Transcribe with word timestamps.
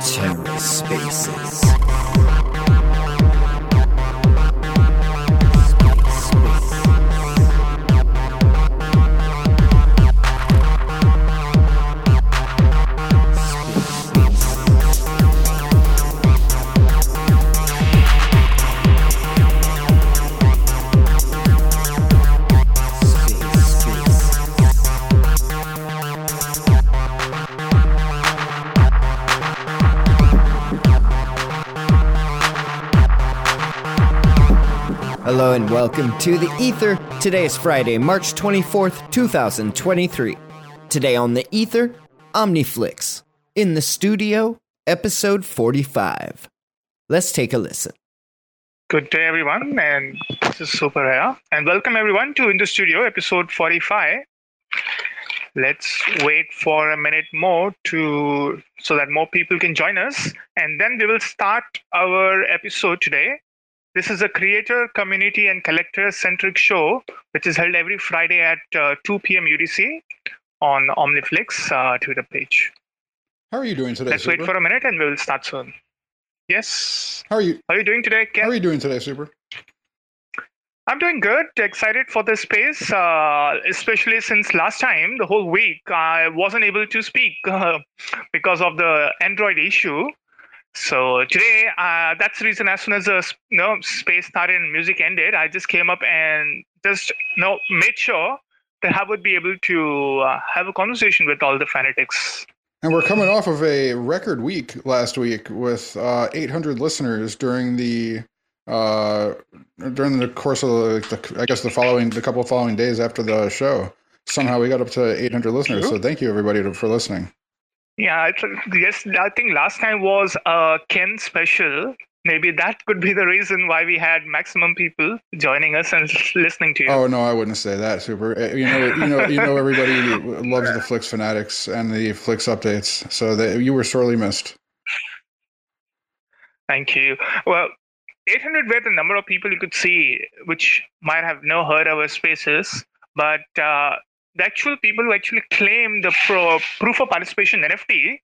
TerraSpaces. 0.00 1.60
Hello 1.64 2.25
and 35.56 35.70
welcome 35.70 36.12
to 36.18 36.36
the 36.36 36.54
Ether. 36.60 36.98
Today 37.18 37.46
is 37.46 37.56
Friday, 37.56 37.96
March 37.96 38.34
24th, 38.34 39.10
2023. 39.10 40.36
Today 40.90 41.16
on 41.16 41.32
the 41.32 41.46
Ether, 41.50 41.94
Omniflix. 42.34 43.22
In 43.54 43.72
the 43.72 43.80
studio, 43.80 44.58
episode 44.86 45.46
45. 45.46 46.50
Let's 47.08 47.32
take 47.32 47.54
a 47.54 47.58
listen. 47.58 47.92
Good 48.90 49.08
day, 49.08 49.24
everyone, 49.24 49.78
and 49.78 50.18
this 50.42 50.60
is 50.60 50.70
Super 50.70 51.10
Era. 51.10 51.40
And 51.50 51.64
welcome, 51.64 51.96
everyone, 51.96 52.34
to 52.34 52.50
In 52.50 52.58
the 52.58 52.66
Studio, 52.66 53.04
episode 53.04 53.50
45. 53.50 54.18
Let's 55.54 56.02
wait 56.20 56.52
for 56.52 56.90
a 56.90 56.98
minute 56.98 57.24
more 57.32 57.72
to 57.84 58.62
so 58.80 58.94
that 58.94 59.08
more 59.08 59.26
people 59.32 59.58
can 59.58 59.74
join 59.74 59.96
us, 59.96 60.34
and 60.56 60.78
then 60.78 60.98
we 60.98 61.06
will 61.06 61.20
start 61.20 61.64
our 61.94 62.42
episode 62.44 63.00
today. 63.00 63.40
This 63.96 64.10
is 64.10 64.20
a 64.20 64.28
creator, 64.28 64.90
community, 64.94 65.48
and 65.48 65.64
collector 65.64 66.10
centric 66.10 66.58
show, 66.58 67.02
which 67.30 67.46
is 67.46 67.56
held 67.56 67.74
every 67.74 67.96
Friday 67.96 68.42
at 68.42 68.58
uh, 68.78 68.94
2 69.06 69.20
p.m. 69.20 69.44
UTC 69.44 70.02
on 70.60 70.88
Omniflix 70.98 71.72
uh, 71.72 71.96
Twitter 71.96 72.22
page. 72.22 72.74
How 73.50 73.56
are 73.56 73.64
you 73.64 73.74
doing 73.74 73.94
today, 73.94 74.10
Let's 74.10 74.24
Super? 74.24 74.36
wait 74.36 74.44
for 74.44 74.54
a 74.54 74.60
minute, 74.60 74.84
and 74.84 74.98
we 74.98 75.06
will 75.06 75.16
start 75.16 75.46
soon. 75.46 75.72
Yes. 76.46 77.24
How 77.30 77.36
are 77.36 77.40
you? 77.40 77.58
How 77.70 77.74
are 77.74 77.78
you 77.78 77.84
doing 77.84 78.02
today, 78.02 78.26
Ken? 78.26 78.44
How 78.44 78.50
are 78.50 78.54
you 78.54 78.60
doing 78.60 78.78
today, 78.78 78.98
Super? 78.98 79.30
I'm 80.86 80.98
doing 80.98 81.20
good. 81.20 81.46
Excited 81.56 82.08
for 82.10 82.22
this 82.22 82.42
space, 82.42 82.92
uh, 82.92 83.54
especially 83.66 84.20
since 84.20 84.52
last 84.52 84.78
time, 84.78 85.16
the 85.16 85.24
whole 85.24 85.48
week, 85.48 85.80
I 85.86 86.28
wasn't 86.28 86.64
able 86.64 86.86
to 86.86 87.00
speak 87.00 87.38
uh, 87.46 87.78
because 88.34 88.60
of 88.60 88.76
the 88.76 89.10
Android 89.22 89.58
issue. 89.58 90.10
So 90.76 91.24
today, 91.30 91.68
uh, 91.78 92.14
that's 92.18 92.38
the 92.38 92.44
reason. 92.44 92.68
As 92.68 92.82
soon 92.82 92.94
as 92.94 93.06
the 93.06 93.22
you 93.50 93.56
know, 93.58 93.76
space 93.80 94.26
started 94.26 94.56
and 94.56 94.70
music 94.72 95.00
ended, 95.00 95.34
I 95.34 95.48
just 95.48 95.68
came 95.68 95.88
up 95.88 96.00
and 96.02 96.64
just 96.84 97.10
you 97.36 97.42
know, 97.42 97.58
made 97.70 97.96
sure 97.96 98.38
that 98.82 98.94
I 98.94 99.04
would 99.08 99.22
be 99.22 99.34
able 99.34 99.56
to 99.60 100.18
uh, 100.20 100.38
have 100.54 100.68
a 100.68 100.72
conversation 100.72 101.26
with 101.26 101.42
all 101.42 101.58
the 101.58 101.66
fanatics. 101.66 102.46
And 102.82 102.92
we're 102.92 103.02
coming 103.02 103.28
off 103.28 103.46
of 103.46 103.62
a 103.62 103.94
record 103.94 104.42
week 104.42 104.84
last 104.84 105.16
week 105.16 105.48
with 105.50 105.96
uh, 105.96 106.28
800 106.34 106.78
listeners 106.78 107.34
during 107.34 107.76
the 107.76 108.22
uh, 108.66 109.34
during 109.94 110.18
the 110.18 110.28
course 110.28 110.62
of 110.62 110.70
the, 110.70 111.16
the, 111.16 111.40
I 111.40 111.46
guess 111.46 111.62
the 111.62 111.70
following 111.70 112.10
the 112.10 112.20
couple 112.20 112.42
of 112.42 112.48
following 112.48 112.76
days 112.76 113.00
after 113.00 113.22
the 113.22 113.48
show. 113.48 113.92
Somehow 114.26 114.60
we 114.60 114.68
got 114.68 114.80
up 114.80 114.90
to 114.90 115.24
800 115.24 115.52
listeners. 115.52 115.88
So 115.88 115.98
thank 115.98 116.20
you 116.20 116.28
everybody 116.28 116.62
to, 116.62 116.74
for 116.74 116.88
listening. 116.88 117.32
Yeah, 117.96 118.26
it's, 118.26 118.44
yes, 118.74 119.06
I 119.18 119.30
think 119.30 119.54
last 119.54 119.80
time 119.80 120.02
was 120.02 120.36
a 120.44 120.78
Ken 120.88 121.16
special. 121.18 121.94
Maybe 122.26 122.50
that 122.50 122.84
could 122.86 123.00
be 123.00 123.12
the 123.12 123.24
reason 123.26 123.68
why 123.68 123.84
we 123.84 123.96
had 123.96 124.26
maximum 124.26 124.74
people 124.74 125.18
joining 125.38 125.76
us 125.76 125.92
and 125.92 126.10
listening 126.34 126.74
to 126.74 126.84
you. 126.84 126.90
Oh 126.90 127.06
no, 127.06 127.22
I 127.22 127.32
wouldn't 127.32 127.56
say 127.56 127.76
that, 127.76 128.02
Super. 128.02 128.36
Uh, 128.36 128.48
You 128.48 128.64
know, 128.66 128.86
you 128.86 129.06
know, 129.06 129.26
you 129.26 129.36
know, 129.36 129.56
everybody 129.56 129.94
loves 130.46 130.72
the 130.72 130.80
Flix 130.80 131.08
fanatics 131.08 131.68
and 131.68 131.94
the 131.94 132.12
Flix 132.12 132.46
updates. 132.46 133.10
So 133.12 133.36
that 133.36 133.60
you 133.60 133.72
were 133.72 133.84
sorely 133.84 134.16
missed. 134.16 134.56
Thank 136.68 136.96
you. 136.96 137.16
Well, 137.46 137.68
800 138.26 138.68
were 138.68 138.80
the 138.80 138.90
number 138.90 139.14
of 139.14 139.24
people 139.26 139.52
you 139.52 139.58
could 139.58 139.74
see, 139.74 140.18
which 140.46 140.82
might 141.00 141.22
have 141.22 141.38
no 141.44 141.64
heard 141.64 141.86
our 141.86 142.08
spaces, 142.08 142.84
but 143.14 143.40
uh, 143.60 143.96
the 144.36 144.44
actual 144.44 144.76
people 144.76 145.04
who 145.04 145.12
actually 145.12 145.42
claim 145.52 146.02
the 146.02 146.12
pro- 146.26 146.58
proof 146.78 147.00
of 147.00 147.08
participation 147.08 147.62
NFT 147.62 148.18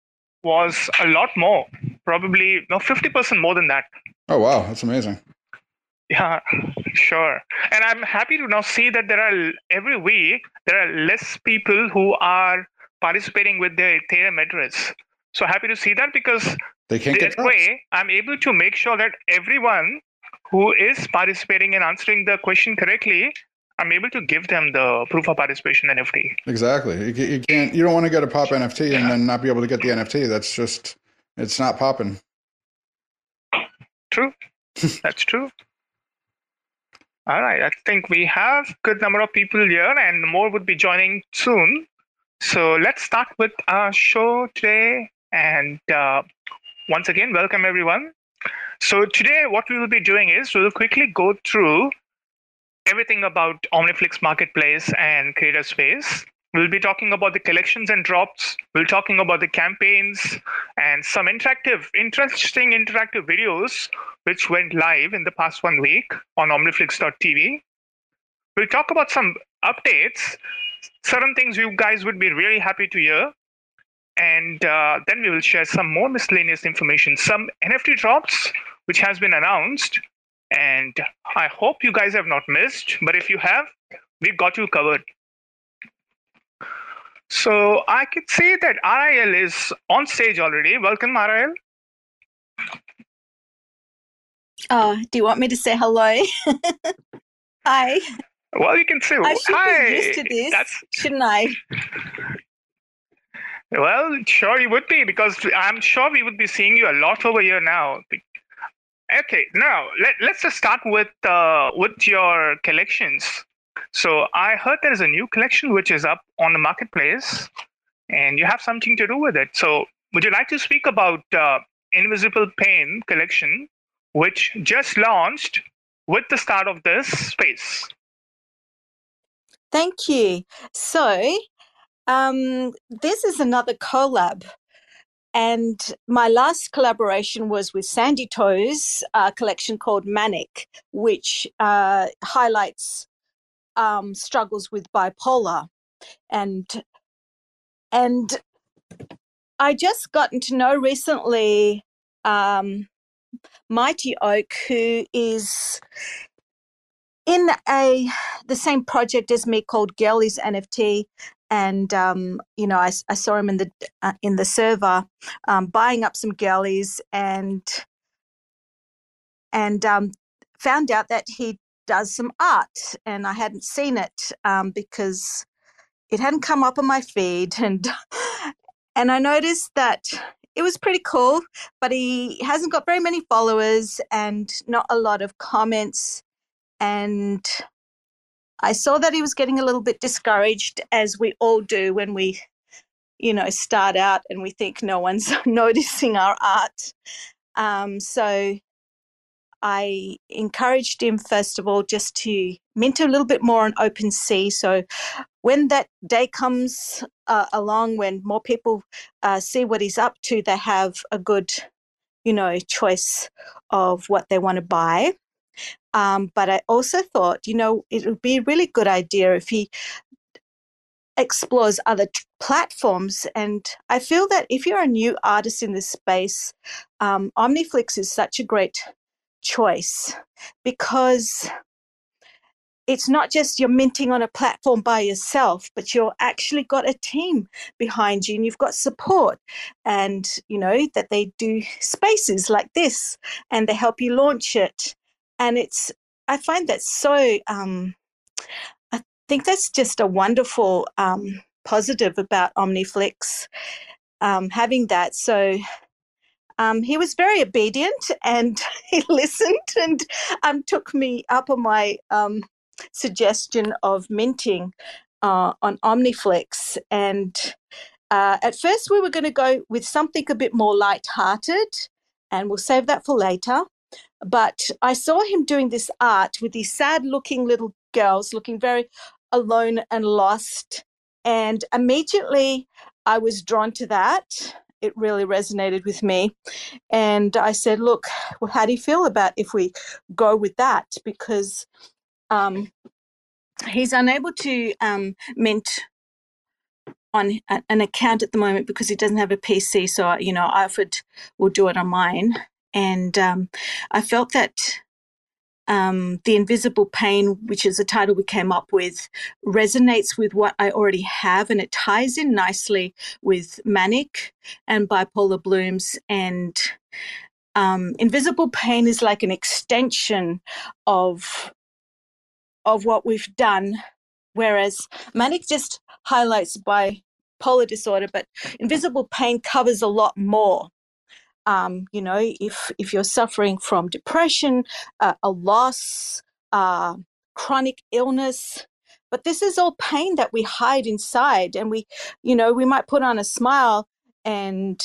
was 0.45 0.91
a 1.01 1.07
lot 1.09 1.31
more, 1.37 1.67
probably 2.05 2.67
no 2.69 2.79
50% 2.79 3.41
more 3.41 3.55
than 3.55 3.69
that. 3.69 3.85
Oh 4.29 4.39
wow, 4.39 4.63
that's 4.67 4.83
amazing. 4.83 5.21
Yeah, 6.09 6.41
sure. 6.95 7.41
And 7.71 7.85
I'm 7.85 8.03
happy 8.03 8.37
to 8.37 8.47
now 8.47 8.61
see 8.61 8.91
that 8.91 9.09
there 9.09 9.21
are 9.21 9.53
every 9.71 9.99
week 9.99 10.43
there 10.67 10.79
are 10.79 11.07
less 11.07 11.39
people 11.45 11.89
who 11.89 12.15
are 12.21 12.67
participating 13.01 13.59
with 13.59 13.77
their 13.77 14.01
Ethereum 14.01 14.41
address. 14.41 14.93
So 15.35 15.47
happy 15.47 15.69
to 15.69 15.77
see 15.77 15.95
that 15.95 16.13
because 16.13 16.57
They 16.89 16.99
can't 16.99 17.19
get 17.19 17.37
that 17.37 17.45
way 17.45 17.81
I'm 17.93 18.11
able 18.11 18.37
to 18.37 18.53
make 18.53 18.77
sure 18.77 18.97
that 18.97 19.13
everyone 19.29 20.01
who 20.51 20.73
is 20.75 21.07
participating 21.13 21.75
and 21.75 21.83
answering 21.83 22.27
the 22.27 22.37
question 22.45 22.77
correctly, 22.77 23.33
I'm 23.83 23.91
able 23.91 24.11
to 24.11 24.21
give 24.21 24.47
them 24.47 24.71
the 24.71 25.07
proof 25.11 25.29
of 25.29 25.37
participation 25.37 25.89
NFT. 25.89 26.37
Exactly. 26.47 27.13
You, 27.13 27.27
you 27.27 27.41
can't. 27.41 27.75
You 27.75 27.83
don't 27.83 27.93
want 27.93 28.07
to 28.07 28.11
get 28.11 28.23
a 28.23 28.29
pop 28.29 28.51
NFT 28.51 28.95
and 28.95 29.11
then 29.11 29.27
not 29.27 29.43
be 29.43 29.49
able 29.49 29.61
to 29.61 29.67
get 29.67 29.81
the 29.81 29.89
NFT. 29.89 30.29
That's 30.29 30.55
just. 30.55 30.97
It's 31.37 31.59
not 31.59 31.79
popping. 31.79 32.21
True. 34.13 34.33
That's 35.03 35.23
true. 35.25 35.51
All 37.27 37.43
right. 37.43 37.63
I 37.63 37.71
think 37.85 38.09
we 38.09 38.25
have 38.27 38.73
good 38.85 39.01
number 39.01 39.21
of 39.21 39.33
people 39.33 39.67
here 39.69 39.95
and 39.99 40.31
more 40.31 40.49
would 40.51 40.67
be 40.67 40.77
joining 40.77 41.23
soon. 41.33 41.87
So 42.41 42.77
let's 42.77 43.03
start 43.03 43.29
with 43.39 43.53
our 43.67 43.93
show 43.93 44.47
today. 44.55 45.11
And 45.33 45.81
uh, 45.93 46.23
once 46.89 47.09
again, 47.09 47.33
welcome 47.33 47.65
everyone. 47.65 48.13
So 48.81 49.07
today, 49.07 49.45
what 49.49 49.65
we 49.71 49.79
will 49.79 49.89
be 49.89 50.01
doing 50.01 50.29
is 50.29 50.55
we'll 50.55 50.71
quickly 50.71 51.07
go 51.15 51.35
through 51.45 51.91
everything 52.87 53.25
about 53.25 53.67
Omniflix 53.73 54.21
Marketplace 54.23 54.93
and 54.99 55.35
Creator 55.37 55.63
Space. 55.63 56.25
We'll 56.55 56.69
be 56.69 56.81
talking 56.81 57.13
about 57.15 57.33
the 57.33 57.41
collections 57.41 57.89
and 57.89 58.05
drops. 58.05 58.57
We'll 58.75 58.85
be 58.85 58.89
talking 58.89 59.21
about 59.21 59.41
the 59.41 59.49
campaigns 59.49 60.39
and 60.77 61.03
some 61.03 61.27
interactive, 61.27 61.87
interesting 61.99 62.73
interactive 62.73 63.27
videos 63.27 63.89
which 64.25 64.51
went 64.51 64.75
live 64.75 65.15
in 65.15 65.25
the 65.25 65.31
past 65.31 65.63
one 65.63 65.81
week 65.81 66.13
on 66.37 66.51
Omniflix.tv. 66.51 67.63
We'll 68.57 68.67
talk 68.67 68.91
about 68.91 69.11
some 69.11 69.35
updates, 69.65 70.37
certain 71.05 71.35
things 71.35 71.57
you 71.57 71.75
guys 71.75 72.05
would 72.05 72.19
be 72.19 72.31
really 72.33 72.59
happy 72.59 72.87
to 72.89 72.99
hear. 72.99 73.33
And 74.19 74.63
uh, 74.63 75.01
then 75.07 75.23
we 75.23 75.31
will 75.31 75.41
share 75.41 75.65
some 75.65 75.91
more 75.91 76.11
miscellaneous 76.11 76.67
information, 76.67 77.17
some 77.17 77.49
NFT 77.65 77.97
drops, 77.97 78.53
which 78.85 79.01
has 79.01 79.19
been 79.19 79.33
announced. 79.33 79.99
And 80.53 80.95
I 81.35 81.49
hope 81.49 81.83
you 81.83 81.93
guys 81.93 82.13
have 82.13 82.27
not 82.27 82.43
missed, 82.49 82.99
but 83.03 83.17
if 83.17 83.31
you 83.31 83.39
have, 83.39 83.67
we've 84.21 84.37
got 84.37 84.57
you 84.57 84.67
covered. 84.69 85.03
So 87.31 87.83
I 87.89 88.05
could 88.05 88.29
see 88.29 88.57
that 88.61 88.77
RIL 88.85 89.35
is 89.35 89.73
on 89.89 90.07
stage 90.07 90.39
already. 90.39 90.77
Welcome, 90.77 91.17
RIL. 91.17 91.55
Oh, 94.71 94.93
uh, 94.93 94.97
do 95.11 95.19
you 95.19 95.25
want 95.25 95.41
me 95.41 95.49
to 95.49 95.57
say 95.57 95.77
hello? 95.77 96.23
Hi. 97.67 97.99
Well, 98.59 98.77
you 98.77 98.85
can 98.85 99.01
say 99.01 99.17
I 99.17 99.35
should 99.35 99.55
hi. 99.55 99.89
be 99.89 99.97
used 99.97 100.15
to 100.19 100.25
this, 100.29 100.51
That's 100.51 100.85
shouldn't 100.93 101.23
I? 101.23 101.47
well, 103.71 104.19
sure 104.27 104.61
you 104.61 104.69
would 104.69 104.87
be 104.89 105.05
because 105.05 105.39
I'm 105.57 105.81
sure 105.81 106.11
we 106.13 106.23
would 106.23 106.37
be 106.37 106.47
seeing 106.47 106.77
you 106.77 106.91
a 106.91 106.93
lot 106.93 107.25
over 107.25 107.41
here 107.41 107.61
now. 107.61 108.01
Okay, 109.21 109.47
now 109.55 109.89
let, 110.01 110.15
let's 110.21 110.43
just 110.43 110.57
start 110.57 110.81
with 110.87 111.09
uh, 111.25 111.71
with 111.75 112.07
your 112.07 112.57
collections. 112.63 113.45
So 113.93 114.27
I 114.33 114.57
heard 114.57 114.79
there 114.83 114.93
is 114.93 115.03
a 115.03 115.09
new 115.09 115.27
collection 115.29 115.75
which 115.75 115.91
is 115.91 116.05
up 116.05 116.21
on 116.39 116.53
the 116.53 116.59
marketplace, 116.59 117.49
and 118.09 118.39
you 118.39 118.47
have 118.47 118.63
something 118.63 118.97
to 118.97 119.07
do 119.07 119.19
with 119.19 119.37
it. 119.37 119.51
So 119.53 119.85
would 120.15 120.25
you 120.25 120.31
like 120.31 120.49
to 120.49 120.59
speak 120.59 120.87
about 120.87 121.21
uh, 121.35 121.59
Invisible 121.93 122.51
Pain 122.59 123.03
collection, 123.07 123.69
which 124.13 124.57
just 124.63 124.97
launched 124.97 125.61
with 126.07 126.25
the 126.31 126.39
start 126.39 126.67
of 126.69 126.83
this 126.83 127.07
space? 127.07 127.89
Thank 129.71 130.09
you. 130.09 130.43
So, 130.73 131.39
um, 132.07 132.73
this 132.91 133.25
is 133.25 133.41
another 133.41 133.75
collab. 133.75 134.45
And 135.35 135.81
my 136.07 136.29
last 136.29 136.73
collaboration 136.73 137.49
was 137.49 137.73
with 137.73 137.87
Sandy 137.87 138.27
Toes, 138.27 139.03
a 139.15 139.33
collection 139.33 139.79
called 139.79 140.05
Manic, 140.05 140.69
which 140.93 141.47
uh, 141.59 142.09
highlights 142.23 143.07
um, 143.77 144.15
struggles 144.15 144.71
with 144.71 144.93
bipolar, 144.93 145.69
and 146.31 146.67
and 147.91 148.41
I 149.59 149.75
just 149.75 150.13
gotten 150.13 150.41
to 150.41 150.57
know 150.57 150.77
recently 150.77 151.83
um, 152.25 152.89
Mighty 153.71 154.15
Oak, 154.21 154.53
who 154.69 155.07
is 155.15 155.81
in 157.25 157.49
a 157.69 158.09
the 158.47 158.57
same 158.57 158.85
project 158.85 159.31
as 159.31 159.47
me 159.47 159.63
called 159.63 159.97
Girlies 159.97 160.39
NFT, 160.39 161.05
and 161.53 161.93
um, 161.93 162.41
you 162.57 162.67
know 162.67 162.79
I, 162.79 162.91
I, 163.11 163.15
saw 163.15 163.37
him 163.37 163.51
in 163.51 163.59
the 163.59 163.71
uh, 164.01 164.15
in 164.23 164.37
the 164.37 164.45
server 164.45 165.05
um, 165.47 165.67
buying 165.67 166.03
up 166.03 166.17
some 166.17 166.33
girlies 166.33 167.01
and 167.13 167.63
and 169.53 169.85
um, 169.85 170.13
found 170.59 170.91
out 170.91 171.09
that 171.09 171.25
he 171.29 171.59
does 171.87 172.15
some 172.15 172.33
art, 172.41 172.97
and 173.05 173.27
I 173.27 173.35
hadn't 173.35 173.65
seen 173.65 173.99
it 173.99 174.33
um, 174.45 174.71
because 174.71 175.45
it 176.09 176.21
hadn't 176.21 176.41
come 176.41 176.65
up 176.65 176.79
on 176.79 176.87
my 176.87 177.03
feed, 177.03 177.55
and 177.63 177.87
and 178.97 179.13
I 179.13 179.19
noticed 179.19 179.71
that 179.75 180.05
it 180.57 180.63
was 180.63 180.79
pretty 180.79 181.01
cool, 181.05 181.43
but 181.83 181.93
he 181.93 182.43
hasn't 182.43 182.73
got 182.73 182.87
very 182.87 183.01
many 183.01 183.21
followers 183.29 184.01
and 184.11 184.51
not 184.67 184.87
a 184.89 184.99
lot 184.99 185.21
of 185.21 185.37
comments 185.37 186.23
and 186.81 187.47
I 188.63 188.73
saw 188.73 188.99
that 188.99 189.13
he 189.13 189.21
was 189.21 189.35
getting 189.35 189.59
a 189.59 189.65
little 189.65 189.83
bit 189.83 190.01
discouraged, 190.01 190.81
as 190.93 191.19
we 191.19 191.35
all 191.41 191.61
do 191.61 191.95
when 191.95 192.15
we, 192.15 192.41
you 193.19 193.35
know, 193.35 193.51
start 193.51 193.97
out 193.97 194.23
and 194.31 194.43
we 194.43 194.51
think 194.51 194.83
no 194.83 194.99
one's 194.99 195.33
noticing 195.47 196.17
our 196.17 196.37
art. 196.41 196.93
Um, 197.57 198.01
so 198.01 198.59
I 199.63 200.17
encouraged 200.29 201.03
him, 201.03 201.19
first 201.19 201.59
of 201.59 201.69
all, 201.69 201.83
just 201.83 202.17
to 202.17 202.57
mint 202.75 203.01
a 203.01 203.07
little 203.07 203.27
bit 203.27 203.43
more 203.43 203.65
on 203.65 203.75
OpenSea. 203.75 204.53
So 204.53 204.83
when 205.43 205.69
that 205.69 205.87
day 206.07 206.27
comes 206.27 207.05
uh, 207.29 207.47
along, 207.53 207.97
when 207.97 208.21
more 208.25 208.41
people 208.41 208.83
uh, 209.23 209.41
see 209.41 209.65
what 209.65 209.81
he's 209.81 209.99
up 209.99 210.21
to, 210.23 210.43
they 210.43 210.57
have 210.57 210.97
a 211.13 211.19
good, 211.19 211.53
you 212.25 212.33
know, 212.33 212.59
choice 212.59 213.31
of 213.71 214.09
what 214.09 214.29
they 214.29 214.39
want 214.39 214.57
to 214.57 214.63
buy. 214.63 215.13
Um, 215.95 216.31
but 216.35 216.49
I 216.49 216.61
also 216.69 217.03
thought, 217.03 217.47
you 217.47 217.55
know, 217.55 217.85
it 217.91 218.07
would 218.07 218.23
be 218.23 218.39
a 218.39 218.43
really 218.43 218.67
good 218.67 218.89
idea 218.89 219.35
if 219.35 219.49
he 219.49 219.71
explores 221.17 221.79
other 221.87 222.07
t- 222.07 222.23
platforms. 222.41 223.27
And 223.35 223.67
I 223.89 223.99
feel 223.99 224.27
that 224.29 224.47
if 224.49 224.67
you're 224.67 224.83
a 224.83 224.87
new 224.87 225.17
artist 225.23 225.63
in 225.63 225.73
this 225.73 225.89
space, 225.89 226.53
um, 227.01 227.31
Omniflix 227.37 227.99
is 227.99 228.11
such 228.11 228.41
a 228.41 228.45
great 228.45 228.79
choice 229.43 230.15
because 230.65 231.51
it's 232.87 233.09
not 233.09 233.31
just 233.31 233.61
you're 233.61 233.69
minting 233.69 234.11
on 234.11 234.23
a 234.23 234.29
platform 234.29 234.81
by 234.81 235.01
yourself 235.01 235.71
but 235.75 235.95
you're 235.95 236.13
actually 236.21 236.65
got 236.65 236.89
a 236.89 236.99
team 237.03 237.49
behind 237.79 238.27
you 238.27 238.35
and 238.35 238.45
you've 238.45 238.59
got 238.59 238.75
support 238.75 239.39
and 239.85 240.37
you 240.49 240.59
know 240.59 240.89
that 240.95 241.09
they 241.11 241.33
do 241.39 241.63
spaces 241.81 242.51
like 242.51 242.73
this 242.75 243.17
and 243.51 243.69
they 243.69 243.75
help 243.75 244.01
you 244.01 244.15
launch 244.15 244.57
it 244.57 244.95
and 245.43 245.59
it's 245.59 245.91
I 246.29 246.37
find 246.37 246.69
that 246.69 246.83
so 246.83 247.39
um, 247.49 247.95
I 248.93 249.03
think 249.29 249.45
that's 249.45 249.71
just 249.71 249.99
a 249.99 250.07
wonderful 250.07 250.87
um, 250.99 251.43
positive 251.65 252.17
about 252.17 252.55
Omniflix 252.55 253.49
um, 254.21 254.51
having 254.51 254.87
that. 254.87 255.17
So 255.17 255.59
um, 256.59 256.83
he 256.83 256.97
was 256.97 257.15
very 257.15 257.43
obedient 257.43 258.11
and 258.23 258.61
he 258.91 259.03
listened 259.09 259.69
and 259.81 260.01
um, 260.45 260.63
took 260.63 260.95
me 260.95 261.25
up 261.29 261.51
on 261.51 261.61
my 261.61 261.99
um, 262.11 262.43
suggestion 262.93 263.75
of 263.83 264.09
minting 264.09 264.73
uh, 265.23 265.55
on 265.61 265.79
Omniflix. 265.79 266.79
And 266.91 267.37
uh, 268.13 268.39
at 268.43 268.57
first, 268.57 268.91
we 268.91 269.01
were 269.01 269.11
going 269.11 269.25
to 269.25 269.33
go 269.33 269.63
with 269.69 269.85
something 269.85 270.25
a 270.31 270.37
bit 270.37 270.55
more 270.55 270.77
light-hearted, 270.77 271.69
and 272.31 272.49
we'll 272.49 272.59
save 272.59 272.87
that 272.87 273.05
for 273.05 273.17
later. 273.17 273.65
But 274.25 274.61
I 274.81 274.93
saw 274.93 275.21
him 275.21 275.45
doing 275.45 275.69
this 275.69 275.91
art 276.01 276.39
with 276.41 276.53
these 276.53 276.73
sad 276.73 277.05
looking 277.05 277.47
little 277.47 277.75
girls 277.93 278.33
looking 278.33 278.59
very 278.59 278.89
alone 279.33 279.81
and 279.91 280.05
lost. 280.05 280.85
And 281.25 281.65
immediately 281.73 282.69
I 283.07 283.19
was 283.19 283.43
drawn 283.43 283.73
to 283.73 283.87
that. 283.89 284.57
It 284.81 284.97
really 284.97 285.25
resonated 285.25 285.85
with 285.85 286.03
me. 286.03 286.35
And 286.91 287.37
I 287.37 287.53
said, 287.53 287.81
Look, 287.81 288.07
well, 288.41 288.51
how 288.51 288.67
do 288.67 288.73
you 288.73 288.79
feel 288.79 289.07
about 289.07 289.33
if 289.37 289.55
we 289.55 289.73
go 290.15 290.35
with 290.35 290.57
that? 290.57 290.87
Because 291.05 291.67
um, 292.31 292.73
he's 293.69 293.93
unable 293.93 294.33
to 294.33 294.73
um, 294.81 295.15
mint 295.37 295.81
on 297.15 297.41
an 297.69 297.81
account 297.81 298.23
at 298.23 298.33
the 298.33 298.39
moment 298.39 298.67
because 298.67 298.89
he 298.89 298.97
doesn't 298.97 299.19
have 299.19 299.31
a 299.31 299.37
PC. 299.37 299.89
So, 299.89 300.17
you 300.19 300.33
know, 300.33 300.47
I 300.47 300.65
offered 300.65 300.97
we'll 301.39 301.51
do 301.51 301.69
it 301.69 301.77
on 301.77 301.89
mine. 301.89 302.35
And 302.75 303.19
um, 303.19 303.49
I 303.91 304.01
felt 304.01 304.33
that 304.33 304.59
um, 305.69 306.21
The 306.25 306.37
Invisible 306.37 306.87
Pain, 306.87 307.39
which 307.47 307.65
is 307.65 307.79
a 307.79 307.85
title 307.85 308.15
we 308.15 308.25
came 308.25 308.53
up 308.53 308.67
with, 308.73 309.09
resonates 309.47 310.19
with 310.19 310.35
what 310.35 310.55
I 310.59 310.71
already 310.71 311.03
have 311.03 311.51
and 311.51 311.61
it 311.61 311.73
ties 311.73 312.19
in 312.19 312.35
nicely 312.35 312.95
with 313.23 313.61
manic 313.65 314.35
and 314.67 314.89
bipolar 314.89 315.43
blooms. 315.43 315.99
And 316.09 316.61
um, 317.55 317.95
Invisible 317.99 318.49
Pain 318.49 318.87
is 318.87 319.03
like 319.03 319.23
an 319.23 319.31
extension 319.31 320.41
of 320.87 321.53
of 322.65 322.85
what 322.85 323.05
we've 323.05 323.35
done, 323.35 323.75
whereas 324.35 324.87
manic 325.15 325.43
just 325.49 325.81
highlights 326.05 326.57
bipolar 326.57 327.67
disorder, 327.67 328.07
but 328.13 328.27
invisible 328.61 329.09
pain 329.11 329.41
covers 329.41 329.83
a 329.83 329.89
lot 329.89 330.17
more 330.17 330.69
um, 331.47 331.87
you 331.93 332.03
know, 332.03 332.19
if 332.41 332.71
if 332.79 332.93
you're 332.93 333.05
suffering 333.05 333.59
from 333.59 333.89
depression, 333.89 334.65
uh, 335.01 335.15
a 335.23 335.31
loss, 335.31 336.23
uh, 336.53 336.97
chronic 337.35 337.83
illness, 337.93 338.67
but 339.11 339.25
this 339.25 339.43
is 339.43 339.59
all 339.59 339.75
pain 339.79 340.17
that 340.17 340.33
we 340.33 340.43
hide 340.43 340.87
inside, 340.87 341.57
and 341.57 341.71
we, 341.71 341.87
you 342.23 342.37
know, 342.37 342.53
we 342.53 342.65
might 342.65 342.87
put 342.87 343.03
on 343.03 343.19
a 343.19 343.25
smile 343.25 343.89
and 344.25 344.83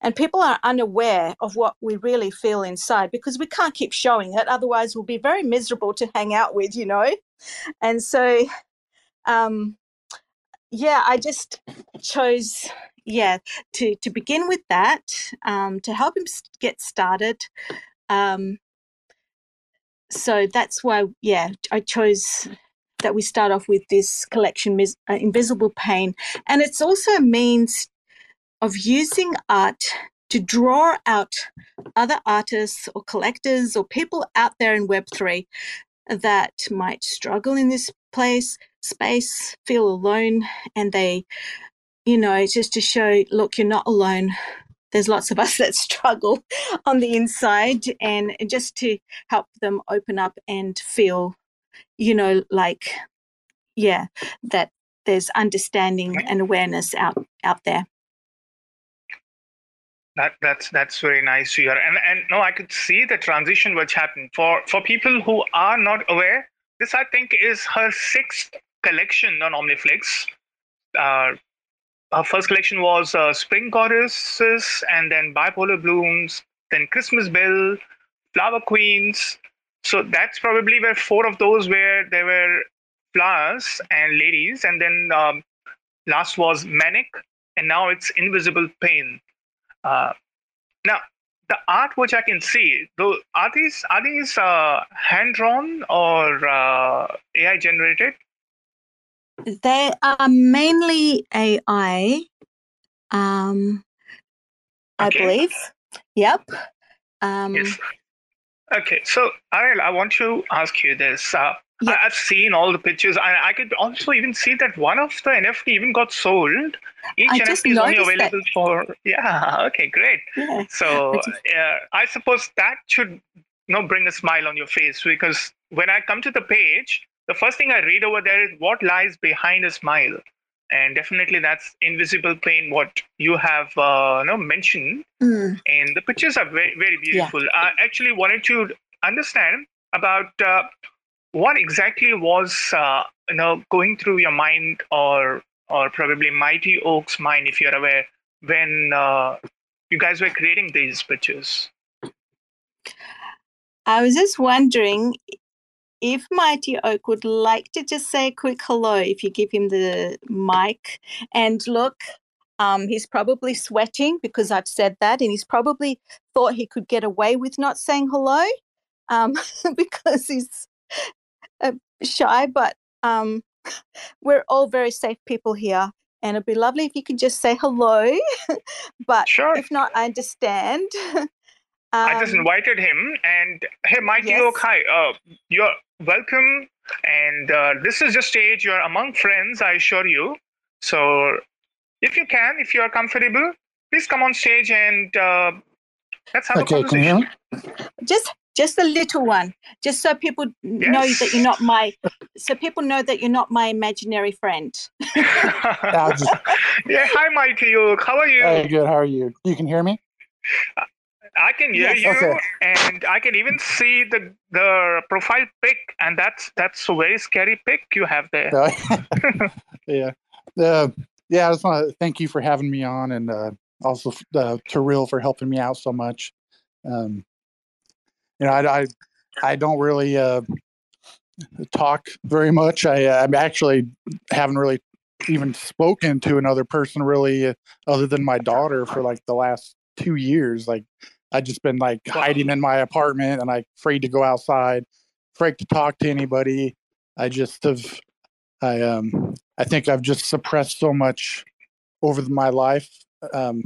and 0.00 0.14
people 0.14 0.40
are 0.40 0.60
unaware 0.62 1.34
of 1.40 1.56
what 1.56 1.74
we 1.80 1.96
really 1.96 2.30
feel 2.30 2.62
inside 2.62 3.10
because 3.10 3.38
we 3.38 3.46
can't 3.46 3.74
keep 3.74 3.92
showing 3.92 4.34
it 4.34 4.46
otherwise 4.48 4.94
we'll 4.94 5.04
be 5.04 5.18
very 5.18 5.42
miserable 5.42 5.92
to 5.94 6.08
hang 6.14 6.34
out 6.34 6.54
with 6.54 6.76
you 6.76 6.86
know? 6.86 7.14
And 7.82 8.02
so 8.02 8.46
um 9.26 9.76
yeah 10.70 11.02
i 11.06 11.16
just 11.16 11.60
chose 12.00 12.68
yeah, 13.08 13.38
to 13.74 13.96
to 14.02 14.10
begin 14.10 14.48
with 14.48 14.62
that, 14.70 15.02
um, 15.46 15.80
to 15.82 15.94
help 15.94 16.16
him 16.16 16.24
get 16.60 16.80
started. 16.82 17.42
Um, 18.10 18.58
so 20.10 20.46
that's 20.52 20.84
why, 20.84 21.04
yeah, 21.22 21.50
I 21.72 21.80
chose 21.80 22.48
that 23.02 23.14
we 23.14 23.22
start 23.22 23.52
off 23.52 23.68
with 23.68 23.82
this 23.90 24.26
collection, 24.26 24.80
uh, 25.10 25.14
Invisible 25.14 25.72
Pain, 25.76 26.14
and 26.48 26.62
it's 26.62 26.80
also 26.82 27.12
a 27.12 27.20
means 27.22 27.88
of 28.62 28.76
using 28.76 29.34
art 29.48 29.84
to 30.30 30.40
draw 30.40 30.96
out 31.06 31.34
other 31.96 32.20
artists 32.26 32.88
or 32.94 33.02
collectors 33.04 33.76
or 33.76 33.84
people 33.84 34.26
out 34.36 34.52
there 34.60 34.74
in 34.74 34.88
Web3 34.88 35.46
that 36.08 36.52
might 36.70 37.04
struggle 37.04 37.54
in 37.54 37.68
this 37.70 37.90
place, 38.12 38.58
space, 38.82 39.56
feel 39.66 39.88
alone, 39.88 40.44
and 40.76 40.92
they 40.92 41.24
you 42.08 42.16
know, 42.16 42.46
just 42.46 42.72
to 42.72 42.80
show, 42.80 43.22
look, 43.30 43.58
you're 43.58 43.66
not 43.66 43.86
alone. 43.86 44.30
There's 44.92 45.08
lots 45.08 45.30
of 45.30 45.38
us 45.38 45.58
that 45.58 45.74
struggle 45.74 46.42
on 46.86 47.00
the 47.00 47.14
inside, 47.14 47.84
and 48.00 48.34
just 48.48 48.74
to 48.76 48.96
help 49.28 49.44
them 49.60 49.82
open 49.90 50.18
up 50.18 50.38
and 50.48 50.78
feel, 50.78 51.34
you 51.98 52.14
know, 52.14 52.44
like, 52.50 52.92
yeah, 53.76 54.06
that 54.42 54.70
there's 55.04 55.28
understanding 55.36 56.16
and 56.26 56.40
awareness 56.40 56.94
out 56.94 57.22
out 57.44 57.62
there. 57.64 57.84
That 60.16 60.32
that's 60.40 60.70
that's 60.70 60.98
very 61.00 61.20
nice 61.20 61.54
to 61.56 61.62
hear. 61.62 61.72
And 61.72 61.98
and 62.06 62.20
no, 62.30 62.40
I 62.40 62.52
could 62.52 62.72
see 62.72 63.04
the 63.04 63.18
transition 63.18 63.74
which 63.74 63.92
happened 63.92 64.30
for 64.34 64.62
for 64.66 64.80
people 64.80 65.20
who 65.20 65.44
are 65.52 65.76
not 65.76 66.06
aware. 66.08 66.48
This 66.80 66.94
I 66.94 67.04
think 67.12 67.36
is 67.38 67.66
her 67.66 67.90
sixth 67.90 68.54
collection 68.82 69.42
on 69.42 69.52
Omniflix. 69.52 70.26
Uh, 70.98 71.36
our 72.12 72.24
first 72.24 72.48
collection 72.48 72.80
was 72.80 73.14
uh, 73.14 73.32
Spring 73.32 73.70
Goddesses, 73.70 74.82
and 74.90 75.10
then 75.12 75.34
Bipolar 75.34 75.80
Blooms, 75.80 76.42
then 76.70 76.86
Christmas 76.90 77.28
Bell, 77.28 77.76
Flower 78.34 78.60
Queens. 78.66 79.38
So 79.84 80.02
that's 80.02 80.38
probably 80.38 80.80
where 80.80 80.94
four 80.94 81.26
of 81.26 81.38
those 81.38 81.68
where 81.68 82.08
there 82.10 82.24
were 82.24 82.62
flowers 83.14 83.80
and 83.90 84.18
ladies, 84.18 84.64
and 84.64 84.80
then 84.80 85.10
um, 85.14 85.42
last 86.06 86.38
was 86.38 86.64
Manic, 86.64 87.06
and 87.56 87.68
now 87.68 87.88
it's 87.88 88.10
Invisible 88.16 88.68
Pain. 88.80 89.20
Uh, 89.84 90.12
now, 90.86 90.98
the 91.48 91.56
art 91.68 91.92
which 91.96 92.12
I 92.14 92.22
can 92.22 92.40
see, 92.40 92.88
though, 92.98 93.16
are 93.34 93.50
these 93.54 93.84
are 93.90 94.02
these 94.02 94.36
uh, 94.36 94.80
hand 94.90 95.34
drawn 95.34 95.84
or 95.88 96.46
uh, 96.46 97.16
AI 97.36 97.56
generated? 97.58 98.14
They 99.46 99.92
are 100.02 100.28
mainly 100.28 101.26
AI, 101.34 102.22
um, 103.10 103.84
I 104.98 105.10
believe. 105.10 105.54
Yep. 106.16 106.42
Um, 107.22 107.54
Yes. 107.54 107.78
Okay, 108.76 109.00
so 109.04 109.30
Ariel, 109.54 109.80
I 109.80 109.88
want 109.90 110.12
to 110.12 110.44
ask 110.50 110.82
you 110.84 110.94
this. 110.94 111.34
Uh, 111.34 111.54
Yeah. 111.80 111.92
I, 111.92 112.06
I've 112.06 112.14
seen 112.14 112.52
all 112.52 112.72
the 112.72 112.78
pictures, 112.78 113.16
and 113.16 113.24
I 113.24 113.52
could 113.54 113.72
also 113.74 114.12
even 114.12 114.34
see 114.34 114.54
that 114.56 114.76
one 114.76 114.98
of 114.98 115.10
the 115.24 115.30
NFT 115.30 115.68
even 115.68 115.92
got 115.92 116.12
sold. 116.12 116.76
Each 117.16 117.30
I 117.30 117.38
NFT 117.38 117.70
is 117.72 117.78
only 117.78 117.94
noticed 117.96 118.18
that. 118.18 118.26
available 118.34 118.40
for 118.52 118.94
yeah. 119.04 119.56
Okay, 119.68 119.86
great. 119.88 120.20
yeah. 120.36 120.64
So 120.68 121.12
I 121.14 121.16
just- 121.16 121.28
uh, 121.56 121.76
I 121.92 122.04
suppose 122.06 122.50
that 122.56 122.76
should 122.88 123.20
you 123.68 123.74
know, 123.74 123.86
bring 123.86 124.06
a 124.08 124.12
smile 124.12 124.48
on 124.48 124.56
your 124.56 124.66
face 124.66 125.02
because 125.04 125.52
when 125.70 125.88
I 125.88 126.00
come 126.00 126.20
to 126.22 126.30
the 126.30 126.40
page, 126.42 127.07
the 127.28 127.34
first 127.34 127.58
thing 127.58 127.70
I 127.70 127.80
read 127.80 128.04
over 128.04 128.20
there 128.22 128.44
is 128.44 128.58
what 128.58 128.82
lies 128.82 129.16
behind 129.18 129.64
a 129.64 129.70
smile, 129.70 130.16
and 130.72 130.96
definitely 130.96 131.38
that's 131.38 131.76
invisible 131.80 132.36
pain. 132.36 132.70
What 132.70 133.02
you 133.18 133.36
have 133.36 133.68
uh, 133.76 134.18
you 134.20 134.26
know, 134.26 134.36
mentioned, 134.36 135.04
Mm, 135.22 135.60
and 135.66 135.96
the 135.96 136.02
pictures 136.02 136.36
are 136.36 136.48
very 136.48 136.74
very 136.78 136.96
beautiful. 137.02 137.42
I 137.52 137.72
actually 137.80 138.12
wanted 138.12 138.44
to 138.44 138.68
understand 139.02 139.66
about 139.92 140.26
uh, 140.44 140.62
what 141.32 141.58
exactly 141.58 142.14
was 142.14 142.56
uh, 142.72 143.02
you 143.28 143.36
know 143.36 143.62
going 143.70 143.96
through 143.96 144.18
your 144.18 144.30
mind 144.30 144.80
or 144.92 145.42
or 145.68 145.90
probably 145.90 146.30
Mighty 146.30 146.80
Oak's 146.84 147.18
mind, 147.18 147.48
if 147.48 147.60
you're 147.60 147.74
aware, 147.74 148.06
when 148.42 148.92
uh, 148.94 149.36
you 149.90 149.98
guys 149.98 150.20
were 150.20 150.30
creating 150.30 150.70
these 150.72 151.02
pictures. 151.02 151.68
I 153.86 154.02
was 154.02 154.14
just 154.14 154.38
wondering 154.38 155.14
if 156.00 156.26
Mighty 156.30 156.78
Oak 156.84 157.08
would 157.08 157.24
like 157.24 157.72
to 157.72 157.82
just 157.82 158.10
say 158.10 158.28
a 158.28 158.30
quick 158.32 158.60
hello 158.62 158.94
if 158.94 159.22
you 159.22 159.30
give 159.30 159.50
him 159.50 159.68
the 159.68 160.18
mic. 160.28 161.00
And 161.34 161.66
look, 161.66 162.02
um, 162.58 162.88
he's 162.88 163.06
probably 163.06 163.54
sweating 163.54 164.18
because 164.22 164.50
I've 164.50 164.68
said 164.68 164.96
that, 165.00 165.20
and 165.20 165.30
he's 165.30 165.44
probably 165.44 166.00
thought 166.34 166.54
he 166.54 166.66
could 166.66 166.88
get 166.88 167.04
away 167.04 167.36
with 167.36 167.58
not 167.58 167.78
saying 167.78 168.08
hello 168.10 168.44
um, 169.08 169.34
because 169.76 170.26
he's 170.26 170.68
uh, 171.60 171.72
shy. 172.02 172.46
But 172.46 172.76
um, 173.02 173.42
we're 174.22 174.44
all 174.48 174.68
very 174.68 174.90
safe 174.90 175.18
people 175.26 175.54
here, 175.54 175.90
and 176.22 176.36
it'd 176.36 176.46
be 176.46 176.54
lovely 176.54 176.84
if 176.84 176.94
you 176.94 177.02
could 177.02 177.18
just 177.18 177.40
say 177.40 177.56
hello. 177.56 178.10
but 179.06 179.28
Sure. 179.28 179.56
if 179.56 179.70
not, 179.70 179.90
I 179.94 180.04
understand. 180.04 180.88
I 181.92 182.20
just 182.20 182.32
Um, 182.34 182.40
invited 182.40 182.78
him, 182.78 183.16
and 183.24 183.64
hey, 183.86 184.00
Mighty 184.00 184.28
yes. 184.28 184.40
Oak, 184.42 184.58
hi, 184.58 184.82
uh, 184.92 185.12
you're 185.48 185.72
welcome. 186.04 186.68
And 187.04 187.50
uh, 187.50 187.74
this 187.82 188.02
is 188.02 188.14
your 188.14 188.22
stage. 188.22 188.64
You're 188.64 188.80
among 188.80 189.14
friends, 189.14 189.62
I 189.62 189.72
assure 189.72 190.06
you. 190.06 190.36
So, 190.82 191.38
if 192.02 192.16
you 192.16 192.26
can, 192.26 192.56
if 192.58 192.74
you 192.74 192.80
are 192.82 192.90
comfortable, 192.90 193.52
please 193.92 194.06
come 194.06 194.22
on 194.22 194.34
stage 194.34 194.70
and 194.70 195.14
uh, 195.16 195.52
let's 196.34 196.48
have 196.48 196.58
Okay, 196.58 196.80
a 196.80 196.84
can 196.84 197.24
conversation. 197.24 197.28
just 198.04 198.34
just 198.56 198.78
a 198.78 198.84
little 198.84 199.24
one 199.24 199.54
just 199.84 200.02
so 200.02 200.14
people 200.14 200.44
know 200.62 201.06
that 201.06 201.30
you're 201.32 201.42
not 201.44 201.60
my 201.60 201.92
so 202.36 202.54
people 202.56 202.82
know 202.82 203.02
that 203.02 203.20
you're 203.20 203.30
not 203.30 203.50
my 203.52 203.66
imaginary 203.66 204.32
friend 204.32 204.76
yeah, 205.16 207.06
hi, 207.14 207.28
Mighty 207.34 207.74
Oak. 207.76 208.02
How 208.04 208.18
are 208.18 208.26
you? 208.28 208.42
hey, 208.42 208.68
good. 208.68 208.86
How 208.86 208.94
are 208.94 209.04
you? 209.04 209.32
You 209.44 209.54
can 209.56 209.66
hear 209.66 209.82
me? 209.82 210.00
I 211.38 211.52
can 211.52 211.72
hear 211.72 211.94
Yes. 211.94 212.04
you, 212.04 212.10
Okay. 212.10 212.38
and 212.62 213.04
I 213.04 213.20
can 213.20 213.34
even 213.34 213.58
see 213.58 214.04
the 214.04 214.34
the 214.50 215.02
profile 215.08 215.46
pic, 215.62 215.76
and 216.00 216.18
that's 216.18 216.50
that's 216.56 216.88
a 216.88 216.94
very 216.94 217.18
scary 217.18 217.60
pic 217.66 217.80
you 217.94 218.04
have 218.06 218.26
there. 218.32 218.54
Uh, 218.54 218.70
yeah. 219.86 220.10
Uh, 220.60 220.88
yeah, 221.28 221.48
I 221.48 221.52
just 221.52 221.64
want 221.64 221.88
to 221.88 221.94
thank 222.00 222.20
you 222.20 222.28
for 222.28 222.40
having 222.40 222.70
me 222.70 222.82
on 222.84 223.12
and 223.12 223.30
uh, 223.30 223.50
also 223.84 224.12
uh, 224.34 224.58
to 224.68 224.80
Real 224.80 225.06
for 225.06 225.20
helping 225.20 225.48
me 225.48 225.58
out 225.58 225.76
so 225.76 225.92
much. 225.92 226.32
Um, 226.84 227.24
you 228.40 228.46
know, 228.46 228.52
I, 228.52 228.80
I, 228.80 228.86
I 229.42 229.56
don't 229.56 229.78
really 229.78 230.16
uh, 230.16 230.40
talk 231.72 232.08
very 232.24 232.50
much. 232.50 232.86
I, 232.86 233.22
I'm 233.22 233.34
actually 233.34 233.86
haven't 234.32 234.58
really 234.58 234.80
even 235.28 235.52
spoken 235.54 236.20
to 236.20 236.38
another 236.38 236.64
person 236.64 237.02
really 237.02 237.48
uh, 237.48 237.54
other 237.86 238.06
than 238.06 238.24
my 238.24 238.38
daughter 238.38 238.86
for 238.86 239.02
like 239.02 239.24
the 239.26 239.34
last 239.34 239.74
two 239.96 240.14
years. 240.14 240.66
Like 240.66 240.84
I 241.32 241.40
just 241.40 241.62
been 241.62 241.76
like 241.76 242.00
hiding 242.08 242.50
in 242.50 242.60
my 242.60 242.76
apartment 242.76 243.40
and 243.40 243.48
like 243.48 243.66
afraid 243.78 244.02
to 244.02 244.08
go 244.08 244.22
outside, 244.22 244.84
afraid 245.36 245.58
to 245.58 245.66
talk 245.66 245.98
to 245.98 246.08
anybody. 246.08 246.76
I 247.16 247.28
just 247.28 247.64
have, 247.64 248.00
I 248.62 248.80
um, 248.80 249.34
I 249.58 249.64
think 249.64 249.88
I've 249.88 250.02
just 250.02 250.26
suppressed 250.26 250.78
so 250.78 250.92
much 250.92 251.44
over 252.02 252.22
my 252.22 252.48
life 252.48 252.88
um, 253.34 253.62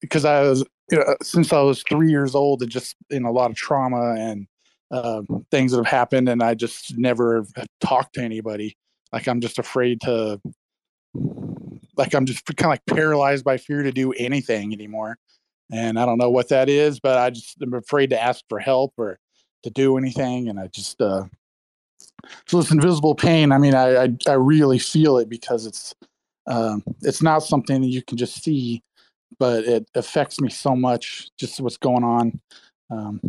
because 0.00 0.24
I 0.24 0.42
was 0.42 0.64
you 0.90 0.98
know, 0.98 1.16
since 1.22 1.52
I 1.52 1.60
was 1.60 1.82
three 1.82 2.10
years 2.10 2.34
old, 2.34 2.62
it 2.62 2.68
just 2.68 2.96
in 3.10 3.24
a 3.24 3.30
lot 3.30 3.50
of 3.50 3.56
trauma 3.56 4.14
and 4.18 4.46
uh, 4.90 5.22
things 5.50 5.72
that 5.72 5.78
have 5.78 5.86
happened, 5.86 6.28
and 6.28 6.42
I 6.42 6.54
just 6.54 6.96
never 6.96 7.36
have 7.36 7.66
talked 7.80 8.14
to 8.14 8.22
anybody. 8.22 8.76
Like 9.12 9.28
I'm 9.28 9.40
just 9.40 9.58
afraid 9.58 10.00
to, 10.02 10.40
like 11.96 12.14
I'm 12.14 12.26
just 12.26 12.44
kind 12.46 12.66
of 12.66 12.70
like 12.70 12.86
paralyzed 12.86 13.44
by 13.44 13.58
fear 13.58 13.82
to 13.82 13.92
do 13.92 14.12
anything 14.12 14.72
anymore. 14.72 15.18
And 15.70 15.98
I 15.98 16.06
don't 16.06 16.18
know 16.18 16.30
what 16.30 16.48
that 16.48 16.68
is, 16.68 16.98
but 16.98 17.18
I 17.18 17.30
just 17.30 17.60
am 17.62 17.74
afraid 17.74 18.10
to 18.10 18.22
ask 18.22 18.44
for 18.48 18.58
help 18.58 18.94
or 18.96 19.18
to 19.64 19.70
do 19.70 19.98
anything. 19.98 20.48
And 20.48 20.58
I 20.58 20.68
just, 20.68 21.00
uh, 21.00 21.24
so 22.46 22.58
this 22.58 22.70
invisible 22.70 23.14
pain. 23.14 23.52
I 23.52 23.58
mean, 23.58 23.74
I, 23.74 24.04
I 24.04 24.08
I 24.26 24.32
really 24.32 24.78
feel 24.78 25.18
it 25.18 25.28
because 25.28 25.66
it's 25.66 25.94
um, 26.46 26.82
it's 27.02 27.22
not 27.22 27.42
something 27.42 27.80
that 27.82 27.88
you 27.88 28.02
can 28.02 28.16
just 28.16 28.42
see, 28.42 28.82
but 29.38 29.64
it 29.64 29.88
affects 29.94 30.40
me 30.40 30.48
so 30.48 30.74
much. 30.74 31.28
Just 31.38 31.60
what's 31.60 31.76
going 31.76 32.04
on, 32.04 32.40
um, 32.90 33.20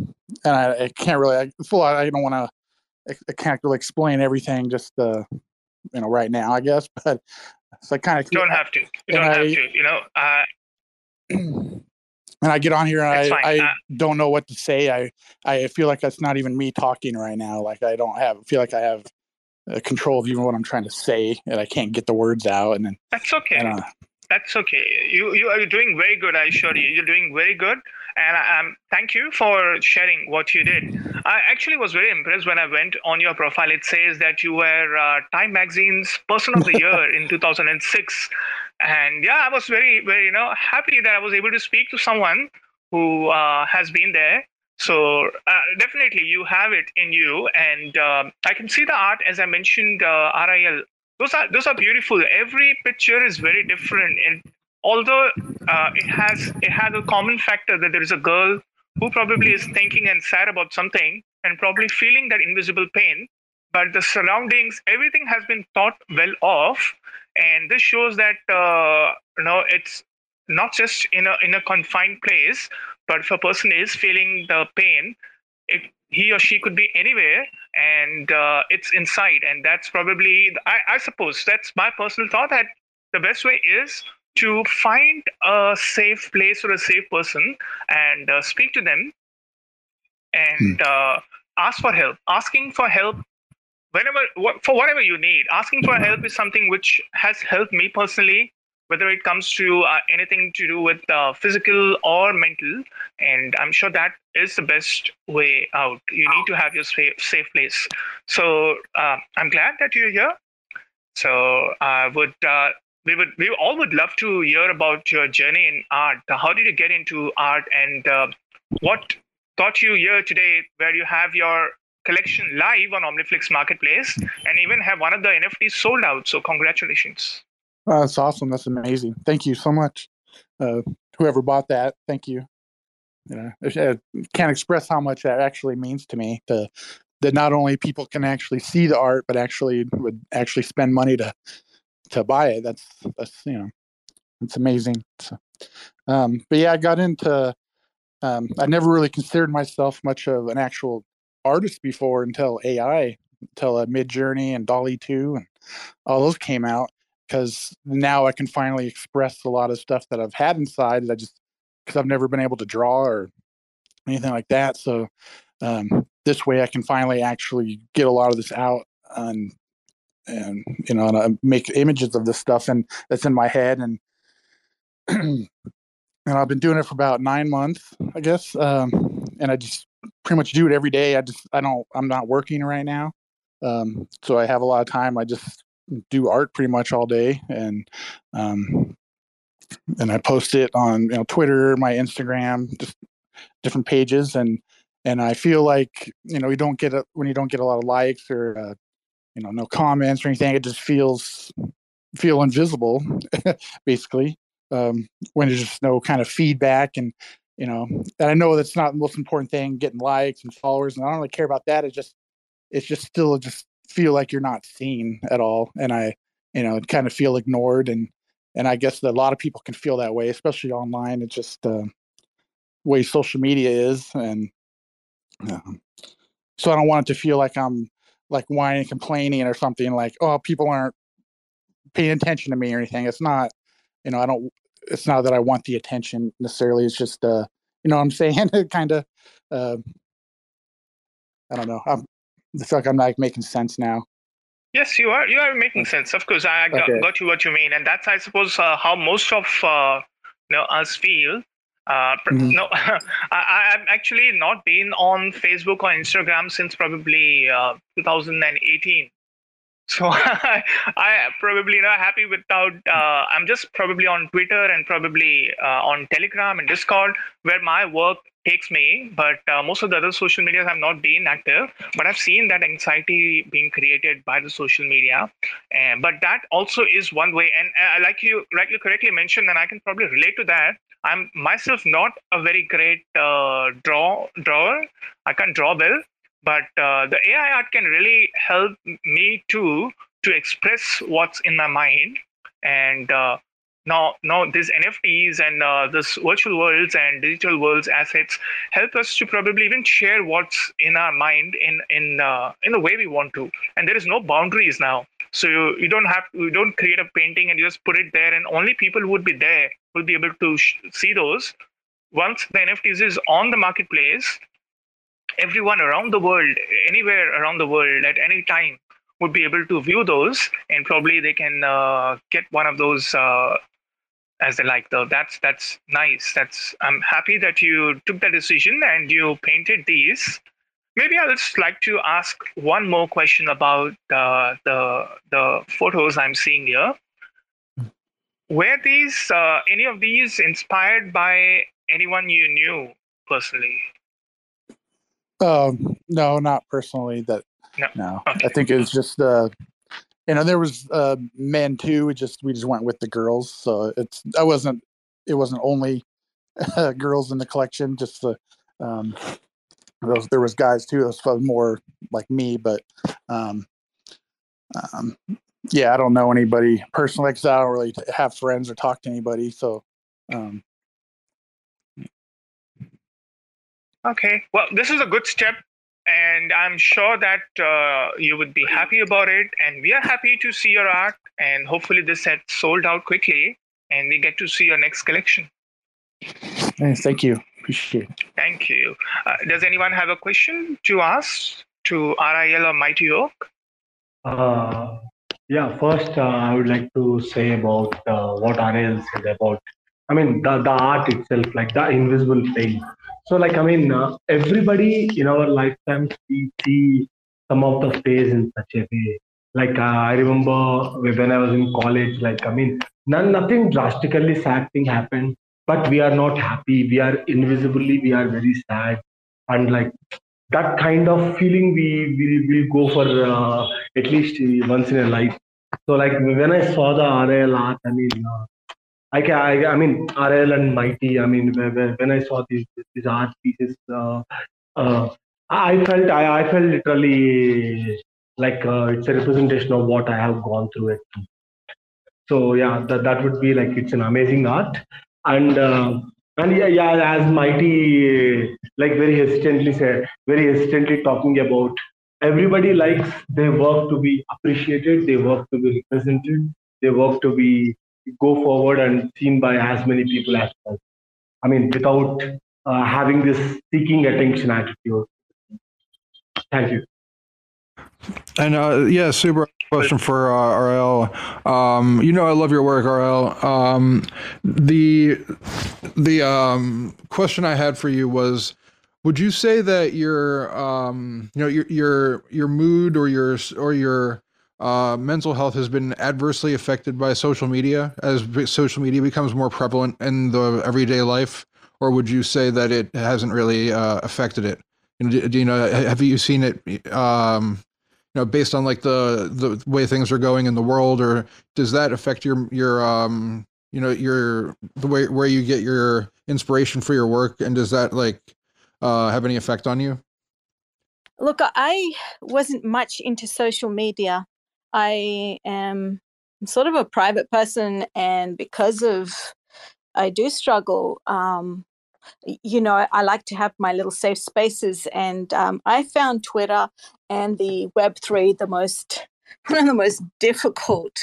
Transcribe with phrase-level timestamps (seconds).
[0.44, 1.36] and I, I can't really.
[1.36, 3.14] I I don't want to.
[3.28, 5.24] I can't really explain everything just uh,
[5.92, 6.52] you know right now.
[6.52, 7.20] I guess, but
[7.82, 8.80] so I kind of You don't have to.
[8.80, 9.68] You don't have to.
[9.72, 10.44] You know, uh,
[12.42, 13.40] and I get on here and I.
[13.44, 14.90] I Uh, don't know what to say.
[14.90, 15.10] I
[15.44, 17.60] I feel like that's not even me talking right now.
[17.62, 19.04] Like I don't have feel like I have
[19.84, 22.72] control of even what I'm trying to say, and I can't get the words out.
[22.72, 23.56] And then that's okay.
[23.56, 23.82] and, uh,
[24.30, 24.84] That's okay.
[25.10, 26.34] You you are doing very good.
[26.36, 27.78] I assure you, you're doing very good.
[28.16, 30.84] And um, thank you for sharing what you did.
[31.24, 33.70] I actually was very impressed when I went on your profile.
[33.70, 38.30] It says that you were uh, Time Magazine's Person of the Year in 2006.
[38.80, 41.90] And yeah, I was very very you know happy that I was able to speak
[41.90, 42.48] to someone
[42.90, 44.46] who uh, has been there.
[44.78, 49.20] So uh, definitely you have it in you, and um I can see the art
[49.28, 50.02] as I mentioned.
[50.02, 50.82] Uh, RIL
[51.18, 52.22] those are those are beautiful.
[52.30, 54.42] Every picture is very different, and
[54.82, 55.30] although
[55.68, 58.60] uh, it has it has a common factor that there is a girl
[58.98, 63.28] who probably is thinking and sad about something and probably feeling that invisible pain,
[63.72, 66.78] but the surroundings, everything has been thought well of,
[67.36, 70.02] and this shows that uh, you know it's
[70.48, 72.68] not just in a in a confined place,
[73.06, 75.14] but if a person is feeling the pain,
[75.68, 79.40] it, he or she could be anywhere and uh, it's inside.
[79.48, 82.66] And that's probably I, I suppose that's my personal thought that
[83.12, 84.02] the best way is
[84.36, 87.56] to find a safe place or a safe person
[87.88, 89.12] and uh, speak to them
[90.32, 91.20] and uh,
[91.58, 92.16] ask for help.
[92.28, 93.16] Asking for help
[93.92, 94.20] whenever
[94.62, 98.52] for whatever you need asking for help is something which has helped me personally
[98.90, 102.82] whether it comes to uh, anything to do with uh, physical or mental.
[103.20, 106.00] And I'm sure that is the best way out.
[106.10, 107.88] You need to have your safe, safe place.
[108.26, 110.32] So uh, I'm glad that you're here.
[111.14, 112.70] So I would uh,
[113.06, 116.18] we would we all would love to hear about your journey in art.
[116.28, 118.26] How did you get into art, and uh,
[118.80, 119.14] what
[119.56, 121.70] got you here today, where you have your
[122.04, 126.28] collection live on Omniflix Marketplace, and even have one of the NFTs sold out.
[126.28, 127.42] So congratulations!
[127.86, 128.50] Oh, that's awesome.
[128.50, 129.14] That's amazing.
[129.24, 130.08] Thank you so much.
[130.58, 130.82] Uh,
[131.18, 132.46] whoever bought that, thank you.
[133.26, 133.98] Yeah, I
[134.32, 136.42] can't express how much that actually means to me.
[136.46, 136.68] To
[137.20, 141.16] that not only people can actually see the art, but actually would actually spend money
[141.16, 141.32] to
[142.10, 142.64] to buy it.
[142.64, 142.84] That's
[143.16, 143.70] that's you know,
[144.40, 145.04] it's amazing.
[145.18, 145.38] So,
[146.08, 147.54] um, but yeah, I got into.
[148.22, 151.04] Um, I never really considered myself much of an actual
[151.44, 155.46] artist before until AI, until uh, Midjourney and DALL-E two and
[156.06, 156.90] all those came out.
[157.26, 161.06] Because now I can finally express a lot of stuff that I've had inside.
[161.06, 161.40] That I just
[161.86, 163.30] because I've never been able to draw or
[164.06, 164.76] anything like that.
[164.76, 165.06] So
[165.62, 168.82] um, this way, I can finally actually get a lot of this out
[169.16, 169.54] and
[170.26, 173.78] and you know, and I make images of this stuff and that's in my head
[173.78, 173.98] and
[175.08, 175.48] and
[176.26, 178.54] I've been doing it for about nine months, I guess.
[178.54, 179.86] Um, and I just
[180.24, 181.16] pretty much do it every day.
[181.16, 183.12] I just I don't I'm not working right now,
[183.62, 185.18] um, so I have a lot of time.
[185.18, 185.64] I just
[186.10, 187.88] do art pretty much all day, and
[188.32, 188.96] um,
[189.98, 192.96] and I post it on you know Twitter, my Instagram, just
[193.62, 194.58] different pages, and
[195.04, 197.64] and I feel like you know you don't get a, when you don't get a
[197.64, 198.74] lot of likes or uh,
[199.34, 201.52] you know no comments or anything it just feels
[202.16, 203.02] feel invisible
[203.86, 204.36] basically
[204.72, 207.12] um, when there's just no kind of feedback and
[207.60, 207.86] you know
[208.18, 211.08] and i know that's not the most important thing getting likes and followers and i
[211.08, 212.14] don't really care about that it just
[212.72, 216.14] it's just still just feel like you're not seen at all and i
[216.54, 218.08] you know kind of feel ignored and
[218.56, 221.34] and i guess that a lot of people can feel that way especially online it's
[221.34, 221.82] just uh,
[222.84, 224.48] way social media is and
[225.48, 225.80] um,
[226.58, 227.88] so i don't want it to feel like i'm
[228.30, 230.94] like whining, complaining, or something like, "Oh, people aren't
[231.94, 233.06] paying attention to me" or anything.
[233.06, 233.50] It's not,
[234.04, 234.50] you know, I don't.
[234.88, 236.84] It's not that I want the attention necessarily.
[236.84, 237.46] It's just, uh,
[237.84, 239.04] you know, what I'm saying kind of.
[239.50, 239.76] Uh,
[241.50, 241.80] I don't know.
[241.86, 242.04] I'm,
[242.60, 244.04] I feel like I'm like making sense now.
[244.72, 245.26] Yes, you are.
[245.26, 246.14] You are making sense.
[246.14, 247.00] Of course, I got, okay.
[247.00, 250.00] got you what you mean, and that's, I suppose, uh, how most of uh,
[250.48, 251.42] you know us feel.
[251.86, 252.50] Uh, mm-hmm.
[252.50, 259.10] No, I, have actually not been on Facebook or Instagram since probably uh, 2018.
[259.90, 260.62] So I,
[260.96, 262.72] I probably not happy without.
[262.86, 267.84] Uh, I'm just probably on Twitter and probably uh, on Telegram and Discord where my
[267.84, 269.10] work takes me.
[269.16, 271.70] But uh, most of the other social medias have not been active.
[271.96, 275.30] But I've seen that anxiety being created by the social media.
[275.72, 277.50] And but that also is one way.
[277.58, 280.74] And uh, like you rightly correctly mentioned, and I can probably relate to that.
[281.02, 284.84] I'm myself not a very great uh, draw drawer.
[285.26, 286.00] I can't draw well,
[286.42, 288.72] but uh, the AI art can really help
[289.04, 289.90] me too
[290.22, 292.16] to express what's in my mind.
[292.62, 293.38] And uh,
[293.86, 298.38] now, now these NFTs and uh, this virtual worlds and digital worlds assets
[298.72, 302.80] help us to probably even share what's in our mind in in uh, in the
[302.80, 303.50] way we want to.
[303.76, 305.06] And there is no boundaries now.
[305.32, 308.12] So you, you don't have you don't create a painting and you just put it
[308.12, 311.54] there, and only people who would be there will be able to sh- see those.
[312.12, 314.38] Once the NFTs is on the marketplace,
[315.38, 316.56] everyone around the world,
[316.88, 318.78] anywhere around the world, at any time,
[319.20, 323.14] would be able to view those, and probably they can uh, get one of those
[323.14, 323.54] uh,
[324.40, 324.88] as they like.
[324.90, 326.32] Though that's that's nice.
[326.34, 330.40] That's I'm happy that you took that decision and you painted these.
[330.96, 336.34] Maybe I'll just like to ask one more question about uh, the the photos I'm
[336.34, 336.94] seeing here.
[338.48, 342.92] Were these uh, any of these inspired by anyone you knew
[343.28, 343.80] personally?
[345.40, 347.22] Um, no, not personally.
[347.22, 347.44] That
[347.78, 348.22] no, no.
[348.26, 348.46] Okay.
[348.46, 349.48] I think it was just uh,
[350.26, 352.06] you know, there was uh, men too.
[352.06, 354.82] We just we just went with the girls, so it's I wasn't
[355.26, 356.04] it wasn't only
[356.76, 357.96] uh, girls in the collection.
[357.96, 358.36] Just the
[358.80, 359.16] um,
[360.02, 361.02] those there was guys too.
[361.02, 361.80] It was more
[362.12, 362.82] like me, but
[363.28, 363.66] um,
[364.92, 365.16] um,
[365.72, 369.10] yeah, I don't know anybody personally because I don't really have friends or talk to
[369.10, 369.50] anybody.
[369.50, 369.84] So,
[370.32, 370.62] um,
[374.06, 375.54] okay, well, this is a good step,
[376.06, 379.48] and I'm sure that uh, you would be happy about it.
[379.64, 383.58] And we are happy to see your art, and hopefully, this set sold out quickly,
[383.90, 385.48] and we get to see your next collection.
[386.94, 387.40] thank you.
[387.60, 388.24] Appreciate it.
[388.36, 388.94] Thank you.
[389.26, 393.32] Uh, does anyone have a question to ask to RIL or Mighty Oak?
[394.24, 394.98] Uh,
[395.50, 399.60] Yeah, first uh, I would like to say about uh, what RIL said about.
[400.10, 402.82] I mean, the, the art itself, like the invisible thing.
[403.26, 407.08] So, like, I mean, uh, everybody in our lifetimes we see
[407.50, 409.20] some of the phase in such a way.
[409.54, 412.20] Like, uh, I remember when I was in college.
[412.20, 416.88] Like, I mean, none, nothing drastically sad thing happened, but we are not happy.
[416.88, 419.00] We are invisibly, we are very sad,
[419.48, 419.92] and like
[420.50, 425.08] that kind of feeling we will will go for uh, at least once in a
[425.08, 425.36] life.
[425.86, 428.44] So like when I saw the RL art, I mean, uh,
[429.12, 431.18] I, can, I I mean RL and Mighty.
[431.18, 434.22] I mean when, I saw these these art pieces, uh,
[434.76, 435.08] uh,
[435.48, 438.00] I felt I, I felt literally
[438.38, 441.00] like uh, it's a representation of what I have gone through it.
[442.28, 444.78] So yeah, that that would be like it's an amazing art
[445.24, 445.58] and.
[445.58, 446.00] Uh,
[446.38, 451.76] and yeah, yeah, as Mighty like very hesitantly said, very hesitantly talking about
[452.22, 457.34] everybody likes their work to be appreciated, their work to be represented, their work to
[457.34, 457.76] be
[458.20, 460.80] go forward and seen by as many people as possible.
[461.42, 462.22] I mean, without
[462.66, 465.06] uh, having this seeking attention attitude.
[466.50, 466.84] Thank you.
[468.38, 471.50] And uh, yeah, super question for uh, RL.
[471.52, 473.46] Um, you know, I love your work, RL.
[473.46, 474.04] Um,
[474.42, 475.18] the
[475.96, 478.54] the um, question I had for you was,
[479.04, 483.72] would you say that your um, you know your your your mood or your or
[483.72, 484.22] your
[484.60, 489.48] uh, mental health has been adversely affected by social media as social media becomes more
[489.48, 491.46] prevalent in the everyday life,
[491.80, 494.60] or would you say that it hasn't really uh, affected it?
[495.00, 495.66] Do, you know?
[495.70, 496.92] Have you seen it?
[496.92, 497.58] Um,
[498.14, 501.26] you know, based on like the the way things are going in the world, or
[501.54, 506.10] does that affect your your um you know your the way where you get your
[506.28, 508.20] inspiration for your work, and does that like
[508.82, 509.98] uh, have any effect on you?
[511.18, 514.26] Look, I wasn't much into social media.
[514.72, 516.00] I am
[516.46, 519.12] sort of a private person, and because of
[519.94, 521.64] I do struggle um,
[522.42, 524.86] you know, I like to have my little safe spaces.
[524.92, 526.68] And um, I found Twitter
[527.08, 529.06] and the Web3 the most
[529.46, 530.98] one of the most difficult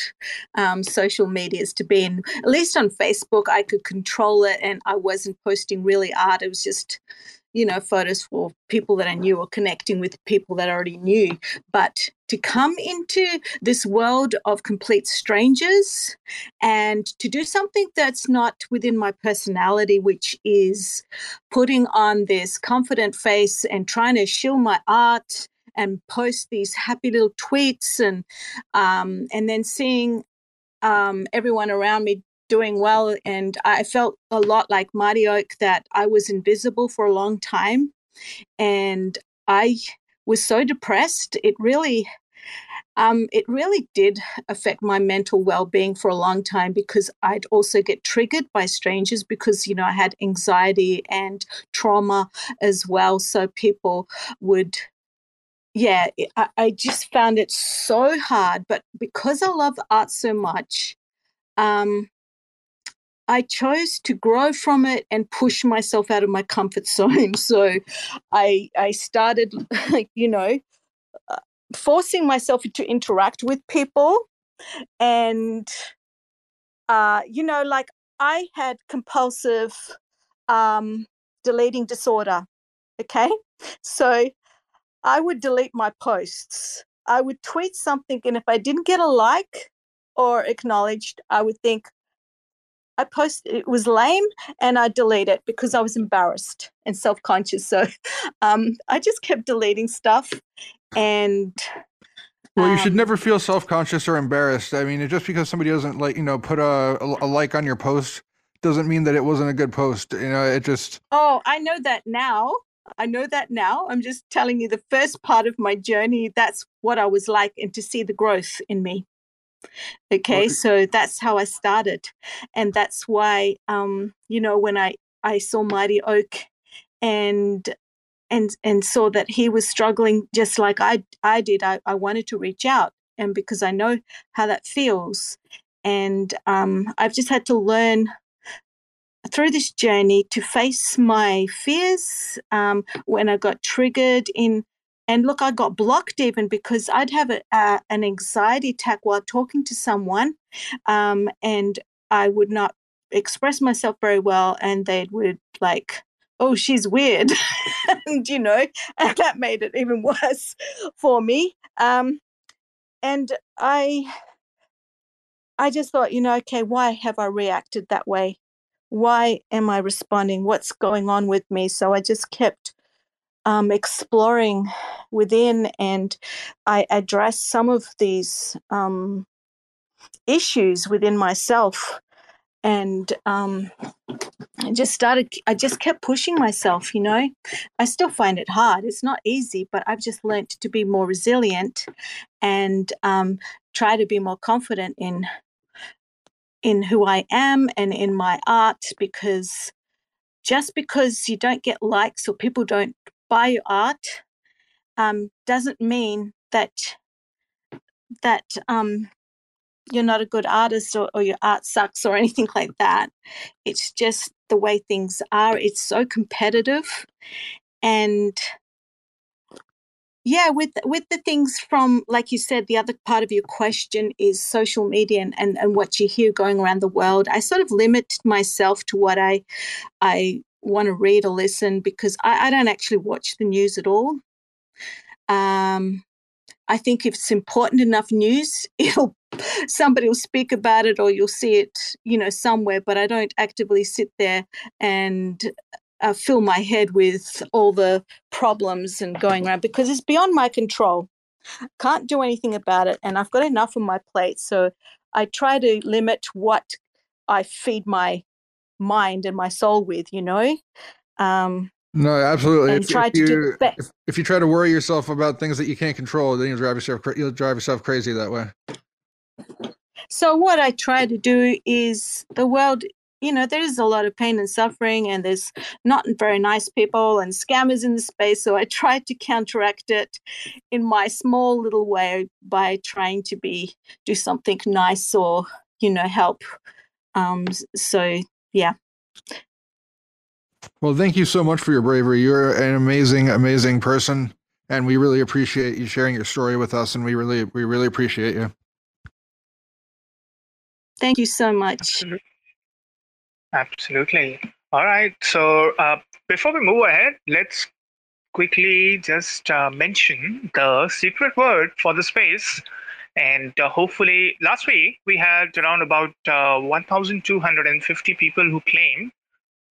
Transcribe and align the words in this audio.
um, 0.57 0.83
social 0.83 1.27
medias 1.27 1.71
to 1.73 1.83
be 1.83 2.03
in. 2.03 2.21
At 2.39 2.49
least 2.49 2.75
on 2.75 2.89
Facebook, 2.89 3.43
I 3.49 3.63
could 3.63 3.85
control 3.85 4.43
it 4.43 4.59
and 4.61 4.81
I 4.85 4.95
wasn't 4.95 5.37
posting 5.45 5.81
really 5.81 6.13
art. 6.13 6.41
It 6.41 6.49
was 6.49 6.61
just 6.61 6.99
you 7.53 7.65
know, 7.65 7.79
photos 7.79 8.23
for 8.23 8.51
people 8.69 8.95
that 8.97 9.07
I 9.07 9.15
knew 9.15 9.37
or 9.37 9.47
connecting 9.47 9.99
with 9.99 10.23
people 10.25 10.55
that 10.57 10.69
I 10.69 10.71
already 10.71 10.97
knew. 10.97 11.37
But 11.71 12.09
to 12.27 12.37
come 12.37 12.75
into 12.77 13.39
this 13.61 13.85
world 13.85 14.35
of 14.45 14.63
complete 14.63 15.07
strangers 15.07 16.15
and 16.61 17.05
to 17.19 17.29
do 17.29 17.43
something 17.43 17.87
that's 17.95 18.27
not 18.27 18.63
within 18.69 18.97
my 18.97 19.11
personality, 19.11 19.99
which 19.99 20.35
is 20.43 21.03
putting 21.51 21.87
on 21.87 22.25
this 22.25 22.57
confident 22.57 23.15
face 23.15 23.65
and 23.65 23.87
trying 23.87 24.15
to 24.15 24.25
shill 24.25 24.57
my 24.57 24.79
art 24.87 25.47
and 25.75 26.01
post 26.09 26.47
these 26.49 26.73
happy 26.73 27.11
little 27.11 27.31
tweets 27.31 27.99
and 27.99 28.25
um, 28.73 29.27
and 29.31 29.47
then 29.47 29.63
seeing 29.63 30.23
um, 30.81 31.25
everyone 31.33 31.71
around 31.71 32.03
me 32.03 32.23
doing 32.47 32.79
well. 32.79 33.15
And 33.25 33.57
I 33.65 33.83
felt 33.83 34.17
a 34.31 34.39
lot 34.39 34.69
like 34.69 34.89
Oak 34.93 35.55
that 35.59 35.85
I 35.93 36.05
was 36.05 36.29
invisible 36.29 36.89
for 36.89 37.05
a 37.05 37.13
long 37.13 37.39
time. 37.39 37.93
And 38.57 39.17
I 39.47 39.77
was 40.25 40.43
so 40.43 40.63
depressed. 40.63 41.37
It 41.43 41.55
really, 41.59 42.07
um, 42.97 43.27
it 43.31 43.45
really 43.47 43.87
did 43.93 44.19
affect 44.49 44.81
my 44.81 44.99
mental 44.99 45.41
well-being 45.41 45.95
for 45.95 46.09
a 46.09 46.15
long 46.15 46.43
time 46.43 46.73
because 46.73 47.09
I'd 47.23 47.45
also 47.51 47.81
get 47.81 48.03
triggered 48.03 48.45
by 48.53 48.65
strangers 48.65 49.23
because 49.23 49.67
you 49.67 49.75
know 49.75 49.85
I 49.85 49.91
had 49.91 50.15
anxiety 50.21 51.03
and 51.09 51.45
trauma 51.73 52.29
as 52.61 52.85
well. 52.87 53.19
So 53.19 53.47
people 53.47 54.07
would 54.41 54.77
yeah, 55.73 56.07
I, 56.35 56.49
I, 56.57 56.71
just 56.71 57.11
found 57.13 57.37
it 57.37 57.51
so 57.51 58.19
hard. 58.19 58.65
But 58.67 58.81
because 58.99 59.43
I 59.43 59.49
love 59.49 59.77
art 59.91 60.09
so 60.09 60.33
much, 60.33 60.97
um, 61.55 62.09
I 63.27 63.41
chose 63.41 63.99
to 63.99 64.13
grow 64.13 64.53
from 64.53 64.85
it 64.85 65.05
and 65.11 65.29
push 65.29 65.63
myself 65.63 66.09
out 66.09 66.23
of 66.23 66.29
my 66.29 66.43
comfort 66.43 66.87
zone. 66.97 67.35
So 67.35 67.73
I 68.31 68.69
I 68.77 68.91
started, 68.91 69.53
you 70.15 70.27
know, 70.27 70.59
uh, 71.29 71.35
forcing 71.75 72.25
myself 72.25 72.63
to 72.73 72.85
interact 72.85 73.43
with 73.43 73.65
people, 73.67 74.19
and 74.99 75.67
uh, 76.89 77.21
you 77.27 77.43
know, 77.43 77.63
like 77.63 77.89
I 78.19 78.47
had 78.55 78.77
compulsive 78.89 79.75
um, 80.47 81.05
deleting 81.43 81.85
disorder. 81.85 82.45
Okay, 82.99 83.29
so 83.81 84.29
I 85.03 85.19
would 85.19 85.39
delete 85.39 85.71
my 85.73 85.91
posts. 86.01 86.83
I 87.07 87.21
would 87.21 87.41
tweet 87.43 87.75
something, 87.75 88.21
and 88.25 88.37
if 88.37 88.43
I 88.47 88.57
didn't 88.57 88.85
get 88.85 88.99
a 88.99 89.07
like 89.07 89.71
or 90.15 90.43
acknowledged, 90.43 91.21
I 91.29 91.41
would 91.43 91.57
think, 91.59 91.87
I 92.97 93.03
posted 93.03 93.53
it 93.53 93.67
was 93.67 93.87
lame 93.87 94.23
and 94.61 94.79
I 94.79 94.87
delete 94.87 95.29
it 95.29 95.43
because 95.45 95.73
I 95.73 95.81
was 95.81 95.95
embarrassed 95.95 96.71
and 96.85 96.95
self 96.95 97.21
conscious. 97.21 97.65
So 97.65 97.85
um, 98.41 98.73
I 98.87 98.99
just 98.99 99.21
kept 99.21 99.45
deleting 99.45 99.87
stuff 99.87 100.33
and. 100.95 101.53
Well, 102.55 102.71
you 102.71 102.77
should 102.79 102.93
um, 102.93 102.97
never 102.97 103.17
feel 103.17 103.37
self 103.37 103.67
conscious 103.67 104.07
or 104.07 104.17
embarrassed. 104.17 104.73
I 104.73 104.83
mean, 104.83 105.07
just 105.07 105.27
because 105.27 105.47
somebody 105.47 105.69
doesn't 105.69 105.99
like, 105.99 106.17
you 106.17 106.23
know, 106.23 106.39
put 106.39 106.57
a, 106.57 106.97
a 106.99 107.27
like 107.27 107.53
on 107.53 107.63
your 107.63 107.75
post 107.75 108.23
doesn't 108.61 108.87
mean 108.87 109.03
that 109.03 109.13
it 109.13 109.23
wasn't 109.23 109.49
a 109.49 109.53
good 109.53 109.71
post. 109.71 110.13
You 110.13 110.29
know, 110.29 110.43
it 110.43 110.63
just. 110.63 110.99
Oh, 111.11 111.41
I 111.45 111.59
know 111.59 111.79
that 111.83 112.01
now. 112.07 112.51
I 112.97 113.05
know 113.05 113.27
that 113.27 113.51
now. 113.51 113.85
I'm 113.89 114.01
just 114.01 114.27
telling 114.31 114.59
you 114.59 114.67
the 114.67 114.81
first 114.89 115.21
part 115.21 115.45
of 115.45 115.59
my 115.59 115.75
journey. 115.75 116.31
That's 116.35 116.65
what 116.81 116.97
I 116.97 117.05
was 117.05 117.27
like, 117.27 117.53
and 117.57 117.71
to 117.75 117.81
see 117.81 118.01
the 118.01 118.13
growth 118.13 118.59
in 118.67 118.81
me. 118.81 119.05
Okay, 120.11 120.47
so 120.47 120.85
that's 120.85 121.19
how 121.19 121.37
I 121.37 121.43
started, 121.43 122.09
and 122.55 122.73
that's 122.73 123.07
why, 123.07 123.55
um, 123.67 124.13
you 124.29 124.39
know, 124.39 124.57
when 124.57 124.77
I 124.77 124.95
I 125.23 125.37
saw 125.39 125.63
Mighty 125.63 126.01
Oak, 126.01 126.35
and 127.01 127.67
and 128.29 128.51
and 128.63 128.83
saw 128.85 129.09
that 129.11 129.29
he 129.29 129.49
was 129.49 129.67
struggling 129.67 130.27
just 130.35 130.59
like 130.59 130.79
I 130.79 131.03
I 131.23 131.41
did, 131.41 131.63
I, 131.63 131.79
I 131.85 131.95
wanted 131.95 132.27
to 132.27 132.37
reach 132.37 132.65
out, 132.65 132.93
and 133.17 133.33
because 133.35 133.63
I 133.63 133.71
know 133.71 133.99
how 134.33 134.47
that 134.47 134.65
feels, 134.65 135.37
and 135.83 136.33
um, 136.45 136.87
I've 136.97 137.13
just 137.13 137.29
had 137.29 137.45
to 137.47 137.55
learn 137.57 138.07
through 139.31 139.51
this 139.51 139.71
journey 139.71 140.25
to 140.31 140.41
face 140.41 140.97
my 140.97 141.47
fears 141.49 142.39
um, 142.51 142.83
when 143.05 143.29
I 143.29 143.37
got 143.37 143.61
triggered 143.61 144.27
in 144.35 144.63
and 145.07 145.25
look, 145.25 145.41
I 145.41 145.51
got 145.51 145.75
blocked 145.77 146.19
even 146.19 146.47
because 146.47 146.89
I'd 146.93 147.11
have 147.11 147.29
a, 147.29 147.41
uh, 147.51 147.79
an 147.89 148.03
anxiety 148.03 148.69
attack 148.71 148.99
while 149.03 149.21
talking 149.21 149.63
to 149.65 149.75
someone, 149.75 150.35
um, 150.87 151.29
and 151.41 151.79
I 152.11 152.29
would 152.29 152.51
not 152.51 152.75
express 153.11 153.61
myself 153.61 153.97
very 154.01 154.19
well, 154.19 154.57
and 154.61 154.85
they 154.85 155.07
would 155.11 155.39
like, 155.61 156.03
"Oh, 156.39 156.55
she's 156.55 156.87
weird," 156.87 157.31
and 158.07 158.27
you 158.27 158.39
know, 158.39 158.65
and 158.99 159.17
that 159.17 159.37
made 159.39 159.63
it 159.63 159.71
even 159.75 160.03
worse 160.23 160.55
for 160.97 161.21
me. 161.21 161.55
Um, 161.79 162.19
and 163.03 163.31
I 163.59 164.05
I 165.57 165.69
just 165.69 165.91
thought, 165.91 166.13
you 166.13 166.21
know, 166.21 166.35
okay, 166.37 166.63
why 166.63 166.91
have 166.91 167.19
I 167.19 167.25
reacted 167.25 167.87
that 167.89 168.07
way? 168.07 168.37
Why 168.89 169.41
am 169.51 169.69
I 169.69 169.79
responding? 169.79 170.43
What's 170.43 170.71
going 170.71 171.09
on 171.09 171.27
with 171.27 171.49
me? 171.49 171.67
So 171.67 171.93
I 171.93 172.01
just 172.01 172.31
kept 172.31 172.73
um, 173.47 173.71
exploring 173.71 174.67
within 175.09 175.71
and 175.79 176.17
I 176.65 176.85
addressed 176.89 177.49
some 177.49 177.69
of 177.69 177.85
these 177.97 178.57
um, 178.69 179.25
issues 180.27 180.89
within 180.89 181.17
myself 181.17 182.01
and 182.61 183.11
um, 183.25 183.71
I 184.59 184.73
just 184.73 184.93
started, 184.93 185.33
I 185.47 185.53
just 185.53 185.79
kept 185.79 186.01
pushing 186.01 186.35
myself, 186.35 186.93
you 186.93 186.99
know. 186.99 187.29
I 187.79 187.85
still 187.85 188.09
find 188.09 188.37
it 188.37 188.49
hard. 188.49 188.83
It's 188.83 189.03
not 189.03 189.19
easy, 189.23 189.69
but 189.71 189.83
I've 189.87 190.01
just 190.01 190.25
learned 190.25 190.49
to 190.49 190.67
be 190.67 190.83
more 190.83 191.05
resilient 191.05 191.85
and 192.41 192.91
um, 193.03 193.39
try 193.73 193.95
to 193.95 194.05
be 194.05 194.19
more 194.19 194.37
confident 194.37 194.95
in 194.97 195.25
in 196.63 196.83
who 196.83 197.05
I 197.05 197.23
am 197.31 197.69
and 197.77 197.93
in 197.93 198.13
my 198.13 198.39
art 198.47 198.83
because 198.97 199.71
just 200.43 200.75
because 200.75 201.29
you 201.29 201.37
don't 201.37 201.63
get 201.63 201.81
likes 201.81 202.27
or 202.27 202.33
people 202.33 202.65
don't 202.65 202.95
buy 203.29 203.47
your 203.47 203.63
art 203.65 204.23
um, 204.97 205.29
doesn't 205.45 205.79
mean 205.79 206.33
that 206.51 206.71
that 208.23 208.45
um, 208.67 209.09
you're 209.91 210.03
not 210.03 210.21
a 210.21 210.25
good 210.25 210.45
artist 210.45 210.95
or, 210.95 211.09
or 211.13 211.21
your 211.21 211.37
art 211.41 211.65
sucks 211.65 212.05
or 212.05 212.15
anything 212.17 212.47
like 212.55 212.71
that. 212.79 213.09
It's 213.65 213.91
just 213.91 214.31
the 214.49 214.57
way 214.57 214.79
things 214.79 215.21
are. 215.31 215.57
It's 215.57 215.81
so 215.81 216.05
competitive. 216.05 217.05
And 217.81 218.37
yeah, 220.23 220.49
with 220.49 220.71
with 220.83 221.03
the 221.09 221.19
things 221.19 221.57
from 221.69 222.03
like 222.07 222.33
you 222.33 222.37
said, 222.37 222.67
the 222.67 222.77
other 222.77 222.93
part 223.05 223.23
of 223.23 223.31
your 223.31 223.43
question 223.43 224.11
is 224.17 224.45
social 224.45 224.89
media 224.89 225.21
and, 225.21 225.33
and, 225.37 225.57
and 225.57 225.73
what 225.75 225.99
you 226.01 226.07
hear 226.07 226.33
going 226.33 226.59
around 226.59 226.81
the 226.81 226.87
world. 226.89 227.27
I 227.31 227.39
sort 227.39 227.61
of 227.61 227.71
limit 227.71 228.15
myself 228.25 228.83
to 228.87 228.97
what 228.97 229.17
I 229.17 229.45
I 230.01 230.41
want 230.61 230.87
to 230.87 230.93
read 230.93 231.25
or 231.25 231.31
listen 231.31 231.79
because 231.79 232.17
I, 232.23 232.47
I 232.47 232.49
don't 232.49 232.67
actually 232.67 232.97
watch 232.97 233.35
the 233.37 233.45
news 233.45 233.77
at 233.77 233.87
all. 233.87 234.19
Um, 235.29 236.03
I 236.67 236.77
think 236.77 237.05
if 237.05 237.13
it's 237.15 237.31
important 237.31 237.81
enough 237.81 238.11
news, 238.11 238.65
it'll 238.77 239.15
somebody 239.67 240.07
will 240.07 240.15
speak 240.15 240.51
about 240.51 240.85
it 240.85 240.99
or 240.99 241.11
you'll 241.11 241.27
see 241.27 241.55
it, 241.55 241.77
you 242.03 242.17
know, 242.17 242.29
somewhere. 242.29 242.81
But 242.81 242.97
I 242.97 243.07
don't 243.07 243.33
actively 243.37 243.83
sit 243.83 244.09
there 244.17 244.45
and 244.79 245.41
uh, 246.01 246.13
fill 246.13 246.41
my 246.41 246.59
head 246.59 246.91
with 246.91 247.43
all 247.51 247.73
the 247.73 248.03
problems 248.31 249.01
and 249.01 249.19
going 249.19 249.47
around 249.47 249.61
because 249.61 249.89
it's 249.89 250.01
beyond 250.01 250.33
my 250.33 250.49
control. 250.49 251.09
Can't 251.79 252.07
do 252.07 252.21
anything 252.21 252.53
about 252.53 252.87
it, 252.87 252.99
and 253.03 253.17
I've 253.17 253.31
got 253.31 253.45
enough 253.45 253.77
on 253.77 253.83
my 253.83 253.99
plate. 254.11 254.39
So 254.39 254.71
I 255.13 255.25
try 255.25 255.59
to 255.59 255.81
limit 255.85 256.27
what 256.33 256.73
I 257.27 257.43
feed 257.43 257.85
my 257.85 258.23
mind 258.79 259.25
and 259.25 259.35
my 259.35 259.49
soul 259.49 259.83
with. 259.83 260.11
You 260.11 260.21
know. 260.21 260.57
Um, 261.17 261.71
no, 261.93 262.11
absolutely. 262.11 262.73
If, 262.73 262.95
if, 262.95 263.15
you, 263.15 263.57
if, 263.59 263.91
if, 264.05 264.17
you 264.17 264.23
try 264.23 264.37
to 264.37 264.45
worry 264.45 264.69
yourself 264.69 265.09
about 265.09 265.39
things 265.39 265.57
that 265.57 265.65
you 265.65 265.75
can't 265.75 265.95
control, 265.95 266.37
then 266.37 266.49
you'll 266.49 266.57
drive 266.57 266.75
yourself 266.75 267.01
you'll 267.15 267.31
drive 267.31 267.57
yourself 267.57 267.81
crazy 267.81 268.13
that 268.13 268.31
way. 268.31 268.51
So 270.09 270.35
what 270.35 270.59
I 270.59 270.71
try 270.71 271.05
to 271.05 271.17
do 271.17 271.57
is 271.65 272.25
the 272.35 272.45
world, 272.45 272.83
you 273.19 273.31
know, 273.31 273.45
there 273.45 273.61
is 273.61 273.79
a 273.79 273.85
lot 273.85 274.05
of 274.05 274.15
pain 274.15 274.37
and 274.37 274.49
suffering, 274.49 275.09
and 275.09 275.25
there's 275.25 275.51
not 275.83 276.05
very 276.19 276.39
nice 276.39 276.69
people 276.69 277.19
and 277.19 277.33
scammers 277.33 277.83
in 277.83 277.95
the 277.95 278.01
space. 278.01 278.43
So 278.43 278.55
I 278.55 278.65
try 278.65 278.99
to 278.99 279.15
counteract 279.15 279.89
it 279.89 280.19
in 280.71 280.83
my 280.85 281.07
small 281.07 281.59
little 281.59 281.87
way 281.87 282.29
by 282.47 282.79
trying 282.85 283.23
to 283.23 283.35
be 283.35 283.73
do 284.05 284.13
something 284.13 284.59
nice 284.65 285.15
or 285.15 285.45
you 285.79 285.89
know 285.89 286.07
help. 286.07 286.43
Um, 287.15 287.45
so 287.75 288.21
yeah, 288.53 288.73
well, 290.81 290.95
thank 290.95 291.17
you 291.17 291.25
so 291.25 291.43
much 291.43 291.59
for 291.59 291.71
your 291.71 291.81
bravery. 291.81 292.21
You're 292.21 292.53
an 292.55 292.75
amazing, 292.75 293.29
amazing 293.29 293.81
person, 293.81 294.33
and 294.69 294.85
we 294.85 294.97
really 294.97 295.21
appreciate 295.21 295.77
you 295.77 295.87
sharing 295.87 296.15
your 296.15 296.25
story 296.25 296.57
with 296.57 296.73
us. 296.73 296.95
And 296.95 297.03
we 297.03 297.15
really, 297.15 297.45
we 297.45 297.65
really 297.65 297.87
appreciate 297.87 298.35
you. 298.35 298.53
Thank 300.99 301.17
you 301.17 301.25
so 301.25 301.53
much. 301.53 301.79
Absolutely. 301.81 302.21
Absolutely. 303.53 304.39
All 304.71 304.85
right. 304.85 305.15
So 305.23 305.71
uh, 305.79 305.97
before 306.27 306.53
we 306.53 306.59
move 306.59 306.85
ahead, 306.85 307.13
let's 307.27 307.67
quickly 308.33 308.99
just 308.99 309.49
uh, 309.49 309.69
mention 309.71 310.51
the 310.53 310.89
secret 310.89 311.35
word 311.37 311.71
for 311.81 311.93
the 311.93 312.03
space. 312.03 312.61
And 313.17 313.59
uh, 313.59 313.69
hopefully, 313.69 314.37
last 314.41 314.67
week 314.67 314.99
we 315.05 315.17
had 315.17 315.57
around 315.57 315.81
about 315.81 316.13
uh, 316.27 316.59
1,250 316.61 318.13
people 318.13 318.43
who 318.49 318.61
claimed 318.61 319.11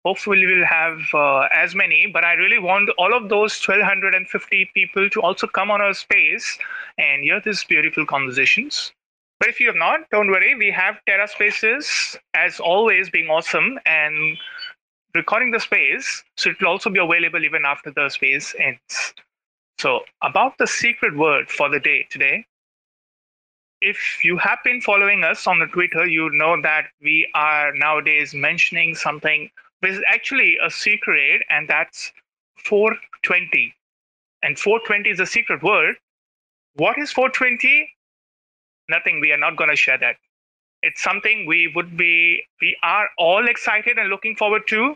hopefully 0.06 0.46
we'll 0.46 0.66
have 0.66 1.00
uh, 1.14 1.48
as 1.54 1.76
many. 1.76 2.08
But 2.12 2.24
i 2.24 2.34
really 2.34 2.60
want 2.60 2.90
all 2.98 3.14
of 3.14 3.30
those 3.30 3.60
1250 3.66 4.72
people 4.74 5.10
to 5.10 5.22
also 5.22 5.48
come 5.48 5.72
on 5.72 5.82
our 5.82 5.94
space 5.94 6.58
and 6.98 7.24
hear 7.24 7.42
these 7.42 7.64
beautiful 7.64 8.06
conversations. 8.06 8.94
But 9.40 9.50
if 9.50 9.60
you 9.60 9.68
have 9.68 9.76
not 9.76 10.02
don't 10.12 10.30
worry. 10.30 10.56
We 10.56 10.72
have 10.72 10.96
terra 11.08 11.28
spaces 11.28 12.18
as 12.34 12.60
always 12.60 13.10
being 13.10 13.30
awesome 13.30 13.80
and 13.86 14.38
recording 15.16 15.52
the 15.52 15.60
space 15.60 16.24
so 16.38 16.52
it 16.52 16.62
will 16.62 16.70
also 16.70 16.90
be 16.90 17.00
available 17.00 17.44
even 17.44 17.64
after 17.66 17.92
the 17.92 18.10
space 18.10 18.56
ends. 18.60 19.14
So 19.80 20.02
about 20.22 20.58
the 20.60 20.68
secret 20.68 21.18
word 21.18 21.50
for 21.50 21.70
the 21.70 21.80
day 21.80 22.08
today 22.12 22.46
if 23.82 24.24
you 24.24 24.38
have 24.38 24.60
been 24.64 24.80
following 24.80 25.24
us 25.24 25.48
on 25.48 25.60
the 25.60 25.66
Twitter, 25.66 26.06
you 26.06 26.30
know 26.32 26.62
that 26.62 26.86
we 27.02 27.28
are 27.34 27.74
nowadays 27.74 28.34
mentioning 28.34 28.96
something 28.96 29.50
which 29.80 29.94
is 29.94 30.02
actually 30.08 30.58
a 30.64 30.70
secret, 30.70 31.42
and 31.50 31.68
that's 31.68 32.14
420. 32.66 33.74
And 34.44 34.58
420 34.58 35.10
is 35.10 35.20
a 35.20 35.26
secret 35.26 35.64
word. 35.64 35.96
What 36.76 36.98
is 37.00 37.12
420? 37.12 37.90
Nothing. 38.90 39.20
We 39.20 39.32
are 39.32 39.38
not 39.38 39.58
going 39.58 39.72
to 39.72 39.76
share 39.76 39.98
that. 39.98 40.16
It's 40.84 41.02
something 41.02 41.46
we 41.46 41.72
would 41.76 41.98
be, 41.98 42.44
we 42.62 42.78
are 42.84 43.10
all 43.18 43.48
excited 43.48 43.98
and 43.98 44.10
looking 44.10 44.36
forward 44.36 44.64
to. 44.68 44.96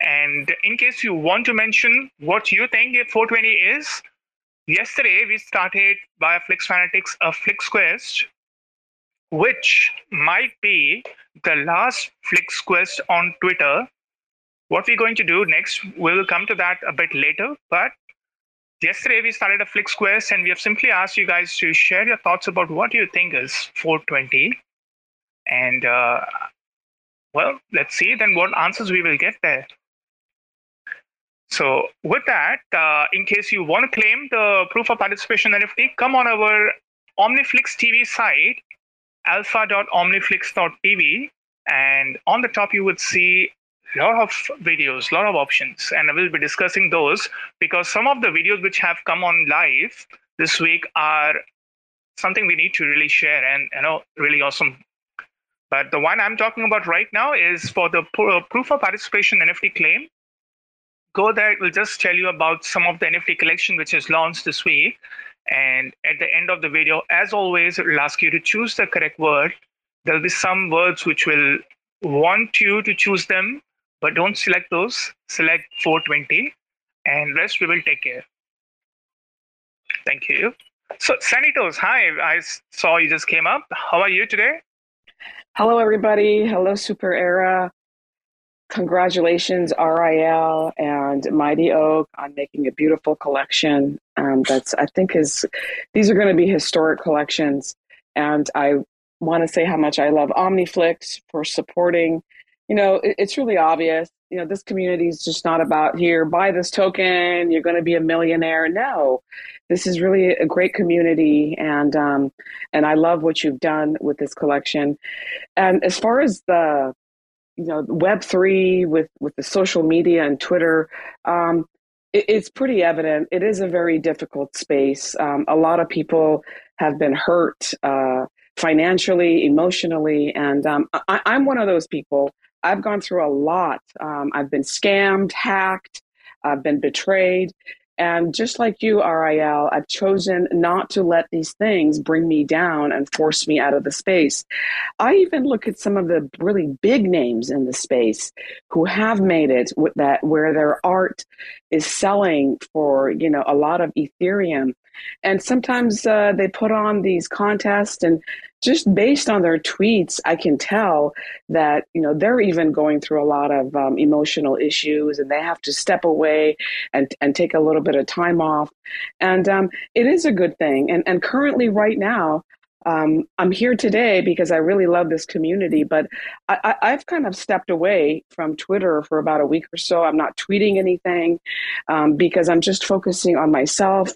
And 0.00 0.54
in 0.62 0.76
case 0.76 1.02
you 1.02 1.14
want 1.14 1.46
to 1.46 1.54
mention 1.54 2.10
what 2.20 2.52
you 2.52 2.68
think 2.68 2.96
420 3.10 3.48
is, 3.48 4.02
yesterday 4.66 5.24
we 5.26 5.38
started 5.38 5.96
by 6.20 6.38
Flix 6.46 6.66
Fanatics 6.66 7.16
a 7.20 7.32
Flix 7.32 7.68
Quest, 7.68 8.26
which 9.30 9.92
might 10.10 10.52
be 10.62 11.04
the 11.44 11.56
last 11.66 12.10
Flix 12.22 12.60
Quest 12.60 13.00
on 13.08 13.34
Twitter 13.40 13.88
what 14.68 14.86
we're 14.88 14.96
going 14.96 15.14
to 15.16 15.24
do 15.24 15.46
next, 15.46 15.80
we'll 15.96 16.26
come 16.26 16.46
to 16.46 16.54
that 16.56 16.78
a 16.86 16.92
bit 16.92 17.14
later. 17.14 17.54
But 17.70 17.92
yesterday 18.82 19.20
we 19.22 19.30
started 19.32 19.60
a 19.60 19.66
Flix 19.66 19.94
Quest 19.94 20.32
and 20.32 20.42
we 20.42 20.48
have 20.48 20.58
simply 20.58 20.90
asked 20.90 21.16
you 21.16 21.26
guys 21.26 21.56
to 21.58 21.72
share 21.72 22.06
your 22.06 22.18
thoughts 22.18 22.48
about 22.48 22.70
what 22.70 22.92
you 22.92 23.06
think 23.12 23.34
is 23.34 23.70
420. 23.76 24.58
And 25.46 25.84
uh, 25.84 26.20
well, 27.32 27.58
let's 27.72 27.94
see 27.94 28.14
then 28.14 28.34
what 28.34 28.56
answers 28.58 28.90
we 28.90 29.02
will 29.02 29.16
get 29.16 29.34
there. 29.42 29.66
So 31.50 31.84
with 32.02 32.22
that, 32.26 32.58
uh, 32.76 33.06
in 33.12 33.24
case 33.24 33.52
you 33.52 33.64
want 33.64 33.90
to 33.90 34.00
claim 34.00 34.28
the 34.30 34.64
proof 34.70 34.90
of 34.90 34.98
participation 34.98 35.52
NFT, 35.52 35.96
come 35.96 36.14
on 36.14 36.26
our 36.26 36.72
OmniFlix 37.18 37.76
TV 37.78 38.06
site, 38.06 38.62
alpha.omniflix.tv, 39.26 41.30
and 41.68 42.18
on 42.26 42.42
the 42.42 42.48
top 42.48 42.74
you 42.74 42.84
would 42.84 43.00
see 43.00 43.50
a 43.98 44.02
lot 44.02 44.20
of 44.20 44.30
videos, 44.62 45.10
a 45.10 45.14
lot 45.14 45.26
of 45.26 45.34
options, 45.34 45.92
and 45.96 46.10
I 46.10 46.12
will 46.12 46.30
be 46.30 46.38
discussing 46.38 46.90
those 46.90 47.28
because 47.60 47.88
some 47.88 48.06
of 48.06 48.20
the 48.20 48.28
videos 48.28 48.62
which 48.62 48.78
have 48.78 48.98
come 49.06 49.24
on 49.24 49.46
live 49.48 50.06
this 50.38 50.60
week 50.60 50.84
are 50.96 51.34
something 52.18 52.46
we 52.46 52.56
need 52.56 52.74
to 52.74 52.84
really 52.84 53.08
share 53.08 53.44
and 53.44 53.68
you 53.74 53.82
know 53.82 54.02
really 54.16 54.42
awesome. 54.42 54.76
But 55.70 55.90
the 55.90 55.98
one 55.98 56.20
I'm 56.20 56.36
talking 56.36 56.64
about 56.64 56.86
right 56.86 57.08
now 57.12 57.32
is 57.32 57.70
for 57.70 57.88
the 57.88 58.02
proof 58.50 58.70
of 58.70 58.80
participation 58.80 59.40
NFT 59.40 59.74
claim. 59.74 60.08
Go 61.16 61.32
there; 61.32 61.52
it 61.52 61.60
will 61.60 61.70
just 61.70 62.00
tell 62.00 62.14
you 62.14 62.28
about 62.28 62.64
some 62.64 62.86
of 62.86 62.98
the 62.98 63.06
NFT 63.06 63.38
collection 63.38 63.76
which 63.76 63.94
is 63.94 64.10
launched 64.10 64.44
this 64.44 64.64
week. 64.64 64.98
And 65.50 65.94
at 66.04 66.18
the 66.18 66.26
end 66.32 66.50
of 66.50 66.60
the 66.60 66.68
video, 66.68 67.02
as 67.10 67.32
always, 67.32 67.78
it 67.78 67.86
will 67.86 68.00
ask 68.00 68.20
you 68.20 68.30
to 68.30 68.38
choose 68.38 68.76
the 68.76 68.86
correct 68.86 69.18
word. 69.18 69.54
There'll 70.04 70.22
be 70.22 70.28
some 70.28 70.68
words 70.70 71.06
which 71.06 71.26
will 71.26 71.58
want 72.02 72.60
you 72.60 72.82
to 72.82 72.94
choose 72.94 73.26
them 73.26 73.62
but 74.00 74.14
don't 74.14 74.36
select 74.36 74.70
those. 74.70 75.12
Select 75.28 75.64
420 75.82 76.52
and 77.06 77.34
rest 77.34 77.60
we 77.60 77.66
will 77.66 77.82
take 77.82 78.02
care. 78.02 78.24
Thank 80.04 80.28
you. 80.28 80.52
So, 80.98 81.16
Sandy 81.20 81.52
Toes, 81.52 81.76
hi. 81.76 82.10
I 82.22 82.40
saw 82.70 82.98
you 82.98 83.08
just 83.08 83.26
came 83.26 83.46
up. 83.46 83.66
How 83.72 84.00
are 84.00 84.08
you 84.08 84.26
today? 84.26 84.60
Hello, 85.56 85.78
everybody. 85.78 86.46
Hello, 86.46 86.74
Super 86.74 87.12
Era. 87.12 87.72
Congratulations, 88.68 89.72
RIL 89.78 90.72
and 90.76 91.24
Mighty 91.30 91.70
Oak, 91.70 92.08
on 92.18 92.34
making 92.34 92.66
a 92.66 92.72
beautiful 92.72 93.14
collection. 93.14 94.00
Um, 94.16 94.42
that's 94.42 94.74
I 94.74 94.86
think 94.86 95.14
is 95.14 95.44
these 95.94 96.10
are 96.10 96.14
going 96.14 96.28
to 96.28 96.34
be 96.34 96.48
historic 96.48 97.00
collections, 97.00 97.76
and 98.16 98.50
I 98.56 98.74
want 99.20 99.46
to 99.46 99.48
say 99.48 99.64
how 99.64 99.76
much 99.76 99.98
I 99.98 100.10
love 100.10 100.30
OmniFlix 100.30 101.20
for 101.30 101.44
supporting. 101.44 102.22
You 102.68 102.74
know, 102.74 102.96
it, 102.96 103.14
it's 103.18 103.38
really 103.38 103.56
obvious. 103.56 104.10
You 104.30 104.38
know, 104.38 104.44
this 104.44 104.64
community 104.64 105.06
is 105.06 105.24
just 105.24 105.44
not 105.44 105.60
about 105.60 105.96
here, 105.96 106.24
buy 106.24 106.50
this 106.50 106.68
token, 106.68 107.52
you're 107.52 107.62
going 107.62 107.76
to 107.76 107.82
be 107.82 107.94
a 107.94 108.00
millionaire. 108.00 108.68
No, 108.68 109.22
this 109.68 109.86
is 109.86 110.00
really 110.00 110.30
a 110.30 110.46
great 110.46 110.74
community, 110.74 111.54
and 111.56 111.94
um, 111.94 112.32
and 112.72 112.84
I 112.84 112.94
love 112.94 113.22
what 113.22 113.44
you've 113.44 113.60
done 113.60 113.96
with 114.00 114.18
this 114.18 114.34
collection. 114.34 114.98
And 115.56 115.84
as 115.84 115.98
far 116.00 116.20
as 116.20 116.42
the 116.48 116.94
you 117.56 117.64
know 117.64 117.84
Web 117.88 118.22
three 118.22 118.86
with 118.86 119.08
with 119.20 119.34
the 119.36 119.42
social 119.42 119.82
media 119.82 120.24
and 120.24 120.40
Twitter, 120.40 120.88
um, 121.24 121.64
it, 122.12 122.26
it's 122.28 122.50
pretty 122.50 122.82
evident. 122.82 123.28
It 123.32 123.42
is 123.42 123.60
a 123.60 123.68
very 123.68 123.98
difficult 123.98 124.56
space. 124.56 125.16
Um, 125.18 125.44
a 125.48 125.56
lot 125.56 125.80
of 125.80 125.88
people 125.88 126.44
have 126.76 126.98
been 126.98 127.14
hurt 127.14 127.72
uh, 127.82 128.26
financially, 128.56 129.46
emotionally, 129.46 130.34
and 130.34 130.66
um, 130.66 130.86
I, 131.08 131.20
I'm 131.26 131.44
one 131.44 131.58
of 131.58 131.66
those 131.66 131.86
people. 131.86 132.30
I've 132.62 132.82
gone 132.82 133.00
through 133.00 133.26
a 133.26 133.32
lot. 133.32 133.80
Um, 134.00 134.30
I've 134.34 134.50
been 134.50 134.62
scammed, 134.62 135.32
hacked, 135.32 136.02
I've 136.42 136.62
been 136.62 136.80
betrayed. 136.80 137.52
And 137.98 138.34
just 138.34 138.58
like 138.58 138.82
you, 138.82 139.02
RIL, 139.02 139.68
I've 139.72 139.88
chosen 139.88 140.48
not 140.52 140.90
to 140.90 141.02
let 141.02 141.26
these 141.30 141.52
things 141.54 141.98
bring 141.98 142.28
me 142.28 142.44
down 142.44 142.92
and 142.92 143.08
force 143.14 143.48
me 143.48 143.58
out 143.58 143.74
of 143.74 143.84
the 143.84 143.92
space. 143.92 144.44
I 144.98 145.14
even 145.14 145.44
look 145.44 145.66
at 145.66 145.78
some 145.78 145.96
of 145.96 146.08
the 146.08 146.28
really 146.38 146.76
big 146.82 147.08
names 147.08 147.50
in 147.50 147.64
the 147.64 147.72
space 147.72 148.32
who 148.70 148.84
have 148.84 149.20
made 149.20 149.50
it 149.50 149.72
with 149.76 149.94
that 149.96 150.22
where 150.22 150.52
their 150.52 150.84
art 150.84 151.24
is 151.70 151.86
selling 151.86 152.58
for, 152.72 153.10
you 153.10 153.30
know, 153.30 153.44
a 153.46 153.54
lot 153.54 153.80
of 153.80 153.92
Ethereum. 153.94 154.74
And 155.22 155.42
sometimes 155.42 156.06
uh, 156.06 156.32
they 156.36 156.48
put 156.48 156.72
on 156.72 157.02
these 157.02 157.28
contests 157.28 158.02
and 158.02 158.22
just 158.62 158.92
based 158.94 159.28
on 159.28 159.42
their 159.42 159.58
tweets, 159.58 160.18
I 160.24 160.34
can 160.34 160.58
tell 160.58 161.12
that 161.48 161.84
you 161.94 162.00
know 162.00 162.14
they're 162.14 162.40
even 162.40 162.72
going 162.72 163.00
through 163.00 163.22
a 163.22 163.26
lot 163.26 163.50
of 163.50 163.74
um, 163.76 163.98
emotional 163.98 164.56
issues, 164.56 165.18
and 165.18 165.30
they 165.30 165.40
have 165.40 165.60
to 165.62 165.72
step 165.72 166.04
away 166.04 166.56
and 166.92 167.14
and 167.20 167.34
take 167.34 167.54
a 167.54 167.60
little 167.60 167.82
bit 167.82 167.94
of 167.94 168.06
time 168.06 168.40
off. 168.40 168.70
And 169.20 169.48
um, 169.48 169.70
it 169.94 170.06
is 170.06 170.24
a 170.24 170.32
good 170.32 170.56
thing. 170.58 170.90
And 170.90 171.02
and 171.06 171.22
currently, 171.22 171.68
right 171.68 171.98
now, 171.98 172.42
um, 172.86 173.24
I'm 173.36 173.50
here 173.50 173.74
today 173.74 174.20
because 174.20 174.52
I 174.52 174.56
really 174.56 174.86
love 174.86 175.10
this 175.10 175.26
community, 175.26 175.82
but 175.82 176.06
I, 176.48 176.76
have 176.82 177.04
kind 177.06 177.26
of 177.26 177.34
stepped 177.34 177.68
away 177.68 178.22
from 178.30 178.54
Twitter 178.56 179.02
for 179.02 179.18
about 179.18 179.40
a 179.40 179.46
week 179.46 179.64
or 179.72 179.76
so. 179.76 180.04
I'm 180.04 180.16
not 180.16 180.36
tweeting 180.36 180.78
anything 180.78 181.40
um, 181.88 182.14
because 182.14 182.48
I'm 182.48 182.60
just 182.60 182.84
focusing 182.84 183.36
on 183.36 183.50
myself 183.50 184.12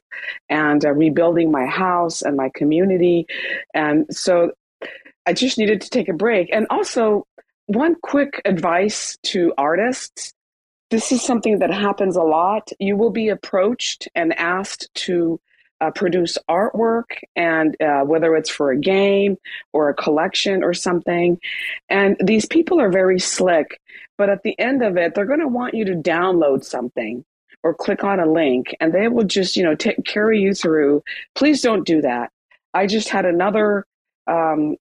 and 0.48 0.84
uh, 0.84 0.92
rebuilding 0.92 1.50
my 1.50 1.66
house 1.66 2.22
and 2.22 2.36
my 2.36 2.48
community. 2.54 3.26
And 3.74 4.06
so 4.14 4.52
I 5.26 5.32
just 5.32 5.58
needed 5.58 5.80
to 5.80 5.90
take 5.90 6.08
a 6.08 6.14
break. 6.14 6.48
And 6.52 6.66
also, 6.70 7.26
one 7.66 7.96
quick 8.02 8.40
advice 8.44 9.18
to 9.24 9.52
artists 9.58 10.32
this 10.90 11.12
is 11.12 11.22
something 11.22 11.60
that 11.60 11.72
happens 11.72 12.16
a 12.16 12.22
lot. 12.22 12.70
You 12.80 12.96
will 12.96 13.10
be 13.10 13.28
approached 13.28 14.08
and 14.16 14.36
asked 14.36 14.88
to 15.06 15.40
uh, 15.80 15.90
produce 15.90 16.36
artwork 16.48 17.18
and 17.36 17.76
uh, 17.80 18.02
whether 18.02 18.34
it's 18.36 18.50
for 18.50 18.70
a 18.70 18.78
game 18.78 19.36
or 19.72 19.88
a 19.88 19.94
collection 19.94 20.62
or 20.62 20.74
something. 20.74 21.38
And 21.88 22.16
these 22.22 22.46
people 22.46 22.80
are 22.80 22.90
very 22.90 23.18
slick, 23.18 23.80
but 24.18 24.28
at 24.28 24.42
the 24.42 24.58
end 24.58 24.82
of 24.82 24.96
it, 24.96 25.14
they're 25.14 25.24
going 25.26 25.40
to 25.40 25.48
want 25.48 25.74
you 25.74 25.84
to 25.86 25.94
download 25.94 26.64
something 26.64 27.24
or 27.62 27.74
click 27.74 28.04
on 28.04 28.20
a 28.20 28.30
link 28.30 28.74
and 28.80 28.92
they 28.92 29.08
will 29.08 29.24
just, 29.24 29.56
you 29.56 29.62
know, 29.62 29.74
t- 29.74 29.94
carry 30.04 30.40
you 30.40 30.54
through. 30.54 31.02
Please 31.34 31.62
don't 31.62 31.86
do 31.86 32.02
that. 32.02 32.30
I 32.72 32.86
just 32.86 33.08
had 33.08 33.26
another 33.26 33.84
um, 34.26 34.76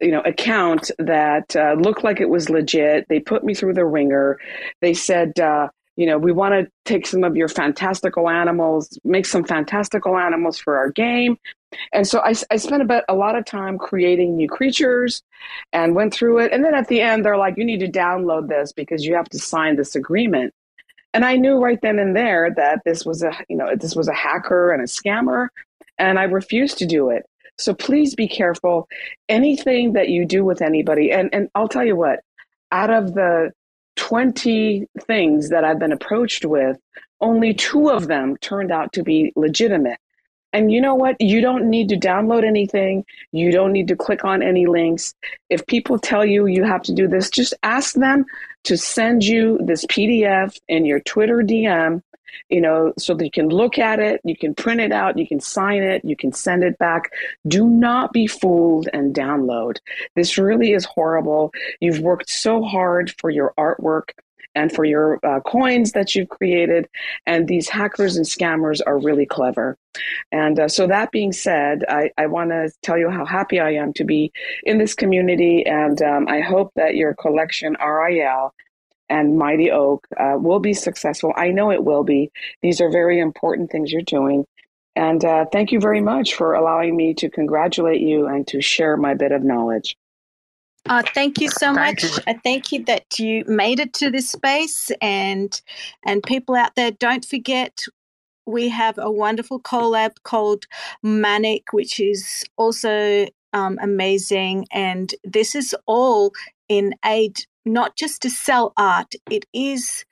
you 0.00 0.10
know 0.10 0.20
account 0.20 0.90
that 0.98 1.54
uh, 1.56 1.74
looked 1.74 2.04
like 2.04 2.20
it 2.20 2.28
was 2.28 2.50
legit 2.50 3.06
they 3.08 3.20
put 3.20 3.44
me 3.44 3.54
through 3.54 3.72
the 3.72 3.84
ringer 3.86 4.38
they 4.80 4.92
said 4.92 5.38
uh, 5.38 5.68
you 5.96 6.06
know, 6.06 6.18
we 6.18 6.32
want 6.32 6.54
to 6.54 6.70
take 6.84 7.06
some 7.06 7.24
of 7.24 7.36
your 7.36 7.48
fantastical 7.48 8.28
animals, 8.28 8.98
make 9.04 9.26
some 9.26 9.44
fantastical 9.44 10.18
animals 10.18 10.58
for 10.58 10.76
our 10.76 10.90
game. 10.90 11.38
And 11.92 12.06
so 12.06 12.20
I, 12.20 12.34
I 12.50 12.56
spent 12.56 12.82
about 12.82 13.04
a 13.08 13.14
lot 13.14 13.36
of 13.36 13.44
time 13.44 13.78
creating 13.78 14.36
new 14.36 14.48
creatures 14.48 15.22
and 15.72 15.94
went 15.94 16.12
through 16.12 16.38
it. 16.38 16.52
And 16.52 16.64
then 16.64 16.74
at 16.74 16.88
the 16.88 17.00
end, 17.00 17.24
they're 17.24 17.36
like, 17.36 17.56
you 17.56 17.64
need 17.64 17.80
to 17.80 17.90
download 17.90 18.48
this 18.48 18.72
because 18.72 19.04
you 19.04 19.14
have 19.14 19.28
to 19.30 19.38
sign 19.38 19.76
this 19.76 19.94
agreement. 19.94 20.52
And 21.12 21.24
I 21.24 21.36
knew 21.36 21.58
right 21.58 21.78
then 21.80 22.00
and 22.00 22.16
there 22.16 22.52
that 22.56 22.82
this 22.84 23.04
was 23.04 23.22
a, 23.22 23.32
you 23.48 23.56
know, 23.56 23.76
this 23.76 23.94
was 23.94 24.08
a 24.08 24.14
hacker 24.14 24.72
and 24.72 24.82
a 24.82 24.86
scammer, 24.86 25.48
and 25.96 26.18
I 26.18 26.24
refused 26.24 26.78
to 26.78 26.86
do 26.86 27.10
it. 27.10 27.24
So 27.56 27.72
please 27.72 28.16
be 28.16 28.26
careful. 28.26 28.88
Anything 29.28 29.92
that 29.92 30.08
you 30.08 30.26
do 30.26 30.44
with 30.44 30.60
anybody, 30.60 31.12
and, 31.12 31.32
and 31.32 31.48
I'll 31.54 31.68
tell 31.68 31.84
you 31.84 31.94
what, 31.94 32.20
out 32.72 32.90
of 32.90 33.14
the 33.14 33.52
20 33.96 34.86
things 35.02 35.50
that 35.50 35.64
I've 35.64 35.78
been 35.78 35.92
approached 35.92 36.44
with, 36.44 36.78
only 37.20 37.54
two 37.54 37.90
of 37.90 38.08
them 38.08 38.36
turned 38.38 38.70
out 38.70 38.92
to 38.94 39.02
be 39.02 39.32
legitimate. 39.36 39.98
And 40.52 40.70
you 40.70 40.80
know 40.80 40.94
what? 40.94 41.20
You 41.20 41.40
don't 41.40 41.68
need 41.68 41.88
to 41.88 41.96
download 41.96 42.44
anything. 42.44 43.04
You 43.32 43.50
don't 43.50 43.72
need 43.72 43.88
to 43.88 43.96
click 43.96 44.24
on 44.24 44.40
any 44.40 44.66
links. 44.66 45.12
If 45.50 45.66
people 45.66 45.98
tell 45.98 46.24
you 46.24 46.46
you 46.46 46.62
have 46.62 46.82
to 46.82 46.92
do 46.92 47.08
this, 47.08 47.28
just 47.28 47.54
ask 47.64 47.94
them 47.94 48.24
to 48.64 48.76
send 48.76 49.24
you 49.24 49.58
this 49.64 49.84
PDF 49.86 50.56
in 50.68 50.84
your 50.84 51.00
Twitter 51.00 51.38
DM 51.38 52.02
you 52.48 52.60
know, 52.60 52.92
so 52.98 53.14
that 53.14 53.24
you 53.24 53.30
can 53.30 53.48
look 53.48 53.78
at 53.78 54.00
it, 54.00 54.20
you 54.24 54.36
can 54.36 54.54
print 54.54 54.80
it 54.80 54.92
out, 54.92 55.18
you 55.18 55.26
can 55.26 55.40
sign 55.40 55.82
it, 55.82 56.04
you 56.04 56.16
can 56.16 56.32
send 56.32 56.62
it 56.62 56.78
back. 56.78 57.10
Do 57.46 57.68
not 57.68 58.12
be 58.12 58.26
fooled 58.26 58.88
and 58.92 59.14
download. 59.14 59.78
This 60.14 60.38
really 60.38 60.72
is 60.72 60.84
horrible. 60.84 61.52
You've 61.80 62.00
worked 62.00 62.30
so 62.30 62.62
hard 62.62 63.14
for 63.18 63.30
your 63.30 63.54
artwork 63.58 64.10
and 64.54 64.72
for 64.72 64.84
your 64.84 65.18
uh, 65.24 65.40
coins 65.40 65.92
that 65.92 66.14
you've 66.14 66.28
created. 66.28 66.88
And 67.26 67.48
these 67.48 67.68
hackers 67.68 68.16
and 68.16 68.26
scammers 68.26 68.80
are 68.86 68.98
really 68.98 69.26
clever. 69.26 69.76
And 70.32 70.58
uh, 70.58 70.68
so, 70.68 70.86
that 70.86 71.12
being 71.12 71.32
said, 71.32 71.84
I, 71.88 72.10
I 72.18 72.26
want 72.26 72.50
to 72.50 72.70
tell 72.82 72.98
you 72.98 73.10
how 73.10 73.24
happy 73.24 73.60
I 73.60 73.70
am 73.70 73.92
to 73.94 74.04
be 74.04 74.32
in 74.64 74.78
this 74.78 74.94
community. 74.94 75.64
And 75.66 76.00
um, 76.02 76.28
I 76.28 76.40
hope 76.40 76.72
that 76.76 76.96
your 76.96 77.14
collection, 77.14 77.76
RIL, 77.84 78.54
and 79.08 79.38
Mighty 79.38 79.70
Oak 79.70 80.06
uh, 80.18 80.36
will 80.38 80.60
be 80.60 80.74
successful. 80.74 81.32
I 81.36 81.48
know 81.50 81.70
it 81.70 81.84
will 81.84 82.04
be. 82.04 82.30
These 82.62 82.80
are 82.80 82.90
very 82.90 83.20
important 83.20 83.70
things 83.70 83.92
you're 83.92 84.02
doing. 84.02 84.46
And 84.96 85.24
uh, 85.24 85.46
thank 85.52 85.72
you 85.72 85.80
very 85.80 86.00
much 86.00 86.34
for 86.34 86.54
allowing 86.54 86.96
me 86.96 87.14
to 87.14 87.28
congratulate 87.28 88.00
you 88.00 88.26
and 88.26 88.46
to 88.48 88.60
share 88.60 88.96
my 88.96 89.14
bit 89.14 89.32
of 89.32 89.42
knowledge. 89.42 89.96
Uh, 90.86 91.02
thank 91.14 91.40
you 91.40 91.48
so 91.48 91.74
thank 91.74 92.02
much. 92.02 92.04
You. 92.04 92.22
I 92.26 92.34
thank 92.34 92.70
you 92.70 92.84
that 92.84 93.18
you 93.18 93.44
made 93.46 93.80
it 93.80 93.94
to 93.94 94.10
this 94.10 94.30
space, 94.30 94.90
and 95.00 95.58
and 96.04 96.22
people 96.22 96.54
out 96.54 96.74
there, 96.74 96.90
don't 96.90 97.24
forget 97.24 97.80
we 98.46 98.68
have 98.68 98.98
a 98.98 99.10
wonderful 99.10 99.60
collab 99.60 100.12
called 100.24 100.66
Manic, 101.02 101.72
which 101.72 101.98
is 101.98 102.44
also 102.58 103.26
um, 103.54 103.78
amazing, 103.80 104.66
and 104.72 105.14
this 105.24 105.54
is 105.54 105.74
all 105.86 106.32
in 106.68 106.94
aid 107.04 107.38
not 107.64 107.96
just 107.96 108.22
to 108.22 108.30
sell 108.30 108.72
art, 108.76 109.14
it 109.30 109.46
is 109.52 110.04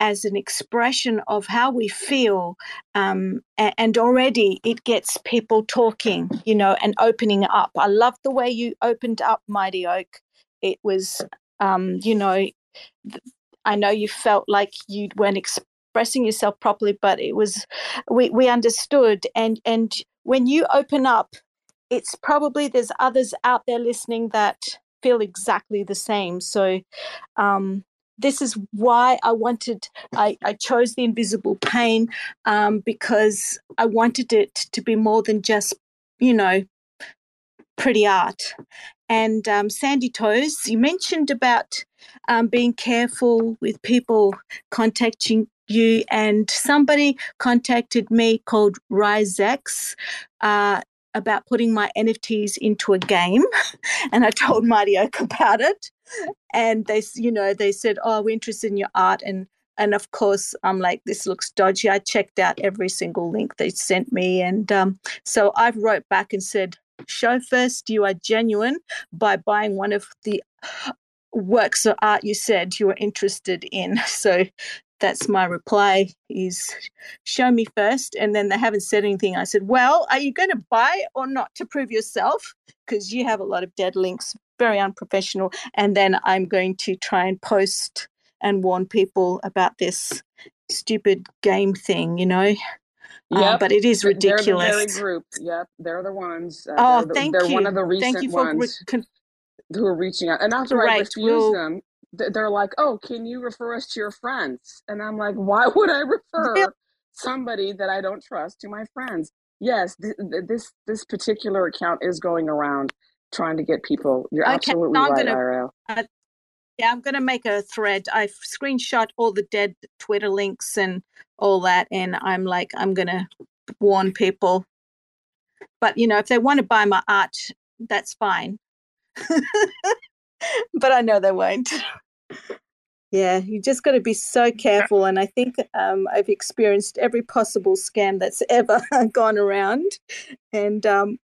as 0.00 0.24
an 0.24 0.36
expression 0.36 1.20
of 1.28 1.46
how 1.46 1.70
we 1.70 1.86
feel. 1.86 2.56
Um, 2.94 3.40
and 3.56 3.96
already 3.96 4.60
it 4.64 4.82
gets 4.82 5.16
people 5.24 5.64
talking, 5.64 6.28
you 6.44 6.56
know, 6.56 6.76
and 6.82 6.94
opening 6.98 7.44
up. 7.44 7.70
I 7.78 7.86
love 7.86 8.14
the 8.24 8.32
way 8.32 8.50
you 8.50 8.74
opened 8.82 9.22
up 9.22 9.42
Mighty 9.46 9.86
Oak. 9.86 10.20
It 10.60 10.78
was, 10.82 11.22
um, 11.60 12.00
you 12.02 12.16
know, 12.16 12.48
I 13.64 13.76
know 13.76 13.90
you 13.90 14.08
felt 14.08 14.44
like 14.48 14.72
you 14.88 15.08
weren't 15.16 15.36
expressing 15.36 16.24
yourself 16.26 16.58
properly, 16.58 16.98
but 17.00 17.20
it 17.20 17.36
was, 17.36 17.64
we, 18.10 18.28
we 18.30 18.48
understood. 18.48 19.24
And, 19.36 19.60
and 19.64 19.94
when 20.24 20.48
you 20.48 20.66
open 20.74 21.06
up, 21.06 21.36
it's 21.90 22.16
probably 22.16 22.66
there's 22.66 22.90
others 22.98 23.34
out 23.44 23.62
there 23.68 23.78
listening 23.78 24.30
that 24.30 24.58
feel 25.02 25.20
exactly 25.20 25.82
the 25.82 25.94
same. 25.94 26.40
So, 26.40 26.80
um, 27.36 27.84
this 28.18 28.40
is 28.40 28.56
why 28.72 29.18
I 29.22 29.32
wanted, 29.32 29.88
I, 30.14 30.36
I 30.44 30.52
chose 30.52 30.94
the 30.94 31.04
invisible 31.04 31.56
pain 31.56 32.08
um, 32.44 32.80
because 32.80 33.58
I 33.78 33.86
wanted 33.86 34.32
it 34.32 34.54
to 34.72 34.80
be 34.80 34.96
more 34.96 35.22
than 35.22 35.42
just, 35.42 35.74
you 36.20 36.32
know, 36.32 36.62
pretty 37.76 38.06
art. 38.06 38.54
And 39.08 39.46
um, 39.48 39.68
Sandy 39.70 40.08
Toes, 40.08 40.66
you 40.66 40.78
mentioned 40.78 41.30
about 41.30 41.84
um, 42.28 42.46
being 42.46 42.72
careful 42.72 43.56
with 43.60 43.82
people 43.82 44.34
contacting 44.70 45.48
you, 45.68 46.04
and 46.10 46.50
somebody 46.50 47.16
contacted 47.38 48.10
me 48.10 48.38
called 48.46 48.76
RiseX. 48.90 49.94
Uh, 50.40 50.80
about 51.14 51.46
putting 51.46 51.72
my 51.72 51.90
NFTs 51.96 52.56
into 52.58 52.92
a 52.92 52.98
game, 52.98 53.44
and 54.12 54.24
I 54.24 54.30
told 54.30 54.64
Mighty 54.64 54.98
Oak 54.98 55.20
about 55.20 55.60
it. 55.60 55.90
And 56.52 56.86
they, 56.86 57.02
you 57.14 57.32
know, 57.32 57.54
they 57.54 57.72
said, 57.72 57.98
"Oh, 58.04 58.22
we're 58.22 58.30
interested 58.30 58.70
in 58.70 58.76
your 58.76 58.90
art," 58.94 59.22
and 59.24 59.46
and 59.78 59.94
of 59.94 60.10
course, 60.10 60.54
I'm 60.62 60.80
like, 60.80 61.02
"This 61.06 61.26
looks 61.26 61.50
dodgy." 61.50 61.88
I 61.88 61.98
checked 61.98 62.38
out 62.38 62.60
every 62.60 62.88
single 62.88 63.30
link 63.30 63.56
they 63.56 63.70
sent 63.70 64.12
me, 64.12 64.42
and 64.42 64.70
um, 64.70 64.98
so 65.24 65.52
I 65.56 65.70
wrote 65.70 66.08
back 66.08 66.32
and 66.32 66.42
said, 66.42 66.76
show 67.06 67.40
first 67.40 67.88
you 67.90 68.04
are 68.04 68.14
genuine 68.14 68.78
by 69.12 69.36
buying 69.36 69.76
one 69.76 69.92
of 69.92 70.06
the 70.24 70.42
works 71.32 71.86
of 71.86 71.96
art 72.02 72.24
you 72.24 72.34
said 72.34 72.78
you 72.78 72.86
were 72.86 72.96
interested 72.98 73.64
in. 73.72 74.00
So 74.06 74.44
that's 75.02 75.28
my 75.28 75.44
reply 75.44 76.08
is 76.30 76.74
show 77.24 77.50
me 77.50 77.66
first 77.76 78.14
and 78.18 78.34
then 78.34 78.48
they 78.48 78.56
haven't 78.56 78.80
said 78.80 79.04
anything 79.04 79.36
i 79.36 79.44
said 79.44 79.68
well 79.68 80.06
are 80.10 80.18
you 80.20 80.32
going 80.32 80.48
to 80.48 80.62
buy 80.70 81.04
or 81.14 81.26
not 81.26 81.50
to 81.54 81.66
prove 81.66 81.90
yourself 81.90 82.54
because 82.86 83.12
you 83.12 83.24
have 83.24 83.40
a 83.40 83.44
lot 83.44 83.62
of 83.62 83.74
dead 83.74 83.94
links 83.96 84.34
very 84.58 84.78
unprofessional 84.78 85.52
and 85.74 85.94
then 85.96 86.18
i'm 86.24 86.46
going 86.46 86.74
to 86.76 86.96
try 86.96 87.26
and 87.26 87.42
post 87.42 88.08
and 88.40 88.64
warn 88.64 88.86
people 88.86 89.40
about 89.44 89.76
this 89.78 90.22
stupid 90.70 91.26
game 91.42 91.74
thing 91.74 92.16
you 92.16 92.24
know 92.26 92.54
Yep. 93.30 93.42
um, 93.44 93.58
but 93.58 93.72
it 93.72 93.84
is 93.86 94.04
ridiculous 94.04 94.68
They're 94.70 94.86
the 94.86 95.00
group. 95.00 95.24
Yep, 95.40 95.66
they're 95.78 96.02
the 96.02 96.12
ones. 96.12 96.66
Uh, 96.68 96.74
oh 96.76 96.98
they're, 96.98 97.06
the- 97.06 97.14
thank 97.14 97.32
they're 97.32 97.46
you 97.46 97.54
one 97.54 97.66
of 97.66 97.74
the 97.74 97.82
recent 97.82 98.12
thank 98.14 98.22
you 98.24 98.30
for 98.30 98.44
re- 98.50 98.56
ones 98.56 98.82
con- 98.86 99.06
who 99.72 99.86
are 99.86 99.94
reaching 99.96 100.28
out. 100.28 100.42
And 100.42 100.52
after 100.52 100.86
I 100.86 100.98
refuse 100.98 101.16
we'll- 101.24 101.52
them, 101.54 101.72
th- 101.74 101.84
they're 102.12 102.50
like, 102.50 102.70
"Oh, 102.78 102.98
can 103.02 103.24
you 103.26 103.40
refer 103.40 103.74
us 103.74 103.86
to 103.88 104.00
your 104.00 104.10
friends?" 104.10 104.82
And 104.88 105.02
I'm 105.02 105.16
like, 105.16 105.34
"Why 105.34 105.66
would 105.74 105.90
I 105.90 106.00
refer 106.00 106.56
Yeah. 106.56 106.66
somebody 107.12 107.72
that 107.72 107.88
I 107.88 108.00
don't 108.00 108.22
trust 108.22 108.60
to 108.60 108.68
my 108.68 108.84
friends?" 108.94 109.32
Yes, 109.60 109.96
th- 109.96 110.14
th- 110.18 110.44
this 110.46 110.72
this 110.86 111.04
particular 111.04 111.66
account 111.66 112.00
is 112.02 112.18
going 112.20 112.48
around 112.48 112.92
trying 113.32 113.56
to 113.56 113.62
get 113.62 113.82
people. 113.82 114.28
You're 114.32 114.44
Okay, 114.44 114.54
absolutely 114.54 114.98
I'm 114.98 115.10
right, 115.12 115.24
gonna- 115.26 115.38
Ariel. 115.38 115.74
Uh, 115.88 116.02
yeah, 116.78 116.90
I'm 116.90 117.00
going 117.00 117.14
to 117.14 117.20
make 117.20 117.44
a 117.46 117.62
thread. 117.62 118.06
I've 118.12 118.34
screenshot 118.58 119.08
all 119.16 119.32
the 119.32 119.42
dead 119.50 119.74
Twitter 119.98 120.28
links 120.30 120.76
and 120.76 121.02
all 121.38 121.60
that, 121.60 121.86
and 121.92 122.16
I'm 122.22 122.44
like, 122.44 122.70
I'm 122.74 122.92
going 122.94 123.08
to 123.08 123.28
warn 123.78 124.12
people. 124.12 124.64
But 125.80 125.96
you 125.98 126.06
know, 126.08 126.18
if 126.18 126.26
they 126.28 126.38
want 126.38 126.58
to 126.58 126.62
buy 126.64 126.84
my 126.86 127.02
art, 127.08 127.36
that's 127.78 128.14
fine. 128.14 128.58
but 130.74 130.92
I 130.92 131.00
know 131.00 131.20
they 131.20 131.32
won't. 131.32 131.70
Yeah, 133.10 133.38
you 133.38 133.60
just 133.60 133.82
got 133.82 133.92
to 133.92 134.00
be 134.00 134.14
so 134.14 134.50
careful, 134.50 135.04
and 135.04 135.18
I 135.18 135.26
think 135.26 135.56
um, 135.74 136.06
I've 136.12 136.30
experienced 136.30 136.96
every 136.96 137.22
possible 137.22 137.76
scam 137.76 138.18
that's 138.18 138.42
ever 138.50 138.80
gone 139.12 139.36
around, 139.36 139.98
and 140.52 140.84
um, 140.86 141.18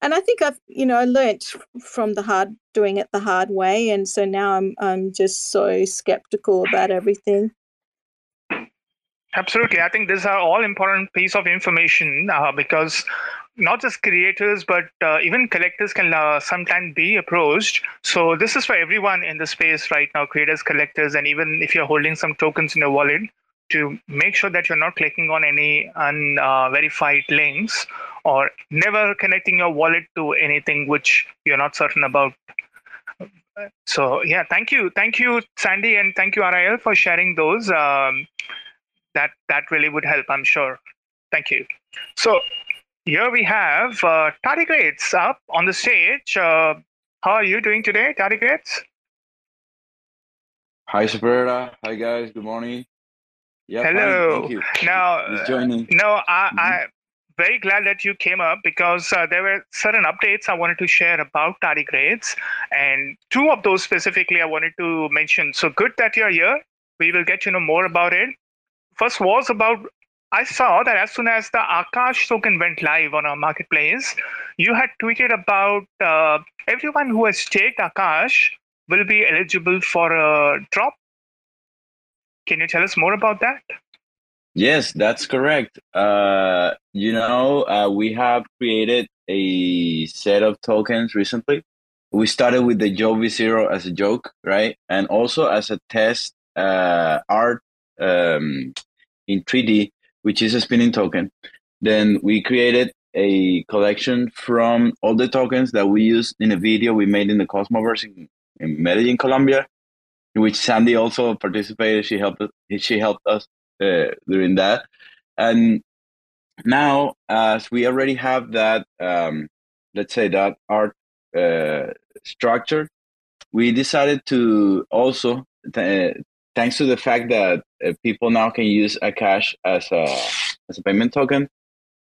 and 0.00 0.14
I 0.14 0.20
think 0.20 0.42
I've 0.42 0.60
you 0.68 0.86
know 0.86 1.04
learnt 1.04 1.44
from 1.80 2.14
the 2.14 2.22
hard 2.22 2.54
doing 2.72 2.98
it 2.98 3.08
the 3.12 3.20
hard 3.20 3.50
way, 3.50 3.90
and 3.90 4.08
so 4.08 4.24
now 4.24 4.52
I'm 4.52 4.74
I'm 4.78 5.12
just 5.12 5.50
so 5.50 5.84
skeptical 5.84 6.64
about 6.68 6.92
everything. 6.92 7.50
Absolutely. 9.34 9.80
I 9.80 9.88
think 9.88 10.08
these 10.08 10.26
are 10.26 10.38
all 10.38 10.62
important 10.62 11.12
piece 11.14 11.34
of 11.34 11.46
information 11.46 12.28
uh, 12.30 12.52
because 12.52 13.02
not 13.56 13.80
just 13.80 14.02
creators, 14.02 14.64
but 14.64 14.84
uh, 15.02 15.18
even 15.20 15.48
collectors 15.48 15.92
can 15.92 16.12
uh, 16.14 16.40
sometimes 16.40 16.94
be 16.94 17.16
approached. 17.16 17.82
So 18.02 18.36
this 18.36 18.56
is 18.56 18.64
for 18.64 18.74
everyone 18.74 19.22
in 19.22 19.38
the 19.38 19.46
space 19.46 19.90
right 19.90 20.08
now, 20.14 20.26
creators, 20.26 20.62
collectors, 20.62 21.14
and 21.14 21.26
even 21.26 21.60
if 21.62 21.74
you're 21.74 21.86
holding 21.86 22.16
some 22.16 22.34
tokens 22.36 22.74
in 22.74 22.80
your 22.80 22.90
wallet, 22.90 23.22
to 23.70 23.98
make 24.06 24.34
sure 24.34 24.50
that 24.50 24.68
you're 24.68 24.78
not 24.78 24.94
clicking 24.96 25.30
on 25.30 25.44
any 25.44 25.90
unverified 25.96 27.24
links 27.30 27.86
or 28.24 28.50
never 28.70 29.14
connecting 29.14 29.58
your 29.58 29.70
wallet 29.70 30.04
to 30.14 30.32
anything 30.32 30.86
which 30.86 31.26
you're 31.44 31.56
not 31.56 31.74
certain 31.74 32.04
about. 32.04 32.32
So 33.86 34.22
yeah, 34.24 34.44
thank 34.48 34.72
you, 34.72 34.90
thank 34.94 35.18
you, 35.18 35.42
Sandy, 35.56 35.96
and 35.96 36.14
thank 36.16 36.36
you, 36.36 36.42
RIL, 36.42 36.78
for 36.78 36.94
sharing 36.94 37.34
those. 37.34 37.70
Um, 37.70 38.26
that 39.14 39.30
that 39.48 39.70
really 39.70 39.88
would 39.88 40.04
help, 40.04 40.26
I'm 40.28 40.44
sure. 40.44 40.78
Thank 41.30 41.50
you. 41.50 41.66
So 42.16 42.40
here 43.04 43.30
we 43.30 43.42
have 43.44 44.02
uh, 44.04 44.30
Tardigrades 44.44 45.14
up 45.14 45.38
on 45.50 45.64
the 45.66 45.72
stage. 45.72 46.36
Uh, 46.36 46.74
how 47.22 47.32
are 47.32 47.44
you 47.44 47.60
doing 47.60 47.82
today, 47.82 48.14
Tardigrades? 48.18 48.80
Hi, 50.88 51.06
Super 51.06 51.28
Era. 51.32 51.76
Hi, 51.84 51.94
guys. 51.94 52.30
Good 52.32 52.44
morning. 52.44 52.84
Yeah, 53.68 53.84
fine. 53.84 53.96
Hello. 53.96 54.40
Thank 54.40 54.50
you. 54.50 54.62
Now, 54.84 55.44
joining. 55.46 55.86
No, 55.90 56.20
I, 56.28 56.50
Mhm. 56.52 56.58
I'm 56.58 56.88
very 57.38 57.58
glad 57.58 57.86
that 57.86 58.04
you 58.04 58.14
came 58.14 58.40
up 58.40 58.58
because 58.62 59.12
uh, 59.12 59.26
there 59.26 59.42
were 59.42 59.64
certain 59.72 60.04
updates 60.04 60.48
I 60.48 60.54
wanted 60.54 60.78
to 60.78 60.86
share 60.86 61.18
about 61.20 61.60
tardigrades, 61.60 62.36
and 62.70 63.16
two 63.30 63.50
of 63.50 63.62
those 63.62 63.82
specifically 63.82 64.42
I 64.42 64.44
wanted 64.44 64.74
to 64.78 65.08
mention. 65.10 65.54
So 65.54 65.70
good 65.70 65.92
that 65.98 66.16
you're 66.16 66.30
here. 66.30 66.60
We 67.00 67.10
will 67.12 67.24
get 67.24 67.40
to 67.42 67.50
know 67.50 67.60
more 67.60 67.84
about 67.86 68.12
it. 68.12 68.28
First 68.96 69.20
was 69.20 69.48
about 69.48 69.78
I 70.32 70.44
saw 70.44 70.82
that 70.82 70.96
as 70.96 71.10
soon 71.10 71.28
as 71.28 71.50
the 71.50 71.58
Akash 71.58 72.26
token 72.26 72.58
went 72.58 72.82
live 72.82 73.12
on 73.12 73.26
our 73.26 73.36
marketplace, 73.36 74.16
you 74.56 74.74
had 74.74 74.88
tweeted 75.02 75.30
about 75.32 75.84
uh, 76.00 76.42
everyone 76.66 77.10
who 77.10 77.26
has 77.26 77.38
staked 77.38 77.78
Akash 77.78 78.48
will 78.88 79.04
be 79.04 79.26
eligible 79.28 79.82
for 79.82 80.10
a 80.10 80.66
drop. 80.70 80.94
Can 82.46 82.60
you 82.60 82.66
tell 82.66 82.82
us 82.82 82.96
more 82.96 83.12
about 83.12 83.40
that? 83.40 83.60
Yes, 84.54 84.92
that's 84.92 85.26
correct. 85.26 85.78
Uh, 85.92 86.72
you 86.94 87.12
know, 87.12 87.64
uh, 87.64 87.90
we 87.90 88.14
have 88.14 88.44
created 88.58 89.08
a 89.28 90.06
set 90.06 90.42
of 90.42 90.60
tokens 90.62 91.14
recently. 91.14 91.62
We 92.10 92.26
started 92.26 92.62
with 92.62 92.78
the 92.78 92.94
Jovi 92.94 93.28
Zero 93.28 93.68
as 93.68 93.86
a 93.86 93.90
joke, 93.90 94.32
right? 94.44 94.76
And 94.88 95.06
also 95.08 95.46
as 95.46 95.70
a 95.70 95.78
test 95.90 96.32
uh, 96.56 97.20
art 97.28 97.62
um, 97.98 98.74
in 99.26 99.44
3D, 99.44 99.90
which 100.22 100.42
is 100.42 100.54
a 100.54 100.60
spinning 100.60 100.92
token. 100.92 101.30
Then 101.80 102.18
we 102.22 102.42
created 102.42 102.92
a 103.14 103.64
collection 103.64 104.30
from 104.34 104.94
all 105.02 105.14
the 105.14 105.28
tokens 105.28 105.72
that 105.72 105.88
we 105.88 106.02
used 106.02 106.36
in 106.40 106.52
a 106.52 106.56
video 106.56 106.92
we 106.92 107.06
made 107.06 107.30
in 107.30 107.38
the 107.38 107.46
Cosmoverse 107.46 108.04
in, 108.04 108.28
in 108.58 108.82
Medellin, 108.82 109.18
Colombia, 109.18 109.66
in 110.34 110.42
which 110.42 110.56
Sandy 110.56 110.96
also 110.96 111.34
participated. 111.34 112.06
She 112.06 112.18
helped 112.18 112.40
us, 112.40 112.50
she 112.78 112.98
helped 112.98 113.26
us 113.26 113.46
uh, 113.82 114.12
during 114.26 114.54
that. 114.56 114.84
And 115.36 115.82
now, 116.64 117.14
as 117.28 117.70
we 117.70 117.86
already 117.86 118.14
have 118.14 118.52
that, 118.52 118.86
um, 119.00 119.48
let's 119.94 120.14
say 120.14 120.28
that 120.28 120.56
art 120.68 120.94
uh, 121.36 121.92
structure, 122.24 122.88
we 123.52 123.72
decided 123.72 124.24
to 124.26 124.86
also, 124.90 125.44
th- 125.74 126.16
thanks 126.54 126.78
to 126.78 126.86
the 126.86 126.96
fact 126.96 127.30
that 127.30 127.62
uh, 127.84 127.92
people 128.02 128.30
now 128.30 128.50
can 128.50 128.64
use 128.64 128.98
Akash 129.02 129.54
as 129.64 129.90
a 129.92 130.04
as 130.68 130.78
a 130.78 130.82
payment 130.82 131.12
token, 131.12 131.48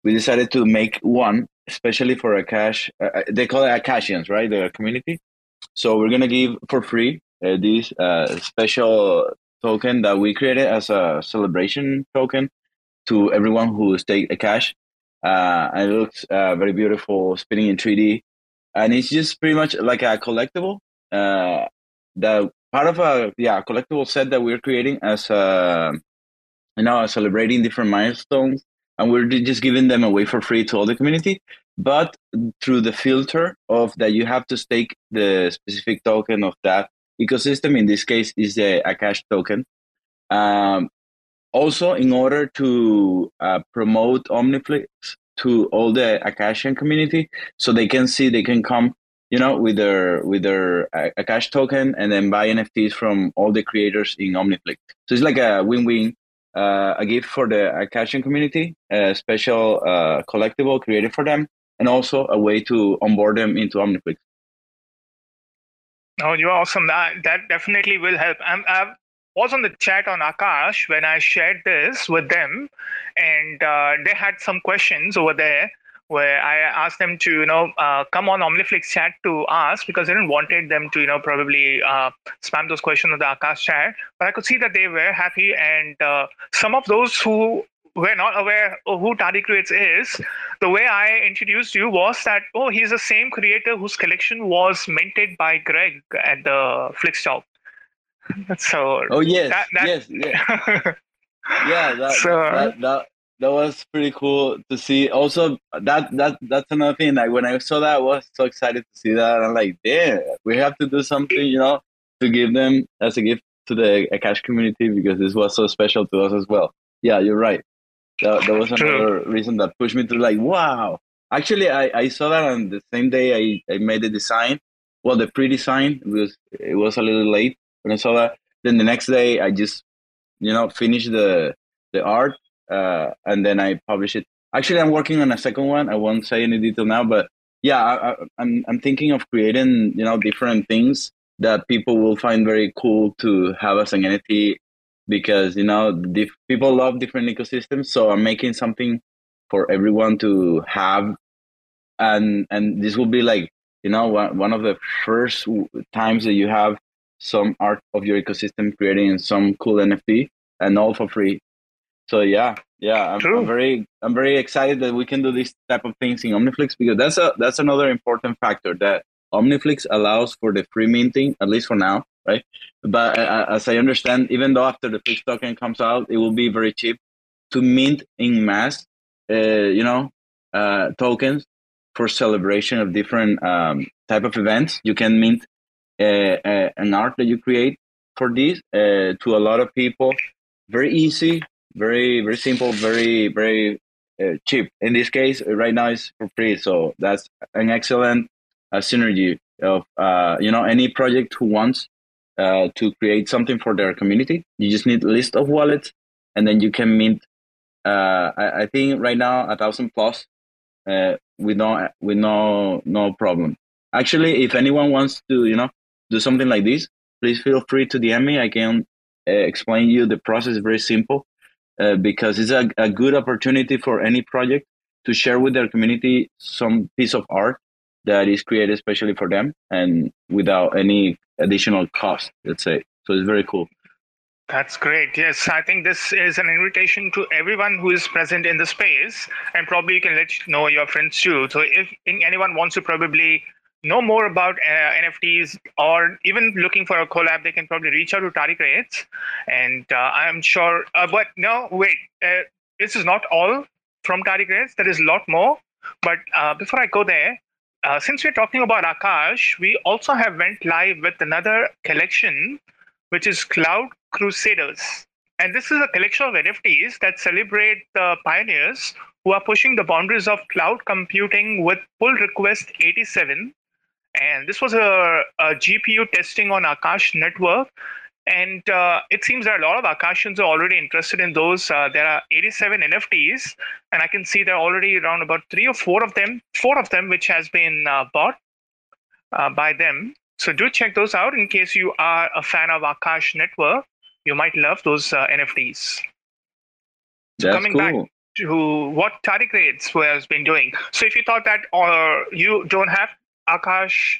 we 0.03 0.13
decided 0.13 0.51
to 0.51 0.65
make 0.65 0.99
one 1.01 1.47
especially 1.67 2.15
for 2.15 2.41
Akash. 2.41 2.89
Uh, 2.99 3.21
they 3.31 3.47
call 3.47 3.63
it 3.63 3.69
Akashians, 3.69 4.29
right? 4.29 4.49
The 4.49 4.71
community. 4.73 5.19
So 5.75 5.97
we're 5.97 6.09
gonna 6.09 6.27
give 6.27 6.57
for 6.69 6.81
free 6.81 7.21
uh, 7.45 7.57
this 7.57 7.93
uh, 7.99 8.37
special 8.39 9.31
token 9.61 10.01
that 10.01 10.17
we 10.17 10.33
created 10.33 10.65
as 10.65 10.89
a 10.89 11.21
celebration 11.23 12.05
token 12.13 12.49
to 13.07 13.31
everyone 13.33 13.69
who 13.75 13.97
stake 13.97 14.29
Akash. 14.29 14.73
Uh, 15.23 15.69
and 15.73 15.91
it 15.91 15.93
looks 15.93 16.23
uh, 16.29 16.55
very 16.55 16.71
beautiful, 16.71 17.35
spinning 17.35 17.67
in 17.67 17.75
3D, 17.75 18.21
and 18.73 18.93
it's 18.93 19.09
just 19.09 19.39
pretty 19.41 19.55
much 19.55 19.75
like 19.75 20.01
a 20.01 20.17
collectible. 20.17 20.79
Uh, 21.11 21.65
the 22.15 22.49
part 22.71 22.87
of 22.87 22.99
a 22.99 23.33
yeah 23.37 23.61
collectible 23.61 24.07
set 24.07 24.29
that 24.29 24.41
we're 24.41 24.59
creating 24.59 24.99
as 25.01 25.29
a 25.29 25.91
you 26.77 26.83
know 26.83 27.05
celebrating 27.07 27.63
different 27.63 27.89
milestones, 27.89 28.63
and 28.97 29.11
we're 29.11 29.27
just 29.27 29.61
giving 29.61 29.87
them 29.87 30.03
away 30.03 30.25
for 30.25 30.41
free 30.41 30.63
to 30.65 30.77
all 30.77 30.85
the 30.85 30.95
community. 30.95 31.41
But 31.77 32.17
through 32.61 32.81
the 32.81 32.91
filter 32.91 33.55
of 33.69 33.93
that, 33.97 34.11
you 34.11 34.25
have 34.25 34.45
to 34.47 34.57
stake 34.57 34.95
the 35.11 35.49
specific 35.49 36.03
token 36.03 36.43
of 36.43 36.53
that 36.63 36.89
ecosystem. 37.21 37.77
In 37.77 37.85
this 37.85 38.03
case, 38.03 38.33
is 38.35 38.55
the 38.55 38.81
Akash 38.85 39.23
token. 39.29 39.65
Um, 40.29 40.89
also, 41.53 41.93
in 41.93 42.11
order 42.11 42.47
to 42.47 43.31
uh, 43.39 43.61
promote 43.73 44.25
Omniflix 44.25 44.85
to 45.37 45.67
all 45.67 45.93
the 45.93 46.19
Akashian 46.23 46.75
community, 46.75 47.29
so 47.57 47.71
they 47.71 47.87
can 47.87 48.07
see, 48.07 48.29
they 48.29 48.43
can 48.43 48.61
come, 48.61 48.93
you 49.29 49.37
know, 49.37 49.57
with 49.57 49.75
their 49.75 50.23
with 50.23 50.43
their 50.43 50.93
uh, 50.95 51.09
Akash 51.17 51.51
token, 51.51 51.95
and 51.97 52.11
then 52.11 52.29
buy 52.29 52.47
NFTs 52.49 52.93
from 52.93 53.31
all 53.35 53.51
the 53.51 53.63
creators 53.63 54.15
in 54.17 54.33
Omniflix. 54.33 54.77
So 55.07 55.15
it's 55.15 55.21
like 55.21 55.37
a 55.37 55.63
win-win, 55.63 56.15
uh, 56.55 56.95
a 56.97 57.05
gift 57.05 57.27
for 57.27 57.47
the 57.47 57.71
Akashian 57.73 58.23
community, 58.23 58.75
a 58.89 59.13
special 59.13 59.81
uh, 59.85 60.23
collectible 60.23 60.81
created 60.81 61.13
for 61.13 61.23
them, 61.23 61.47
and 61.77 61.87
also 61.87 62.27
a 62.27 62.37
way 62.37 62.61
to 62.61 62.97
onboard 63.01 63.37
them 63.37 63.57
into 63.57 63.77
Omniflix. 63.77 64.17
Oh, 66.21 66.33
you're 66.33 66.51
awesome. 66.51 66.87
That 66.87 67.23
that 67.23 67.41
definitely 67.49 67.97
will 67.97 68.17
help. 68.17 68.37
I'm, 68.45 68.63
I 68.67 68.93
was 69.35 69.53
on 69.53 69.61
the 69.61 69.69
chat 69.79 70.07
on 70.07 70.19
Akash 70.19 70.89
when 70.89 71.05
I 71.05 71.19
shared 71.19 71.61
this 71.65 72.09
with 72.09 72.29
them, 72.29 72.67
and 73.15 73.61
uh, 73.61 73.93
they 74.03 74.13
had 74.15 74.35
some 74.39 74.59
questions 74.61 75.15
over 75.15 75.33
there 75.33 75.71
where 76.09 76.41
I 76.41 76.57
asked 76.59 76.97
them 76.99 77.17
to, 77.19 77.31
you 77.31 77.45
know, 77.45 77.71
uh, 77.77 78.03
come 78.11 78.29
on 78.29 78.39
Omniflix 78.41 78.85
chat 78.85 79.13
to 79.23 79.45
ask 79.47 79.85
because 79.85 80.09
I 80.09 80.13
didn't 80.13 80.27
wanted 80.27 80.67
them 80.69 80.89
to, 80.93 81.01
you 81.01 81.07
know, 81.07 81.19
probably 81.19 81.81
uh, 81.83 82.09
spam 82.43 82.67
those 82.67 82.81
questions 82.81 83.13
on 83.13 83.19
the 83.19 83.25
Akash 83.25 83.59
chat. 83.61 83.95
But 84.17 84.27
I 84.27 84.31
could 84.31 84.45
see 84.45 84.57
that 84.57 84.73
they 84.73 84.87
were 84.87 85.13
happy, 85.13 85.53
and 85.55 85.99
uh, 86.01 86.25
some 86.51 86.73
of 86.73 86.83
those 86.85 87.15
who 87.15 87.63
were 87.95 88.15
not 88.15 88.39
aware 88.39 88.79
of 88.87 88.99
who 88.99 89.15
Tardigrades 89.15 89.71
is, 89.71 90.19
the 90.61 90.69
way 90.69 90.87
I 90.87 91.19
introduced 91.19 91.75
you 91.75 91.89
was 91.89 92.23
that 92.25 92.41
oh, 92.55 92.69
he's 92.69 92.89
the 92.89 92.99
same 92.99 93.29
creator 93.29 93.77
whose 93.77 93.95
collection 93.95 94.47
was 94.47 94.87
minted 94.87 95.37
by 95.37 95.59
Greg 95.59 96.01
at 96.23 96.43
the 96.43 96.89
Flixtalk. 97.01 97.43
So 98.57 99.03
Oh 99.11 99.21
yes, 99.21 99.49
that, 99.49 99.67
that, 99.73 99.87
yes, 99.87 100.05
yeah, 100.09 100.93
yeah. 101.67 101.93
That, 101.95 102.11
So- 102.13 102.49
that 102.53 102.81
that 102.81 103.07
that 103.39 103.51
was 103.51 103.85
pretty 103.93 104.11
cool 104.11 104.57
to 104.69 104.77
see. 104.77 105.09
Also, 105.09 105.57
that 105.73 106.09
that 106.17 106.37
that's 106.41 106.71
another 106.71 106.95
thing. 106.95 107.15
Like 107.15 107.31
when 107.31 107.45
I 107.45 107.57
saw 107.59 107.79
that, 107.79 107.95
I 107.95 107.99
was 107.99 108.29
so 108.33 108.45
excited 108.45 108.83
to 108.83 108.99
see 108.99 109.13
that. 109.13 109.41
I'm 109.41 109.53
like, 109.53 109.77
damn, 109.83 110.21
we 110.43 110.57
have 110.57 110.77
to 110.77 110.87
do 110.87 111.01
something, 111.03 111.37
you 111.37 111.57
know, 111.57 111.79
to 112.21 112.29
give 112.29 112.53
them 112.53 112.85
as 113.01 113.17
a 113.17 113.21
gift 113.21 113.41
to 113.67 113.75
the 113.75 114.07
Akash 114.11 114.43
community 114.43 114.89
because 114.89 115.19
this 115.19 115.33
was 115.33 115.55
so 115.55 115.67
special 115.67 116.05
to 116.07 116.21
us 116.21 116.33
as 116.33 116.47
well. 116.47 116.73
Yeah, 117.01 117.19
you're 117.19 117.37
right. 117.37 117.61
That, 118.21 118.45
that 118.45 118.53
was 118.53 118.71
another 118.71 119.21
reason 119.21 119.57
that 119.57 119.77
pushed 119.79 119.95
me 119.95 120.05
to 120.05 120.15
like, 120.15 120.37
wow. 120.37 120.99
Actually, 121.31 121.69
I, 121.69 121.91
I 121.93 122.07
saw 122.09 122.29
that 122.29 122.43
on 122.43 122.69
the 122.69 122.81
same 122.91 123.09
day 123.09 123.61
I, 123.69 123.73
I 123.73 123.77
made 123.77 124.01
the 124.01 124.09
design. 124.09 124.59
Well, 125.03 125.15
the 125.15 125.27
pre-design 125.27 126.01
it 126.05 126.09
was 126.09 126.35
it 126.51 126.75
was 126.75 126.97
a 126.97 127.01
little 127.01 127.31
late 127.31 127.57
when 127.83 127.93
I 127.93 127.95
saw 127.95 128.15
that. 128.15 128.37
Then 128.63 128.77
the 128.77 128.83
next 128.83 129.05
day, 129.05 129.39
I 129.39 129.51
just 129.51 129.83
you 130.39 130.51
know 130.51 130.69
finished 130.69 131.11
the 131.11 131.55
the 131.93 132.03
art 132.03 132.35
uh, 132.69 133.11
and 133.25 133.45
then 133.45 133.59
I 133.59 133.79
publish 133.87 134.15
it. 134.15 134.25
Actually, 134.53 134.79
I'm 134.79 134.91
working 134.91 135.21
on 135.21 135.31
a 135.31 135.37
second 135.37 135.65
one. 135.67 135.89
I 135.89 135.95
won't 135.95 136.25
say 136.25 136.43
any 136.43 136.57
detail 136.59 136.85
now, 136.85 137.03
but 137.03 137.27
yeah, 137.61 137.83
I, 137.83 138.11
I, 138.11 138.15
I'm 138.37 138.65
I'm 138.67 138.79
thinking 138.79 139.11
of 139.11 139.29
creating 139.29 139.93
you 139.95 140.05
know 140.05 140.17
different 140.17 140.67
things 140.67 141.11
that 141.39 141.67
people 141.67 141.97
will 141.97 142.15
find 142.15 142.45
very 142.45 142.73
cool 142.75 143.15
to 143.19 143.53
have 143.59 143.77
as 143.77 143.93
an 143.93 144.01
NFT 144.01 144.57
because 145.07 145.55
you 145.55 145.63
know 145.63 146.01
people 146.47 146.75
love 146.75 146.99
different 146.99 147.29
ecosystems. 147.29 147.87
So 147.87 148.11
I'm 148.11 148.23
making 148.23 148.53
something 148.53 149.01
for 149.49 149.69
everyone 149.71 150.17
to 150.19 150.63
have, 150.67 151.15
and 151.97 152.47
and 152.49 152.83
this 152.83 152.97
will 152.97 153.07
be 153.07 153.21
like 153.21 153.51
you 153.83 153.89
know 153.89 154.07
one 154.07 154.37
one 154.37 154.53
of 154.53 154.61
the 154.63 154.77
first 155.05 155.47
times 155.93 156.23
that 156.23 156.33
you 156.33 156.47
have 156.47 156.77
some 157.19 157.55
art 157.59 157.81
of 157.93 158.05
your 158.05 158.21
ecosystem 158.21 158.75
creating 158.77 159.17
some 159.17 159.53
cool 159.55 159.75
NFT 159.75 160.29
and 160.59 160.79
all 160.79 160.93
for 160.93 161.09
free. 161.09 161.41
So 162.09 162.21
yeah, 162.21 162.55
yeah, 162.79 163.13
I'm, 163.13 163.21
I'm 163.23 163.45
very 163.45 163.85
I'm 164.01 164.15
very 164.15 164.37
excited 164.37 164.79
that 164.79 164.95
we 164.95 165.05
can 165.05 165.21
do 165.21 165.31
this 165.31 165.53
type 165.69 165.85
of 165.85 165.93
things 165.99 166.23
in 166.23 166.31
Omniflix 166.31 166.75
because 166.77 166.97
that's 166.97 167.19
a 167.19 167.33
that's 167.37 167.59
another 167.59 167.87
important 167.89 168.39
factor 168.39 168.73
that 168.79 169.03
Omniflix 169.31 169.85
allows 169.91 170.33
for 170.41 170.51
the 170.51 170.65
free 170.73 170.87
minting 170.87 171.35
at 171.39 171.49
least 171.49 171.67
for 171.67 171.75
now, 171.75 172.03
right? 172.27 172.43
But 172.81 173.19
uh, 173.19 173.45
as 173.49 173.67
I 173.67 173.77
understand, 173.77 174.31
even 174.31 174.55
though 174.55 174.65
after 174.65 174.89
the 174.89 174.99
Flix 175.05 175.21
token 175.21 175.55
comes 175.55 175.79
out, 175.79 176.07
it 176.09 176.17
will 176.17 176.31
be 176.31 176.49
very 176.49 176.73
cheap 176.73 176.97
to 177.51 177.61
mint 177.61 178.01
in 178.17 178.43
mass, 178.43 178.87
uh, 179.29 179.35
you 179.35 179.83
know, 179.83 180.09
uh, 180.51 180.89
tokens 180.97 181.45
for 181.93 182.07
celebration 182.07 182.79
of 182.79 182.91
different 182.91 183.43
um, 183.43 183.85
type 184.07 184.23
of 184.23 184.35
events. 184.35 184.81
You 184.83 184.95
can 184.95 185.19
mint 185.19 185.45
uh, 185.99 186.03
uh, 186.03 186.69
an 186.75 186.95
art 186.95 187.13
that 187.17 187.25
you 187.25 187.37
create 187.37 187.77
for 188.17 188.33
this 188.33 188.59
uh, 188.73 189.13
to 189.21 189.35
a 189.35 189.41
lot 189.47 189.59
of 189.59 189.75
people. 189.75 190.15
Very 190.69 190.91
easy, 190.93 191.43
very 191.79 192.21
very 192.21 192.37
simple, 192.37 192.71
very 192.73 193.29
very 193.29 193.81
uh, 194.21 194.33
cheap. 194.45 194.69
In 194.81 194.93
this 194.93 195.09
case, 195.09 195.41
uh, 195.41 195.55
right 195.55 195.73
now 195.73 195.87
it's 195.87 196.11
for 196.17 196.29
free, 196.35 196.57
so 196.57 196.93
that's 196.99 197.27
an 197.53 197.69
excellent 197.69 198.27
uh, 198.71 198.77
synergy 198.77 199.39
of 199.61 199.83
uh, 199.97 200.37
you 200.39 200.51
know 200.51 200.63
any 200.63 200.89
project 200.89 201.33
who 201.39 201.45
wants 201.45 201.87
uh, 202.37 202.67
to 202.75 202.93
create 202.95 203.29
something 203.29 203.59
for 203.59 203.75
their 203.75 203.93
community. 203.95 204.43
You 204.57 204.69
just 204.69 204.85
need 204.85 205.03
a 205.03 205.07
list 205.07 205.35
of 205.35 205.47
wallets, 205.47 205.93
and 206.35 206.47
then 206.47 206.59
you 206.59 206.71
can 206.71 206.97
mint. 206.97 207.23
Uh, 207.85 208.31
I, 208.37 208.61
I 208.63 208.65
think 208.67 209.01
right 209.01 209.17
now 209.17 209.49
a 209.49 209.55
thousand 209.55 209.93
plus 209.95 210.25
uh, 210.87 211.13
with 211.39 211.57
no 211.57 211.87
with 212.01 212.17
no 212.17 212.81
no 212.85 213.13
problem. 213.13 213.55
Actually, 213.93 214.43
if 214.43 214.53
anyone 214.53 214.91
wants 214.91 215.21
to, 215.29 215.45
you 215.45 215.55
know, 215.55 215.69
do 216.11 216.19
something 216.19 216.47
like 216.47 216.63
this, 216.63 216.87
please 217.23 217.41
feel 217.41 217.63
free 217.67 217.87
to 217.87 217.99
DM 217.99 218.23
me. 218.23 218.39
I 218.39 218.49
can 218.49 218.85
uh, 219.27 219.31
explain 219.31 219.89
you 219.89 220.05
the 220.05 220.17
process. 220.17 220.57
Very 220.57 220.77
simple 220.77 221.25
uh, 221.79 221.95
because 221.95 222.39
it's 222.39 222.51
a, 222.51 222.69
a 222.77 222.89
good 222.89 223.15
opportunity 223.15 223.77
for 223.77 224.01
any 224.01 224.21
project 224.21 224.65
to 225.05 225.13
share 225.13 225.39
with 225.39 225.53
their 225.53 225.67
community 225.67 226.29
some 226.37 226.89
piece 226.97 227.13
of 227.13 227.25
art 227.29 227.59
that 228.05 228.27
is 228.27 228.43
created 228.43 228.73
especially 228.73 229.13
for 229.15 229.29
them 229.29 229.53
and 229.71 230.11
without 230.29 230.77
any 230.77 231.17
additional 231.39 231.87
cost. 231.95 232.31
Let's 232.45 232.63
say 232.63 232.83
so. 233.05 233.13
It's 233.13 233.25
very 233.25 233.43
cool. 233.43 233.67
That's 234.49 234.77
great. 234.77 235.15
Yes, 235.15 235.47
I 235.47 235.61
think 235.61 235.85
this 235.85 236.11
is 236.11 236.39
an 236.39 236.49
invitation 236.49 237.11
to 237.13 237.27
everyone 237.31 237.77
who 237.79 237.91
is 237.91 238.07
present 238.07 238.47
in 238.47 238.57
the 238.57 238.65
space, 238.65 239.29
and 239.53 239.67
probably 239.67 239.93
you 239.95 240.01
can 240.01 240.15
let 240.15 240.31
know 240.47 240.65
your 240.67 240.87
friends 240.87 241.21
too. 241.21 241.47
So, 241.51 241.61
if 241.61 241.87
anyone 242.07 242.55
wants 242.55 242.73
to 242.73 242.81
probably 242.81 243.43
know 243.83 244.01
more 244.01 244.25
about 244.25 244.55
uh, 244.55 244.91
NFTs 245.03 245.57
or 245.77 246.17
even 246.25 246.53
looking 246.55 246.85
for 246.85 246.99
a 246.99 247.07
collab, 247.07 247.43
they 247.43 247.51
can 247.51 247.67
probably 247.67 247.91
reach 247.91 248.13
out 248.13 248.19
to 248.19 248.31
Tardigrades. 248.31 249.05
And 249.47 249.85
uh, 249.91 249.95
I'm 249.95 250.41
sure, 250.41 250.85
uh, 250.95 251.07
but 251.07 251.27
no, 251.37 251.67
wait, 251.71 251.97
uh, 252.23 252.41
this 252.79 252.95
is 252.95 253.05
not 253.05 253.23
all 253.31 253.65
from 254.03 254.23
Tardigrades. 254.23 254.75
There 254.75 254.89
is 254.89 254.99
a 254.99 255.03
lot 255.03 255.21
more. 255.27 255.57
But 256.01 256.19
uh, 256.35 256.53
before 256.53 256.79
I 256.81 256.87
go 256.87 257.03
there, 257.03 257.39
uh, 257.83 257.99
since 257.99 258.23
we're 258.23 258.31
talking 258.31 258.61
about 258.61 258.83
Akash, 258.83 259.57
we 259.59 259.79
also 259.85 260.13
have 260.13 260.35
went 260.37 260.63
live 260.65 260.97
with 261.01 261.15
another 261.21 261.69
collection, 261.85 262.59
which 263.09 263.25
is 263.25 263.43
Cloud 263.43 263.87
Crusaders. 264.11 265.05
And 265.39 265.55
this 265.55 265.71
is 265.71 265.81
a 265.81 265.87
collection 265.87 266.25
of 266.25 266.33
NFTs 266.33 266.99
that 266.99 267.17
celebrate 267.17 267.83
the 267.93 268.17
pioneers 268.25 268.93
who 269.23 269.31
are 269.31 269.41
pushing 269.41 269.75
the 269.75 269.83
boundaries 269.85 270.27
of 270.27 270.39
cloud 270.51 270.79
computing 270.85 271.63
with 271.63 271.79
pull 271.99 272.11
request 272.11 272.71
87. 272.81 273.53
And 274.19 274.47
this 274.47 274.61
was 274.61 274.73
a, 274.73 275.21
a 275.39 275.55
GPU 275.55 276.11
testing 276.11 276.51
on 276.51 276.63
Akash 276.63 277.15
network. 277.15 277.69
And 278.27 278.67
uh, 278.69 278.99
it 279.09 279.23
seems 279.23 279.45
that 279.45 279.59
a 279.59 279.63
lot 279.63 279.83
of 279.83 279.85
Akashians 279.85 280.37
are 280.39 280.43
already 280.43 280.77
interested 280.77 281.19
in 281.19 281.33
those. 281.33 281.71
Uh, 281.71 281.89
there 281.91 282.05
are 282.05 282.21
87 282.31 282.81
NFTs, 282.81 283.55
and 283.91 284.03
I 284.03 284.07
can 284.07 284.23
see 284.23 284.43
there 284.43 284.55
are 284.55 284.61
already 284.61 284.97
around 284.97 285.23
about 285.23 285.41
three 285.49 285.65
or 285.65 285.73
four 285.73 286.03
of 286.03 286.13
them, 286.13 286.41
four 286.53 286.77
of 286.77 286.89
them, 286.89 287.09
which 287.09 287.25
has 287.27 287.49
been 287.49 287.85
uh, 287.89 288.05
bought 288.13 288.35
uh, 289.31 289.49
by 289.49 289.73
them. 289.73 290.13
So 290.37 290.53
do 290.53 290.69
check 290.69 290.95
those 290.95 291.15
out 291.15 291.33
in 291.33 291.47
case 291.47 291.75
you 291.75 291.93
are 291.97 292.29
a 292.35 292.43
fan 292.43 292.69
of 292.69 292.83
Akash 292.83 293.35
Network. 293.35 293.85
You 294.25 294.35
might 294.35 294.55
love 294.55 294.81
those 294.83 295.11
uh, 295.11 295.25
NFTs. 295.27 296.01
So 297.41 297.47
That's 297.47 297.55
coming 297.55 297.73
cool. 297.73 298.03
back 298.03 298.11
to 298.37 298.89
what 298.89 299.13
Tardigrades 299.25 299.89
has 300.05 300.27
been 300.27 300.43
doing. 300.43 300.71
So 300.91 301.05
if 301.05 301.15
you 301.15 301.23
thought 301.25 301.45
that 301.45 301.61
or 301.73 302.25
you 302.31 302.65
don't 302.65 302.89
have 302.89 303.09
Akash 303.49 304.17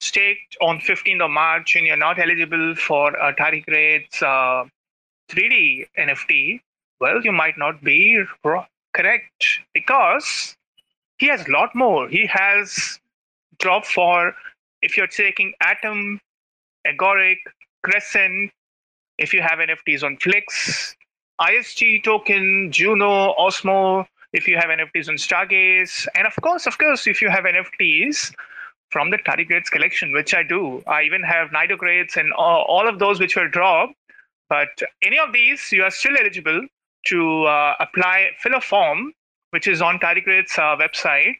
staked 0.00 0.56
on 0.60 0.78
15th 0.78 1.24
of 1.24 1.30
March 1.30 1.76
and 1.76 1.86
you're 1.86 1.96
not 1.96 2.18
eligible 2.18 2.74
for 2.74 3.18
uh, 3.20 3.32
Tardigrades 3.34 4.22
uh, 4.22 4.68
3D 5.30 5.86
NFT, 5.98 6.60
well, 7.00 7.20
you 7.22 7.32
might 7.32 7.56
not 7.56 7.82
be 7.82 8.22
correct 8.94 9.60
because 9.72 10.56
he 11.18 11.26
has 11.28 11.46
a 11.46 11.50
lot 11.50 11.74
more. 11.74 12.08
He 12.08 12.26
has 12.26 13.00
drop 13.58 13.86
for 13.86 14.34
if 14.82 14.96
you're 14.96 15.06
taking 15.06 15.52
Atom, 15.60 16.20
Agoric, 16.86 17.38
Crescent, 17.84 18.50
if 19.18 19.32
you 19.32 19.40
have 19.40 19.58
NFTs 19.58 20.02
on 20.02 20.16
Flix, 20.16 20.96
ISG 21.40 22.02
token, 22.02 22.70
Juno, 22.72 23.34
Osmo, 23.38 24.06
if 24.32 24.48
you 24.48 24.56
have 24.56 24.66
NFTs 24.66 25.08
on 25.08 25.14
Stargaze, 25.16 26.08
and 26.14 26.26
of 26.26 26.34
course, 26.42 26.66
of 26.66 26.76
course, 26.78 27.06
if 27.06 27.22
you 27.22 27.30
have 27.30 27.44
NFTs 27.44 28.34
from 28.92 29.10
the 29.10 29.16
Tardigrades 29.18 29.70
collection, 29.70 30.12
which 30.12 30.34
I 30.34 30.42
do. 30.42 30.82
I 30.86 31.02
even 31.02 31.22
have 31.22 31.50
Nidogrades 31.50 32.16
and 32.16 32.32
all, 32.34 32.86
of 32.86 32.98
those 32.98 33.18
which 33.18 33.34
were 33.34 33.48
dropped. 33.48 33.94
But 34.48 34.68
any 35.02 35.18
of 35.18 35.32
these, 35.32 35.72
you 35.72 35.82
are 35.82 35.90
still 35.90 36.16
eligible 36.18 36.66
to 37.06 37.44
uh, 37.44 37.74
apply, 37.80 38.28
fill 38.38 38.54
a 38.54 38.60
form, 38.60 39.12
which 39.50 39.66
is 39.66 39.80
on 39.80 39.98
Tardigrades 39.98 40.58
uh, 40.58 40.76
website. 40.76 41.32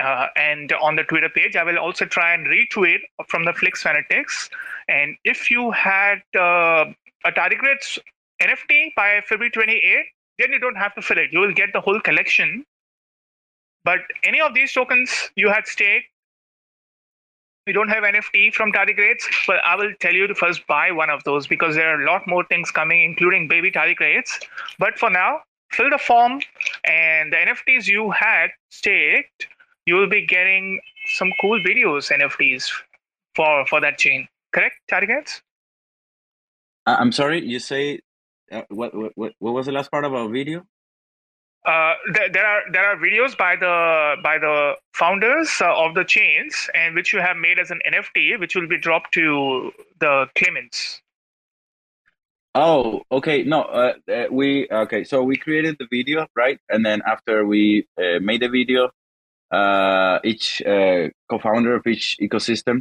Uh, 0.00 0.28
and 0.36 0.72
on 0.74 0.94
the 0.94 1.02
Twitter 1.02 1.28
page, 1.28 1.56
I 1.56 1.64
will 1.64 1.78
also 1.78 2.04
try 2.04 2.32
and 2.32 2.46
retweet 2.46 3.00
from 3.26 3.44
the 3.44 3.52
Flix 3.52 3.82
Fanatics. 3.82 4.48
And 4.88 5.16
if 5.24 5.50
you 5.50 5.72
had 5.72 6.22
uh, 6.36 6.84
a 7.24 7.32
Tardigrades 7.32 7.98
NFT 8.40 8.94
by 8.94 9.20
February 9.26 9.50
28, 9.50 10.04
then 10.38 10.52
you 10.52 10.60
don't 10.60 10.76
have 10.76 10.94
to 10.94 11.02
fill 11.02 11.18
it. 11.18 11.32
You 11.32 11.40
will 11.40 11.52
get 11.52 11.70
the 11.72 11.80
whole 11.80 12.00
collection. 12.00 12.64
But 13.84 14.00
any 14.22 14.40
of 14.40 14.54
these 14.54 14.72
tokens 14.72 15.30
you 15.34 15.48
had 15.48 15.66
staked, 15.66 16.06
we 17.68 17.74
don't 17.74 17.90
have 17.90 18.02
NFT 18.02 18.54
from 18.54 18.72
Tardigrades, 18.72 19.24
but 19.46 19.56
I 19.62 19.76
will 19.76 19.92
tell 20.00 20.14
you 20.14 20.26
to 20.26 20.34
first 20.34 20.66
buy 20.66 20.90
one 20.90 21.10
of 21.10 21.22
those 21.24 21.46
because 21.46 21.74
there 21.74 21.94
are 21.94 22.00
a 22.02 22.06
lot 22.10 22.26
more 22.26 22.42
things 22.44 22.70
coming, 22.70 23.02
including 23.04 23.46
baby 23.46 23.70
Tardigrades. 23.70 24.30
But 24.78 24.98
for 24.98 25.10
now, 25.10 25.42
fill 25.70 25.90
the 25.90 25.98
form, 25.98 26.40
and 26.86 27.30
the 27.30 27.36
NFTs 27.36 27.86
you 27.86 28.10
had 28.10 28.48
staked, 28.70 29.48
you 29.84 29.96
will 29.96 30.08
be 30.08 30.26
getting 30.26 30.80
some 31.18 31.30
cool 31.42 31.60
videos 31.60 32.10
NFTs 32.10 32.70
for 33.36 33.66
for 33.66 33.82
that 33.82 33.98
chain. 33.98 34.26
Correct, 34.54 34.76
Tardigrades? 34.90 35.42
I- 36.86 36.96
I'm 36.96 37.12
sorry. 37.12 37.44
You 37.44 37.58
say 37.58 38.00
uh, 38.50 38.62
what, 38.70 38.94
what 38.94 39.12
what 39.14 39.32
what 39.40 39.52
was 39.52 39.66
the 39.66 39.72
last 39.72 39.90
part 39.90 40.06
about 40.06 40.30
video? 40.30 40.64
Uh, 41.68 41.94
there, 42.32 42.46
are 42.46 42.62
there 42.72 42.86
are 42.86 42.96
videos 42.96 43.36
by 43.36 43.54
the 43.54 44.16
by 44.22 44.38
the 44.38 44.72
founders 44.94 45.50
uh, 45.60 45.66
of 45.76 45.94
the 45.94 46.02
chains 46.02 46.70
and 46.74 46.94
which 46.94 47.12
you 47.12 47.20
have 47.20 47.36
made 47.36 47.58
as 47.58 47.70
an 47.70 47.80
NFT, 47.86 48.40
which 48.40 48.54
will 48.54 48.66
be 48.66 48.78
dropped 48.78 49.12
to 49.14 49.70
the 50.00 50.26
claimants. 50.34 51.02
Oh, 52.54 53.02
okay. 53.12 53.42
No, 53.42 53.62
uh, 53.62 53.92
uh, 54.10 54.24
we 54.30 54.66
okay. 54.70 55.04
So 55.04 55.22
we 55.22 55.36
created 55.36 55.76
the 55.78 55.86
video, 55.90 56.26
right? 56.34 56.58
And 56.70 56.86
then 56.86 57.02
after 57.06 57.44
we 57.44 57.86
uh, 57.98 58.18
made 58.22 58.40
the 58.40 58.48
video, 58.48 58.88
each 60.24 60.62
co-founder 60.64 61.74
of 61.76 61.86
each 61.86 62.16
ecosystem 62.18 62.80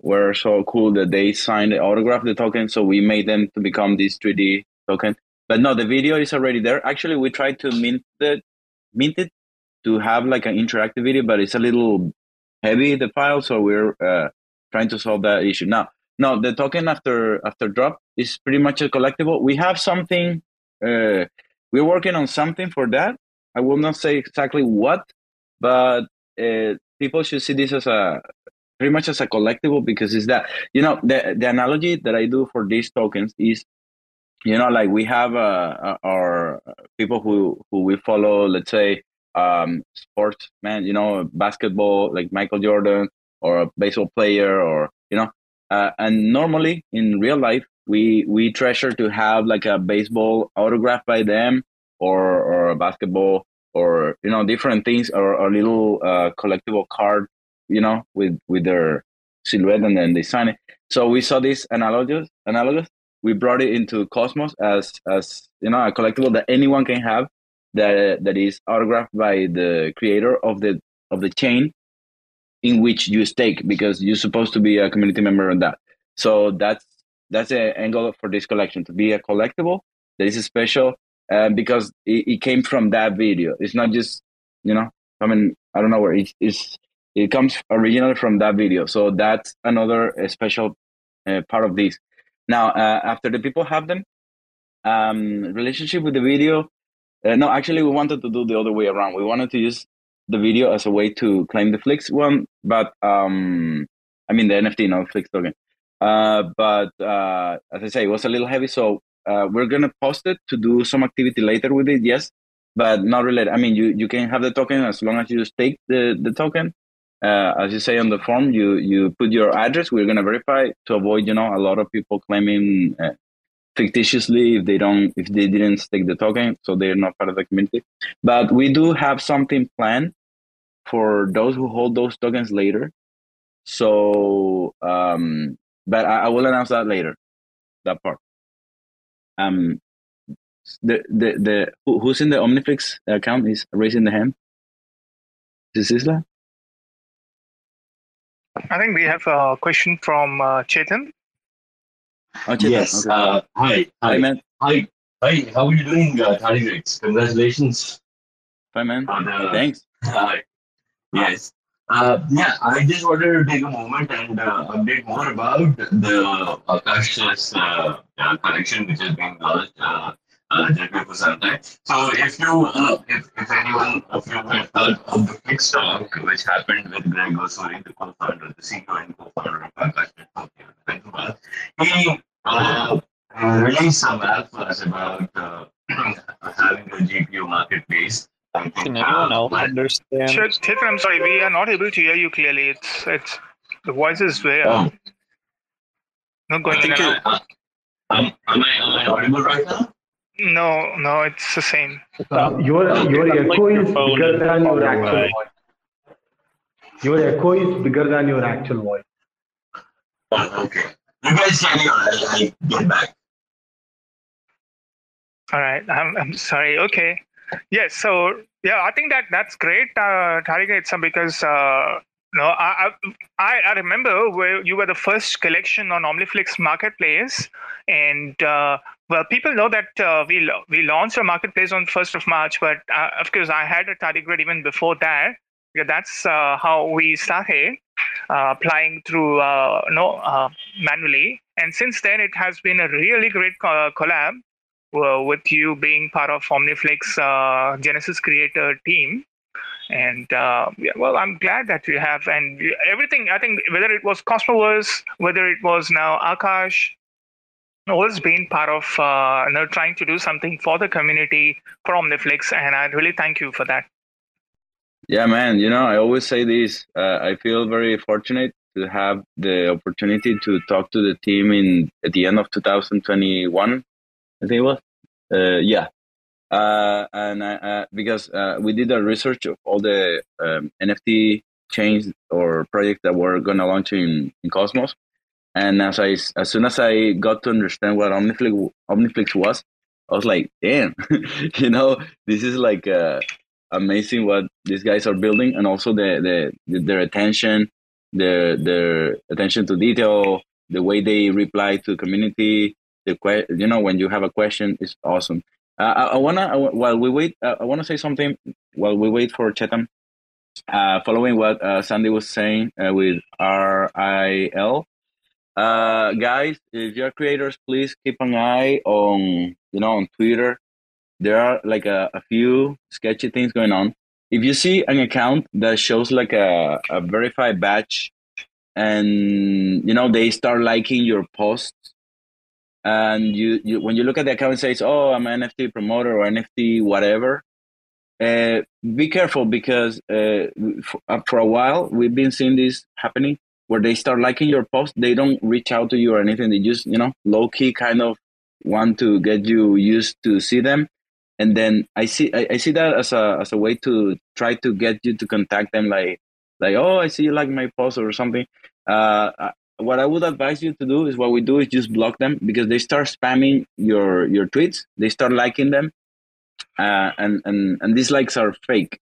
were 0.00 0.34
so 0.34 0.62
cool 0.62 0.92
that 0.92 1.10
they 1.10 1.32
signed 1.32 1.72
the 1.72 1.80
autograph 1.80 2.22
the 2.22 2.36
token. 2.36 2.68
So 2.68 2.84
we 2.84 3.00
made 3.00 3.26
them 3.26 3.48
to 3.54 3.60
become 3.60 3.96
this 3.96 4.18
3D 4.18 4.66
token. 4.88 5.16
But 5.48 5.60
no, 5.60 5.74
the 5.74 5.86
video 5.86 6.18
is 6.18 6.32
already 6.32 6.60
there. 6.60 6.84
Actually, 6.86 7.16
we 7.16 7.30
tried 7.30 7.58
to 7.60 7.70
mint 7.70 8.02
the 8.20 8.42
mint 8.94 9.14
it 9.18 9.32
to 9.84 9.98
have 9.98 10.26
like 10.26 10.46
an 10.46 10.56
interactive 10.56 11.04
video, 11.04 11.22
but 11.22 11.40
it's 11.40 11.54
a 11.54 11.58
little 11.58 12.12
heavy 12.62 12.96
the 12.96 13.08
file, 13.14 13.40
so 13.40 13.60
we're 13.60 13.96
uh, 14.04 14.28
trying 14.72 14.88
to 14.88 14.98
solve 14.98 15.22
that 15.22 15.44
issue 15.44 15.66
now. 15.66 15.88
No, 16.18 16.40
the 16.40 16.52
token 16.52 16.88
after 16.88 17.44
after 17.46 17.68
drop 17.68 17.98
is 18.16 18.38
pretty 18.38 18.58
much 18.58 18.82
a 18.82 18.88
collectible. 18.88 19.40
We 19.40 19.56
have 19.56 19.78
something. 19.78 20.42
Uh, 20.84 21.26
we're 21.72 21.84
working 21.84 22.14
on 22.14 22.26
something 22.26 22.70
for 22.70 22.88
that. 22.88 23.16
I 23.54 23.60
will 23.60 23.76
not 23.76 23.96
say 23.96 24.16
exactly 24.16 24.62
what, 24.62 25.04
but 25.60 26.04
uh, 26.40 26.74
people 26.98 27.22
should 27.22 27.42
see 27.42 27.52
this 27.52 27.72
as 27.72 27.86
a 27.86 28.20
pretty 28.78 28.92
much 28.92 29.08
as 29.08 29.20
a 29.20 29.26
collectible 29.26 29.84
because 29.84 30.14
it's 30.14 30.26
that 30.26 30.46
you 30.72 30.82
know 30.82 31.00
the 31.02 31.34
the 31.36 31.48
analogy 31.48 31.96
that 31.96 32.14
I 32.14 32.26
do 32.26 32.48
for 32.52 32.66
these 32.66 32.90
tokens 32.90 33.34
is 33.38 33.64
you 34.44 34.56
know 34.56 34.68
like 34.68 34.88
we 34.88 35.04
have 35.04 35.34
uh, 35.34 35.96
our 36.02 36.60
people 36.96 37.20
who 37.20 37.60
who 37.70 37.82
we 37.82 37.96
follow 37.96 38.46
let's 38.46 38.70
say 38.70 39.02
um 39.34 39.82
sports 39.94 40.48
man 40.62 40.84
you 40.84 40.92
know 40.92 41.28
basketball 41.32 42.12
like 42.14 42.32
michael 42.32 42.58
jordan 42.58 43.08
or 43.40 43.62
a 43.62 43.70
baseball 43.78 44.10
player 44.16 44.60
or 44.60 44.90
you 45.10 45.16
know 45.16 45.30
uh, 45.70 45.90
and 45.98 46.32
normally 46.32 46.84
in 46.92 47.20
real 47.20 47.36
life 47.36 47.64
we 47.86 48.24
we 48.28 48.52
treasure 48.52 48.92
to 48.92 49.08
have 49.08 49.46
like 49.46 49.66
a 49.66 49.78
baseball 49.78 50.50
autograph 50.56 51.04
by 51.06 51.22
them 51.22 51.62
or 51.98 52.42
or 52.42 52.68
a 52.70 52.76
basketball 52.76 53.44
or 53.74 54.16
you 54.22 54.30
know 54.30 54.44
different 54.44 54.84
things 54.84 55.10
or 55.10 55.34
a 55.34 55.50
little 55.50 56.00
uh, 56.02 56.30
collectible 56.38 56.86
card 56.88 57.26
you 57.68 57.80
know 57.80 58.02
with 58.14 58.38
with 58.48 58.64
their 58.64 59.04
silhouette 59.44 59.80
and 59.80 59.96
then 59.96 60.12
they 60.14 60.22
sign 60.22 60.48
it. 60.48 60.56
So 60.90 61.08
we 61.08 61.20
saw 61.20 61.40
this 61.40 61.66
analogous 61.70 62.28
analogous 62.46 62.88
we 63.22 63.32
brought 63.32 63.62
it 63.62 63.74
into 63.74 64.06
Cosmos 64.08 64.54
as 64.62 64.92
as 65.10 65.48
you 65.60 65.70
know 65.70 65.86
a 65.86 65.92
collectible 65.92 66.32
that 66.32 66.44
anyone 66.48 66.84
can 66.84 67.00
have 67.00 67.26
that 67.74 68.24
that 68.24 68.36
is 68.36 68.60
autographed 68.66 69.16
by 69.16 69.46
the 69.46 69.92
creator 69.96 70.36
of 70.44 70.60
the 70.60 70.80
of 71.10 71.20
the 71.20 71.30
chain 71.30 71.72
in 72.62 72.80
which 72.80 73.08
you 73.08 73.24
stake 73.24 73.66
because 73.66 74.02
you're 74.02 74.16
supposed 74.16 74.52
to 74.52 74.60
be 74.60 74.78
a 74.78 74.90
community 74.90 75.20
member 75.20 75.50
on 75.50 75.60
that. 75.60 75.78
So 76.16 76.50
that's 76.50 76.84
that's 77.30 77.50
the 77.50 77.78
angle 77.78 78.12
for 78.18 78.28
this 78.28 78.46
collection 78.46 78.84
to 78.84 78.92
be 78.92 79.12
a 79.12 79.18
collectible 79.18 79.80
that 80.18 80.26
is 80.26 80.42
special 80.44 80.94
uh, 81.30 81.50
because 81.50 81.92
it, 82.06 82.26
it, 82.26 82.40
came 82.40 82.62
from 82.62 82.90
that 82.90 83.16
video. 83.16 83.54
It's 83.60 83.74
not 83.74 83.92
just 83.92 84.22
you 84.64 84.74
know 84.74 84.90
I 85.20 85.26
mean 85.26 85.54
I 85.74 85.80
don't 85.80 85.90
know 85.90 86.00
where 86.00 86.14
it 86.14 86.32
is. 86.40 86.76
It 87.14 87.30
comes 87.30 87.56
originally 87.70 88.14
from 88.14 88.38
that 88.38 88.54
video. 88.54 88.86
So 88.86 89.10
that's 89.10 89.54
another 89.64 90.14
special 90.28 90.76
uh, 91.26 91.42
part 91.48 91.64
of 91.64 91.74
this. 91.74 91.98
Now, 92.48 92.68
uh, 92.70 93.00
after 93.04 93.30
the 93.30 93.38
people 93.38 93.64
have 93.64 93.86
them, 93.86 94.04
um, 94.84 95.42
relationship 95.54 96.02
with 96.02 96.14
the 96.14 96.20
video. 96.20 96.68
Uh, 97.24 97.36
no, 97.36 97.50
actually, 97.50 97.82
we 97.82 97.90
wanted 97.90 98.22
to 98.22 98.30
do 98.30 98.44
the 98.44 98.58
other 98.58 98.72
way 98.72 98.86
around. 98.86 99.14
We 99.14 99.24
wanted 99.24 99.50
to 99.50 99.58
use 99.58 99.86
the 100.28 100.38
video 100.38 100.72
as 100.72 100.86
a 100.86 100.90
way 100.90 101.12
to 101.14 101.46
claim 101.46 101.72
the 101.72 101.78
Flix 101.78 102.10
one, 102.10 102.46
but 102.62 102.92
um, 103.02 103.86
I 104.28 104.32
mean 104.32 104.48
the 104.48 104.54
NFT, 104.54 104.88
not 104.88 105.10
Flix 105.10 105.28
token. 105.30 105.52
Uh, 106.00 106.44
but 106.56 106.90
uh, 107.00 107.58
as 107.72 107.82
I 107.82 107.88
say, 107.88 108.04
it 108.04 108.08
was 108.08 108.24
a 108.24 108.28
little 108.28 108.46
heavy, 108.46 108.68
so 108.68 109.00
uh, 109.26 109.48
we're 109.50 109.66
gonna 109.66 109.90
post 110.00 110.26
it 110.26 110.38
to 110.48 110.56
do 110.56 110.84
some 110.84 111.02
activity 111.02 111.40
later 111.40 111.74
with 111.74 111.88
it. 111.88 112.02
Yes, 112.02 112.30
but 112.76 113.02
not 113.04 113.24
related. 113.24 113.52
I 113.52 113.56
mean, 113.56 113.74
you 113.74 113.86
you 113.96 114.06
can 114.06 114.28
have 114.28 114.42
the 114.42 114.52
token 114.52 114.84
as 114.84 115.02
long 115.02 115.16
as 115.16 115.30
you 115.30 115.44
stake 115.44 115.78
the 115.88 116.16
the 116.20 116.32
token, 116.32 116.72
uh, 117.22 117.54
as 117.58 117.72
you 117.72 117.80
say 117.80 117.98
on 117.98 118.10
the 118.10 118.18
form, 118.18 118.52
you 118.52 118.74
you 118.76 119.10
put 119.18 119.30
your 119.32 119.56
address. 119.56 119.90
We're 119.90 120.06
gonna 120.06 120.22
verify 120.22 120.68
to 120.86 120.94
avoid 120.94 121.26
you 121.26 121.34
know 121.34 121.54
a 121.54 121.58
lot 121.58 121.78
of 121.78 121.90
people 121.90 122.20
claiming 122.20 122.96
uh, 123.00 123.10
fictitiously 123.76 124.56
if 124.56 124.64
they 124.66 124.78
don't 124.78 125.12
if 125.16 125.26
they 125.28 125.48
didn't 125.48 125.78
stake 125.78 126.06
the 126.06 126.14
token, 126.16 126.56
so 126.62 126.76
they're 126.76 126.94
not 126.94 127.16
part 127.18 127.28
of 127.30 127.36
the 127.36 127.44
community. 127.44 127.82
But 128.22 128.52
we 128.52 128.72
do 128.72 128.92
have 128.92 129.20
something 129.20 129.68
planned 129.76 130.14
for 130.86 131.28
those 131.32 131.54
who 131.54 131.68
hold 131.68 131.94
those 131.94 132.16
tokens 132.16 132.50
later. 132.50 132.90
So, 133.64 134.74
um, 134.80 135.58
but 135.86 136.06
I, 136.06 136.26
I 136.26 136.28
will 136.28 136.46
announce 136.46 136.70
that 136.70 136.86
later. 136.86 137.16
That 137.84 138.02
part. 138.02 138.18
Um, 139.36 139.80
the 140.82 141.02
the 141.08 141.32
the 141.38 141.72
who, 141.84 142.00
who's 142.00 142.20
in 142.20 142.30
the 142.30 142.36
Omniflix 142.36 142.98
account 143.06 143.48
is 143.48 143.66
raising 143.72 144.04
the 144.04 144.10
hand. 144.10 144.34
Is 145.74 145.90
Isla? 145.90 146.24
I 148.70 148.78
think 148.78 148.94
we 148.94 149.04
have 149.04 149.26
a 149.26 149.56
question 149.60 149.98
from 150.02 150.40
uh, 150.40 150.62
Chetan. 150.64 151.10
Oh, 152.46 152.56
Chetan. 152.56 152.70
Yes. 152.70 153.06
Okay. 153.06 153.14
Uh, 153.14 153.40
hi. 153.56 153.86
Hi. 154.02 154.12
Hi, 154.12 154.18
man. 154.18 154.40
Hi. 154.62 154.88
Hi. 155.22 155.46
How 155.54 155.66
are 155.68 155.74
you 155.74 155.84
doing, 155.84 156.20
uh, 156.20 156.38
Congratulations. 156.38 158.00
Hi, 158.74 158.82
man. 158.82 159.06
Uh, 159.08 159.52
Thanks. 159.52 159.86
Hi. 160.04 160.42
Yes. 161.12 161.52
Uh, 161.90 162.18
yeah, 162.30 162.56
I 162.60 162.84
just 162.84 163.02
wanted 163.02 163.32
to 163.32 163.44
take 163.44 163.62
a 163.62 163.70
moment 163.70 164.10
and 164.10 164.38
uh, 164.38 164.66
update 164.68 165.06
more 165.06 165.30
about 165.30 165.74
the 165.76 166.60
Akash's 166.68 167.54
uh, 167.54 167.96
uh, 168.18 168.36
collection, 168.36 168.86
which 168.86 169.00
is 169.00 169.16
being 169.16 169.38
launched 169.40 169.80
uh, 170.50 170.72
uh, 170.92 171.04
for 171.04 171.14
some 171.14 171.40
time. 171.40 171.60
So, 171.84 172.10
if 172.14 172.38
you, 172.38 172.66
uh, 172.66 173.02
if, 173.08 173.28
if 173.36 173.50
anyone 173.50 174.02
of 174.10 174.26
you 174.26 174.34
have 174.34 174.70
heard 174.74 174.98
of 175.06 175.26
the 175.26 175.34
Flix 175.44 175.70
talk, 175.70 176.14
which 176.16 176.44
happened 176.44 176.90
with 176.90 177.10
Greg 177.10 177.34
Osuri, 177.34 177.82
the 177.84 177.92
co-founder, 177.92 178.54
the 178.56 178.62
CEO 178.62 178.84
and 178.88 179.16
co-founder 179.18 179.64
of 179.64 179.74
Akash, 179.74 180.08
he 181.80 182.20
uh, 182.44 183.00
released 183.36 184.00
some 184.00 184.20
alphas 184.20 184.86
about 184.86 185.28
uh, 185.34 185.64
having 185.88 186.86
a 186.92 186.96
GPU 186.96 187.48
marketplace. 187.48 188.28
Can 188.54 188.96
anyone 188.96 189.32
else 189.32 189.52
understand? 189.52 190.30
Sure, 190.30 190.48
I'm 190.82 190.98
sorry, 190.98 191.20
we 191.20 191.40
are 191.40 191.50
not 191.50 191.68
able 191.68 191.90
to 191.90 192.00
hear 192.00 192.14
you 192.14 192.30
clearly. 192.30 192.70
It's 192.70 193.06
it's 193.06 193.38
the 193.84 193.92
voice 193.92 194.20
is 194.20 194.42
there. 194.42 194.66
Oh. 194.66 194.90
Not 196.50 196.62
going 196.62 196.82
in 196.82 196.92
and 196.92 197.00
out. 197.00 197.20
Uh, 197.26 197.38
um, 198.10 198.32
am 198.48 198.64
I 198.64 198.70
am 198.80 198.92
I 198.92 199.06
audible 199.06 199.42
right 199.42 199.64
now? 199.66 199.92
No, 200.40 200.94
no, 200.96 201.22
it's 201.22 201.54
the 201.54 201.62
same. 201.62 202.00
Uh, 202.30 202.58
your 202.58 202.86
your 203.10 203.26
echo 203.36 203.66
is 203.68 203.88
bigger 203.88 204.38
than 204.38 204.64
your 204.64 204.84
actual 204.84 205.28
voice. 205.34 206.16
Your 207.02 207.28
echo 207.28 207.52
is 207.52 207.82
bigger 207.82 208.08
than 208.08 208.28
your 208.28 208.44
actual 208.44 208.82
voice. 208.82 209.02
Oh, 210.30 210.64
okay. 210.64 210.82
You 211.24 211.36
guys 211.36 211.60
can 211.60 211.88
I'll, 211.90 212.28
I'll 212.28 212.50
get 212.68 212.88
back. 212.88 213.14
All 215.52 215.60
right. 215.60 215.88
I'm 215.90 216.16
I'm 216.16 216.34
sorry. 216.34 216.78
Okay. 216.78 217.20
Yes. 217.70 217.94
So 217.94 218.42
yeah, 218.62 218.82
I 218.82 218.92
think 218.92 219.10
that 219.10 219.24
that's 219.30 219.56
great, 219.56 219.88
uh, 219.96 220.42
Tariq. 220.46 220.70
It's 220.70 220.92
because 221.00 221.42
uh, 221.42 222.00
no, 222.34 222.42
I, 222.42 222.90
I 223.38 223.60
I 223.66 223.72
remember 223.72 224.30
where 224.30 224.64
you 224.64 224.76
were 224.76 224.86
the 224.86 224.94
first 224.94 225.40
collection 225.40 225.90
on 225.92 226.02
Omniflix 226.02 226.58
Marketplace, 226.58 227.48
and 227.88 228.40
uh, 228.42 228.78
well, 229.08 229.24
people 229.30 229.54
know 229.54 229.68
that 229.70 229.98
uh, 229.98 230.24
we 230.28 230.50
we 230.68 230.82
launched 230.82 231.16
a 231.16 231.24
marketplace 231.24 231.72
on 231.72 231.86
first 231.86 232.14
of 232.14 232.26
March, 232.26 232.60
but 232.60 232.78
uh, 232.94 233.10
of 233.18 233.32
course 233.32 233.48
I 233.48 233.64
had 233.64 233.88
a 233.88 233.94
tardigrade 233.94 234.40
even 234.40 234.62
before 234.62 234.96
that. 234.96 235.36
Because 235.74 235.86
that's 235.86 236.26
uh, 236.26 236.56
how 236.56 236.88
we 236.88 237.14
started 237.14 237.76
uh, 238.30 238.54
applying 238.56 239.02
through 239.06 239.40
uh, 239.40 239.82
no 239.90 240.50
manually, 240.80 241.40
and 241.56 241.74
since 241.74 242.00
then 242.00 242.20
it 242.20 242.30
has 242.34 242.58
been 242.60 242.80
a 242.80 242.88
really 242.88 243.28
great 243.28 243.52
co- 243.60 243.90
collab 243.96 244.32
with 244.92 245.52
you 245.52 245.76
being 245.76 246.10
part 246.10 246.30
of 246.30 246.42
Omniflix 246.44 247.80
Genesis 247.82 248.18
Creator 248.18 248.80
team 248.86 249.24
and 249.90 250.30
uh, 250.32 250.70
yeah, 250.76 250.92
well, 250.96 251.16
I'm 251.16 251.38
glad 251.38 251.66
that 251.68 251.88
you 251.88 251.98
have 251.98 252.26
and 252.26 252.60
everything. 252.90 253.28
I 253.32 253.38
think 253.38 253.60
whether 253.72 253.90
it 253.90 254.04
was 254.04 254.22
Cosmoverse, 254.22 255.02
whether 255.18 255.48
it 255.48 255.58
was 255.62 255.90
now 255.90 256.18
Akash, 256.18 256.90
always 257.88 258.20
been 258.20 258.46
part 258.48 258.68
of 258.68 258.84
uh, 258.98 259.44
you 259.48 259.54
know, 259.54 259.66
trying 259.66 259.94
to 259.96 260.04
do 260.04 260.18
something 260.18 260.58
for 260.58 260.78
the 260.78 260.88
community 260.88 261.56
from 261.86 262.06
Netflix, 262.06 262.52
and 262.52 262.74
I 262.74 262.86
really 262.86 263.12
thank 263.16 263.40
you 263.40 263.52
for 263.52 263.64
that. 263.66 263.84
Yeah, 265.08 265.26
man. 265.26 265.58
You 265.58 265.70
know, 265.70 265.86
I 265.86 265.96
always 265.96 266.26
say 266.26 266.44
this. 266.44 266.86
Uh, 266.94 267.18
I 267.22 267.36
feel 267.36 267.66
very 267.66 267.96
fortunate 267.98 268.52
to 268.76 268.88
have 268.88 269.24
the 269.36 269.70
opportunity 269.70 270.38
to 270.42 270.60
talk 270.68 270.90
to 270.90 271.02
the 271.02 271.16
team 271.22 271.50
in 271.52 271.90
at 272.04 272.12
the 272.12 272.26
end 272.26 272.38
of 272.38 272.50
2021. 272.50 273.84
I 274.42 274.46
think 274.46 274.52
it 274.52 274.60
was. 274.60 274.78
Uh, 275.32 275.58
yeah, 275.58 275.88
uh, 276.50 277.06
and 277.12 277.42
uh, 277.42 277.86
because 277.92 278.30
uh, 278.30 278.58
we 278.60 278.72
did 278.72 278.90
a 278.90 279.02
research 279.02 279.46
of 279.46 279.56
all 279.64 279.80
the 279.80 280.22
um, 280.42 280.70
NFT 280.82 281.42
chains 281.70 282.12
or 282.30 282.66
projects 282.72 283.00
that 283.02 283.14
were 283.14 283.40
to 283.40 283.52
launch 283.52 283.92
in, 283.92 284.32
in 284.42 284.50
Cosmos, 284.50 284.94
and 285.54 285.82
as 285.82 285.98
I 285.98 286.16
as 286.36 286.50
soon 286.50 286.64
as 286.64 286.78
I 286.78 287.12
got 287.12 287.42
to 287.42 287.50
understand 287.50 287.96
what 287.96 288.12
Omniflix 288.12 288.70
Omniflix 288.90 289.34
was, 289.34 289.62
I 290.10 290.14
was 290.14 290.24
like, 290.24 290.50
damn, 290.62 290.94
you 291.56 291.70
know, 291.70 291.98
this 292.26 292.42
is 292.42 292.56
like 292.56 292.86
uh, 292.86 293.20
amazing 293.70 294.26
what 294.26 294.44
these 294.64 294.82
guys 294.82 295.06
are 295.06 295.14
building, 295.14 295.54
and 295.54 295.66
also 295.66 295.92
the, 295.92 296.52
the 296.66 296.80
their 296.80 297.00
attention, 297.00 297.70
their 298.12 298.56
their 298.56 299.16
attention 299.30 299.66
to 299.66 299.76
detail, 299.76 300.42
the 300.70 300.82
way 300.82 301.00
they 301.00 301.30
reply 301.30 301.76
to 301.78 301.96
community. 301.96 302.74
The 303.04 303.16
que- 303.16 303.46
you 303.50 303.66
know, 303.66 303.80
when 303.80 303.98
you 303.98 304.08
have 304.08 304.22
a 304.22 304.30
question, 304.30 304.76
is 304.80 304.94
awesome. 305.04 305.42
Uh, 305.78 305.82
I, 305.82 306.02
I, 306.06 306.16
wanna 306.16 306.58
while 306.58 306.96
we 306.96 307.08
wait, 307.08 307.36
uh, 307.42 307.54
I 307.60 307.64
wanna 307.64 307.84
say 307.84 307.96
something 307.96 308.36
while 308.74 308.96
we 308.96 309.08
wait 309.08 309.32
for 309.32 309.52
Chetan. 309.52 309.86
Uh, 310.66 311.00
following 311.04 311.36
what 311.36 311.62
uh, 311.62 311.82
Sandy 311.82 312.08
was 312.08 312.28
saying 312.28 312.72
uh, 312.76 312.92
with 312.92 313.22
RIL, 313.38 314.86
uh, 315.56 316.12
guys, 316.14 316.58
if 316.72 316.96
you're 316.96 317.12
creators, 317.12 317.56
please 317.64 317.94
keep 318.04 318.16
an 318.20 318.34
eye 318.34 318.80
on 318.84 319.54
you 319.72 319.80
know 319.80 319.98
on 319.98 320.08
Twitter. 320.16 320.58
There 321.20 321.40
are 321.40 321.60
like 321.64 321.86
a, 321.86 322.10
a 322.12 322.20
few 322.22 322.76
sketchy 322.90 323.30
things 323.30 323.52
going 323.52 323.72
on. 323.72 323.94
If 324.30 324.42
you 324.42 324.54
see 324.54 324.84
an 324.86 324.98
account 324.98 325.46
that 325.54 325.78
shows 325.78 326.10
like 326.10 326.32
a, 326.32 326.80
a 326.90 327.00
verified 327.00 327.60
badge, 327.60 328.12
and 328.74 329.06
you 329.86 329.94
know 329.94 330.10
they 330.10 330.30
start 330.30 330.60
liking 330.60 331.04
your 331.04 331.24
posts 331.36 331.94
and 332.88 333.36
you, 333.36 333.60
you 333.64 333.80
when 333.80 333.96
you 333.96 334.04
look 334.04 334.18
at 334.18 334.24
the 334.24 334.32
account 334.32 334.54
it 334.54 334.58
says 334.58 334.82
oh 334.82 335.12
i'm 335.12 335.26
an 335.26 335.40
nft 335.40 335.72
promoter 335.72 336.18
or 336.18 336.26
nft 336.26 336.82
whatever. 336.82 337.42
Uh, 338.20 338.62
be 338.96 339.08
careful 339.08 339.44
because 339.44 340.00
uh, 340.10 340.50
for, 340.82 341.00
uh, 341.08 341.20
for, 341.28 341.38
a 341.38 341.46
while 341.46 341.88
we've 341.88 342.16
been 342.16 342.32
seeing 342.32 342.56
this 342.56 342.84
happening 342.96 343.38
where 343.68 343.80
they 343.80 343.94
start 343.94 344.18
liking 344.18 344.48
your 344.48 344.64
post. 344.72 344.92
They 344.96 345.14
don't 345.14 345.38
reach 345.40 345.70
out 345.70 345.90
to 345.90 345.96
you 345.96 346.14
or 346.14 346.20
anything. 346.20 346.50
They 346.50 346.58
just 346.58 346.84
you 346.86 346.98
know 346.98 347.12
low 347.24 347.48
key 347.48 347.72
kind 347.72 348.02
of 348.02 348.16
want 348.64 348.98
to 348.98 349.20
get 349.20 349.44
you 349.44 349.76
used 349.76 350.16
to 350.24 350.40
see 350.40 350.60
them. 350.60 350.88
And 351.38 351.56
then 351.56 351.86
i 351.94 352.06
see 352.06 352.32
I, 352.34 352.48
I 352.50 352.56
see 352.56 352.72
that 352.72 352.94
as 352.94 353.12
a 353.12 353.38
as 353.40 353.52
a 353.52 353.56
way 353.56 353.76
to 353.86 354.16
try 354.34 354.54
to 354.64 354.74
get 354.74 354.98
you 355.04 355.16
to 355.16 355.26
contact 355.34 355.70
them 355.72 355.88
like 355.88 356.18
like 356.58 356.74
oh 356.74 356.98
i 356.98 357.06
see 357.06 357.22
you 357.22 357.32
like 357.32 357.48
my 357.48 357.70
post 357.76 357.98
or 357.98 358.10
something. 358.12 358.46
Uh, 358.84 359.30
what 359.78 359.98
I 359.98 360.06
would 360.06 360.22
advise 360.22 360.62
you 360.62 360.74
to 360.74 360.86
do 360.86 361.06
is 361.06 361.16
what 361.16 361.30
we 361.30 361.40
do 361.40 361.58
is 361.60 361.68
just 361.68 361.92
block 361.92 362.18
them 362.18 362.38
because 362.44 362.68
they 362.68 362.78
start 362.78 363.06
spamming 363.06 363.64
your 363.76 364.26
your 364.26 364.46
tweets. 364.46 364.84
They 364.96 365.08
start 365.08 365.32
liking 365.32 365.70
them, 365.70 365.92
uh, 366.78 367.12
and 367.18 367.40
and 367.44 367.78
and 367.80 367.96
these 367.96 368.10
likes 368.10 368.36
are 368.36 368.54
fake. 368.66 368.98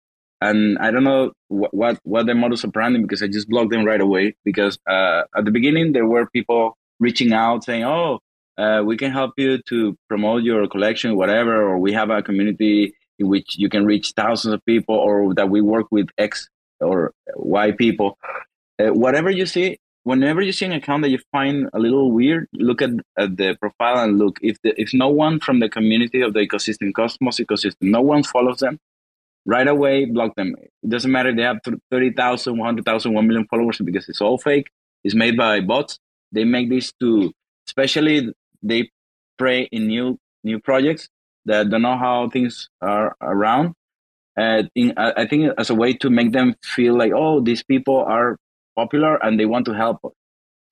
And 0.40 0.78
I 0.78 0.90
don't 0.90 1.04
know 1.04 1.32
what 1.48 1.74
what, 1.74 2.00
what 2.04 2.26
the 2.26 2.34
modus 2.34 2.64
operandi 2.64 3.00
because 3.00 3.22
I 3.22 3.26
just 3.26 3.48
blocked 3.48 3.70
them 3.70 3.84
right 3.84 4.00
away 4.00 4.36
because 4.44 4.78
uh, 4.88 5.22
at 5.36 5.44
the 5.44 5.50
beginning 5.50 5.92
there 5.92 6.06
were 6.06 6.26
people 6.30 6.76
reaching 7.00 7.32
out 7.32 7.64
saying, 7.64 7.84
"Oh, 7.84 8.20
uh, 8.56 8.82
we 8.84 8.96
can 8.96 9.10
help 9.10 9.32
you 9.36 9.58
to 9.68 9.96
promote 10.08 10.44
your 10.44 10.66
collection, 10.68 11.16
whatever," 11.16 11.62
or 11.62 11.78
we 11.78 11.92
have 11.92 12.10
a 12.10 12.22
community 12.22 12.94
in 13.18 13.28
which 13.28 13.58
you 13.58 13.68
can 13.68 13.84
reach 13.84 14.12
thousands 14.16 14.54
of 14.54 14.64
people, 14.64 14.94
or 14.94 15.34
that 15.34 15.50
we 15.50 15.60
work 15.60 15.86
with 15.90 16.08
X 16.16 16.48
or 16.80 17.12
Y 17.34 17.72
people. 17.72 18.16
Uh, 18.78 18.94
whatever 18.94 19.30
you 19.30 19.44
see, 19.44 19.78
whenever 20.04 20.40
you 20.40 20.52
see 20.52 20.66
an 20.66 20.72
account 20.72 21.02
that 21.02 21.10
you 21.10 21.18
find 21.32 21.68
a 21.72 21.78
little 21.78 22.12
weird, 22.12 22.48
look 22.52 22.82
at, 22.82 22.90
at 23.18 23.36
the 23.36 23.56
profile 23.60 24.02
and 24.04 24.18
look 24.18 24.38
if 24.42 24.60
the, 24.62 24.78
if 24.80 24.94
no 24.94 25.08
one 25.08 25.40
from 25.40 25.60
the 25.60 25.68
community 25.68 26.20
of 26.22 26.32
the 26.34 26.40
ecosystem, 26.40 26.92
Cosmos 26.94 27.38
ecosystem, 27.38 27.82
no 27.82 28.00
one 28.00 28.22
follows 28.22 28.58
them, 28.58 28.78
right 29.44 29.68
away 29.68 30.04
block 30.04 30.34
them. 30.36 30.54
It 30.82 30.88
doesn't 30.88 31.10
matter 31.10 31.30
if 31.30 31.36
they 31.36 31.42
have 31.42 31.58
30,000, 31.90 32.56
100,000, 32.56 33.12
1 33.12 33.26
million 33.26 33.46
followers 33.48 33.78
because 33.84 34.08
it's 34.08 34.20
all 34.20 34.38
fake. 34.38 34.70
It's 35.04 35.14
made 35.14 35.36
by 35.36 35.60
bots. 35.60 35.98
They 36.32 36.44
make 36.44 36.70
this 36.70 36.92
to, 37.00 37.32
especially 37.66 38.32
they 38.62 38.90
prey 39.38 39.62
in 39.72 39.86
new 39.86 40.18
new 40.44 40.58
projects 40.58 41.08
that 41.46 41.70
don't 41.70 41.82
know 41.82 41.96
how 41.96 42.28
things 42.28 42.68
are 42.80 43.16
around. 43.20 43.74
Uh, 44.38 44.62
in, 44.74 44.94
I 44.96 45.26
think 45.26 45.52
as 45.58 45.70
a 45.70 45.74
way 45.74 45.92
to 45.94 46.08
make 46.08 46.32
them 46.32 46.54
feel 46.62 46.96
like, 46.96 47.12
oh, 47.14 47.40
these 47.40 47.62
people 47.62 47.98
are 47.98 48.36
popular 48.80 49.12
and 49.24 49.38
they 49.38 49.46
want 49.54 49.64
to 49.66 49.74
help 49.84 49.98
us. 50.04 50.12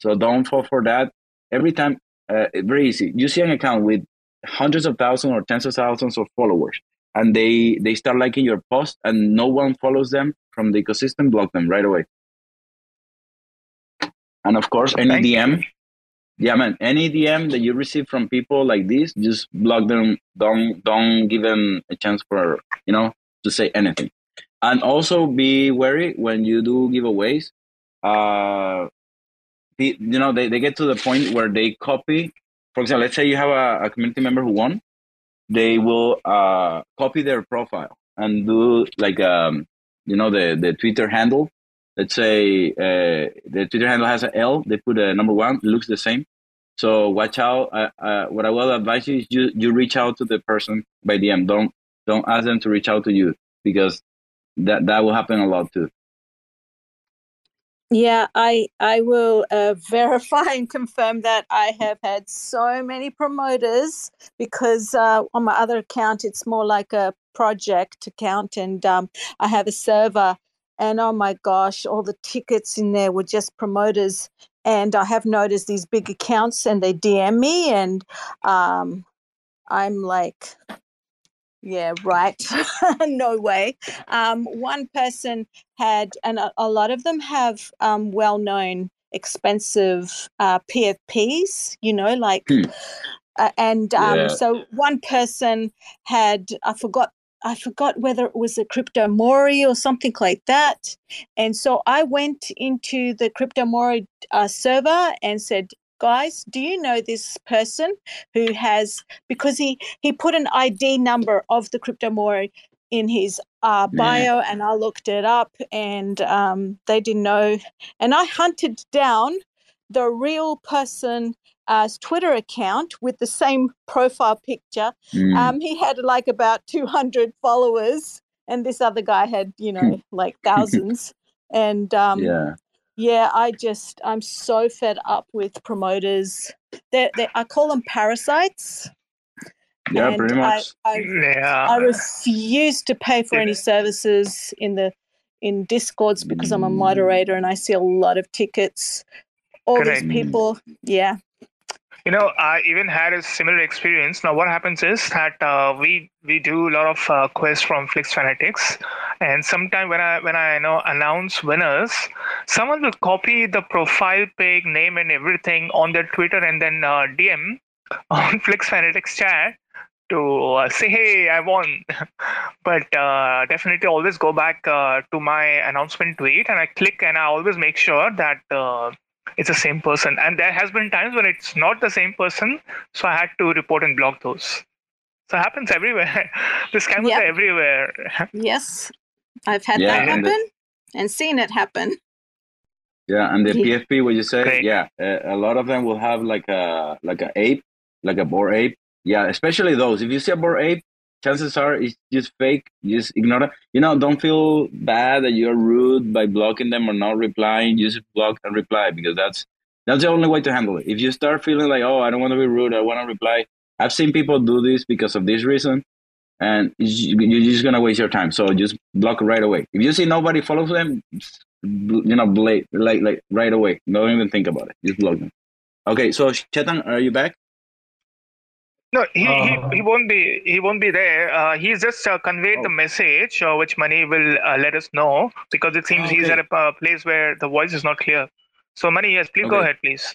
So 0.03 0.15
don't 0.15 0.45
fall 0.51 0.65
for 0.73 0.81
that. 0.85 1.13
Every 1.51 1.73
time, 1.73 1.99
uh, 2.29 2.47
very 2.55 2.89
easy. 2.89 3.13
You 3.15 3.29
see 3.29 3.43
an 3.43 3.51
account 3.51 3.85
with 3.85 4.03
hundreds 4.47 4.87
of 4.87 4.97
thousands 4.99 5.33
or 5.33 5.43
tens 5.43 5.67
of 5.67 5.75
thousands 5.75 6.17
of 6.19 6.27
followers, 6.37 6.79
and 7.15 7.35
they 7.35 7.79
they 7.81 7.95
start 7.95 8.17
liking 8.25 8.45
your 8.45 8.63
post, 8.71 8.99
and 9.05 9.35
no 9.35 9.47
one 9.47 9.75
follows 9.85 10.11
them 10.11 10.35
from 10.55 10.73
the 10.73 10.83
ecosystem. 10.83 11.31
Block 11.31 11.53
them 11.53 11.69
right 11.69 11.85
away. 11.85 12.05
And 14.45 14.57
of 14.57 14.71
course, 14.71 14.95
any 14.97 15.11
Thank 15.11 15.27
DM, 15.27 15.51
you. 15.59 15.65
yeah, 16.47 16.55
man, 16.55 16.77
any 16.81 17.11
DM 17.11 17.51
that 17.51 17.61
you 17.61 17.73
receive 17.75 18.09
from 18.09 18.29
people 18.29 18.65
like 18.65 18.87
this, 18.87 19.13
just 19.15 19.49
block 19.53 19.89
them. 19.89 20.17
Don't 20.37 20.83
don't 20.85 21.29
give 21.29 21.43
them 21.43 21.83
a 21.91 21.97
chance 21.97 22.23
for 22.29 22.61
you 22.87 22.93
know 22.93 23.13
to 23.45 23.51
say 23.51 23.71
anything. 23.75 24.11
And 24.63 24.83
also 24.83 25.27
be 25.27 25.71
wary 25.71 26.15
when 26.17 26.45
you 26.45 26.63
do 26.63 26.89
giveaways 26.91 27.51
uh, 28.03 28.89
you 29.79 29.97
know, 30.19 30.33
they, 30.33 30.49
they 30.49 30.61
get 30.61 30.77
to 30.77 30.87
the 30.87 30.97
point 30.97 31.33
where 31.33 31.49
they 31.49 31.73
copy. 31.73 32.33
For 32.75 32.83
example, 32.83 33.03
let's 33.03 33.17
say 33.17 33.27
you 33.27 33.37
have 33.37 33.49
a, 33.49 33.87
a 33.87 33.91
community 33.91 34.21
member 34.21 34.43
who 34.43 34.53
won, 34.53 34.81
they 35.49 35.79
will 35.79 36.21
uh, 36.25 36.83
copy 36.99 37.23
their 37.23 37.43
profile 37.43 37.97
and 38.17 38.47
do 38.47 38.87
like 38.99 39.21
um, 39.21 39.67
you 40.07 40.17
know 40.17 40.31
the 40.31 40.57
the 40.61 40.75
Twitter 40.75 41.09
handle. 41.09 41.49
Let's 41.97 42.15
say 42.15 42.71
uh, 42.73 43.31
the 43.47 43.67
Twitter 43.71 43.89
handle 43.89 44.07
has 44.07 44.23
an 44.23 44.31
L. 44.35 44.63
They 44.67 44.77
put 44.77 44.99
a 44.99 45.15
number 45.15 45.33
one. 45.33 45.59
looks 45.63 45.87
the 45.87 45.97
same. 45.97 46.27
So 46.77 47.09
watch 47.09 47.39
out. 47.39 47.71
Uh, 47.73 47.91
uh, 47.99 48.27
what 48.27 48.47
I 48.47 48.51
will 48.51 48.73
advise 48.73 49.09
you 49.09 49.19
is 49.19 49.27
you 49.31 49.51
you 49.55 49.73
reach 49.73 49.97
out 49.97 50.19
to 50.19 50.25
the 50.25 50.39
person 50.41 50.85
by 51.05 51.19
DM. 51.19 51.47
Don't 51.47 51.73
don't 52.07 52.25
ask 52.29 52.45
them 52.45 52.61
to 52.61 52.71
reach 52.71 52.89
out 52.89 53.05
to 53.05 53.13
you 53.13 53.35
because 53.65 54.03
that 54.59 54.87
that 54.87 55.03
will 55.05 55.15
happen 55.15 55.41
a 55.41 55.47
lot 55.47 55.73
too. 55.73 55.89
Yeah, 57.91 58.27
I 58.35 58.69
I 58.81 59.01
will 59.01 59.47
uh, 59.51 59.75
verify 59.91 60.45
and 60.55 60.69
confirm 60.69 61.23
that 61.23 61.47
I 61.51 61.75
have 61.81 61.99
had 62.03 62.29
so 62.29 62.83
many 62.83 63.11
promoters 63.11 64.11
because 64.39 64.95
uh, 64.95 65.25
on 65.35 65.45
my 65.45 65.55
other 65.55 65.79
account 65.79 66.25
it's 66.25 66.47
more 66.47 66.67
like 66.67 66.93
a 66.93 67.15
project 67.35 68.07
account, 68.07 68.57
and 68.59 68.85
um, 68.85 69.09
I 69.41 69.49
have 69.49 69.67
a 69.67 69.73
server. 69.73 70.37
And 70.81 71.01
oh 71.01 71.13
my 71.13 71.35
gosh, 71.43 71.87
all 71.87 72.03
the 72.05 72.17
tickets 72.23 72.79
in 72.79 72.93
there 72.93 73.11
were 73.11 73.25
just 73.25 73.57
promoters. 73.57 74.31
And 74.65 74.95
I 74.95 75.05
have 75.05 75.25
noticed 75.25 75.67
these 75.67 75.87
big 75.87 76.11
accounts, 76.11 76.67
and 76.67 76.83
they 76.83 76.93
DM 76.93 77.39
me, 77.39 77.71
and 77.73 78.05
um, 78.45 79.05
I'm 79.69 80.03
like, 80.03 80.57
yeah, 81.63 81.93
right. 82.05 82.41
no 83.01 83.37
way. 83.39 83.77
Um, 84.09 84.45
one 84.45 84.89
person 84.95 85.47
had, 85.77 86.13
and 86.25 86.39
a, 86.39 86.53
a 86.57 86.69
lot 86.69 86.91
of 86.91 87.05
them 87.05 87.21
have 87.21 87.71
um, 87.81 88.13
well 88.13 88.39
known 88.39 88.91
expensive 89.13 90.29
uh, 90.39 90.61
PFPs, 90.71 91.77
you 91.81 91.93
know, 91.93 92.15
like, 92.15 92.45
hmm. 92.49 92.65
uh, 93.39 93.51
and 93.57 93.93
um, 93.95 94.19
yeah. 94.19 94.29
so 94.29 94.65
one 94.73 95.01
person 95.01 95.73
had, 96.05 96.51
I 96.65 96.75
forgot. 96.75 97.13
I 97.45 97.55
forgot 97.55 98.01
whether 98.01 98.27
it 98.27 98.35
was 98.35 98.59
a 98.59 98.65
crypto 98.65 99.07
mori 99.07 99.65
or 99.65 99.77
something 99.77 100.13
like 100.19 100.43
that. 100.49 100.97
And 101.37 101.55
so 101.55 101.83
I 101.87 102.03
went 102.03 102.51
into 102.57 103.15
the 103.15 103.31
crypto 103.31 103.65
mori 103.65 104.09
uh, 104.33 104.49
server 104.49 105.15
and 105.23 105.41
said, 105.41 105.69
guys 105.99 106.45
do 106.49 106.61
you 106.61 106.81
know 106.81 107.01
this 107.01 107.37
person 107.47 107.95
who 108.35 108.53
has 108.53 109.05
because 109.29 109.57
he 109.59 109.79
he 110.01 110.13
put 110.13 110.35
an 110.35 110.47
id 110.55 110.99
number 110.99 111.45
of 111.51 111.71
the 111.71 111.79
crypto 111.79 112.11
mori 112.11 112.53
in 112.91 113.09
his 113.09 113.41
uh, 113.63 113.87
bio 113.89 114.41
and 114.41 114.63
i 114.63 114.73
looked 114.73 115.09
it 115.09 115.25
up 115.25 115.53
and 115.73 116.21
um, 116.23 116.79
they 116.87 117.01
didn't 117.01 117.23
know. 117.23 117.59
And 118.01 118.15
i 118.15 118.25
hunted 118.25 118.83
down 118.93 119.35
the 119.91 120.09
real 120.09 120.57
person 120.57 121.35
uh, 121.67 121.89
twitter 122.01 122.33
account 122.33 122.95
with 123.03 123.19
the 123.19 123.27
same 123.27 123.71
profile 123.87 124.41
picture. 124.47 124.93
Mm. 125.13 125.37
um, 125.37 125.61
he 125.61 125.79
had 125.79 125.99
like 125.99 126.29
about 126.29 126.67
200 126.67 127.33
followers 127.43 128.23
and 128.47 128.65
this 128.65 128.81
other 128.81 129.03
guy 129.03 129.27
had 129.27 129.53
you 129.59 129.73
know 129.73 130.01
like 130.13 130.37
thousands. 130.43 131.13
And 131.51 131.95
um, 131.95 132.23
yeah 132.23 132.55
yeah, 132.99 133.31
I 133.33 133.53
just 133.53 134.01
I'm 134.05 134.21
so 134.21 134.69
fed 134.69 134.99
up 135.05 135.29
with 135.33 135.63
promoters. 135.63 136.51
They 136.91 137.09
I 137.37 137.45
call 137.45 137.69
them 137.69 137.83
parasites. 137.87 138.91
Yeah, 139.93 140.17
pretty 140.17 140.35
much. 140.35 140.73
I, 140.85 140.91
I, 140.91 140.97
yeah. 140.99 141.67
I 141.71 141.77
refuse 141.77 142.83
to 142.83 142.97
pay 142.97 143.23
for 143.23 143.39
any 143.39 143.55
services 143.55 144.53
in 144.59 144.75
the 144.75 144.93
in 145.41 145.65
discords 145.67 146.25
because 146.25 146.51
I'm 146.51 146.65
a 146.65 146.71
moderator 146.71 147.35
and 147.35 147.47
I 147.47 147.55
see 147.55 147.73
a 147.73 147.79
lot 147.79 148.19
of 148.19 148.31
tickets. 148.33 149.05
All 149.65 149.81
Correct. 149.81 150.03
these 150.03 150.11
people, 150.13 150.59
yeah. 150.83 151.19
You 152.05 152.13
know, 152.13 152.33
I 152.39 152.61
even 152.65 152.89
had 152.89 153.13
a 153.13 153.23
similar 153.23 153.59
experience. 153.59 154.25
Now, 154.25 154.35
what 154.35 154.49
happens 154.49 154.83
is 154.83 155.09
that 155.11 155.41
uh, 155.43 155.77
we 155.79 156.11
we 156.25 156.39
do 156.39 156.69
a 156.69 156.73
lot 156.73 156.87
of 156.87 157.11
uh, 157.11 157.29
quests 157.29 157.65
from 157.65 157.87
Flix 157.87 158.13
Fanatics, 158.15 158.79
and 159.21 159.45
sometime 159.45 159.89
when 159.89 160.01
I 160.01 160.21
when 160.21 160.37
I 160.37 160.55
you 160.55 160.61
know 160.61 160.81
announce 160.87 161.43
winners, 161.43 161.93
someone 162.47 162.83
will 162.83 162.99
copy 163.03 163.47
the 163.47 163.63
profile 163.63 164.27
pic, 164.39 164.65
name, 164.65 164.97
and 164.97 165.11
everything 165.13 165.71
on 165.71 165.93
their 165.93 166.09
Twitter, 166.15 166.39
and 166.39 166.63
then 166.63 166.83
uh, 166.85 167.07
DM 167.19 167.59
on 168.11 168.41
Flix 168.41 168.69
Fanatics 168.69 169.17
chat 169.17 169.57
to 170.09 170.55
uh, 170.55 170.69
say, 170.71 170.89
"Hey, 170.89 171.29
I 171.29 171.41
won." 171.41 171.83
but 172.65 172.95
uh, 172.97 173.45
definitely 173.47 173.87
always 173.89 174.17
go 174.19 174.33
back 174.33 174.67
uh, 174.67 175.03
to 175.13 175.21
my 175.21 175.45
announcement 175.45 176.19
tweet, 176.19 176.49
and 176.49 176.59
I 176.59 176.67
click, 176.67 177.03
and 177.03 177.19
I 177.19 177.25
always 177.25 177.57
make 177.57 177.77
sure 177.77 178.11
that 178.17 178.41
uh, 178.51 178.93
it's 179.37 179.49
the 179.49 179.55
same 179.55 179.81
person. 179.81 180.17
And 180.23 180.39
there 180.39 180.53
has 180.53 180.71
been 180.71 180.91
times 180.91 181.15
when 181.15 181.27
it's 181.27 181.55
not 181.57 181.81
the 181.81 181.91
same 181.91 182.15
person, 182.15 182.61
so 182.95 183.09
I 183.09 183.17
had 183.17 183.31
to 183.39 183.47
report 183.53 183.83
and 183.85 183.97
block 183.97 184.23
those. 184.23 184.63
So 185.31 185.37
it 185.37 185.41
happens 185.41 185.71
everywhere. 185.71 186.31
the 186.73 186.79
scammers 186.79 187.09
Yep. 187.11 187.21
are 187.23 187.25
everywhere. 187.27 187.93
Yes, 188.33 188.91
I've 189.47 189.65
had 189.65 189.81
Yeah, 189.81 189.89
that 189.99 190.09
and 190.09 190.25
the- 190.25 190.31
happen 190.31 190.47
and 190.95 191.11
seen 191.11 191.39
it 191.39 191.51
happen. 191.51 191.97
Yeah, 193.07 193.35
and 193.35 193.47
the 193.47 193.57
Yeah. 193.57 193.79
PFP, 193.79 194.05
what 194.05 194.15
you 194.15 194.23
say, 194.23 194.43
Great. 194.43 194.65
yeah, 194.65 194.89
a, 195.01 195.33
a 195.35 195.37
lot 195.37 195.57
of 195.57 195.67
them 195.67 195.85
will 195.85 195.99
have 195.99 196.23
like 196.23 196.47
a 196.49 196.99
like 197.03 197.23
a 197.23 197.31
ape, 197.37 197.63
like 198.03 198.19
a 198.19 198.25
bored 198.25 198.55
ape. 198.55 198.77
Yeah, 199.05 199.27
especially 199.29 199.75
those. 199.75 200.03
If 200.03 200.11
you 200.11 200.21
see 200.21 200.33
a 200.33 200.37
bored 200.37 200.61
ape, 200.61 200.83
chances 201.23 201.57
are 201.57 201.75
it's 201.75 201.97
just 202.13 202.33
fake. 202.39 202.69
Just 202.85 203.13
ignore 203.17 203.45
it. 203.45 203.51
You 203.73 203.81
know, 203.81 203.99
don't 203.99 204.21
feel 204.21 204.69
bad 204.73 205.25
that 205.25 205.33
you're 205.33 205.55
rude 205.57 206.13
by 206.13 206.27
blocking 206.27 206.71
them 206.71 206.89
or 206.89 206.93
not 206.93 207.17
replying. 207.17 207.79
Just 207.79 208.01
block 208.15 208.39
and 208.45 208.55
reply 208.55 208.91
because 208.91 209.17
that's 209.17 209.45
that's 209.87 210.03
the 210.03 210.09
only 210.09 210.29
way 210.29 210.41
to 210.43 210.53
handle 210.53 210.77
it. 210.79 210.87
If 210.87 211.01
you 211.01 211.13
start 211.13 211.45
feeling 211.45 211.69
like, 211.69 211.83
oh, 211.83 212.01
I 212.01 212.11
don't 212.11 212.21
want 212.21 212.33
to 212.33 212.39
be 212.39 212.47
rude, 212.47 212.75
I 212.75 212.81
want 212.81 213.01
to 213.01 213.07
reply. 213.07 213.47
I've 213.79 213.93
seen 213.93 214.13
people 214.13 214.39
do 214.41 214.61
this 214.61 214.85
because 214.85 215.15
of 215.17 215.25
this 215.27 215.45
reason, 215.45 215.85
and 216.41 216.75
you're 216.79 217.41
just 217.43 217.65
gonna 217.65 217.81
waste 217.81 217.99
your 217.99 218.09
time. 218.09 218.33
So 218.33 218.49
just 218.49 218.77
block 218.95 219.21
right 219.21 219.43
away. 219.43 219.67
If 219.73 219.83
you 219.83 219.93
see 219.93 220.05
nobody 220.05 220.41
follows 220.41 220.71
them, 220.71 221.03
you 221.63 222.17
know, 222.17 222.27
bla- 222.27 222.63
like 222.73 223.03
like 223.03 223.21
right 223.31 223.53
away. 223.53 223.81
Don't 223.91 224.11
even 224.11 224.29
think 224.31 224.47
about 224.47 224.69
it. 224.71 224.77
Just 224.85 224.99
block 224.99 225.19
them. 225.19 225.31
Okay, 225.87 226.13
so 226.13 226.31
Chetan, 226.31 226.87
are 226.87 226.99
you 226.99 227.11
back? 227.11 227.35
No, 228.93 229.05
he, 229.13 229.27
Uh, 229.27 229.45
he, 229.71 229.77
he 229.77 229.83
won't 229.83 230.09
be 230.09 230.41
he 230.47 230.61
won't 230.61 230.81
be 230.81 230.91
there. 230.91 231.31
Uh, 231.33 231.59
he's 231.59 231.83
just 231.83 232.07
uh, 232.07 232.19
conveyed 232.19 232.61
the 232.63 232.69
Oh. 232.69 232.81
message, 232.83 233.43
uh, 233.43 233.55
which 233.57 233.77
Mani 233.77 234.05
will 234.07 234.39
uh, 234.45 234.57
let 234.57 234.75
us 234.75 234.89
know 234.95 235.31
because 235.51 235.77
it 235.77 235.87
seems 235.87 236.09
he's 236.09 236.25
Okay. 236.25 236.33
at 236.33 236.39
a 236.41 236.55
uh, 236.55 236.73
place 236.73 237.05
where 237.05 237.35
the 237.35 237.49
voice 237.49 237.75
is 237.75 237.85
not 237.85 237.99
clear. 237.99 238.29
So, 238.77 238.91
Mani, 238.91 239.13
yes, 239.15 239.29
please 239.29 239.49
go 239.49 239.59
ahead, 239.61 239.77
please. 239.83 240.15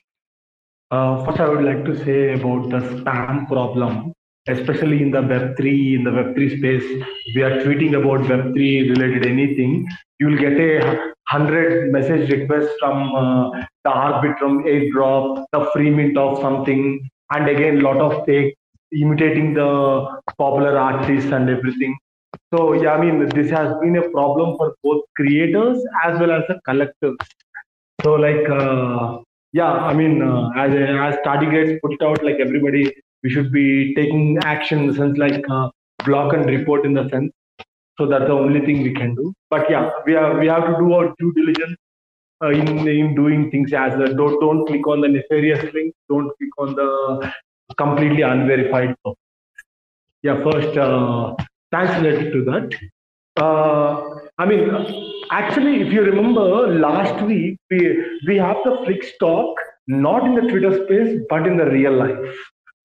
Uh, 0.92 1.24
first, 1.26 1.40
I 1.40 1.50
would 1.50 1.64
like 1.64 1.86
to 1.86 1.94
say 2.04 2.34
about 2.34 2.70
the 2.70 2.80
spam 2.80 3.48
problem, 3.48 4.14
especially 4.48 5.02
in 5.04 5.12
the 5.12 5.22
Web3, 5.22 5.96
in 5.98 6.04
the 6.04 6.12
Web3 6.12 6.58
space. 6.58 7.06
We 7.36 7.44
are 7.44 7.62
tweeting 7.64 7.94
about 8.02 8.22
Web3 8.32 8.90
related 8.90 9.26
anything. 9.28 9.88
You 10.20 10.28
will 10.30 10.38
get 10.38 10.54
a 10.60 11.14
hundred 11.28 11.92
message 11.92 12.30
requests 12.32 12.74
from 12.80 13.14
uh, 13.16 13.50
the 13.84 13.92
Arbitrum 13.92 14.64
airdrop, 14.74 15.46
the 15.52 15.70
free 15.74 15.90
mint 15.90 16.18
of 16.18 16.40
something, 16.42 17.08
and 17.32 17.50
again, 17.50 17.82
lot 17.82 17.98
of 17.98 18.26
fake 18.26 18.56
imitating 18.94 19.54
the 19.54 20.22
popular 20.38 20.78
artists 20.78 21.32
and 21.32 21.50
everything. 21.50 21.98
So 22.54 22.74
yeah, 22.74 22.94
I 22.94 23.02
mean, 23.02 23.30
this 23.30 23.50
has 23.50 23.76
been 23.82 23.98
a 23.98 24.10
problem 24.10 24.58
for 24.58 24.76
both 24.84 25.04
creators 25.16 25.84
as 26.04 26.20
well 26.20 26.32
as 26.32 26.44
the 26.48 26.60
collectors. 26.66 27.18
So 28.04 28.14
like. 28.14 28.50
Uh, 28.50 29.24
yeah 29.60 29.72
i 29.90 29.94
mean 30.00 30.22
uh, 30.30 30.50
as 30.64 30.72
as 31.08 31.16
tardigrades 31.26 31.80
put 31.84 32.02
out 32.08 32.24
like 32.28 32.40
everybody 32.46 32.84
we 33.24 33.30
should 33.34 33.52
be 33.52 33.94
taking 34.00 34.38
action 34.54 34.80
in 34.80 34.88
the 34.88 34.96
sense 35.00 35.18
like 35.26 35.50
uh, 35.58 35.70
block 36.06 36.34
and 36.34 36.46
report 36.56 36.86
in 36.90 36.94
the 37.00 37.06
sense 37.14 37.32
so 37.98 38.08
that's 38.12 38.28
the 38.32 38.38
only 38.46 38.62
thing 38.66 38.82
we 38.88 38.94
can 39.00 39.14
do 39.22 39.26
but 39.54 39.70
yeah 39.74 39.92
we 40.08 40.14
have 40.20 40.38
we 40.44 40.48
have 40.54 40.66
to 40.70 40.76
do 40.82 40.88
our 40.98 41.14
due 41.20 41.32
diligence 41.40 41.78
uh, 42.44 42.52
in 42.62 42.88
in 42.96 43.16
doing 43.22 43.50
things 43.52 43.74
as 43.86 43.94
a, 44.06 44.08
don't 44.22 44.40
don't 44.46 44.66
click 44.70 44.88
on 44.94 45.02
the 45.06 45.12
nefarious 45.18 45.64
link 45.78 45.94
don't 46.14 46.32
click 46.38 46.54
on 46.66 46.76
the 46.82 46.90
completely 47.78 48.22
unverified 48.22 48.96
yeah 50.22 50.38
first 50.48 50.78
uh, 50.78 51.36
thanks 51.72 51.96
related 52.00 52.32
to 52.34 52.44
that 52.50 52.70
uh, 53.36 54.02
I 54.38 54.46
mean, 54.46 54.70
actually, 55.32 55.82
if 55.82 55.92
you 55.92 56.04
remember 56.04 56.68
last 56.80 57.24
week, 57.26 57.58
we 57.72 57.80
we 58.28 58.38
have 58.38 58.58
the 58.64 58.78
Flix 58.86 59.08
talk 59.20 59.58
not 59.88 60.26
in 60.26 60.36
the 60.36 60.42
Twitter 60.42 60.86
space 60.86 61.20
but 61.30 61.48
in 61.48 61.58
the 61.58 61.66
real 61.66 61.94
life. 61.94 62.36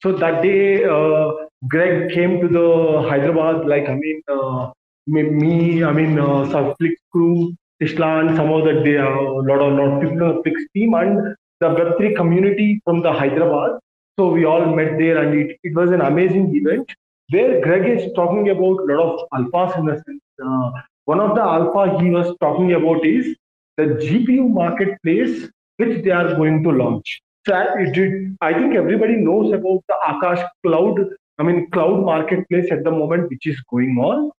So 0.03 0.13
that 0.13 0.43
day, 0.43 0.85
uh, 0.85 1.33
Greg 1.69 2.13
came 2.13 2.41
to 2.41 2.49
the 2.49 3.09
Hyderabad. 3.09 3.67
Like 3.67 3.89
I 3.89 3.95
mean, 3.95 4.23
uh, 4.29 4.71
me, 5.07 5.85
I 5.85 5.93
mean, 5.93 6.19
uh, 6.19 6.51
some 6.51 6.75
Flix 6.79 6.95
crew, 7.13 7.55
Tishlan, 7.83 8.35
some 8.37 8.51
of 8.51 8.65
the 8.65 8.83
day, 8.83 8.97
a 8.97 9.09
lot 9.11 9.61
of 9.61 9.75
lot 9.75 9.93
of 9.93 10.03
people 10.03 10.43
Flix 10.43 10.63
team, 10.75 10.95
and 10.95 11.37
the 11.61 11.69
Web3 11.69 12.17
community 12.17 12.81
from 12.85 13.03
the 13.03 13.13
Hyderabad. 13.13 13.79
So 14.19 14.31
we 14.31 14.45
all 14.45 14.75
met 14.75 14.99
there, 14.99 15.19
and 15.19 15.39
it, 15.39 15.59
it 15.63 15.77
was 15.77 15.93
an 15.93 16.01
amazing 16.01 16.53
event 16.57 16.91
where 17.31 17.61
Greg 17.61 17.87
is 17.87 18.13
talking 18.15 18.49
about 18.51 18.81
a 18.81 18.95
lot 18.97 19.15
of 19.15 19.29
alphas 19.33 19.79
in 19.79 19.87
the 19.87 19.95
sense. 19.95 20.23
Uh, 20.45 20.73
one 21.05 21.21
of 21.21 21.37
the 21.37 21.43
alpha 21.43 22.03
he 22.03 22.11
was 22.11 22.35
talking 22.41 22.73
about 22.73 23.07
is 23.07 23.37
the 23.77 23.85
GPU 23.85 24.51
marketplace, 24.51 25.49
which 25.77 26.03
they 26.03 26.11
are 26.11 26.35
going 26.35 26.65
to 26.65 26.71
launch. 26.71 27.21
So 27.47 27.55
I 27.55 28.53
think 28.55 28.75
everybody 28.75 29.15
knows 29.15 29.53
about 29.53 29.85
the 29.87 29.95
Akash 30.09 30.49
cloud, 30.67 30.99
I 31.39 31.45
mean 31.45 31.71
cloud 31.71 32.05
marketplace 32.05 32.73
at 32.73 32.83
the 32.83 32.91
moment, 32.91 33.31
which 33.31 33.47
is 33.47 33.61
going 33.71 33.99
on. 33.99 34.33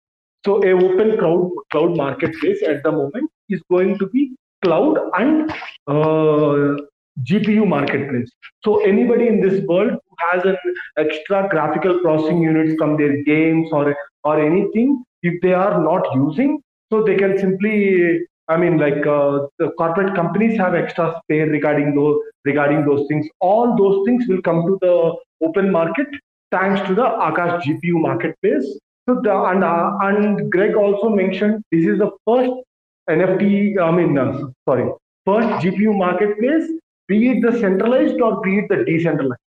So 0.45 0.61
a 0.63 0.73
open 0.73 1.17
cloud 1.17 1.51
cloud 1.71 1.95
marketplace 1.95 2.61
at 2.67 2.83
the 2.83 2.91
moment 2.91 3.31
is 3.47 3.61
going 3.71 3.97
to 3.99 4.07
be 4.07 4.35
cloud 4.61 4.99
and 5.17 5.51
uh, 5.87 6.75
GPU 7.23 7.67
marketplace. 7.67 8.29
So 8.63 8.81
anybody 8.81 9.27
in 9.27 9.41
this 9.41 9.63
world 9.65 9.91
who 9.91 10.15
has 10.31 10.45
an 10.45 10.57
extra 10.97 11.47
graphical 11.49 11.99
processing 11.99 12.41
units 12.41 12.75
from 12.77 12.97
their 12.97 13.23
games 13.23 13.69
or 13.71 13.95
or 14.23 14.39
anything, 14.39 15.03
if 15.23 15.41
they 15.41 15.53
are 15.53 15.81
not 15.81 16.07
using, 16.13 16.61
so 16.91 17.03
they 17.03 17.15
can 17.15 17.37
simply, 17.37 18.25
I 18.47 18.57
mean, 18.57 18.77
like 18.77 19.05
uh, 19.05 19.47
the 19.59 19.71
corporate 19.77 20.15
companies 20.15 20.57
have 20.57 20.75
extra 20.75 21.19
spare 21.23 21.47
regarding 21.47 21.95
those 21.95 22.17
regarding 22.45 22.85
those 22.85 23.07
things. 23.07 23.27
All 23.39 23.75
those 23.77 24.05
things 24.05 24.27
will 24.27 24.41
come 24.41 24.65
to 24.65 24.77
the 24.81 25.15
open 25.45 25.71
market 25.71 26.07
thanks 26.51 26.85
to 26.87 26.95
the 26.95 27.03
Akash 27.03 27.61
GPU 27.63 28.01
marketplace. 28.01 28.65
So 29.07 29.19
the 29.21 29.35
and 29.35 29.63
uh, 29.63 29.97
and 30.01 30.51
Greg 30.51 30.75
also 30.75 31.09
mentioned 31.09 31.63
this 31.71 31.85
is 31.85 31.99
the 31.99 32.11
first 32.25 32.51
NFT. 33.09 33.79
I 33.79 33.91
mean, 33.91 34.17
uh, 34.17 34.47
sorry, 34.67 34.89
first 35.25 35.47
GPU 35.63 35.95
marketplace, 35.95 36.69
be 37.09 37.17
it 37.31 37.41
the 37.41 37.59
centralized 37.59 38.21
or 38.21 38.39
be 38.41 38.59
it 38.59 38.69
the 38.69 38.85
decentralized. 38.85 39.41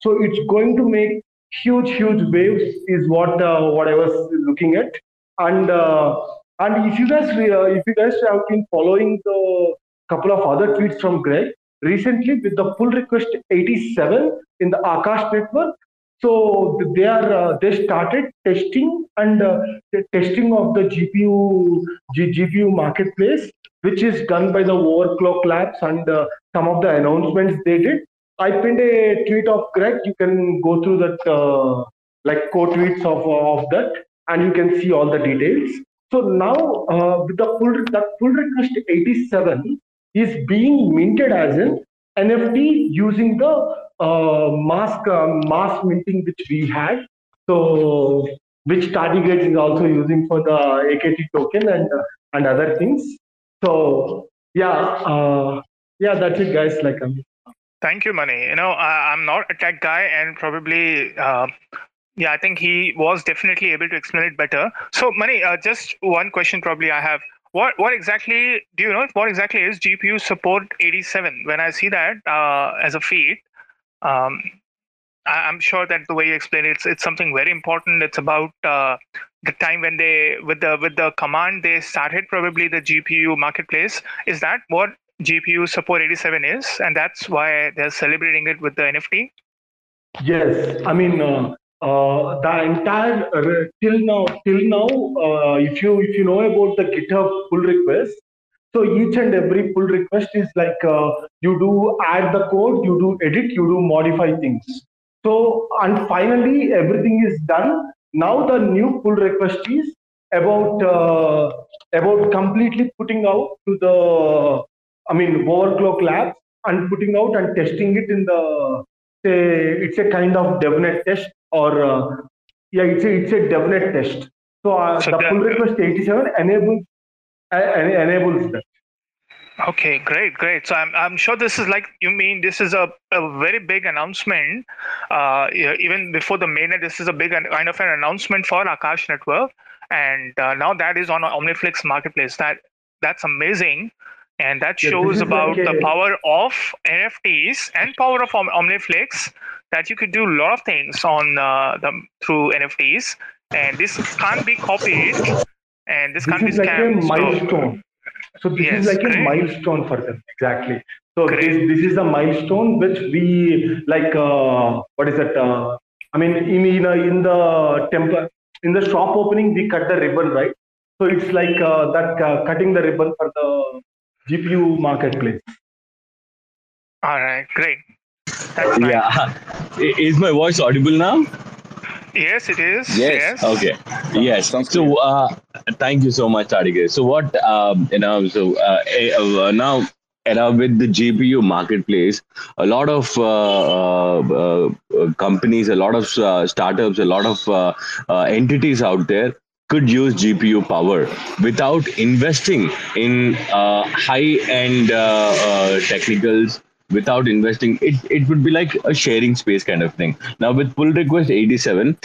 So 0.00 0.22
it's 0.22 0.38
going 0.48 0.76
to 0.76 0.88
make 0.88 1.22
huge, 1.62 1.90
huge 1.90 2.22
waves. 2.32 2.62
Is 2.88 3.08
what 3.08 3.42
uh, 3.42 3.70
what 3.70 3.88
I 3.88 3.94
was 3.94 4.14
looking 4.48 4.76
at. 4.76 4.92
And 5.38 5.70
uh, 5.70 6.20
and 6.60 6.92
if 6.92 6.98
you 6.98 7.08
guys 7.08 7.28
uh, 7.30 7.64
if 7.78 7.82
you 7.86 7.94
guys 7.94 8.14
have 8.28 8.40
been 8.48 8.64
following 8.70 9.20
the 9.24 9.74
couple 10.08 10.32
of 10.32 10.40
other 10.40 10.74
tweets 10.76 11.00
from 11.00 11.22
Greg 11.22 11.52
recently 11.82 12.40
with 12.40 12.56
the 12.56 12.74
pull 12.74 12.88
request 12.88 13.28
87 13.50 14.40
in 14.60 14.70
the 14.70 14.78
Akash 14.78 15.32
network. 15.32 15.74
So 16.22 16.78
they 16.94 17.04
are 17.04 17.32
uh, 17.32 17.58
they 17.62 17.84
started 17.84 18.26
testing 18.46 19.06
and 19.16 19.42
uh, 19.42 19.60
the 19.92 20.04
testing 20.12 20.52
of 20.52 20.74
the 20.74 20.82
GPU 20.82 21.84
G- 22.14 22.32
GPU 22.32 22.74
marketplace, 22.74 23.50
which 23.82 24.02
is 24.02 24.26
done 24.28 24.52
by 24.52 24.62
the 24.62 24.72
Overclock 24.72 25.44
Labs 25.44 25.78
and 25.82 26.08
uh, 26.08 26.26
some 26.54 26.68
of 26.68 26.82
the 26.82 26.90
announcements 26.96 27.60
they 27.64 27.78
did. 27.78 28.00
I 28.38 28.50
pinned 28.50 28.80
a 28.80 29.24
tweet 29.26 29.48
of 29.48 29.64
Greg. 29.74 29.96
You 30.04 30.14
can 30.18 30.60
go 30.62 30.82
through 30.82 30.98
that 30.98 31.30
uh, 31.30 31.84
like 32.24 32.50
co-tweets 32.52 33.04
of 33.04 33.26
of 33.28 33.68
that, 33.70 33.92
and 34.28 34.42
you 34.42 34.52
can 34.52 34.80
see 34.80 34.92
all 34.92 35.10
the 35.10 35.18
details. 35.18 35.70
So 36.12 36.20
now 36.22 36.54
uh, 36.90 37.24
with 37.26 37.36
the 37.36 37.46
pull 37.58 37.72
that 37.92 38.04
pull 38.18 38.30
request 38.30 38.72
87 38.88 39.80
is 40.14 40.44
being 40.46 40.94
minted 40.94 41.32
as 41.32 41.56
an 41.56 41.84
NFT 42.18 42.88
using 42.90 43.36
the 43.36 43.76
uh, 44.00 44.50
mask 44.52 45.06
uh, 45.06 45.26
mask 45.46 45.84
minting 45.84 46.24
which 46.24 46.46
we 46.48 46.66
had. 46.66 47.06
So 47.48 48.26
which 48.64 48.86
Tardigrades 48.86 49.50
is 49.50 49.56
also 49.56 49.84
using 49.84 50.26
for 50.26 50.42
the 50.42 50.58
AKT 50.94 51.26
token 51.34 51.68
and 51.68 51.92
uh, 51.92 52.02
and 52.32 52.46
other 52.46 52.76
things. 52.76 53.02
So 53.64 54.28
yeah, 54.54 54.70
uh, 54.70 55.62
yeah, 55.98 56.14
that's 56.14 56.40
it, 56.40 56.52
guys. 56.52 56.76
Like 56.82 57.00
um, 57.02 57.22
Thank 57.82 58.04
you, 58.04 58.12
Mani. 58.12 58.44
You 58.44 58.56
know, 58.56 58.70
I, 58.70 59.12
I'm 59.12 59.24
not 59.24 59.46
a 59.50 59.54
tech 59.54 59.80
guy, 59.80 60.02
and 60.02 60.36
probably, 60.36 61.16
uh, 61.16 61.46
yeah, 62.16 62.32
I 62.32 62.38
think 62.38 62.58
he 62.58 62.92
was 62.96 63.24
definitely 63.24 63.72
able 63.72 63.88
to 63.88 63.96
explain 63.96 64.24
it 64.24 64.36
better. 64.36 64.70
So, 64.92 65.10
Mani, 65.12 65.42
uh, 65.42 65.56
just 65.56 65.94
one 66.00 66.30
question, 66.30 66.60
probably 66.60 66.90
I 66.90 67.00
have. 67.00 67.20
What 67.52 67.74
what 67.78 67.92
exactly 67.92 68.62
do 68.76 68.84
you 68.84 68.92
know? 68.92 69.06
What 69.14 69.28
exactly 69.28 69.62
is 69.62 69.78
GPU 69.80 70.20
support 70.20 70.64
87? 70.80 71.44
When 71.46 71.60
I 71.60 71.70
see 71.70 71.88
that 71.88 72.16
uh, 72.26 72.74
as 72.84 72.94
a 72.94 73.00
feed, 73.00 73.38
Um, 74.02 74.42
I'm 75.26 75.60
sure 75.60 75.86
that 75.86 76.00
the 76.08 76.14
way 76.14 76.28
you 76.28 76.34
explain 76.34 76.64
it, 76.64 76.70
it's, 76.70 76.86
it's 76.86 77.02
something 77.02 77.34
very 77.34 77.50
important. 77.50 78.02
It's 78.02 78.18
about 78.18 78.50
uh, 78.64 78.96
the 79.42 79.52
time 79.52 79.82
when 79.82 79.96
they 79.96 80.36
with 80.44 80.60
the 80.60 80.78
with 80.80 80.96
the 80.96 81.12
command 81.16 81.62
they 81.62 81.80
started 81.80 82.26
probably 82.28 82.68
the 82.68 82.80
GPU 82.80 83.36
marketplace. 83.38 84.02
Is 84.26 84.40
that 84.40 84.60
what 84.68 84.90
GPU 85.22 85.68
support 85.68 86.02
87 86.02 86.44
is, 86.44 86.66
and 86.80 86.96
that's 86.96 87.28
why 87.28 87.70
they're 87.76 87.90
celebrating 87.90 88.46
it 88.46 88.60
with 88.60 88.74
the 88.76 88.82
NFT? 88.82 89.30
Yes, 90.22 90.82
I 90.86 90.92
mean 90.92 91.20
uh, 91.20 91.54
uh, 91.82 92.40
the 92.40 92.62
entire 92.62 93.28
uh, 93.34 93.66
till 93.82 93.98
now 94.00 94.26
till 94.46 94.60
now 94.68 94.86
uh, 94.86 95.54
if 95.56 95.82
you 95.82 96.00
if 96.00 96.16
you 96.16 96.24
know 96.24 96.40
about 96.40 96.76
the 96.76 96.84
GitHub 96.84 97.48
pull 97.50 97.58
request, 97.58 98.14
so 98.74 98.84
each 98.84 99.16
and 99.16 99.34
every 99.34 99.72
pull 99.72 99.82
request 99.82 100.28
is 100.34 100.48
like 100.56 100.84
uh, 100.84 101.12
you 101.40 101.58
do 101.58 101.98
add 102.06 102.34
the 102.34 102.48
code, 102.48 102.84
you 102.84 102.98
do 102.98 103.18
edit, 103.26 103.50
you 103.52 103.66
do 103.66 103.80
modify 103.80 104.34
things. 104.36 104.64
So 105.24 105.68
and 105.82 106.08
finally 106.08 106.72
everything 106.72 107.24
is 107.28 107.40
done. 107.46 107.90
Now 108.12 108.46
the 108.46 108.58
new 108.58 109.00
pull 109.02 109.12
request 109.12 109.68
is 109.68 109.94
about 110.32 110.82
uh, 110.82 111.52
about 111.92 112.30
completely 112.32 112.90
putting 112.98 113.26
out 113.26 113.58
to 113.68 113.78
the 113.80 114.62
I 115.10 115.14
mean 115.14 115.44
overclock 115.46 116.02
labs 116.02 116.36
and 116.66 116.88
putting 116.90 117.16
out 117.16 117.36
and 117.36 117.54
testing 117.56 117.96
it 117.96 118.10
in 118.10 118.24
the 118.24 118.84
say 119.24 119.38
it's 119.86 119.98
a 119.98 120.10
kind 120.10 120.36
of 120.36 120.60
DevNet 120.60 121.04
test 121.04 121.30
or 121.52 121.84
uh, 121.84 122.16
yeah 122.72 122.84
it's 122.84 123.04
a 123.04 123.10
it's 123.22 123.32
a 123.32 123.40
DevNet 123.52 123.92
test. 123.92 124.28
So, 124.64 124.76
uh, 124.76 125.00
So 125.00 125.10
the 125.10 125.18
pull 125.28 125.38
request 125.40 125.80
87 125.80 126.28
enables 126.38 126.84
uh, 127.52 127.56
enables 128.06 128.50
that. 128.52 128.64
Okay, 129.68 129.98
great, 129.98 130.34
great. 130.34 130.66
So 130.66 130.74
I'm 130.74 130.94
I'm 130.94 131.16
sure 131.16 131.36
this 131.36 131.58
is 131.58 131.68
like 131.68 131.86
you 132.00 132.10
mean 132.10 132.40
this 132.40 132.60
is 132.60 132.72
a, 132.72 132.92
a 133.12 133.38
very 133.38 133.58
big 133.58 133.84
announcement. 133.84 134.64
Uh, 135.10 135.48
even 135.52 136.12
before 136.12 136.38
the 136.38 136.46
mainnet, 136.46 136.80
this 136.80 137.00
is 137.00 137.08
a 137.08 137.12
big 137.12 137.32
kind 137.32 137.68
of 137.68 137.78
an 137.80 137.88
announcement 137.88 138.46
for 138.46 138.64
Akash 138.64 139.08
Network, 139.08 139.50
and 139.90 140.38
uh, 140.38 140.54
now 140.54 140.72
that 140.74 140.96
is 140.96 141.10
on 141.10 141.22
OmniFlix 141.22 141.84
marketplace. 141.84 142.36
That 142.36 142.58
that's 143.02 143.24
amazing, 143.24 143.90
and 144.38 144.62
that 144.62 144.80
shows 144.80 145.16
is 145.16 145.20
about 145.22 145.56
like 145.58 145.66
the 145.66 145.78
power 145.82 146.16
of 146.24 146.52
NFTs 146.86 147.70
and 147.74 147.94
power 147.98 148.22
of 148.22 148.34
Om- 148.34 148.48
OmniFlix. 148.54 149.32
That 149.72 149.90
you 149.90 149.96
could 149.96 150.10
do 150.10 150.24
a 150.24 150.32
lot 150.40 150.52
of 150.52 150.62
things 150.62 151.04
on 151.04 151.38
uh, 151.38 151.76
the 151.80 151.92
through 152.24 152.52
NFTs, 152.52 153.16
and 153.54 153.76
this 153.78 153.96
can't 154.16 154.44
be 154.46 154.56
copied, 154.56 155.16
and 155.86 156.14
this, 156.16 156.24
This 156.24 156.26
can't 156.26 156.46
be 156.46 156.52
like 156.52 156.68
a 156.68 156.70
scammed. 156.72 157.02
So- 157.02 157.08
milestone. 157.08 157.82
So 158.38 158.48
this 158.48 158.60
Yes, 158.66 158.80
is 158.80 158.86
like 158.86 159.00
great. 159.00 159.16
a 159.16 159.22
milestone 159.24 159.86
for 159.88 159.96
them 159.96 160.22
exactly. 160.34 160.82
So 161.18 161.26
this 161.26 161.56
this 161.70 161.80
is 161.90 161.96
a 161.96 162.04
milestone 162.04 162.78
which 162.78 162.98
we 163.14 163.82
like. 163.88 164.14
Uh, 164.14 164.82
what 164.96 165.08
is 165.08 165.18
it? 165.18 165.36
Uh, 165.36 165.76
I 166.14 166.18
mean, 166.18 166.36
in 166.36 166.64
in, 166.66 166.86
uh, 166.86 166.92
in 166.92 167.22
the 167.22 167.88
temple 167.92 168.28
in 168.62 168.72
the 168.72 168.84
shop 168.88 169.16
opening, 169.16 169.52
we 169.54 169.68
cut 169.68 169.88
the 169.88 169.96
ribbon, 169.96 170.30
right? 170.30 170.52
So 171.00 171.06
it's 171.08 171.32
like 171.32 171.60
uh, 171.60 171.90
that 171.92 172.22
uh, 172.22 172.44
cutting 172.46 172.72
the 172.72 172.82
ribbon 172.82 173.12
for 173.18 173.30
the 173.34 173.80
GPU 174.30 174.78
marketplace. 174.78 175.40
All 177.02 177.20
right, 177.20 177.46
great. 177.54 177.78
That's 178.54 178.78
fine. 178.78 178.90
Yeah. 178.90 179.08
I- 179.08 179.94
Is 179.98 180.18
my 180.18 180.30
voice 180.30 180.60
audible 180.60 180.92
now? 180.92 181.24
Yes, 182.14 182.48
it 182.48 182.58
is. 182.58 182.98
Yes. 182.98 183.42
Okay. 183.42 183.76
Yes. 184.12 184.48
Sounds 184.48 184.70
So, 184.70 184.94
uh, 184.96 185.28
thank 185.72 186.02
you 186.04 186.10
so 186.10 186.28
much, 186.28 186.48
Tariq. 186.48 186.90
So, 186.90 187.02
what 187.04 187.34
um, 187.44 187.88
you 187.92 187.98
know? 187.98 188.26
So 188.28 188.58
uh, 188.58 188.82
eh, 188.86 189.12
uh, 189.16 189.50
now, 189.52 189.86
you 190.26 190.34
know, 190.34 190.52
with 190.52 190.78
the 190.78 190.88
GPU 190.88 191.42
marketplace, 191.42 192.22
a 192.58 192.66
lot 192.66 192.88
of 192.88 193.16
uh, 193.18 194.20
uh, 194.20 194.70
uh, 194.98 195.12
companies, 195.14 195.68
a 195.68 195.76
lot 195.76 195.94
of 195.94 196.06
uh, 196.18 196.46
startups, 196.46 196.98
a 196.98 197.04
lot 197.04 197.26
of 197.26 197.48
uh, 197.48 197.72
uh, 198.08 198.20
entities 198.22 198.82
out 198.82 199.06
there 199.08 199.36
could 199.68 199.88
use 199.88 200.14
GPU 200.14 200.60
power 200.62 201.08
without 201.42 201.86
investing 201.96 202.70
in 202.96 203.36
uh, 203.52 203.84
high-end 203.86 204.90
uh, 204.90 205.34
uh, 205.38 205.80
technicals. 205.80 206.60
Without 206.90 207.28
investing, 207.28 207.78
it, 207.80 207.94
it 208.10 208.28
would 208.28 208.42
be 208.42 208.50
like 208.50 208.74
a 208.84 208.94
sharing 208.94 209.36
space 209.36 209.64
kind 209.64 209.82
of 209.82 209.94
thing. 209.94 210.16
Now 210.40 210.52
with 210.52 210.74
pull 210.74 210.92
request 210.92 211.30
87, 211.30 211.96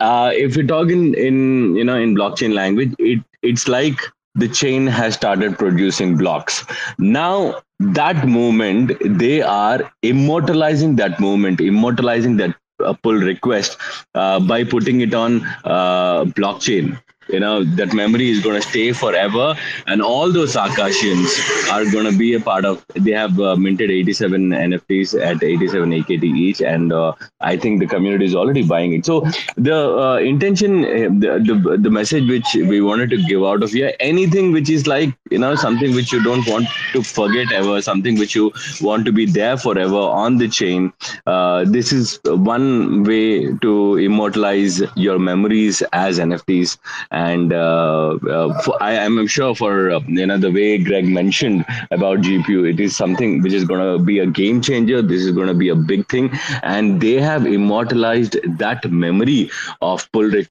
uh, 0.00 0.30
if 0.34 0.56
we 0.56 0.66
talk 0.66 0.90
in, 0.90 1.14
in 1.14 1.74
you 1.76 1.84
know 1.84 1.96
in 1.96 2.14
blockchain 2.14 2.54
language, 2.54 2.94
it 2.98 3.22
it's 3.42 3.68
like 3.68 4.00
the 4.34 4.48
chain 4.48 4.86
has 4.86 5.14
started 5.14 5.58
producing 5.58 6.16
blocks. 6.16 6.64
Now 6.98 7.62
that 7.78 8.26
moment, 8.26 8.92
they 9.04 9.42
are 9.42 9.90
immortalizing 10.02 10.96
that 10.96 11.18
moment, 11.20 11.60
immortalizing 11.60 12.36
that 12.38 12.54
uh, 12.84 12.92
pull 13.02 13.14
request 13.14 13.78
uh, 14.14 14.40
by 14.40 14.64
putting 14.64 15.00
it 15.00 15.14
on 15.14 15.42
uh, 15.64 16.24
blockchain. 16.24 16.98
You 17.28 17.40
know 17.40 17.64
that 17.64 17.92
memory 17.92 18.30
is 18.30 18.42
going 18.42 18.60
to 18.60 18.66
stay 18.66 18.92
forever, 18.92 19.54
and 19.86 20.02
all 20.02 20.32
those 20.32 20.54
Akashians 20.54 21.34
are 21.72 21.84
going 21.90 22.10
to 22.10 22.16
be 22.16 22.34
a 22.34 22.40
part 22.40 22.64
of. 22.64 22.84
They 22.94 23.12
have 23.12 23.40
uh, 23.40 23.56
minted 23.56 23.90
87 23.90 24.50
NFTs 24.50 25.20
at 25.20 25.42
87 25.42 25.90
AKT 25.90 26.24
each, 26.24 26.60
and 26.60 26.92
uh, 26.92 27.12
I 27.40 27.56
think 27.56 27.80
the 27.80 27.86
community 27.86 28.24
is 28.24 28.34
already 28.34 28.62
buying 28.62 28.92
it. 28.92 29.04
So 29.06 29.20
the 29.56 29.76
uh, 29.76 30.16
intention, 30.18 30.84
uh, 30.84 31.08
the, 31.24 31.32
the 31.48 31.76
the 31.78 31.90
message 31.90 32.28
which 32.28 32.54
we 32.54 32.80
wanted 32.80 33.10
to 33.10 33.22
give 33.24 33.42
out 33.42 33.62
of 33.62 33.70
here, 33.72 33.92
anything 34.00 34.52
which 34.52 34.70
is 34.70 34.86
like 34.86 35.14
you 35.30 35.38
know 35.38 35.54
something 35.54 35.94
which 35.94 36.12
you 36.12 36.22
don't 36.22 36.46
want 36.46 36.68
to 36.92 37.02
forget 37.02 37.52
ever, 37.52 37.80
something 37.82 38.18
which 38.18 38.34
you 38.34 38.52
want 38.80 39.04
to 39.04 39.12
be 39.12 39.26
there 39.26 39.56
forever 39.56 39.96
on 40.24 40.38
the 40.38 40.48
chain. 40.48 40.92
Uh, 41.26 41.64
this 41.64 41.92
is 41.92 42.18
one 42.24 43.02
way 43.04 43.52
to 43.58 43.96
immortalize 43.96 44.82
your 44.96 45.18
memories 45.18 45.82
as 45.92 46.18
NFTs, 46.18 46.78
and 47.16 47.52
uh, 47.52 48.18
uh, 48.36 48.60
for, 48.62 48.82
I 48.82 48.92
am 48.92 49.26
sure 49.26 49.54
for 49.54 49.90
uh, 49.90 50.00
you 50.06 50.26
know 50.26 50.38
the 50.38 50.50
way 50.50 50.76
Greg 50.78 51.06
mentioned 51.06 51.64
about 51.90 52.18
GPU, 52.18 52.68
it 52.72 52.80
is 52.80 52.96
something 52.96 53.40
which 53.42 53.54
is 53.54 53.64
going 53.64 53.80
to 53.80 54.02
be 54.02 54.18
a 54.18 54.26
game 54.26 54.60
changer. 54.60 55.00
This 55.02 55.22
is 55.22 55.32
going 55.32 55.48
to 55.48 55.54
be 55.54 55.70
a 55.70 55.74
big 55.92 56.08
thing, 56.08 56.30
and 56.62 57.00
they 57.00 57.14
have 57.28 57.46
immortalized 57.46 58.36
that 58.58 58.90
memory 58.90 59.50
of 59.80 60.10
pull 60.12 60.24
request 60.24 60.50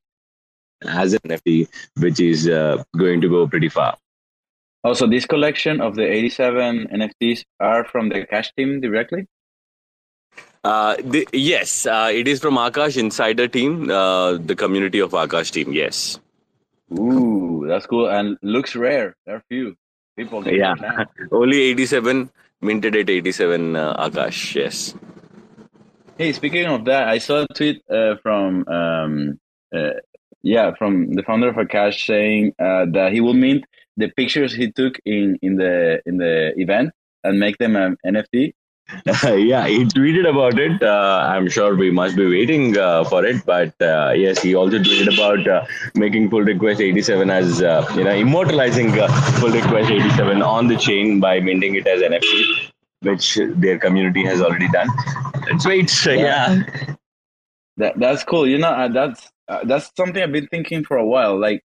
as 0.88 1.13
an 1.13 1.20
NFT, 1.30 1.68
which 1.99 2.20
is 2.20 2.47
uh, 2.47 2.84
going 2.97 3.22
to 3.22 3.30
go 3.30 3.47
pretty 3.47 3.70
far. 3.70 3.95
Also, 4.84 5.07
this 5.07 5.26
collection 5.26 5.82
of 5.82 5.95
the 5.95 6.05
87 6.05 6.88
NFTs 6.88 7.43
are 7.59 7.86
from 7.86 8.09
the 8.09 8.26
Cash 8.26 8.51
team 8.57 8.82
directly. 8.82 9.26
Uh, 10.63 10.95
the, 11.03 11.28
yes, 11.32 11.86
uh, 11.86 12.09
it 12.11 12.28
is 12.28 12.39
from 12.39 12.55
Akash 12.55 12.97
Insider 12.97 13.47
team, 13.47 13.89
uh, 13.89 14.38
the 14.38 14.55
community 14.55 14.99
of 14.99 15.11
Akash 15.11 15.51
team. 15.51 15.74
Yes. 15.74 16.20
Ooh, 16.93 17.65
that's 17.67 17.86
cool 17.86 18.07
and 18.07 18.38
looks 18.41 18.75
rare. 18.75 19.15
There 19.25 19.36
are 19.36 19.43
few 19.49 19.75
people. 20.17 20.47
Yeah. 20.47 20.75
Only 21.31 21.61
87, 21.61 22.29
minted 22.61 22.95
at 22.95 23.09
87, 23.09 23.75
uh, 23.75 24.07
Akash. 24.09 24.55
Yes. 24.55 24.93
Hey, 26.17 26.31
speaking 26.31 26.65
of 26.67 26.86
that, 26.86 27.07
I 27.07 27.17
saw 27.17 27.43
a 27.43 27.47
tweet 27.53 27.83
uh, 27.89 28.15
from 28.23 28.65
um, 28.67 29.39
uh, 29.75 29.99
yeah 30.43 30.73
from 30.75 31.11
the 31.13 31.23
founder 31.23 31.49
of 31.49 31.55
Akash 31.55 32.05
saying 32.05 32.53
uh, 32.57 32.86
that 32.93 33.11
he 33.11 33.19
will 33.19 33.33
mint 33.33 33.65
the 33.97 34.09
pictures 34.15 34.53
he 34.53 34.71
took 34.71 34.97
in 35.05 35.38
in 35.41 35.57
the 35.57 36.01
in 36.05 36.17
the 36.17 36.53
event 36.55 36.91
and 37.23 37.39
make 37.39 37.57
them 37.57 37.75
an 37.75 37.97
NFT. 38.05 38.53
yeah, 39.05 39.67
he 39.67 39.83
tweeted 39.86 40.29
about 40.29 40.59
it. 40.59 40.83
Uh, 40.83 41.27
I'm 41.27 41.49
sure 41.49 41.75
we 41.75 41.89
must 41.89 42.15
be 42.15 42.27
waiting 42.27 42.77
uh, 42.77 43.03
for 43.05 43.25
it. 43.25 43.43
But 43.43 43.73
uh, 43.81 44.13
yes, 44.15 44.41
he 44.41 44.53
also 44.53 44.77
tweeted 44.77 45.11
about 45.13 45.47
uh, 45.47 45.65
making 45.95 46.29
pull 46.29 46.41
request 46.41 46.81
87 46.81 47.29
as, 47.31 47.63
uh, 47.63 47.86
you 47.95 48.03
know, 48.03 48.11
immortalizing 48.11 48.99
uh, 48.99 49.07
pull 49.39 49.49
request 49.49 49.89
87 49.89 50.41
on 50.43 50.67
the 50.67 50.77
chain 50.77 51.19
by 51.19 51.39
minting 51.39 51.75
it 51.75 51.88
as 51.88 52.01
NFT, 52.01 52.71
which 53.01 53.39
their 53.55 53.79
community 53.79 54.23
has 54.23 54.39
already 54.39 54.69
done. 54.69 54.88
Wait. 55.65 55.89
So, 55.89 56.11
yeah. 56.11 56.63
That 57.77 57.99
that's 57.99 58.23
cool. 58.23 58.47
You 58.47 58.59
know, 58.59 58.88
that's 58.93 59.29
that's 59.65 59.91
something 59.97 60.21
I've 60.21 60.31
been 60.31 60.47
thinking 60.47 60.86
for 60.86 60.95
a 60.95 61.05
while. 61.05 61.38
Like 61.39 61.61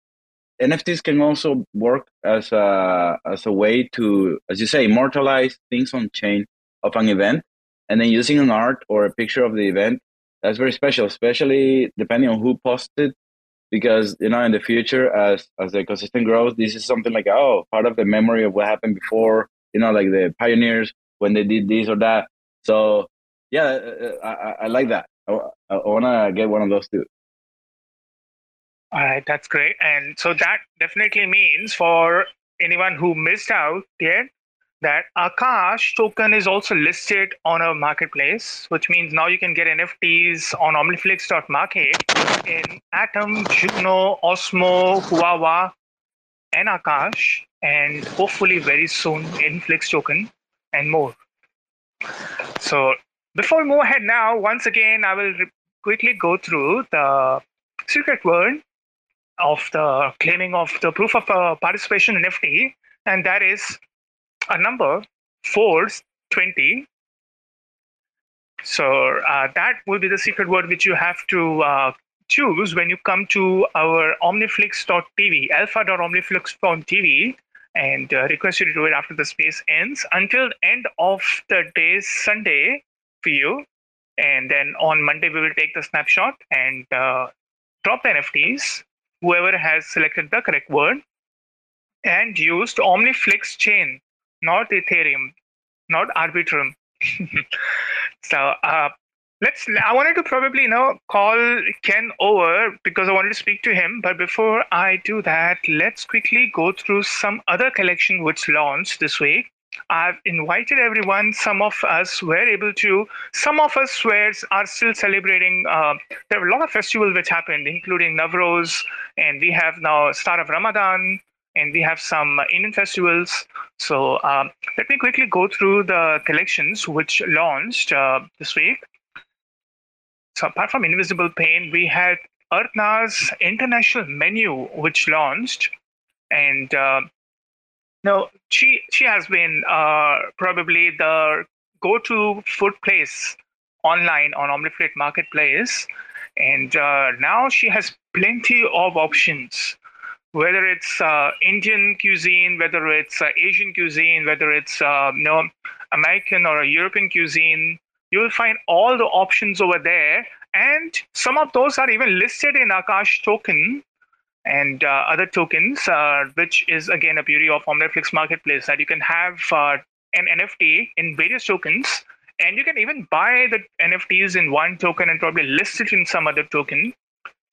NFTs 0.62 1.02
can 1.02 1.20
also 1.22 1.66
work 1.74 2.08
as 2.24 2.52
a 2.52 3.18
as 3.26 3.46
a 3.46 3.52
way 3.52 3.88
to, 3.94 4.38
as 4.50 4.60
you 4.60 4.68
say, 4.68 4.86
immortalize 4.86 5.58
things 5.72 5.94
on 5.94 6.10
chain 6.14 6.46
of 6.86 6.96
an 6.96 7.10
event, 7.10 7.44
and 7.90 8.00
then 8.00 8.10
using 8.10 8.40
an 8.40 8.50
art 8.52 8.86
or 8.88 9.06
a 9.06 9.14
picture 9.14 9.44
of 9.44 9.56
the 9.56 9.68
event. 9.68 10.00
That's 10.42 10.58
very 10.58 10.72
special, 10.72 11.06
especially 11.08 11.92
depending 11.98 12.30
on 12.30 12.40
who 12.40 12.58
posted. 12.64 13.14
Because 13.72 14.16
you 14.20 14.30
know, 14.30 14.42
in 14.44 14.52
the 14.52 14.60
future, 14.60 15.12
as 15.14 15.48
as 15.60 15.72
the 15.72 15.84
ecosystem 15.84 16.24
grows, 16.24 16.56
this 16.56 16.76
is 16.76 16.86
something 16.86 17.12
like 17.12 17.28
oh, 17.28 17.66
part 17.72 17.86
of 17.86 17.96
the 17.96 18.06
memory 18.06 18.46
of 18.46 18.54
what 18.54 18.68
happened 18.68 18.96
before. 18.96 19.50
You 19.74 19.82
know, 19.82 19.92
like 19.92 20.08
the 20.08 20.34
pioneers 20.40 20.94
when 21.18 21.34
they 21.34 21.44
did 21.44 21.68
this 21.68 21.90
or 21.90 21.98
that. 21.98 22.28
So 22.64 23.08
yeah, 23.52 23.64
uh, 23.64 24.12
I, 24.24 24.30
I, 24.30 24.52
I 24.64 24.68
like 24.68 24.90
that. 24.90 25.08
I, 25.28 25.34
I 25.70 25.76
want 25.78 26.06
to 26.06 26.32
get 26.34 26.50
one 26.50 26.62
of 26.62 26.70
those 26.70 26.88
too. 26.88 27.06
All 28.92 29.04
right, 29.04 29.24
that's 29.28 29.48
great. 29.48 29.76
And 29.82 30.18
so 30.18 30.34
that 30.34 30.60
definitely 30.80 31.26
means 31.26 31.74
for 31.74 32.26
anyone 32.62 32.96
who 32.96 33.14
missed 33.14 33.52
out 33.52 33.84
yet, 34.00 34.28
that 34.82 35.06
Akash 35.18 35.96
token 35.96 36.34
is 36.34 36.48
also 36.48 36.76
listed 36.76 37.34
on 37.46 37.62
a 37.62 37.74
marketplace, 37.74 38.66
which 38.70 38.90
means 38.90 39.14
now 39.14 39.28
you 39.28 39.40
can 39.40 39.54
get 39.54 39.68
NFTs 39.68 40.54
on 40.60 40.74
omniflix.market 40.76 41.96
in 42.48 42.80
Atom, 42.94 43.46
Juno, 43.50 44.20
Osmo, 44.24 45.02
Huahua, 45.02 45.72
and 46.54 46.68
Akash, 46.68 47.42
and 47.64 48.06
hopefully 48.10 48.60
very 48.60 48.88
soon 48.88 49.26
in 49.42 49.60
Flix 49.60 49.90
token 49.90 50.30
and 50.74 50.92
more. 50.92 51.16
So 52.60 52.94
before 53.36 53.64
we 53.64 53.70
move 53.70 53.82
ahead 53.82 54.02
now, 54.02 54.38
once 54.38 54.66
again, 54.66 55.04
I 55.06 55.14
will 55.14 55.34
quickly 55.84 56.14
go 56.14 56.38
through 56.38 56.86
the 56.92 57.42
secret 57.88 58.24
word 58.24 58.62
of 59.40 59.68
the 59.74 60.14
claiming 60.20 60.54
of 60.54 60.72
the 60.82 60.92
proof 60.92 61.16
of 61.16 61.30
uh, 61.30 61.56
participation 61.56 62.16
NFT, 62.16 62.74
and 63.06 63.26
that 63.26 63.42
is 63.42 63.78
a 64.50 64.58
number 64.58 65.04
force 65.44 66.02
20 66.32 66.86
so 68.64 69.18
uh, 69.30 69.48
that 69.54 69.74
will 69.86 70.00
be 70.00 70.08
the 70.08 70.18
secret 70.18 70.50
word 70.50 70.68
which 70.68 70.86
you 70.86 70.96
have 70.96 71.18
to 71.28 71.62
uh, 71.62 71.92
choose 72.28 72.74
when 72.74 72.90
you 72.90 72.98
come 73.06 73.26
to 73.28 73.68
our 73.76 74.16
omniflix.tv 74.24 75.52
alpha.omniflix.tv 75.52 77.36
and 77.76 78.14
uh, 78.14 78.24
request 78.30 78.60
you 78.60 78.66
to 78.66 78.74
do 78.74 78.86
it 78.86 78.94
after 78.94 79.14
the 79.14 79.26
space 79.26 79.62
ends. 79.68 80.06
Until 80.14 80.50
end 80.64 80.88
of 80.98 81.22
the 81.50 81.64
day 81.76 82.00
sunday 82.00 82.84
for 83.22 83.30
you 83.30 83.64
and 84.18 84.50
then 84.50 84.74
on 84.80 85.04
monday 85.04 85.30
we 85.30 85.42
will 85.42 85.54
take 85.58 85.74
the 85.74 85.84
snapshot 85.84 86.36
and 86.52 86.86
uh, 86.94 87.28
drop 87.84 88.02
the 88.04 88.10
nfts 88.10 88.84
whoever 89.22 89.58
has 89.58 89.86
selected 89.86 90.30
the 90.32 90.42
correct 90.42 90.70
word 90.70 90.98
and 92.04 92.40
used 92.40 92.78
omniflix 92.78 93.58
chain 93.58 94.00
not 94.46 94.70
Ethereum, 94.70 95.34
not 95.90 96.08
Arbitrum. 96.16 96.72
so 98.24 98.54
uh, 98.64 98.90
let's. 99.42 99.66
I 99.84 99.94
wanted 99.94 100.16
to 100.16 100.24
probably 100.24 100.64
you 100.64 100.70
know 100.70 100.98
call 101.12 101.62
Ken 101.84 102.12
over 102.20 102.78
because 102.84 103.10
I 103.10 103.12
wanted 103.12 103.30
to 103.30 103.36
speak 103.36 103.64
to 103.64 103.74
him. 103.74 104.00
But 104.02 104.18
before 104.18 104.64
I 104.72 105.02
do 105.04 105.22
that, 105.24 105.58
let's 105.68 106.06
quickly 106.06 106.52
go 106.56 106.72
through 106.72 107.04
some 107.04 107.42
other 107.48 107.72
collection 107.72 108.24
which 108.24 108.48
launched 108.48 109.00
this 109.00 109.20
week. 109.20 109.48
I've 109.90 110.16
invited 110.24 110.80
everyone. 110.80 111.34
Some 111.34 111.62
of 111.62 111.74
us 111.84 112.24
were 112.24 112.48
able 112.48 112.74
to. 112.74 113.08
Some 113.34 113.60
of 113.60 113.76
us 113.76 114.06
were 114.06 114.32
are 114.52 114.66
still 114.66 114.94
celebrating. 114.94 115.66
Uh, 115.70 115.96
there 116.30 116.40
were 116.40 116.48
a 116.48 116.52
lot 116.52 116.64
of 116.64 116.70
festivals 116.70 117.14
which 117.14 117.30
happened, 117.30 117.68
including 117.68 118.18
Navroz, 118.18 118.84
and 119.18 119.42
we 119.42 119.52
have 119.52 119.76
now 119.80 120.12
start 120.14 120.40
of 120.40 120.50
Ramadan 120.50 121.20
and 121.56 121.74
we 121.74 121.82
have 121.82 122.00
some 122.00 122.40
Indian 122.54 122.74
festivals. 122.74 123.46
So 123.80 124.22
um, 124.24 124.52
let 124.78 124.90
me 124.90 124.98
quickly 124.98 125.26
go 125.26 125.48
through 125.48 125.84
the 125.84 126.20
collections 126.26 126.88
which 126.88 127.22
launched 127.28 127.92
uh, 127.92 128.22
this 128.40 128.56
week. 128.56 128.78
So 130.38 130.48
apart 130.48 130.70
from 130.72 130.84
Invisible 130.84 131.30
Pain, 131.36 131.70
we 131.72 131.88
had 131.88 132.18
Artna's 132.52 133.32
international 133.40 134.06
menu 134.08 134.66
which 134.76 135.08
launched, 135.08 135.70
and 136.30 136.74
uh, 136.74 137.02
no, 138.04 138.30
she 138.50 138.82
she 138.92 139.06
has 139.06 139.28
been 139.28 139.64
uh, 139.70 140.18
probably 140.38 140.92
the 140.98 141.46
go-to 141.82 142.44
food 142.46 142.74
place 142.84 143.36
online 143.84 144.34
on 144.36 144.50
Omniflix 144.50 144.90
Marketplace, 144.98 145.88
and 146.38 146.76
uh, 146.76 147.12
now 147.20 147.48
she 147.50 147.70
has 147.70 147.96
plenty 148.14 148.64
of 148.74 148.98
options 148.98 149.78
whether 150.36 150.68
it's 150.68 151.00
uh, 151.00 151.32
Indian 151.42 151.96
cuisine, 152.02 152.58
whether 152.60 152.88
it's 152.90 153.22
uh, 153.22 153.28
Asian 153.42 153.74
cuisine, 153.74 154.26
whether 154.26 154.52
it's 154.52 154.82
uh, 154.82 155.12
you 155.16 155.24
know, 155.24 155.44
American 155.94 156.46
or 156.46 156.62
European 156.62 157.10
cuisine, 157.10 157.80
you 158.12 158.20
will 158.20 158.30
find 158.30 158.58
all 158.68 158.98
the 158.98 159.06
options 159.06 159.62
over 159.62 159.80
there. 159.82 160.28
And 160.54 160.94
some 161.14 161.38
of 161.38 161.54
those 161.54 161.78
are 161.78 161.90
even 161.90 162.20
listed 162.20 162.58
in 162.58 162.68
Akash 162.68 163.24
token 163.24 163.82
and 164.44 164.84
uh, 164.84 165.06
other 165.10 165.26
tokens, 165.26 165.88
uh, 165.88 166.26
which 166.34 166.66
is 166.68 166.90
again 166.90 167.18
a 167.18 167.24
beauty 167.24 167.48
of 167.48 167.64
Omniflix 167.64 168.12
Marketplace 168.12 168.66
that 168.66 168.82
you 168.82 168.86
can 168.86 169.00
have 169.00 169.40
uh, 169.54 169.78
an 170.16 170.28
NFT 170.38 170.90
in 170.98 171.16
various 171.16 171.46
tokens. 171.46 172.04
And 172.42 172.58
you 172.58 172.66
can 172.66 172.78
even 172.78 173.08
buy 173.10 173.48
the 173.50 173.60
NFTs 173.82 174.36
in 174.36 174.52
one 174.52 174.78
token 174.78 175.08
and 175.10 175.18
probably 175.18 175.44
list 175.44 175.80
it 175.80 175.94
in 175.94 176.06
some 176.06 176.28
other 176.28 176.44
token. 176.44 176.94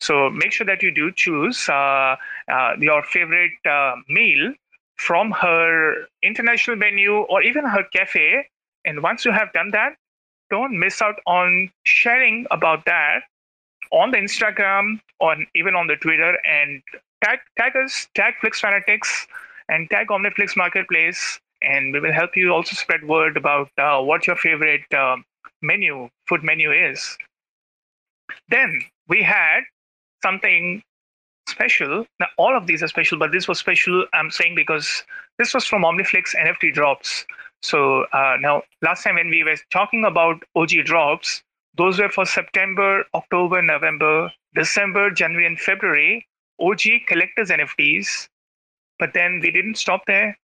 So 0.03 0.30
make 0.30 0.50
sure 0.50 0.66
that 0.66 0.82
you 0.82 0.90
do 0.92 1.12
choose 1.12 1.68
uh, 1.68 2.16
uh, 2.53 2.72
your 2.80 3.05
favorite 3.05 3.53
uh, 3.64 3.94
meal 4.09 4.53
from 4.96 5.30
her 5.30 5.94
international 6.24 6.76
menu 6.76 7.18
or 7.18 7.40
even 7.42 7.64
her 7.64 7.84
cafe. 7.94 8.48
And 8.84 9.00
once 9.00 9.24
you 9.24 9.30
have 9.30 9.53
done 9.53 9.70
that, 9.70 9.94
don't 10.50 10.76
miss 10.76 11.00
out 11.00 11.20
on 11.24 11.70
sharing 11.84 12.48
about 12.50 12.84
that 12.86 13.20
on 13.92 14.11
the 14.11 14.16
Instagram 14.18 15.00
or 15.20 15.36
even 15.55 15.76
on 15.76 15.86
the 15.86 15.94
Twitter 15.94 16.36
and 16.44 16.82
tag 17.22 17.38
tag 17.57 17.76
us, 17.76 18.09
tag 18.16 18.34
Flix 18.40 18.61
Fanatics, 18.61 19.28
and 19.68 19.88
tag 19.88 20.09
Omniflix 20.09 20.57
Marketplace, 20.57 21.38
and 21.62 21.92
we 21.92 22.00
will 22.00 22.12
help 22.12 22.36
you 22.36 22.53
also 22.53 22.74
spread 22.74 23.07
word 23.07 23.36
about 23.36 23.70
uh, 23.78 24.00
what 24.00 24.26
your 24.26 24.34
favorite 24.34 24.92
uh, 24.92 25.16
menu, 25.62 26.09
food 26.26 26.42
menu 26.42 26.72
is. 26.72 27.16
Then 28.48 28.80
we 29.09 29.22
had 29.22 29.61
something 30.23 30.83
special. 31.49 32.07
Now, 32.20 32.27
all 32.39 32.57
of 32.57 32.66
these 32.66 32.83
are 32.83 32.89
special, 32.89 33.18
but 33.18 33.33
this 33.33 33.49
was 33.49 33.59
special, 33.59 34.07
I'm 34.12 34.31
saying, 34.31 34.55
because 34.55 35.05
this 35.39 35.55
was 35.55 35.64
from 35.64 35.83
Omniflix 35.83 36.35
NFT 36.37 36.73
drops. 36.75 37.27
So 37.62 38.05
uh, 38.12 38.37
now, 38.41 38.62
last 38.83 39.05
time 39.05 39.16
when 39.16 39.29
we 39.29 39.45
were 39.45 39.57
talking 39.70 40.05
about 40.05 40.43
OG 40.57 40.85
drops, 40.85 41.43
those 41.77 41.99
were 41.99 42.09
for 42.09 42.27
September, 42.27 43.05
October, 43.14 43.62
November, 43.62 44.31
December, 44.55 45.11
January, 45.11 45.47
and 45.47 45.59
February, 45.59 46.27
OG 46.61 46.83
collectors 47.07 47.51
NFTs. 47.51 48.29
But 48.99 49.14
then 49.14 49.41
we 49.43 49.51
didn't 49.51 49.77
stop 49.77 50.03
there. 50.07 50.37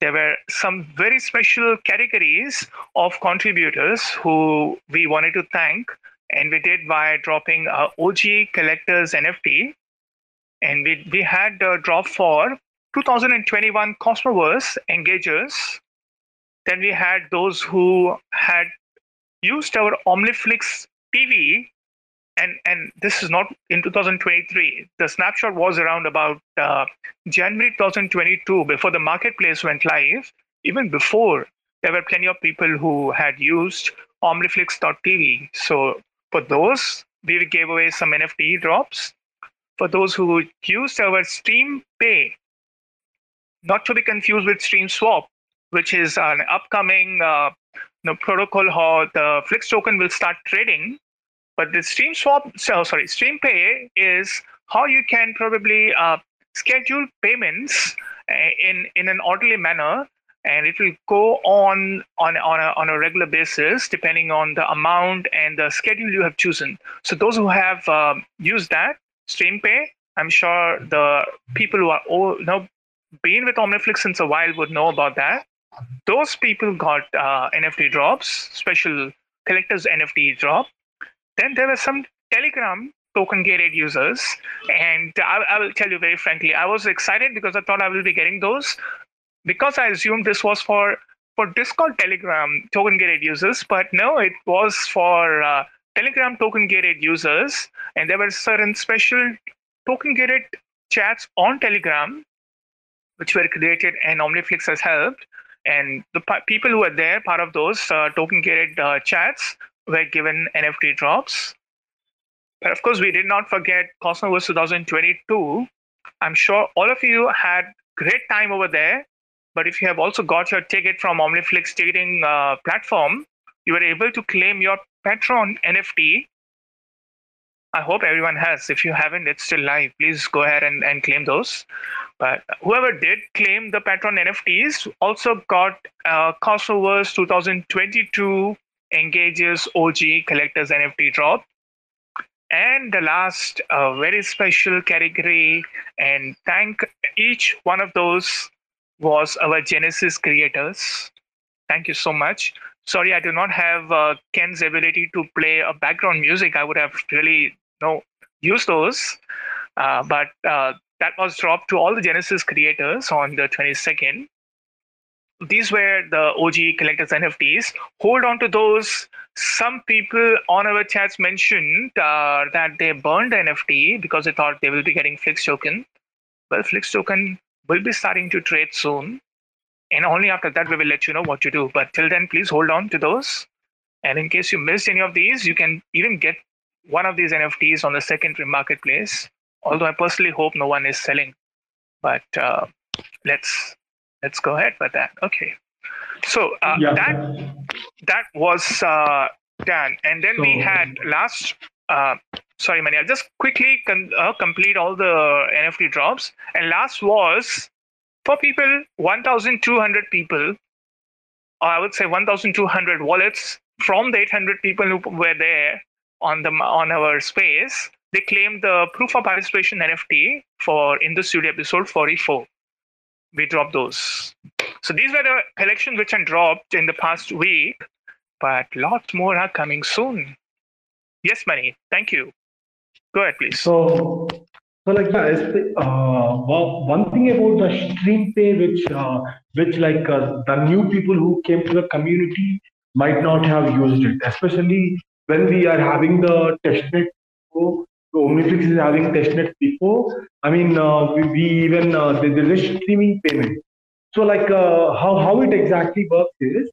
There 0.00 0.12
were 0.12 0.34
some 0.50 0.86
very 0.96 1.18
special 1.18 1.76
categories 1.84 2.66
of 2.94 3.18
contributors 3.20 4.02
who 4.10 4.78
we 4.90 5.06
wanted 5.06 5.32
to 5.34 5.44
thank 5.52 5.86
and 6.34 6.50
we 6.50 6.58
did 6.58 6.86
by 6.88 7.16
dropping 7.22 7.68
uh, 7.68 7.88
OG 7.98 8.52
collectors 8.52 9.12
NFT, 9.12 9.72
and 10.62 10.84
we 10.84 11.06
we 11.10 11.22
had 11.22 11.62
a 11.62 11.78
drop 11.78 12.06
for 12.06 12.58
2021 12.94 13.96
Cosmoverse 14.00 14.76
engagers. 14.90 15.54
Then 16.66 16.80
we 16.80 16.92
had 16.92 17.22
those 17.30 17.60
who 17.60 18.16
had 18.32 18.66
used 19.42 19.76
our 19.76 19.96
Omniflix 20.06 20.86
TV, 21.14 21.66
and 22.36 22.56
and 22.66 22.90
this 23.00 23.22
is 23.22 23.30
not 23.30 23.46
in 23.70 23.82
2023. 23.82 24.88
The 24.98 25.08
snapshot 25.08 25.54
was 25.54 25.78
around 25.78 26.06
about 26.06 26.40
uh, 26.56 26.86
January 27.28 27.74
2022 27.78 28.64
before 28.64 28.90
the 28.90 28.98
marketplace 28.98 29.62
went 29.62 29.84
live. 29.84 30.32
Even 30.64 30.88
before, 30.88 31.46
there 31.82 31.92
were 31.92 32.02
plenty 32.08 32.26
of 32.26 32.40
people 32.42 32.78
who 32.78 33.12
had 33.12 33.38
used 33.38 33.90
Omniflix.tv. 34.22 35.50
So 35.52 36.00
for 36.34 36.40
those, 36.40 37.04
we 37.22 37.46
gave 37.46 37.68
away 37.70 37.90
some 37.90 38.10
NFT 38.10 38.60
drops. 38.60 39.14
For 39.78 39.86
those 39.86 40.16
who 40.16 40.42
used 40.66 40.98
our 40.98 41.22
Stream 41.22 41.84
Pay, 42.00 42.34
not 43.62 43.84
to 43.84 43.94
be 43.94 44.02
confused 44.02 44.44
with 44.44 44.60
Stream 44.60 44.88
Swap, 44.88 45.28
which 45.70 45.94
is 45.94 46.18
an 46.18 46.40
upcoming 46.50 47.20
uh, 47.22 47.50
you 47.74 47.80
know, 48.10 48.16
protocol 48.20 48.68
how 48.68 49.06
the 49.14 49.42
Flix 49.46 49.68
token 49.68 49.96
will 49.96 50.10
start 50.10 50.36
trading. 50.44 50.98
But 51.56 51.72
the 51.72 51.84
Stream 51.84 52.14
Swap, 52.14 52.50
so, 52.56 52.82
sorry, 52.82 53.06
Stream 53.06 53.38
Pay 53.40 53.88
is 53.94 54.42
how 54.66 54.86
you 54.86 55.04
can 55.08 55.34
probably 55.36 55.94
uh, 55.94 56.16
schedule 56.56 57.06
payments 57.22 57.94
uh, 58.28 58.34
in 58.60 58.86
in 58.96 59.08
an 59.08 59.20
orderly 59.24 59.56
manner 59.56 60.08
and 60.44 60.66
it 60.66 60.74
will 60.78 60.92
go 61.08 61.36
on 61.44 62.02
on 62.18 62.36
on 62.36 62.60
a, 62.60 62.72
on 62.76 62.88
a 62.88 62.98
regular 62.98 63.26
basis 63.26 63.88
depending 63.88 64.30
on 64.30 64.54
the 64.54 64.68
amount 64.70 65.26
and 65.32 65.58
the 65.58 65.70
schedule 65.70 66.10
you 66.10 66.22
have 66.22 66.36
chosen. 66.36 66.78
So 67.02 67.16
those 67.16 67.36
who 67.36 67.48
have 67.48 67.88
uh, 67.88 68.14
used 68.38 68.70
that 68.70 68.96
streampay 69.28 69.86
i'm 70.16 70.28
sure 70.28 70.78
the 70.80 71.22
people 71.54 71.80
who 71.80 71.88
are 71.88 72.02
all, 72.08 72.38
you 72.38 72.44
know 72.44 72.66
been 73.22 73.44
with 73.44 73.56
omniflix 73.56 73.98
since 73.98 74.20
a 74.20 74.26
while 74.26 74.52
would 74.56 74.70
know 74.70 74.88
about 74.88 75.14
that. 75.16 75.46
Those 76.06 76.36
people 76.36 76.74
got 76.74 77.02
uh, 77.14 77.50
nft 77.50 77.90
drops 77.92 78.28
special 78.52 79.10
collectors 79.46 79.86
nft 79.86 80.38
drop. 80.38 80.66
Then 81.36 81.54
there 81.54 81.68
were 81.68 81.76
some 81.76 82.04
telegram 82.32 82.92
token 83.16 83.44
gated 83.44 83.72
users. 83.72 84.20
And 84.68 85.12
I, 85.18 85.42
I 85.50 85.58
will 85.60 85.72
tell 85.72 85.90
you 85.90 85.98
very 85.98 86.16
frankly 86.16 86.54
i 86.54 86.64
was 86.64 86.86
excited 86.86 87.34
because 87.34 87.54
i 87.56 87.60
thought 87.60 87.82
i 87.82 87.88
will 87.88 88.02
be 88.02 88.12
getting 88.12 88.40
those 88.40 88.76
because 89.44 89.78
I 89.78 89.88
assumed 89.88 90.24
this 90.24 90.44
was 90.44 90.60
for 90.60 90.96
for 91.36 91.46
Discord 91.54 91.98
Telegram 91.98 92.68
token 92.72 92.96
gated 92.98 93.22
users, 93.22 93.64
but 93.68 93.86
no, 93.92 94.18
it 94.18 94.32
was 94.46 94.76
for 94.76 95.42
uh, 95.42 95.64
Telegram 95.96 96.36
token 96.36 96.66
gated 96.68 97.02
users, 97.02 97.68
and 97.96 98.08
there 98.08 98.18
were 98.18 98.30
certain 98.30 98.74
special 98.74 99.34
token 99.86 100.14
gated 100.14 100.42
chats 100.90 101.28
on 101.36 101.58
Telegram, 101.60 102.24
which 103.16 103.34
were 103.34 103.48
created 103.48 103.94
and 104.06 104.20
Omniflix 104.20 104.66
has 104.66 104.80
helped. 104.80 105.26
and 105.66 106.04
the 106.14 106.20
p- 106.20 106.42
people 106.46 106.70
who 106.70 106.78
were 106.78 106.90
there, 106.94 107.20
part 107.22 107.40
of 107.40 107.52
those 107.52 107.90
uh, 107.90 108.08
token 108.10 108.40
gated 108.40 108.78
uh, 108.78 109.00
chats, 109.00 109.56
were 109.88 110.04
given 110.04 110.48
NFT 110.56 110.96
drops. 110.96 111.54
But 112.60 112.72
of 112.72 112.82
course, 112.82 113.00
we 113.00 113.10
did 113.12 113.26
not 113.26 113.48
forget 113.48 113.86
Cosmoverse 114.02 114.46
2022. 114.46 115.66
I'm 116.20 116.34
sure 116.34 116.68
all 116.76 116.90
of 116.90 117.02
you 117.02 117.30
had 117.36 117.66
great 117.96 118.22
time 118.30 118.52
over 118.52 118.68
there. 118.68 119.06
But 119.54 119.68
if 119.68 119.80
you 119.80 119.88
have 119.88 119.98
also 119.98 120.22
got 120.22 120.50
your 120.50 120.60
ticket 120.60 121.00
from 121.00 121.18
OmniFlix 121.18 121.74
ticketing 121.74 122.22
uh, 122.26 122.56
platform, 122.64 123.24
you 123.64 123.74
are 123.74 123.82
able 123.82 124.10
to 124.10 124.22
claim 124.24 124.60
your 124.60 124.78
Patron 125.04 125.58
NFT. 125.66 126.26
I 127.72 127.80
hope 127.80 128.02
everyone 128.02 128.36
has. 128.36 128.70
If 128.70 128.84
you 128.84 128.92
haven't, 128.92 129.26
it's 129.26 129.44
still 129.44 129.60
live. 129.60 129.92
Please 130.00 130.26
go 130.28 130.42
ahead 130.44 130.62
and, 130.62 130.84
and 130.84 131.02
claim 131.02 131.24
those. 131.24 131.66
But 132.18 132.42
whoever 132.62 132.92
did 132.92 133.18
claim 133.34 133.70
the 133.70 133.80
Patron 133.80 134.16
NFTs 134.16 134.92
also 135.00 135.42
got 135.48 135.78
uh, 136.04 136.32
Cosmoverse 136.42 137.14
2022 137.14 138.56
Engages 138.92 139.66
OG 139.74 139.98
Collectors 140.26 140.70
NFT 140.70 141.12
drop. 141.12 141.44
And 142.50 142.92
the 142.92 143.00
last 143.00 143.60
uh, 143.70 143.96
very 143.96 144.22
special 144.22 144.80
category, 144.80 145.64
and 145.98 146.36
thank 146.46 146.78
each 147.16 147.56
one 147.64 147.80
of 147.80 147.90
those 147.94 148.48
was 149.00 149.36
our 149.38 149.60
Genesis 149.60 150.18
creators. 150.18 151.10
Thank 151.68 151.88
you 151.88 151.94
so 151.94 152.12
much. 152.12 152.54
Sorry, 152.86 153.14
I 153.14 153.20
do 153.20 153.32
not 153.32 153.50
have 153.50 153.90
uh, 153.90 154.14
Ken's 154.34 154.62
ability 154.62 155.10
to 155.14 155.24
play 155.36 155.60
a 155.60 155.72
background 155.72 156.20
music. 156.20 156.56
I 156.56 156.64
would 156.64 156.76
have 156.76 156.92
really 157.10 157.42
you 157.42 157.52
know, 157.80 158.02
used 158.42 158.68
those. 158.68 159.16
Uh, 159.76 160.02
but 160.02 160.28
uh, 160.48 160.74
that 161.00 161.12
was 161.18 161.36
dropped 161.36 161.68
to 161.70 161.76
all 161.76 161.94
the 161.94 162.02
Genesis 162.02 162.42
creators 162.42 163.10
on 163.10 163.36
the 163.36 163.48
22nd. 163.48 164.26
These 165.48 165.72
were 165.72 166.02
the 166.10 166.32
OG 166.38 166.78
collectors 166.78 167.10
NFTs. 167.10 167.74
Hold 168.00 168.24
on 168.24 168.38
to 168.38 168.48
those. 168.48 169.08
Some 169.36 169.82
people 169.86 170.36
on 170.48 170.66
our 170.66 170.84
chats 170.84 171.18
mentioned 171.18 171.90
uh, 171.98 172.44
that 172.52 172.72
they 172.78 172.92
burned 172.92 173.32
the 173.32 173.36
NFT 173.36 174.00
because 174.00 174.26
they 174.26 174.32
thought 174.32 174.60
they 174.62 174.70
will 174.70 174.84
be 174.84 174.94
getting 174.94 175.16
Flix 175.16 175.44
token. 175.44 175.84
Well, 176.50 176.62
Flix 176.62 176.92
token 176.92 177.38
will 177.68 177.82
be 177.82 177.92
starting 177.92 178.30
to 178.30 178.40
trade 178.40 178.68
soon. 178.72 179.20
And 179.92 180.04
only 180.04 180.30
after 180.30 180.50
that, 180.50 180.68
we 180.68 180.76
will 180.76 180.86
let 180.86 181.06
you 181.06 181.14
know 181.14 181.22
what 181.22 181.40
to 181.42 181.50
do. 181.50 181.70
But 181.72 181.92
till 181.92 182.08
then, 182.08 182.28
please 182.30 182.50
hold 182.50 182.70
on 182.70 182.88
to 182.90 182.98
those. 182.98 183.46
And 184.02 184.18
in 184.18 184.28
case 184.28 184.52
you 184.52 184.58
missed 184.58 184.88
any 184.88 185.00
of 185.00 185.14
these, 185.14 185.46
you 185.46 185.54
can 185.54 185.82
even 185.94 186.18
get 186.18 186.36
one 186.90 187.06
of 187.06 187.16
these 187.16 187.32
NFTs 187.32 187.84
on 187.84 187.92
the 187.92 188.00
secondary 188.00 188.46
marketplace. 188.46 189.28
Although 189.62 189.86
I 189.86 189.92
personally 189.92 190.30
hope 190.30 190.54
no 190.54 190.66
one 190.66 190.84
is 190.86 190.98
selling. 190.98 191.34
But 192.02 192.22
uh, 192.36 192.66
let's 193.24 193.74
let's 194.22 194.40
go 194.40 194.56
ahead 194.56 194.74
with 194.80 194.92
that. 194.92 195.10
Okay. 195.22 195.54
So 196.26 196.50
uh, 196.62 196.76
Yeah. 196.80 196.94
that 196.94 197.16
that 198.06 198.24
was 198.34 198.82
uh, 198.82 199.28
done, 199.64 199.96
and 200.04 200.22
then 200.22 200.40
we 200.40 200.58
had 200.60 200.88
last. 201.06 201.54
Sorry, 202.58 202.80
Mani. 202.80 202.96
I'll 202.96 203.04
just 203.04 203.28
quickly 203.40 203.82
con- 203.86 204.10
uh, 204.16 204.32
complete 204.38 204.76
all 204.76 204.96
the 204.96 205.46
NFT 205.54 205.90
drops. 205.90 206.32
And 206.54 206.68
last 206.68 207.02
was 207.02 207.68
for 208.24 208.36
people, 208.36 208.84
1,200 208.96 210.04
people, 210.10 210.56
or 211.60 211.68
I 211.68 211.78
would 211.78 211.94
say 211.94 212.06
1,200 212.06 213.02
wallets 213.02 213.58
from 213.80 214.12
the 214.12 214.18
800 214.18 214.62
people 214.62 214.86
who 214.86 215.10
were 215.10 215.34
there 215.36 215.82
on 216.20 216.42
the 216.42 216.50
on 216.50 216.92
our 216.92 217.20
space. 217.20 217.90
They 218.12 218.20
claimed 218.20 218.62
the 218.62 218.86
proof 218.94 219.16
of 219.16 219.24
participation 219.24 219.80
NFT 219.80 220.44
for 220.60 221.02
in 221.02 221.14
the 221.14 221.22
studio 221.22 221.50
episode 221.50 221.88
44. 221.88 222.46
We 223.36 223.46
dropped 223.46 223.72
those. 223.72 224.34
So 224.82 224.94
these 224.94 225.10
were 225.10 225.22
the 225.24 225.40
collections 225.56 225.98
which 225.98 226.14
I 226.14 226.22
dropped 226.22 226.74
in 226.74 226.86
the 226.86 226.92
past 226.92 227.32
week, 227.32 227.82
but 228.40 228.66
lots 228.76 229.12
more 229.12 229.36
are 229.36 229.48
coming 229.48 229.82
soon. 229.82 230.36
Yes, 231.24 231.42
Mani. 231.46 231.74
Thank 231.90 232.12
you. 232.12 232.30
Go 233.14 233.22
ahead, 233.22 233.34
please. 233.38 233.60
So, 233.60 234.26
so 234.86 234.92
like 234.92 235.12
yeah, 235.12 235.52
uh, 235.76 236.42
well, 236.48 236.86
one 236.86 237.10
thing 237.10 237.30
about 237.30 237.58
the 237.60 237.94
stream 237.98 238.32
pay, 238.34 238.54
which 238.54 238.84
uh, 238.90 239.20
which 239.54 239.76
like 239.78 240.08
uh, 240.08 240.42
the 240.46 240.56
new 240.64 240.88
people 240.90 241.14
who 241.14 241.40
came 241.46 241.64
to 241.64 241.72
the 241.74 241.88
community 241.88 242.60
might 242.94 243.22
not 243.22 243.46
have 243.46 243.70
used 243.70 244.04
it, 244.04 244.20
especially 244.24 244.98
when 245.26 245.46
we 245.46 245.66
are 245.66 245.78
having 245.78 246.20
the 246.20 246.56
testnet. 246.66 247.06
So, 247.52 247.86
Omniflix 248.14 248.70
is 248.72 248.78
having 248.78 249.04
testnet 249.12 249.52
before. 249.60 250.26
I 250.42 250.50
mean, 250.50 250.76
uh, 250.78 251.12
we, 251.12 251.22
we 251.28 251.44
even 251.64 251.94
uh, 251.94 252.12
there 252.20 252.38
is 252.52 252.60
a 252.60 252.76
streaming 252.78 253.20
payment. 253.24 253.58
So 254.14 254.22
like 254.22 254.50
uh, 254.50 254.94
how 254.94 255.18
how 255.18 255.40
it 255.42 255.52
exactly 255.52 256.06
works 256.10 256.36
is, 256.40 256.70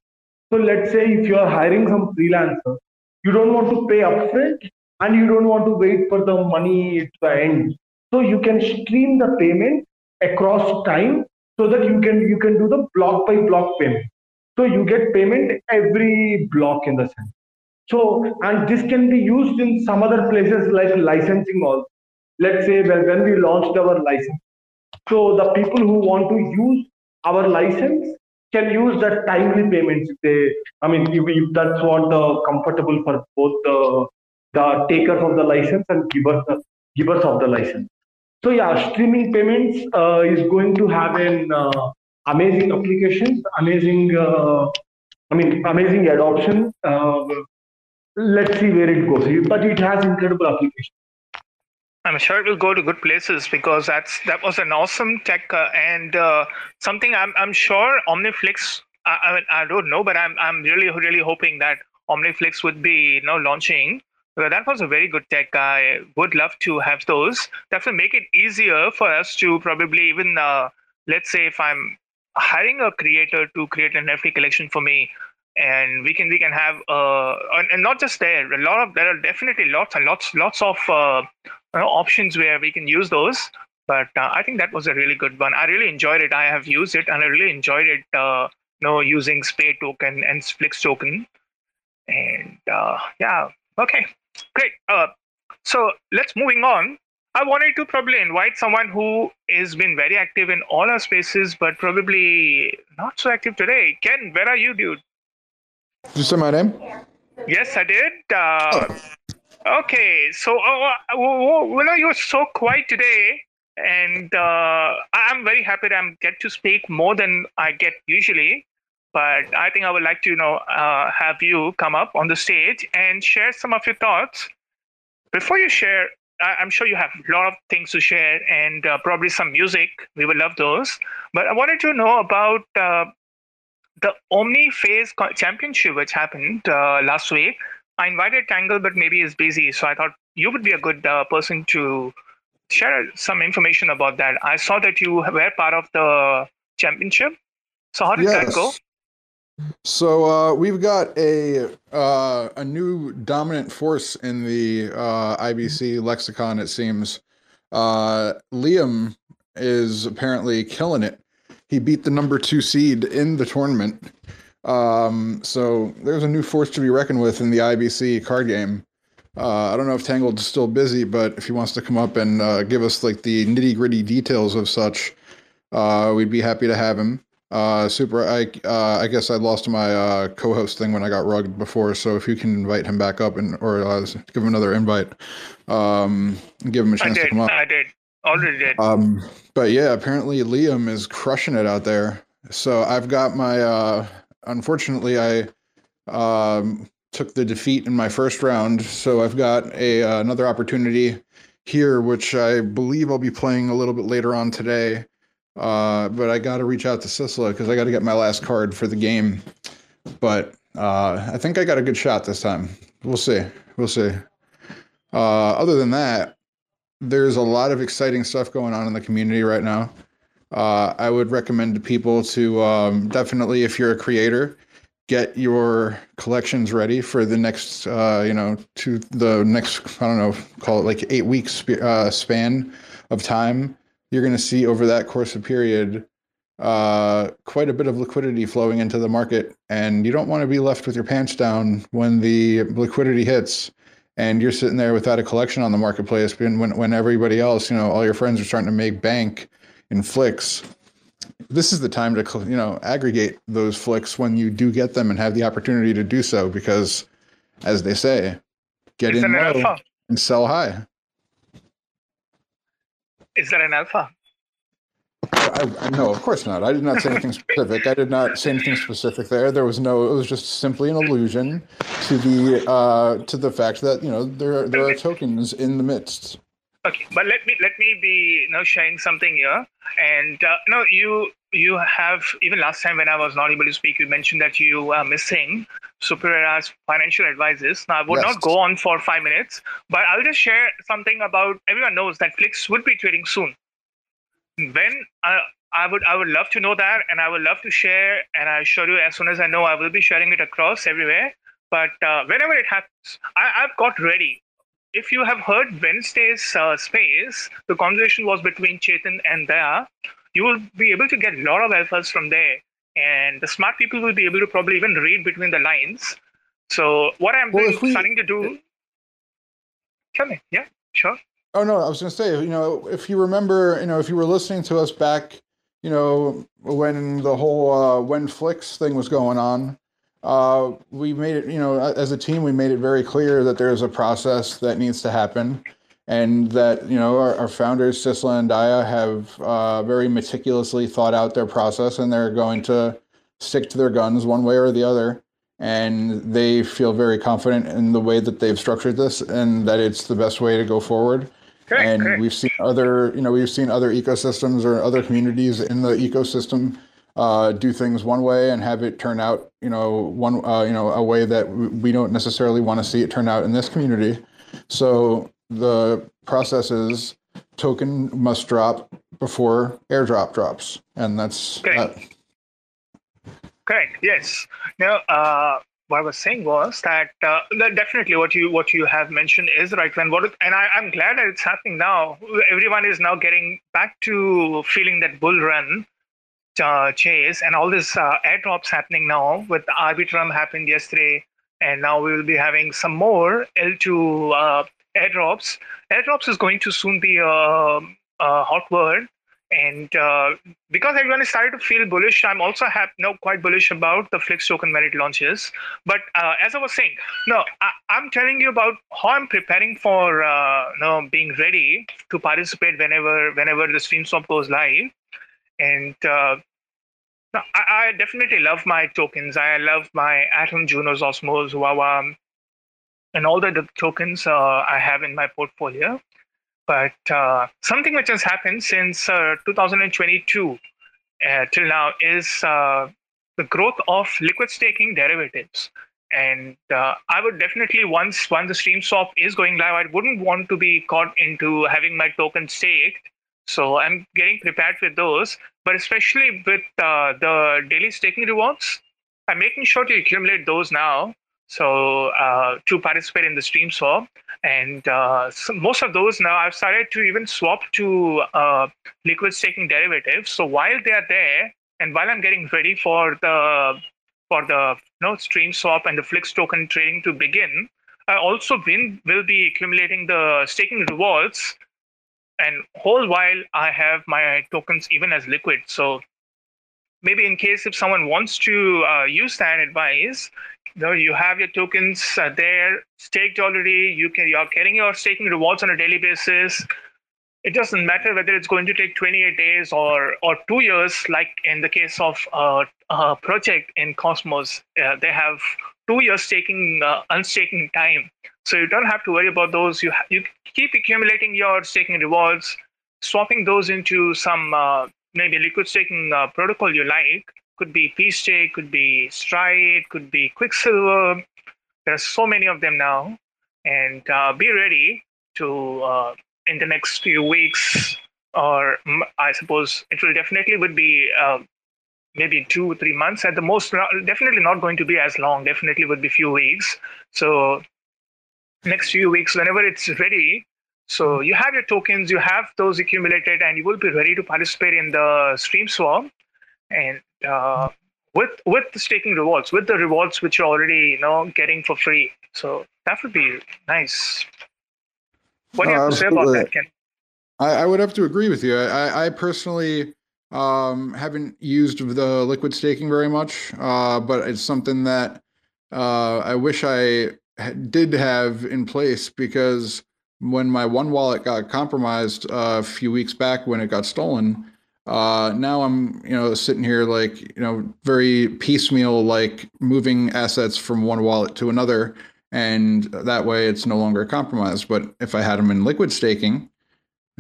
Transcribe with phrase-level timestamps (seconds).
[0.52, 2.78] so let's say if you are hiring some freelancer,
[3.24, 4.70] you don't want to pay upfront
[5.02, 7.76] and you don't want to wait for the money the end.
[8.14, 9.88] So you can stream the payment
[10.22, 11.26] across time
[11.60, 14.06] so that you can you can do the block by block payment.
[14.58, 17.32] So you get payment every block in the sense.
[17.90, 21.86] So and this can be used in some other places like licensing also.
[22.40, 24.40] Let's say when, when we launched our license.
[25.10, 26.88] So the people who want to use
[27.24, 28.18] our license
[28.54, 33.24] can use that timely payments they i mean if, if that's what the comfortable for
[33.38, 34.08] both the
[34.54, 36.44] the takers of the license and givers
[36.96, 37.88] givers of the license
[38.44, 41.92] so yeah streaming payments uh, is going to have an uh,
[42.28, 44.66] amazing application amazing uh,
[45.32, 47.20] i mean amazing adoption uh,
[48.16, 50.96] let's see where it goes but it has incredible application
[52.04, 55.54] I'm sure it will go to good places because that's that was an awesome tech
[55.54, 56.46] uh, and uh,
[56.80, 58.82] something I'm I'm sure Omniflix.
[59.06, 61.78] I, I mean I don't know, but I'm I'm really really hoping that
[62.10, 64.02] Omniflix would be you know launching.
[64.38, 65.50] Well, that was a very good tech.
[65.54, 67.50] I would love to have those.
[67.70, 70.70] That will make it easier for us to probably even uh,
[71.08, 71.98] let's say if I'm
[72.38, 75.10] hiring a creator to create an NFT collection for me,
[75.58, 77.36] and we can we can have uh
[77.72, 80.78] and, not just there a lot of there are definitely lots and lots lots of
[80.88, 83.50] uh, you know, options where we can use those.
[83.88, 85.54] But uh, i think that was a really good one.
[85.54, 86.34] I really enjoyed it.
[86.34, 88.48] I have used it and i really enjoyed it uh
[88.80, 91.28] you know using spay token and flix token.
[92.08, 94.06] And uh yeah okay
[94.56, 95.08] great uh
[95.64, 96.98] so let's moving on
[97.34, 101.56] I wanted to probably invite someone who has been very active in all our spaces,
[101.58, 103.98] but probably not so active today.
[104.02, 105.00] Ken, where are you, dude?
[106.08, 106.74] Did you say my name?
[107.48, 108.12] Yes, I did.
[108.36, 108.88] Uh,
[109.80, 113.42] okay, so uh, uh, well, you're so quiet today,
[113.78, 118.66] and uh, I'm very happy that I get to speak more than I get usually.
[119.14, 122.28] But I think I would like to, you know, uh, have you come up on
[122.28, 124.48] the stage and share some of your thoughts.
[125.32, 126.08] Before you share,
[126.42, 129.52] I- I'm sure you have a lot of things to share and uh, probably some
[129.52, 129.90] music.
[130.16, 131.00] We will love those.
[131.34, 133.06] But I wanted to know about uh,
[134.02, 137.58] the Omni Phase Championship, which happened uh, last week.
[137.98, 139.72] I invited Tangle, but maybe he's busy.
[139.72, 142.14] So I thought you would be a good uh, person to
[142.70, 144.36] share some information about that.
[144.44, 146.48] I saw that you were part of the
[146.78, 147.34] championship.
[147.94, 148.74] So how did that go?
[149.84, 156.60] So uh, we've got a uh, a new dominant force in the uh, IBC lexicon.
[156.60, 157.20] It seems
[157.72, 159.16] uh, Liam
[159.56, 161.20] is apparently killing it.
[161.70, 164.12] He beat the number two seed in the tournament.
[164.64, 168.86] Um, so there's a new force to be reckoned with in the IBC card game.
[169.38, 172.18] Uh, I don't know if Tangled's still busy, but if he wants to come up
[172.18, 175.16] and uh, give us like the nitty gritty details of such,
[175.72, 177.24] we'd be happy to have him.
[177.52, 178.26] Uh, super.
[178.26, 181.94] I uh, I guess I lost my uh, co-host thing when I got rugged before.
[181.96, 185.12] So if you can invite him back up and or uh, give him another invite,
[185.68, 186.38] um,
[186.72, 187.52] give him a chance to come up.
[187.52, 187.88] I did.
[188.26, 188.80] Already did.
[188.80, 189.22] Um,
[189.54, 192.24] but yeah, apparently Liam is crushing it out there.
[192.50, 193.60] So I've got my.
[193.60, 194.08] Uh,
[194.48, 195.48] unfortunately, I
[196.08, 201.22] um, took the defeat in my first round, so I've got a uh, another opportunity
[201.66, 205.06] here, which I believe I'll be playing a little bit later on today.
[205.58, 208.14] Uh, but I got to reach out to Sistla because I got to get my
[208.14, 209.42] last card for the game.
[210.20, 212.70] But uh, I think I got a good shot this time.
[213.04, 213.44] We'll see.
[213.78, 214.12] We'll see.
[215.14, 216.38] Uh, other than that,
[217.02, 219.92] there's a lot of exciting stuff going on in the community right now.
[220.52, 224.58] Uh, I would recommend to people to um, definitely, if you're a creator,
[225.08, 230.18] get your collections ready for the next, uh, you know, to the next, I don't
[230.18, 232.74] know, call it like eight weeks sp- uh, span
[233.10, 233.78] of time.
[234.12, 236.06] You're going to see over that course of period
[236.60, 240.48] uh, quite a bit of liquidity flowing into the market, and you don't want to
[240.48, 243.72] be left with your pants down when the liquidity hits
[244.18, 247.78] and you're sitting there without a collection on the marketplace when, when, everybody else, you
[247.78, 249.50] know, all your friends are starting to make bank
[249.90, 250.64] in Flix.
[251.50, 255.10] This is the time to, you know, aggregate those Flix when you do get them
[255.10, 257.08] and have the opportunity to do so because,
[257.64, 258.38] as they say,
[258.98, 259.76] get Is in low
[260.10, 260.86] and sell high.
[263.36, 264.10] Is that an alpha?
[265.34, 266.64] I, no, of course not.
[266.64, 267.86] I did not say anything specific.
[267.88, 269.52] I did not say anything specific there.
[269.52, 270.12] There was no.
[270.12, 271.64] It was just simply an allusion
[272.08, 275.84] to the uh, to the fact that you know there there are tokens in the
[275.84, 276.40] midst.
[276.84, 279.68] Okay, but let me let me be you know sharing something here.
[280.00, 283.74] And uh, no, you you have even last time when I was not able to
[283.74, 285.68] speak, you mentioned that you are missing
[286.00, 287.86] Super Era's financial advisors.
[287.88, 288.24] Now I would Yes.
[288.24, 291.58] not go on for five minutes, but I'll just share something about.
[291.68, 293.56] Everyone knows that Flix would be trading soon.
[294.58, 295.40] When uh,
[295.74, 298.22] I would I would love to know that, and I would love to share.
[298.36, 300.88] And I assure you, as soon as I know, I will be sharing it across
[300.88, 301.36] everywhere.
[301.70, 304.42] But uh, whenever it happens, I, I've got ready
[304.94, 309.88] if you have heard Wednesday's uh, space, the conversation was between Chetan and Daya.
[310.34, 312.58] You will be able to get a lot of alphas from there,
[312.96, 316.16] and the smart people will be able to probably even read between the lines.
[316.70, 318.60] So what I'm Well, we- starting to do,
[320.16, 321.18] tell me, yeah, sure.
[321.54, 324.08] Oh no, I was going to say, you know, if you remember, you know, if
[324.08, 325.42] you were listening to us back,
[325.84, 329.78] you know, when the whole uh, when Flix thing was going on,
[330.24, 333.58] uh, we made it, you know, as a team, we made it very clear that
[333.58, 335.64] there's a process that needs to happen,
[336.08, 341.14] and that you know our, our founders Sistla and Daya have uh, very meticulously thought
[341.14, 343.00] out their process, and they're going to
[343.40, 345.24] stick to their guns one way or the other.
[345.58, 350.08] And they feel very confident in the way that they've structured this, and that it's
[350.08, 351.30] the best way to go forward
[351.72, 352.22] Correct, and correct.
[352.22, 356.78] we've seen other you know we've seen other ecosystems or other communities in the ecosystem
[357.16, 360.74] uh, do things one way and have it turn out you know one uh, you
[360.74, 363.70] know a way that we don't necessarily want to see it turn out in this
[363.70, 364.18] community
[364.70, 367.16] so the process is
[367.58, 368.90] token must drop
[369.20, 371.96] before airdrop drops and that's Correct.
[371.96, 372.16] that.
[373.66, 373.98] Correct.
[374.02, 374.48] Yes.
[374.80, 378.86] Now, uh, what I was saying was that, uh, that definitely what you what you
[378.86, 379.96] have mentioned is right.
[379.98, 382.18] And what and I, I'm glad that it's happening now.
[382.50, 385.86] Everyone is now getting back to feeling that bull run
[386.60, 389.46] uh, chase, and all this uh, airdrops happening now.
[389.50, 391.24] With Arbitrum happened yesterday,
[391.62, 394.64] and now we will be having some more L2 uh,
[394.98, 395.58] airdrops.
[395.92, 399.08] Airdrops is going to soon be a, a hot word.
[399.52, 400.32] And uh,
[400.70, 404.20] because everyone is starting to feel bullish, I'm also have no, quite bullish about the
[404.20, 405.52] Flix token when it launches.
[405.86, 406.96] But uh, as I was saying,
[407.28, 412.20] no, I- I'm telling you about how I'm preparing for uh, no, being ready to
[412.20, 414.90] participate whenever whenever the stream swap goes live.
[415.62, 416.38] And uh,
[417.34, 419.38] no, I-, I definitely love my tokens.
[419.38, 422.16] I love my Atom, Junos, Osmos, Huahua,
[423.14, 426.02] and all the, the tokens uh, I have in my portfolio.
[426.68, 430.58] But uh, something which has happened since uh, 2022
[431.30, 432.90] uh, till now is uh,
[433.38, 435.70] the growth of liquid staking derivatives.
[436.14, 440.20] And uh, I would definitely once once the stream swap is going live, I wouldn't
[440.20, 443.08] want to be caught into having my token staked
[443.48, 448.82] So I'm getting prepared with those, but especially with uh, the daily staking rewards,
[449.28, 451.14] I'm making sure to accumulate those now.
[451.48, 454.08] So uh, to participate in the stream swap,
[454.42, 458.68] and uh, so most of those now I've started to even swap to uh,
[459.04, 460.32] liquid staking derivatives.
[460.32, 463.74] So while they are there, and while I'm getting ready for the
[464.30, 467.68] for the you know, stream swap and the Flix token trading to begin,
[468.08, 471.56] I also will be accumulating the staking rewards
[472.42, 475.60] and whole while I have my tokens even as liquid.
[475.68, 476.00] So
[477.04, 480.30] maybe in case if someone wants to uh, use that advice,
[480.76, 483.94] you know, you have your tokens uh, there staked already.
[483.98, 486.66] You can you're getting your staking rewards on a daily basis.
[487.44, 491.30] It doesn't matter whether it's going to take 28 days or or two years, like
[491.44, 494.64] in the case of uh, a project in Cosmos.
[494.82, 495.40] Uh, they have
[495.88, 498.10] two years staking uh, unstaking time,
[498.46, 499.84] so you don't have to worry about those.
[499.84, 500.24] You ha- you
[500.54, 502.58] keep accumulating your staking rewards,
[503.02, 507.26] swapping those into some uh, maybe liquid staking uh, protocol you like.
[507.58, 511.24] Could be pStake, could be Stride, could be Quicksilver.
[511.86, 513.18] There are so many of them now,
[513.66, 515.04] and uh, be ready
[515.36, 516.16] to uh,
[516.48, 517.96] in the next few weeks,
[518.34, 518.78] or
[519.20, 521.40] I suppose it will definitely would be uh,
[522.16, 523.72] maybe two three months at the most.
[524.06, 525.44] Definitely not going to be as long.
[525.44, 526.78] Definitely would be few weeks.
[527.12, 527.62] So
[528.70, 530.46] next few weeks, whenever it's ready,
[530.88, 534.24] so you have your tokens, you have those accumulated, and you will be ready to
[534.24, 536.06] participate in the stream swap,
[536.70, 537.70] and uh,
[538.14, 541.78] with with the staking rewards, with the rewards which you're already you know getting for
[541.78, 542.12] free.
[542.34, 544.26] So that would be nice.
[545.56, 546.64] What do you have to say about that, Ken?
[547.40, 548.58] I, I would have to agree with you.
[548.58, 549.94] I, I personally
[550.32, 555.22] um, haven't used the liquid staking very much, uh, but it's something that
[555.72, 557.12] uh, I wish I
[557.70, 559.84] did have in place because
[560.20, 564.46] when my one wallet got compromised a few weeks back when it got stolen,
[564.88, 570.58] uh, now I'm you know sitting here like you know very piecemeal, like moving assets
[570.58, 571.96] from one wallet to another,
[572.32, 574.68] and that way it's no longer compromised.
[574.68, 576.50] But if I had them in liquid staking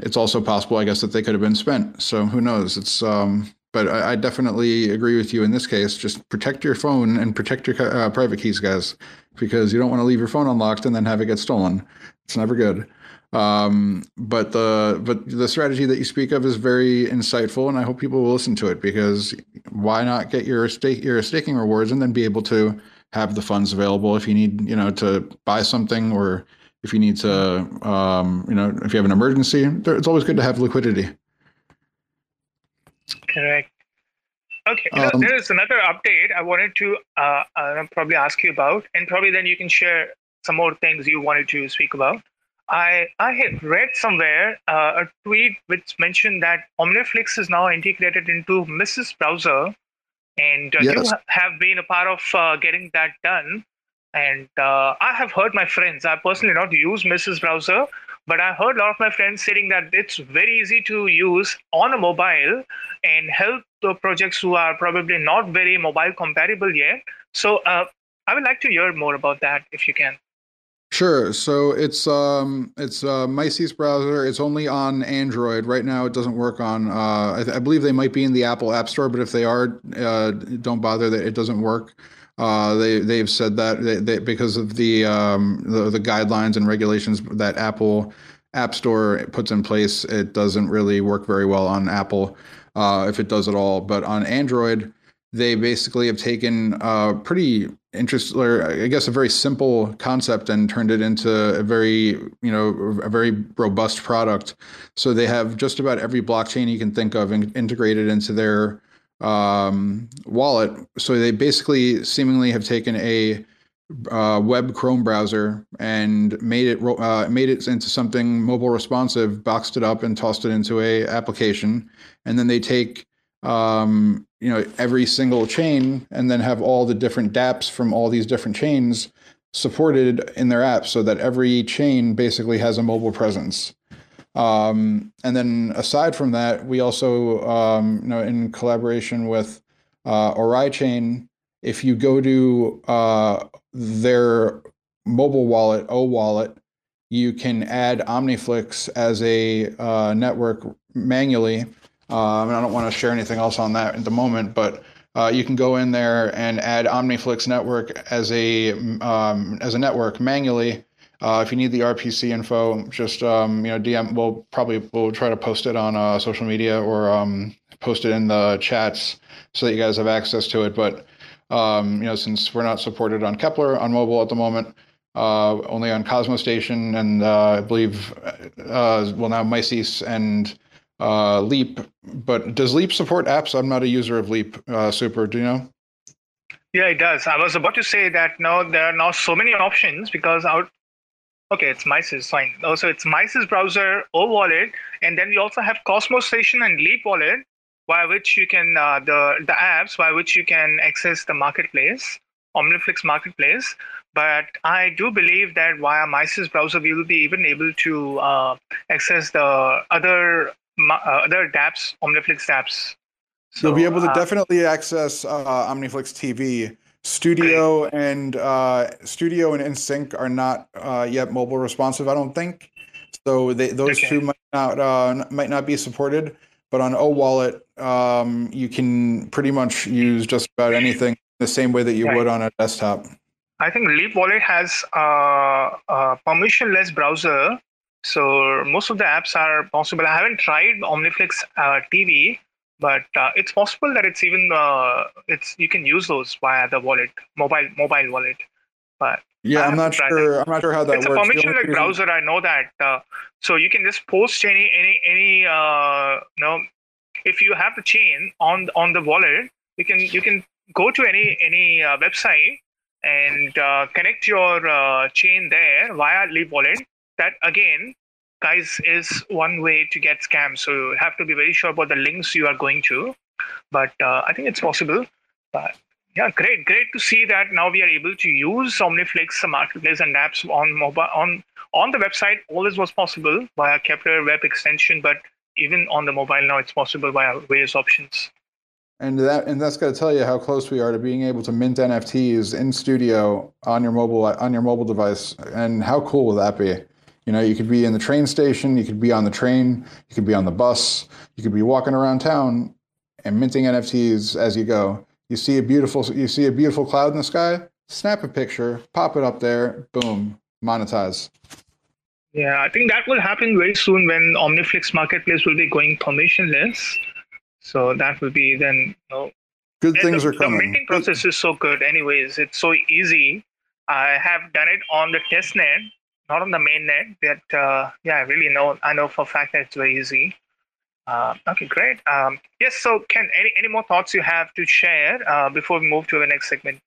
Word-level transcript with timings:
it's 0.01 0.17
also 0.17 0.41
possible, 0.41 0.77
I 0.77 0.85
guess, 0.85 1.01
that 1.01 1.11
they 1.11 1.21
could 1.21 1.33
have 1.33 1.41
been 1.41 1.55
spent. 1.55 2.01
So 2.01 2.25
who 2.25 2.41
knows? 2.41 2.77
It's 2.77 3.03
um, 3.03 3.51
but 3.73 3.87
I, 3.87 4.11
I 4.11 4.15
definitely 4.15 4.89
agree 4.89 5.15
with 5.15 5.33
you 5.33 5.43
in 5.43 5.51
this 5.51 5.67
case. 5.67 5.97
Just 5.97 6.27
protect 6.29 6.63
your 6.63 6.75
phone 6.75 7.17
and 7.17 7.35
protect 7.35 7.67
your 7.67 7.81
uh, 7.81 8.09
private 8.09 8.39
keys, 8.39 8.59
guys, 8.59 8.95
because 9.35 9.73
you 9.73 9.79
don't 9.79 9.89
want 9.89 9.99
to 9.99 10.03
leave 10.03 10.19
your 10.19 10.27
phone 10.27 10.47
unlocked 10.47 10.85
and 10.85 10.95
then 10.95 11.05
have 11.05 11.21
it 11.21 11.25
get 11.25 11.39
stolen. 11.39 11.85
It's 12.25 12.37
never 12.37 12.55
good. 12.55 12.87
Um, 13.33 14.03
but 14.17 14.51
the 14.51 14.99
but 15.03 15.29
the 15.29 15.47
strategy 15.47 15.85
that 15.85 15.97
you 15.97 16.03
speak 16.03 16.33
of 16.33 16.45
is 16.45 16.57
very 16.57 17.05
insightful, 17.05 17.69
and 17.69 17.77
I 17.77 17.83
hope 17.83 17.97
people 17.97 18.21
will 18.21 18.33
listen 18.33 18.55
to 18.57 18.67
it 18.67 18.81
because 18.81 19.33
why 19.69 20.03
not 20.03 20.29
get 20.29 20.45
your 20.45 20.67
stake 20.67 21.03
your 21.03 21.21
staking 21.21 21.55
rewards 21.55 21.91
and 21.91 22.01
then 22.01 22.11
be 22.11 22.25
able 22.25 22.41
to 22.43 22.79
have 23.13 23.35
the 23.35 23.41
funds 23.41 23.71
available 23.71 24.17
if 24.17 24.27
you 24.27 24.33
need 24.33 24.67
you 24.67 24.75
know 24.75 24.91
to 24.91 25.21
buy 25.45 25.61
something 25.61 26.11
or 26.11 26.45
if 26.83 26.93
you 26.93 26.99
need 26.99 27.17
to, 27.17 27.67
um, 27.87 28.45
you 28.49 28.55
know, 28.55 28.75
if 28.83 28.93
you 28.93 28.97
have 28.97 29.05
an 29.05 29.11
emergency, 29.11 29.63
it's 29.63 30.07
always 30.07 30.23
good 30.23 30.37
to 30.37 30.43
have 30.43 30.59
liquidity. 30.59 31.09
Correct. 33.27 33.70
Okay, 34.69 34.89
you 34.93 35.01
Um, 35.01 35.21
there 35.21 35.35
is 35.35 35.49
another 35.49 35.79
update 35.79 36.31
I 36.35 36.41
wanted 36.41 36.75
to 36.77 36.97
uh, 37.17 37.43
uh, 37.55 37.83
probably 37.91 38.15
ask 38.15 38.43
you 38.43 38.51
about, 38.51 38.87
and 38.93 39.07
probably 39.07 39.31
then 39.31 39.45
you 39.45 39.57
can 39.57 39.67
share 39.69 40.09
some 40.45 40.55
more 40.55 40.75
things 40.75 41.07
you 41.07 41.19
wanted 41.21 41.47
to 41.49 41.67
speak 41.69 41.93
about. 41.93 42.21
I 42.69 43.07
I 43.19 43.33
had 43.33 43.61
read 43.63 43.89
somewhere 43.93 44.59
uh, 44.67 45.03
a 45.03 45.11
tweet 45.25 45.57
which 45.67 45.95
mentioned 45.99 46.43
that 46.43 46.65
Omniflix 46.79 47.37
is 47.39 47.49
now 47.49 47.69
integrated 47.69 48.29
into 48.29 48.65
Mises 48.65 49.13
Browser, 49.19 49.75
and 50.37 50.75
uh, 50.75 50.81
you 50.81 51.03
Yes. 51.03 51.09
ha- 51.09 51.21
have 51.27 51.59
been 51.59 51.77
a 51.79 51.83
part 51.83 52.07
of 52.07 52.21
uh, 52.33 52.55
getting 52.57 52.91
that 52.93 53.11
done. 53.23 53.65
And 54.13 54.49
uh, 54.59 54.95
I 55.01 55.13
have 55.13 55.31
heard 55.31 55.53
my 55.53 55.65
friends. 55.65 56.05
I 56.05 56.17
personally 56.17 56.53
not 56.53 56.71
use 56.71 57.05
Mises 57.05 57.39
Browser, 57.39 57.87
but 58.27 58.39
I 58.39 58.53
heard 58.53 58.77
a 58.77 58.79
lot 58.79 58.91
of 58.91 58.95
my 58.99 59.09
friends 59.09 59.43
saying 59.43 59.69
that 59.69 59.89
it's 59.93 60.17
very 60.17 60.59
easy 60.59 60.81
to 60.83 61.07
use 61.07 61.57
on 61.73 61.93
a 61.93 61.97
mobile 61.97 62.63
and 63.03 63.29
help 63.29 63.63
the 63.81 63.95
projects 63.95 64.39
who 64.39 64.55
are 64.55 64.75
probably 64.77 65.17
not 65.17 65.49
very 65.49 65.77
mobile 65.77 66.13
compatible 66.17 66.75
yet. 66.75 67.01
So 67.33 67.57
uh, 67.59 67.85
I 68.27 68.35
would 68.35 68.43
like 68.43 68.61
to 68.61 68.69
hear 68.69 68.93
more 68.93 69.15
about 69.15 69.41
that 69.41 69.63
if 69.71 69.87
you 69.87 69.93
can. 69.93 70.17
Sure. 70.91 71.31
So 71.31 71.71
it's 71.71 72.05
um 72.05 72.73
it's 72.75 73.03
uh, 73.03 73.25
browser. 73.25 74.25
It's 74.25 74.41
only 74.41 74.67
on 74.67 75.03
Android 75.03 75.65
right 75.65 75.85
now. 75.85 76.05
It 76.05 76.13
doesn't 76.13 76.35
work 76.35 76.59
on. 76.59 76.91
Uh, 76.91 77.35
I, 77.37 77.43
th- 77.45 77.55
I 77.55 77.59
believe 77.59 77.81
they 77.81 77.93
might 77.93 78.11
be 78.11 78.25
in 78.25 78.33
the 78.33 78.43
Apple 78.43 78.73
App 78.73 78.89
Store, 78.89 79.07
but 79.07 79.21
if 79.21 79.31
they 79.31 79.45
are, 79.45 79.79
uh, 79.95 80.31
don't 80.31 80.81
bother. 80.81 81.09
That 81.09 81.25
it 81.25 81.33
doesn't 81.33 81.61
work. 81.61 81.95
Uh, 82.37 82.75
they 82.75 82.99
they've 82.99 83.29
said 83.29 83.55
that 83.57 83.83
they, 83.83 83.95
they, 83.95 84.19
because 84.19 84.57
of 84.57 84.75
the, 84.75 85.05
um, 85.05 85.63
the 85.65 85.89
the 85.89 85.99
guidelines 85.99 86.57
and 86.57 86.67
regulations 86.67 87.21
that 87.21 87.57
Apple 87.57 88.13
App 88.53 88.73
Store 88.73 89.25
puts 89.31 89.51
in 89.51 89.63
place, 89.63 90.03
it 90.05 90.33
doesn't 90.33 90.69
really 90.69 91.01
work 91.01 91.25
very 91.25 91.45
well 91.45 91.67
on 91.67 91.87
Apple, 91.87 92.35
uh, 92.75 93.05
if 93.07 93.19
it 93.19 93.27
does 93.27 93.47
at 93.47 93.55
all. 93.55 93.81
But 93.81 94.03
on 94.03 94.25
Android, 94.25 94.91
they 95.33 95.55
basically 95.55 96.07
have 96.07 96.17
taken 96.17 96.77
a 96.81 97.13
pretty 97.23 97.69
interest 97.93 98.35
or 98.35 98.63
I 98.63 98.87
guess 98.87 99.07
a 99.07 99.11
very 99.11 99.29
simple 99.29 99.93
concept 99.95 100.49
and 100.49 100.69
turned 100.69 100.91
it 100.91 101.01
into 101.01 101.29
a 101.29 101.63
very 101.63 102.19
you 102.41 102.51
know 102.51 102.69
a 103.03 103.09
very 103.09 103.31
robust 103.57 104.03
product. 104.03 104.55
So 104.95 105.13
they 105.13 105.27
have 105.27 105.57
just 105.57 105.79
about 105.79 105.99
every 105.99 106.21
blockchain 106.21 106.67
you 106.67 106.79
can 106.79 106.91
think 106.91 107.15
of 107.15 107.31
in, 107.31 107.51
integrated 107.51 108.07
into 108.07 108.33
their 108.33 108.81
um, 109.21 110.09
wallet. 110.25 110.71
So 110.97 111.17
they 111.17 111.31
basically 111.31 112.03
seemingly 112.03 112.51
have 112.51 112.63
taken 112.63 112.95
a 112.97 113.45
uh, 114.09 114.41
web 114.43 114.73
Chrome 114.73 115.03
browser 115.03 115.65
and 115.79 116.41
made 116.41 116.67
it 116.67 116.83
uh, 116.83 117.27
made 117.29 117.49
it 117.49 117.67
into 117.67 117.89
something 117.89 118.41
mobile 118.41 118.69
responsive, 118.69 119.43
boxed 119.43 119.77
it 119.77 119.83
up 119.83 120.03
and 120.03 120.17
tossed 120.17 120.45
it 120.45 120.49
into 120.49 120.79
a 120.79 121.05
application, 121.07 121.89
and 122.25 122.37
then 122.37 122.47
they 122.47 122.59
take 122.59 123.05
um, 123.43 124.25
you 124.39 124.49
know 124.49 124.65
every 124.77 125.05
single 125.05 125.45
chain 125.47 126.05
and 126.11 126.29
then 126.29 126.39
have 126.39 126.61
all 126.61 126.85
the 126.85 126.93
different 126.93 127.33
dApps 127.33 127.69
from 127.69 127.93
all 127.93 128.09
these 128.09 128.25
different 128.25 128.55
chains 128.55 129.11
supported 129.53 130.31
in 130.37 130.47
their 130.49 130.63
app, 130.63 130.87
so 130.87 131.03
that 131.03 131.17
every 131.17 131.63
chain 131.63 132.13
basically 132.13 132.57
has 132.57 132.77
a 132.77 132.83
mobile 132.83 133.11
presence. 133.11 133.73
Um, 134.35 135.11
and 135.23 135.35
then 135.35 135.73
aside 135.75 136.15
from 136.15 136.31
that, 136.31 136.65
we 136.65 136.79
also, 136.79 137.41
um, 137.47 137.99
you 138.01 138.07
know, 138.07 138.21
in 138.21 138.51
collaboration 138.51 139.27
with 139.27 139.61
uh, 140.05 140.33
Oraichain, 140.33 141.27
if 141.61 141.83
you 141.83 141.95
go 141.95 142.21
to 142.21 142.81
uh, 142.87 143.45
their 143.73 144.61
mobile 145.05 145.47
wallet, 145.47 145.85
O 145.89 146.03
Wallet, 146.03 146.55
you 147.09 147.33
can 147.33 147.63
add 147.63 147.99
OmniFlix 147.99 148.89
as 148.95 149.21
a 149.21 149.75
uh, 149.77 150.13
network 150.13 150.65
manually. 150.95 151.61
Um, 152.09 152.47
and 152.49 152.55
I 152.55 152.61
don't 152.61 152.73
want 152.73 152.91
to 152.91 152.97
share 152.97 153.11
anything 153.11 153.37
else 153.37 153.59
on 153.59 153.73
that 153.73 153.95
at 153.95 154.03
the 154.03 154.11
moment, 154.11 154.53
but 154.53 154.83
uh, 155.15 155.29
you 155.33 155.43
can 155.43 155.55
go 155.55 155.75
in 155.75 155.91
there 155.91 156.33
and 156.35 156.59
add 156.61 156.85
OmniFlix 156.85 157.47
network 157.47 157.91
as 158.11 158.31
a 158.31 158.71
um, 158.99 159.57
as 159.61 159.75
a 159.75 159.79
network 159.79 160.19
manually 160.19 160.85
Uh, 161.21 161.43
if 161.45 161.51
you 161.51 161.57
need 161.57 161.71
the 161.71 161.81
RPC 161.81 162.29
info, 162.29 162.85
just 162.87 163.21
um, 163.21 163.63
you 163.65 163.71
know 163.71 163.79
DM. 163.79 164.13
We'll 164.15 164.45
probably 164.51 164.79
we'll 164.91 165.11
try 165.11 165.29
to 165.29 165.37
post 165.37 165.67
it 165.67 165.75
on 165.75 165.95
uh, 165.95 166.17
social 166.17 166.47
media 166.47 166.81
or 166.81 167.11
um, 167.11 167.55
post 167.79 168.05
it 168.05 168.11
in 168.11 168.27
the 168.27 168.57
chats 168.59 169.19
so 169.53 169.65
that 169.65 169.73
you 169.73 169.77
guys 169.77 169.97
have 169.97 170.07
access 170.07 170.47
to 170.47 170.63
it. 170.63 170.75
But 170.75 171.05
um, 171.51 172.01
you 172.01 172.07
know, 172.07 172.15
since 172.15 172.53
we're 172.53 172.63
not 172.63 172.79
supported 172.79 173.23
on 173.23 173.35
Keplr 173.35 173.79
on 173.79 173.93
mobile 173.93 174.21
at 174.21 174.29
the 174.29 174.35
moment, 174.35 174.75
uh, 175.15 175.59
only 175.67 175.91
on 175.91 176.03
Cosmostation 176.03 176.97
and 176.97 177.21
uh, 177.21 177.49
I 177.49 177.61
believe 177.61 178.13
uh, 178.65 179.11
well 179.15 179.29
now 179.29 179.43
Mises 179.43 180.01
and 180.01 180.57
uh, 180.99 181.41
Leap. 181.41 181.79
But 182.03 182.55
does 182.55 182.73
Leap 182.73 182.93
support 182.93 183.27
apps? 183.27 183.57
I'm 183.57 183.69
not 183.69 183.83
a 183.83 183.87
user 183.87 184.17
of 184.17 184.29
Leap. 184.29 184.57
Uh, 184.67 184.89
Super, 184.89 185.27
do 185.27 185.39
you 185.39 185.43
know? 185.43 185.69
Yeah, 186.73 186.85
it 186.85 186.99
does. 186.99 187.27
I 187.27 187.35
was 187.35 187.55
about 187.55 187.75
to 187.75 187.83
say 187.83 188.07
that 188.09 188.39
now 188.39 188.63
there 188.63 188.85
are 188.85 188.93
now 188.93 189.11
so 189.11 189.35
many 189.35 189.53
options 189.53 190.09
because 190.09 190.45
out. 190.45 190.69
Okay, 191.51 191.69
it's 191.69 191.85
Mises, 191.85 192.29
fine. 192.29 192.53
Also, 192.63 192.87
it's 192.87 193.05
Mises 193.05 193.45
browser, 193.45 194.03
O 194.13 194.25
Wallet, 194.25 194.71
and 195.01 195.17
then 195.17 195.27
we 195.27 195.37
also 195.37 195.59
have 195.59 195.77
Cosmostation 195.85 196.65
and 196.65 196.79
Leap 196.79 197.01
Wallet, 197.05 197.39
by 197.87 198.05
which 198.05 198.37
you 198.37 198.47
can 198.47 198.75
uh, 198.79 198.99
the 198.99 199.35
the 199.45 199.53
apps 199.53 199.97
by 199.97 200.13
which 200.13 200.37
you 200.37 200.45
can 200.45 200.79
access 200.81 201.25
the 201.25 201.33
marketplace, 201.33 202.19
Omniflix 202.55 203.03
marketplace. 203.03 203.75
But 204.13 204.45
I 204.63 204.91
do 204.97 205.11
believe 205.11 205.53
that 205.55 205.77
via 205.79 206.07
Mises 206.07 206.47
browser, 206.47 206.79
we 206.79 206.93
will 206.93 207.05
be 207.05 207.17
even 207.17 207.45
able 207.45 207.73
to 207.73 208.19
uh, 208.19 208.55
access 208.89 209.31
the 209.31 209.81
other 209.91 210.51
uh, 210.89 210.93
other 211.25 211.49
dApps, 211.49 211.95
Omniflix 212.01 212.45
dApps. 212.47 212.95
So, 213.53 213.67
You'll 213.67 213.75
be 213.75 213.83
able 213.83 213.99
to 213.99 214.09
uh, 214.09 214.13
definitely 214.13 214.65
access 214.65 215.25
uh, 215.25 215.67
Omniflix 215.67 216.13
TV. 216.15 216.77
Studio 217.03 217.85
and 217.85 218.35
uh, 218.35 218.89
Studio 219.05 219.53
and 219.53 219.63
InSync 219.63 220.17
are 220.19 220.29
not 220.29 220.67
uh, 220.75 221.07
yet 221.09 221.31
mobile 221.31 221.57
responsive, 221.57 222.07
I 222.07 222.13
don't 222.13 222.33
think. 222.33 222.71
So 223.25 223.53
they, 223.53 223.69
those 223.69 223.97
okay. 223.97 224.09
two 224.09 224.21
might 224.21 224.35
not 224.53 224.79
uh, 224.79 225.25
might 225.31 225.49
not 225.49 225.65
be 225.65 225.77
supported. 225.77 226.35
But 226.69 226.79
on 226.79 226.95
O 226.95 227.07
Wallet, 227.07 227.65
um, 227.77 228.49
you 228.53 228.69
can 228.69 229.29
pretty 229.29 229.51
much 229.51 229.85
use 229.87 230.25
just 230.25 230.49
about 230.57 230.73
anything 230.73 231.17
the 231.39 231.47
same 231.47 231.73
way 231.73 231.83
that 231.83 231.93
you 231.93 232.05
right. 232.07 232.15
would 232.15 232.27
on 232.27 232.41
a 232.41 232.49
desktop. 232.57 233.05
I 233.59 233.69
think 233.69 233.89
Leap 233.89 234.15
Wallet 234.15 234.41
has 234.41 234.83
a, 234.93 235.71
a 235.89 236.17
permissionless 236.25 236.95
browser, 236.95 237.59
so 238.03 238.63
most 238.65 238.89
of 238.89 238.97
the 238.97 239.03
apps 239.03 239.35
are 239.35 239.67
possible. 239.69 240.07
I 240.07 240.15
haven't 240.17 240.39
tried 240.39 240.75
Omniflix 240.81 241.43
uh, 241.57 241.81
TV, 241.93 242.39
but 242.81 243.03
uh, 243.15 243.29
it's 243.35 243.51
possible 243.51 243.93
that 243.93 244.03
it's 244.03 244.23
even 244.23 244.49
uh, 244.53 245.03
it's 245.27 245.55
you 245.57 245.69
can 245.69 245.85
use 245.85 246.07
those 246.07 246.35
via 246.41 246.67
the 246.67 246.79
wallet, 246.79 247.11
mobile 247.37 247.69
mobile 247.77 248.11
wallet. 248.11 248.37
But 248.99 249.19
yeah, 249.43 249.61
I'm 249.61 249.77
not 249.77 249.93
sure. 249.93 250.41
I'm 250.41 250.49
not 250.49 250.61
sure 250.61 250.73
how 250.73 250.83
that 250.83 250.97
it's 250.97 251.07
works. 251.07 251.29
It's 251.31 251.45
a 251.45 251.47
permissionless 251.47 251.73
browser. 251.73 252.09
I 252.09 252.19
know 252.19 252.41
that. 252.41 252.71
Uh, 252.79 252.99
so 253.39 253.55
you 253.55 253.69
can 253.69 253.83
just 253.85 254.05
post 254.07 254.43
any 254.43 254.69
any 254.77 254.99
any 255.05 255.45
uh, 255.45 256.19
you 256.37 256.43
know 256.43 256.59
if 257.23 257.41
you 257.41 257.53
have 257.53 257.73
the 257.75 257.83
chain 257.83 258.31
on 258.39 258.69
on 258.75 258.93
the 258.93 259.01
wallet, 259.01 259.49
you 259.77 259.85
can 259.85 259.99
you 259.99 260.21
can 260.21 260.43
go 260.73 260.91
to 260.91 261.05
any 261.07 261.37
any 261.41 261.83
uh, 261.83 261.97
website 261.97 262.57
and 263.03 263.57
uh, 263.57 263.87
connect 263.93 264.27
your 264.27 264.67
uh, 264.67 265.07
chain 265.09 265.49
there 265.49 265.93
via 265.93 266.27
Leap 266.31 266.51
Wallet. 266.51 266.79
That 267.17 267.33
again, 267.43 267.93
guys, 268.41 268.79
is 268.85 269.23
one 269.29 269.61
way 269.61 269.87
to 269.91 269.99
get 269.99 270.19
scammed. 270.21 270.57
So 270.57 270.71
you 270.71 270.95
have 270.99 271.17
to 271.17 271.25
be 271.25 271.33
very 271.33 271.53
sure 271.53 271.69
about 271.69 271.89
the 271.89 271.95
links 271.95 272.35
you 272.35 272.47
are 272.47 272.55
going 272.55 272.81
to. 272.83 273.15
But 273.71 273.91
uh, 274.01 274.21
I 274.27 274.33
think 274.33 274.47
it's 274.47 274.59
possible. 274.59 275.05
But 275.51 275.75
yeah, 276.15 276.29
great, 276.29 276.65
great 276.65 276.87
to 276.93 276.99
see 276.99 277.25
that 277.25 277.47
now 277.51 277.69
we 277.69 277.81
are 277.81 277.89
able 277.89 278.15
to 278.15 278.29
use 278.29 278.77
Omniflix 278.79 279.47
marketplace 279.47 279.99
and 279.99 280.15
apps 280.15 280.47
on 280.49 280.77
mobile 280.77 281.07
on 281.15 281.43
on 281.73 281.91
the 281.91 281.97
website. 281.97 282.37
All 282.49 282.63
this 282.63 282.77
was 282.77 282.91
possible 282.91 283.47
via 283.55 283.79
Keplr 283.79 284.25
web 284.25 284.41
extension, 284.43 285.01
but 285.01 285.17
even 285.57 285.87
on 285.89 286.05
the 286.05 286.11
mobile 286.11 286.41
now, 286.41 286.57
it's 286.57 286.71
possible 286.71 287.11
via 287.11 287.39
various 287.39 287.75
options 287.75 288.31
and 289.01 289.17
that 289.19 289.47
and 289.47 289.59
that's 289.59 289.77
got 289.77 289.93
to 289.93 289.99
tell 289.99 290.13
you 290.13 290.23
how 290.23 290.37
close 290.37 290.69
we 290.69 290.79
are 290.79 290.91
to 290.91 290.99
being 290.99 291.23
able 291.23 291.41
to 291.41 291.51
mint 291.51 291.77
NFTs 291.77 292.57
in 292.57 292.71
studio 292.71 293.51
on 293.63 293.81
your 293.81 293.91
mobile 293.91 294.25
on 294.25 294.53
your 294.53 294.61
mobile 294.61 294.85
device. 294.85 295.33
And 295.53 295.83
how 295.83 296.01
cool 296.01 296.27
will 296.27 296.35
that 296.35 296.57
be? 296.57 296.75
You 297.25 297.33
know, 297.33 297.41
you 297.41 297.55
could 297.55 297.69
be 297.69 297.85
in 297.85 297.93
the 297.93 297.99
train 297.99 298.25
station, 298.25 298.77
you 298.77 298.83
could 298.83 298.99
be 298.99 299.11
on 299.11 299.23
the 299.23 299.31
train, 299.31 299.85
you 300.09 300.15
could 300.15 300.25
be 300.25 300.33
on 300.33 300.45
the 300.45 300.51
bus, 300.51 301.07
you 301.35 301.43
could 301.43 301.53
be 301.53 301.61
walking 301.61 301.93
around 301.93 302.19
town 302.19 302.73
and 303.23 303.39
minting 303.39 303.65
NFTs 303.65 304.35
as 304.35 304.57
you 304.57 304.63
go. 304.63 305.05
You 305.29 305.37
see 305.37 305.57
a 305.57 305.63
beautiful 305.63 306.03
you 306.05 306.27
see 306.27 306.45
a 306.45 306.51
beautiful 306.51 306.85
cloud 306.85 307.11
in 307.11 307.17
the 307.17 307.23
sky, 307.23 307.61
snap 307.87 308.23
a 308.23 308.27
picture, 308.27 308.81
pop 308.93 309.15
it 309.15 309.23
up 309.23 309.39
there, 309.39 309.87
boom, 309.93 310.39
monetize. 310.63 311.29
Yeah, 312.33 312.61
I 312.61 312.69
think 312.69 312.89
that 312.89 313.07
will 313.07 313.19
happen 313.19 313.57
very 313.57 313.75
soon 313.75 314.07
when 314.07 314.35
Omniflix 314.37 314.93
Marketplace 314.93 315.45
will 315.45 315.55
be 315.57 315.69
going 315.69 315.97
permissionless 315.97 316.97
so 317.61 317.93
that 317.93 318.19
will 318.19 318.31
be 318.31 318.57
then 318.57 318.75
you 318.75 318.95
know, 319.15 319.31
good 319.81 319.95
things 320.01 320.23
the, 320.23 320.29
are 320.29 320.33
coming. 320.33 320.59
The 320.59 320.65
minting 320.65 320.85
process 320.87 321.23
is 321.23 321.37
so 321.37 321.53
good, 321.53 321.81
anyways. 321.81 322.37
It's 322.37 322.57
so 322.57 322.73
easy. 322.89 323.45
I 323.87 324.17
have 324.21 324.51
done 324.53 324.67
it 324.67 324.81
on 324.91 325.11
the 325.11 325.19
test 325.29 325.55
net, 325.55 325.79
not 326.31 326.41
on 326.41 326.51
the 326.51 326.59
main 326.59 326.83
net. 326.91 327.07
That 327.21 327.57
uh, 327.57 327.91
yeah, 328.03 328.15
I 328.15 328.21
really 328.21 328.51
know. 328.53 328.77
I 328.83 328.93
know 328.93 329.07
for 329.07 329.23
a 329.23 329.25
fact 329.25 329.53
that 329.53 329.61
it's 329.63 329.75
very 329.75 329.99
easy. 329.99 330.35
Uh, 331.07 331.33
okay, 331.49 331.65
great. 331.65 331.97
Um, 332.07 332.39
yes. 332.59 332.75
So, 332.75 333.03
Ken, 333.09 333.29
any 333.39 333.51
any 333.57 333.67
more 333.67 333.83
thoughts 333.83 334.13
you 334.13 334.21
have 334.21 334.53
to 334.53 334.65
share 334.65 335.19
uh, 335.29 335.49
before 335.49 335.79
we 335.79 335.87
move 335.87 336.07
to 336.07 336.19
the 336.19 336.27
next 336.27 336.49
segment? 336.49 336.81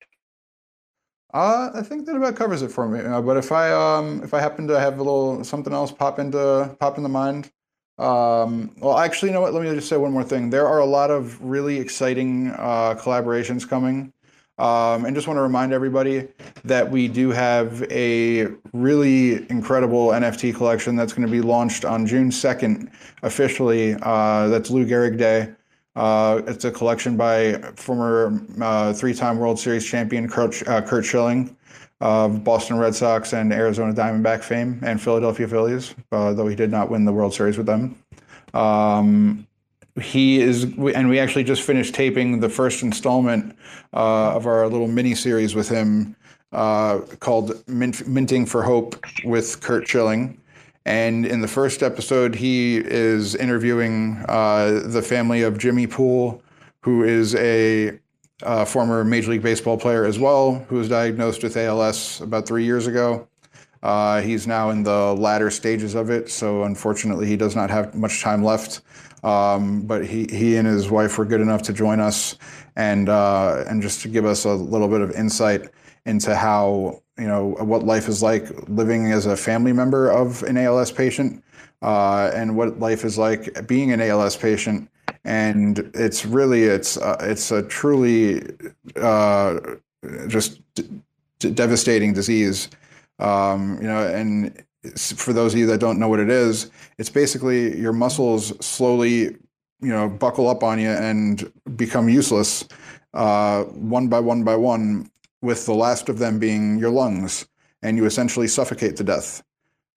Uh, 1.33 1.69
I 1.73 1.81
think 1.81 2.05
that 2.05 2.15
about 2.15 2.35
covers 2.35 2.61
it 2.61 2.71
for 2.71 2.87
me. 2.87 2.99
Uh, 3.01 3.21
but 3.21 3.37
if 3.37 3.51
I 3.51 3.71
um 3.71 4.23
if 4.23 4.33
I 4.33 4.39
happen 4.39 4.67
to 4.67 4.79
have 4.79 4.95
a 4.95 5.03
little 5.03 5.43
something 5.43 5.73
else 5.73 5.91
pop 5.91 6.17
into 6.17 6.75
pop 6.79 6.97
into 6.97 7.09
mind, 7.09 7.51
um, 7.97 8.71
well, 8.79 8.97
actually, 8.97 9.29
you 9.29 9.33
know 9.33 9.41
what? 9.41 9.53
Let 9.53 9.63
me 9.63 9.73
just 9.73 9.87
say 9.87 9.97
one 9.97 10.11
more 10.11 10.23
thing. 10.23 10.49
There 10.49 10.67
are 10.67 10.79
a 10.79 10.85
lot 10.85 11.11
of 11.11 11.41
really 11.41 11.77
exciting 11.79 12.51
uh, 12.51 12.95
collaborations 12.95 13.67
coming. 13.67 14.11
Um, 14.57 15.03
and 15.03 15.13
just 15.13 15.27
want 15.27 15.37
to 15.37 15.41
remind 15.41 15.73
everybody 15.73 16.29
that 16.63 16.89
we 16.89 17.09
do 17.09 17.29
have 17.31 17.83
a 17.91 18.47
really 18.71 19.49
incredible 19.49 20.09
NFT 20.09 20.55
collection 20.55 20.95
that's 20.95 21.11
going 21.11 21.27
to 21.27 21.31
be 21.31 21.41
launched 21.41 21.83
on 21.83 22.05
June 22.05 22.29
2nd 22.29 22.89
officially. 23.23 23.95
Uh, 24.01 24.47
that's 24.47 24.69
Lou 24.69 24.85
Gehrig 24.85 25.17
Day. 25.17 25.51
Uh, 25.95 26.41
it's 26.47 26.63
a 26.65 26.71
collection 26.71 27.17
by 27.17 27.53
former 27.75 28.41
uh, 28.61 28.93
three 28.93 29.13
time 29.13 29.37
World 29.37 29.59
Series 29.59 29.85
champion 29.85 30.29
Curt, 30.29 30.65
uh, 30.67 30.81
Curt 30.81 31.05
Schilling 31.05 31.55
of 32.01 32.43
Boston 32.43 32.77
Red 32.77 32.95
Sox 32.95 33.33
and 33.33 33.53
Arizona 33.53 33.93
Diamondback 33.93 34.41
fame 34.41 34.79
and 34.83 35.01
Philadelphia 35.01 35.47
Phillies, 35.47 35.95
uh, 36.11 36.33
though 36.33 36.47
he 36.47 36.55
did 36.55 36.69
not 36.69 36.89
win 36.89 37.05
the 37.05 37.13
World 37.13 37.33
Series 37.33 37.57
with 37.57 37.65
them. 37.65 37.97
Um, 38.53 39.47
he 40.01 40.41
is, 40.41 40.63
and 40.63 41.09
we 41.09 41.19
actually 41.19 41.43
just 41.43 41.61
finished 41.61 41.95
taping 41.95 42.39
the 42.39 42.49
first 42.49 42.83
installment 42.83 43.55
uh, 43.93 44.35
of 44.35 44.45
our 44.45 44.67
little 44.67 44.87
mini 44.87 45.15
series 45.15 45.55
with 45.55 45.69
him 45.69 46.15
uh, 46.51 46.99
called 47.19 47.63
Mint, 47.67 48.07
Minting 48.07 48.45
for 48.45 48.63
Hope 48.63 48.95
with 49.23 49.61
Curt 49.61 49.87
Schilling. 49.87 50.39
And 50.85 51.25
in 51.25 51.41
the 51.41 51.47
first 51.47 51.81
episode, 51.81 52.35
he 52.35 52.77
is 52.77 53.35
interviewing 53.35 54.23
uh, 54.27 54.81
the 54.85 55.01
family 55.01 55.41
of 55.41 55.57
Jimmy 55.57 55.87
Poole, 55.87 56.43
who 56.81 57.03
is 57.03 57.33
a 57.35 57.97
uh, 58.43 58.65
former 58.65 59.03
Major 59.03 59.31
League 59.31 59.41
Baseball 59.41 59.77
player 59.77 60.05
as 60.05 60.19
well, 60.19 60.55
who 60.69 60.75
was 60.75 60.89
diagnosed 60.89 61.41
with 61.41 61.57
ALS 61.57 62.21
about 62.21 62.45
three 62.45 62.65
years 62.65 62.85
ago. 62.85 63.27
Uh, 63.81 64.21
he's 64.21 64.45
now 64.45 64.69
in 64.71 64.83
the 64.83 65.13
latter 65.13 65.49
stages 65.49 65.95
of 65.95 66.09
it, 66.09 66.29
so 66.29 66.63
unfortunately, 66.63 67.27
he 67.27 67.37
does 67.37 67.55
not 67.55 67.69
have 67.69 67.95
much 67.95 68.21
time 68.21 68.43
left. 68.43 68.81
Um, 69.23 69.81
but 69.87 70.05
he, 70.05 70.27
he 70.29 70.55
and 70.55 70.67
his 70.67 70.89
wife 70.89 71.17
were 71.17 71.25
good 71.25 71.41
enough 71.41 71.63
to 71.63 71.73
join 71.73 71.99
us 71.99 72.37
and 72.75 73.09
uh, 73.09 73.63
and 73.67 73.81
just 73.81 74.01
to 74.01 74.07
give 74.07 74.25
us 74.25 74.45
a 74.45 74.53
little 74.53 74.87
bit 74.87 75.01
of 75.01 75.11
insight 75.11 75.69
into 76.05 76.35
how 76.35 77.01
you 77.17 77.27
know 77.27 77.55
what 77.59 77.83
life 77.83 78.07
is 78.07 78.21
like 78.21 78.47
living 78.69 79.11
as 79.11 79.25
a 79.25 79.35
family 79.35 79.73
member 79.73 80.09
of 80.09 80.43
an 80.43 80.57
ALS 80.57 80.91
patient 80.91 81.43
uh, 81.81 82.29
and 82.35 82.55
what 82.55 82.79
life 82.79 83.03
is 83.03 83.17
like 83.17 83.67
being 83.67 83.91
an 83.91 84.01
ALS 84.01 84.35
patient 84.35 84.89
and 85.25 85.91
it's 85.95 86.25
really 86.25 86.63
it's 86.63 86.97
uh, 86.97 87.17
it's 87.21 87.51
a 87.51 87.63
truly 87.63 88.43
uh, 88.95 89.59
just 90.27 90.61
d- 90.75 91.51
devastating 91.51 92.13
disease. 92.13 92.69
Um, 93.19 93.77
you 93.81 93.87
know, 93.87 94.07
and 94.07 94.63
for 95.15 95.33
those 95.33 95.53
of 95.53 95.59
you 95.59 95.65
that 95.67 95.79
don't 95.79 95.99
know 95.99 96.07
what 96.07 96.19
it 96.19 96.29
is, 96.29 96.71
it's 96.97 97.09
basically 97.09 97.79
your 97.79 97.93
muscles 97.93 98.53
slowly, 98.65 99.35
you 99.81 99.91
know, 99.93 100.09
buckle 100.09 100.47
up 100.49 100.63
on 100.63 100.79
you 100.79 100.89
and 100.89 101.51
become 101.75 102.09
useless, 102.09 102.67
uh, 103.13 103.63
one 103.63 104.07
by 104.07 104.19
one 104.19 104.43
by 104.43 104.55
one, 104.55 105.09
with 105.41 105.65
the 105.65 105.73
last 105.73 106.09
of 106.09 106.19
them 106.19 106.39
being 106.39 106.77
your 106.79 106.89
lungs, 106.89 107.45
and 107.81 107.97
you 107.97 108.05
essentially 108.05 108.47
suffocate 108.47 108.95
to 108.97 109.03
death. 109.03 109.43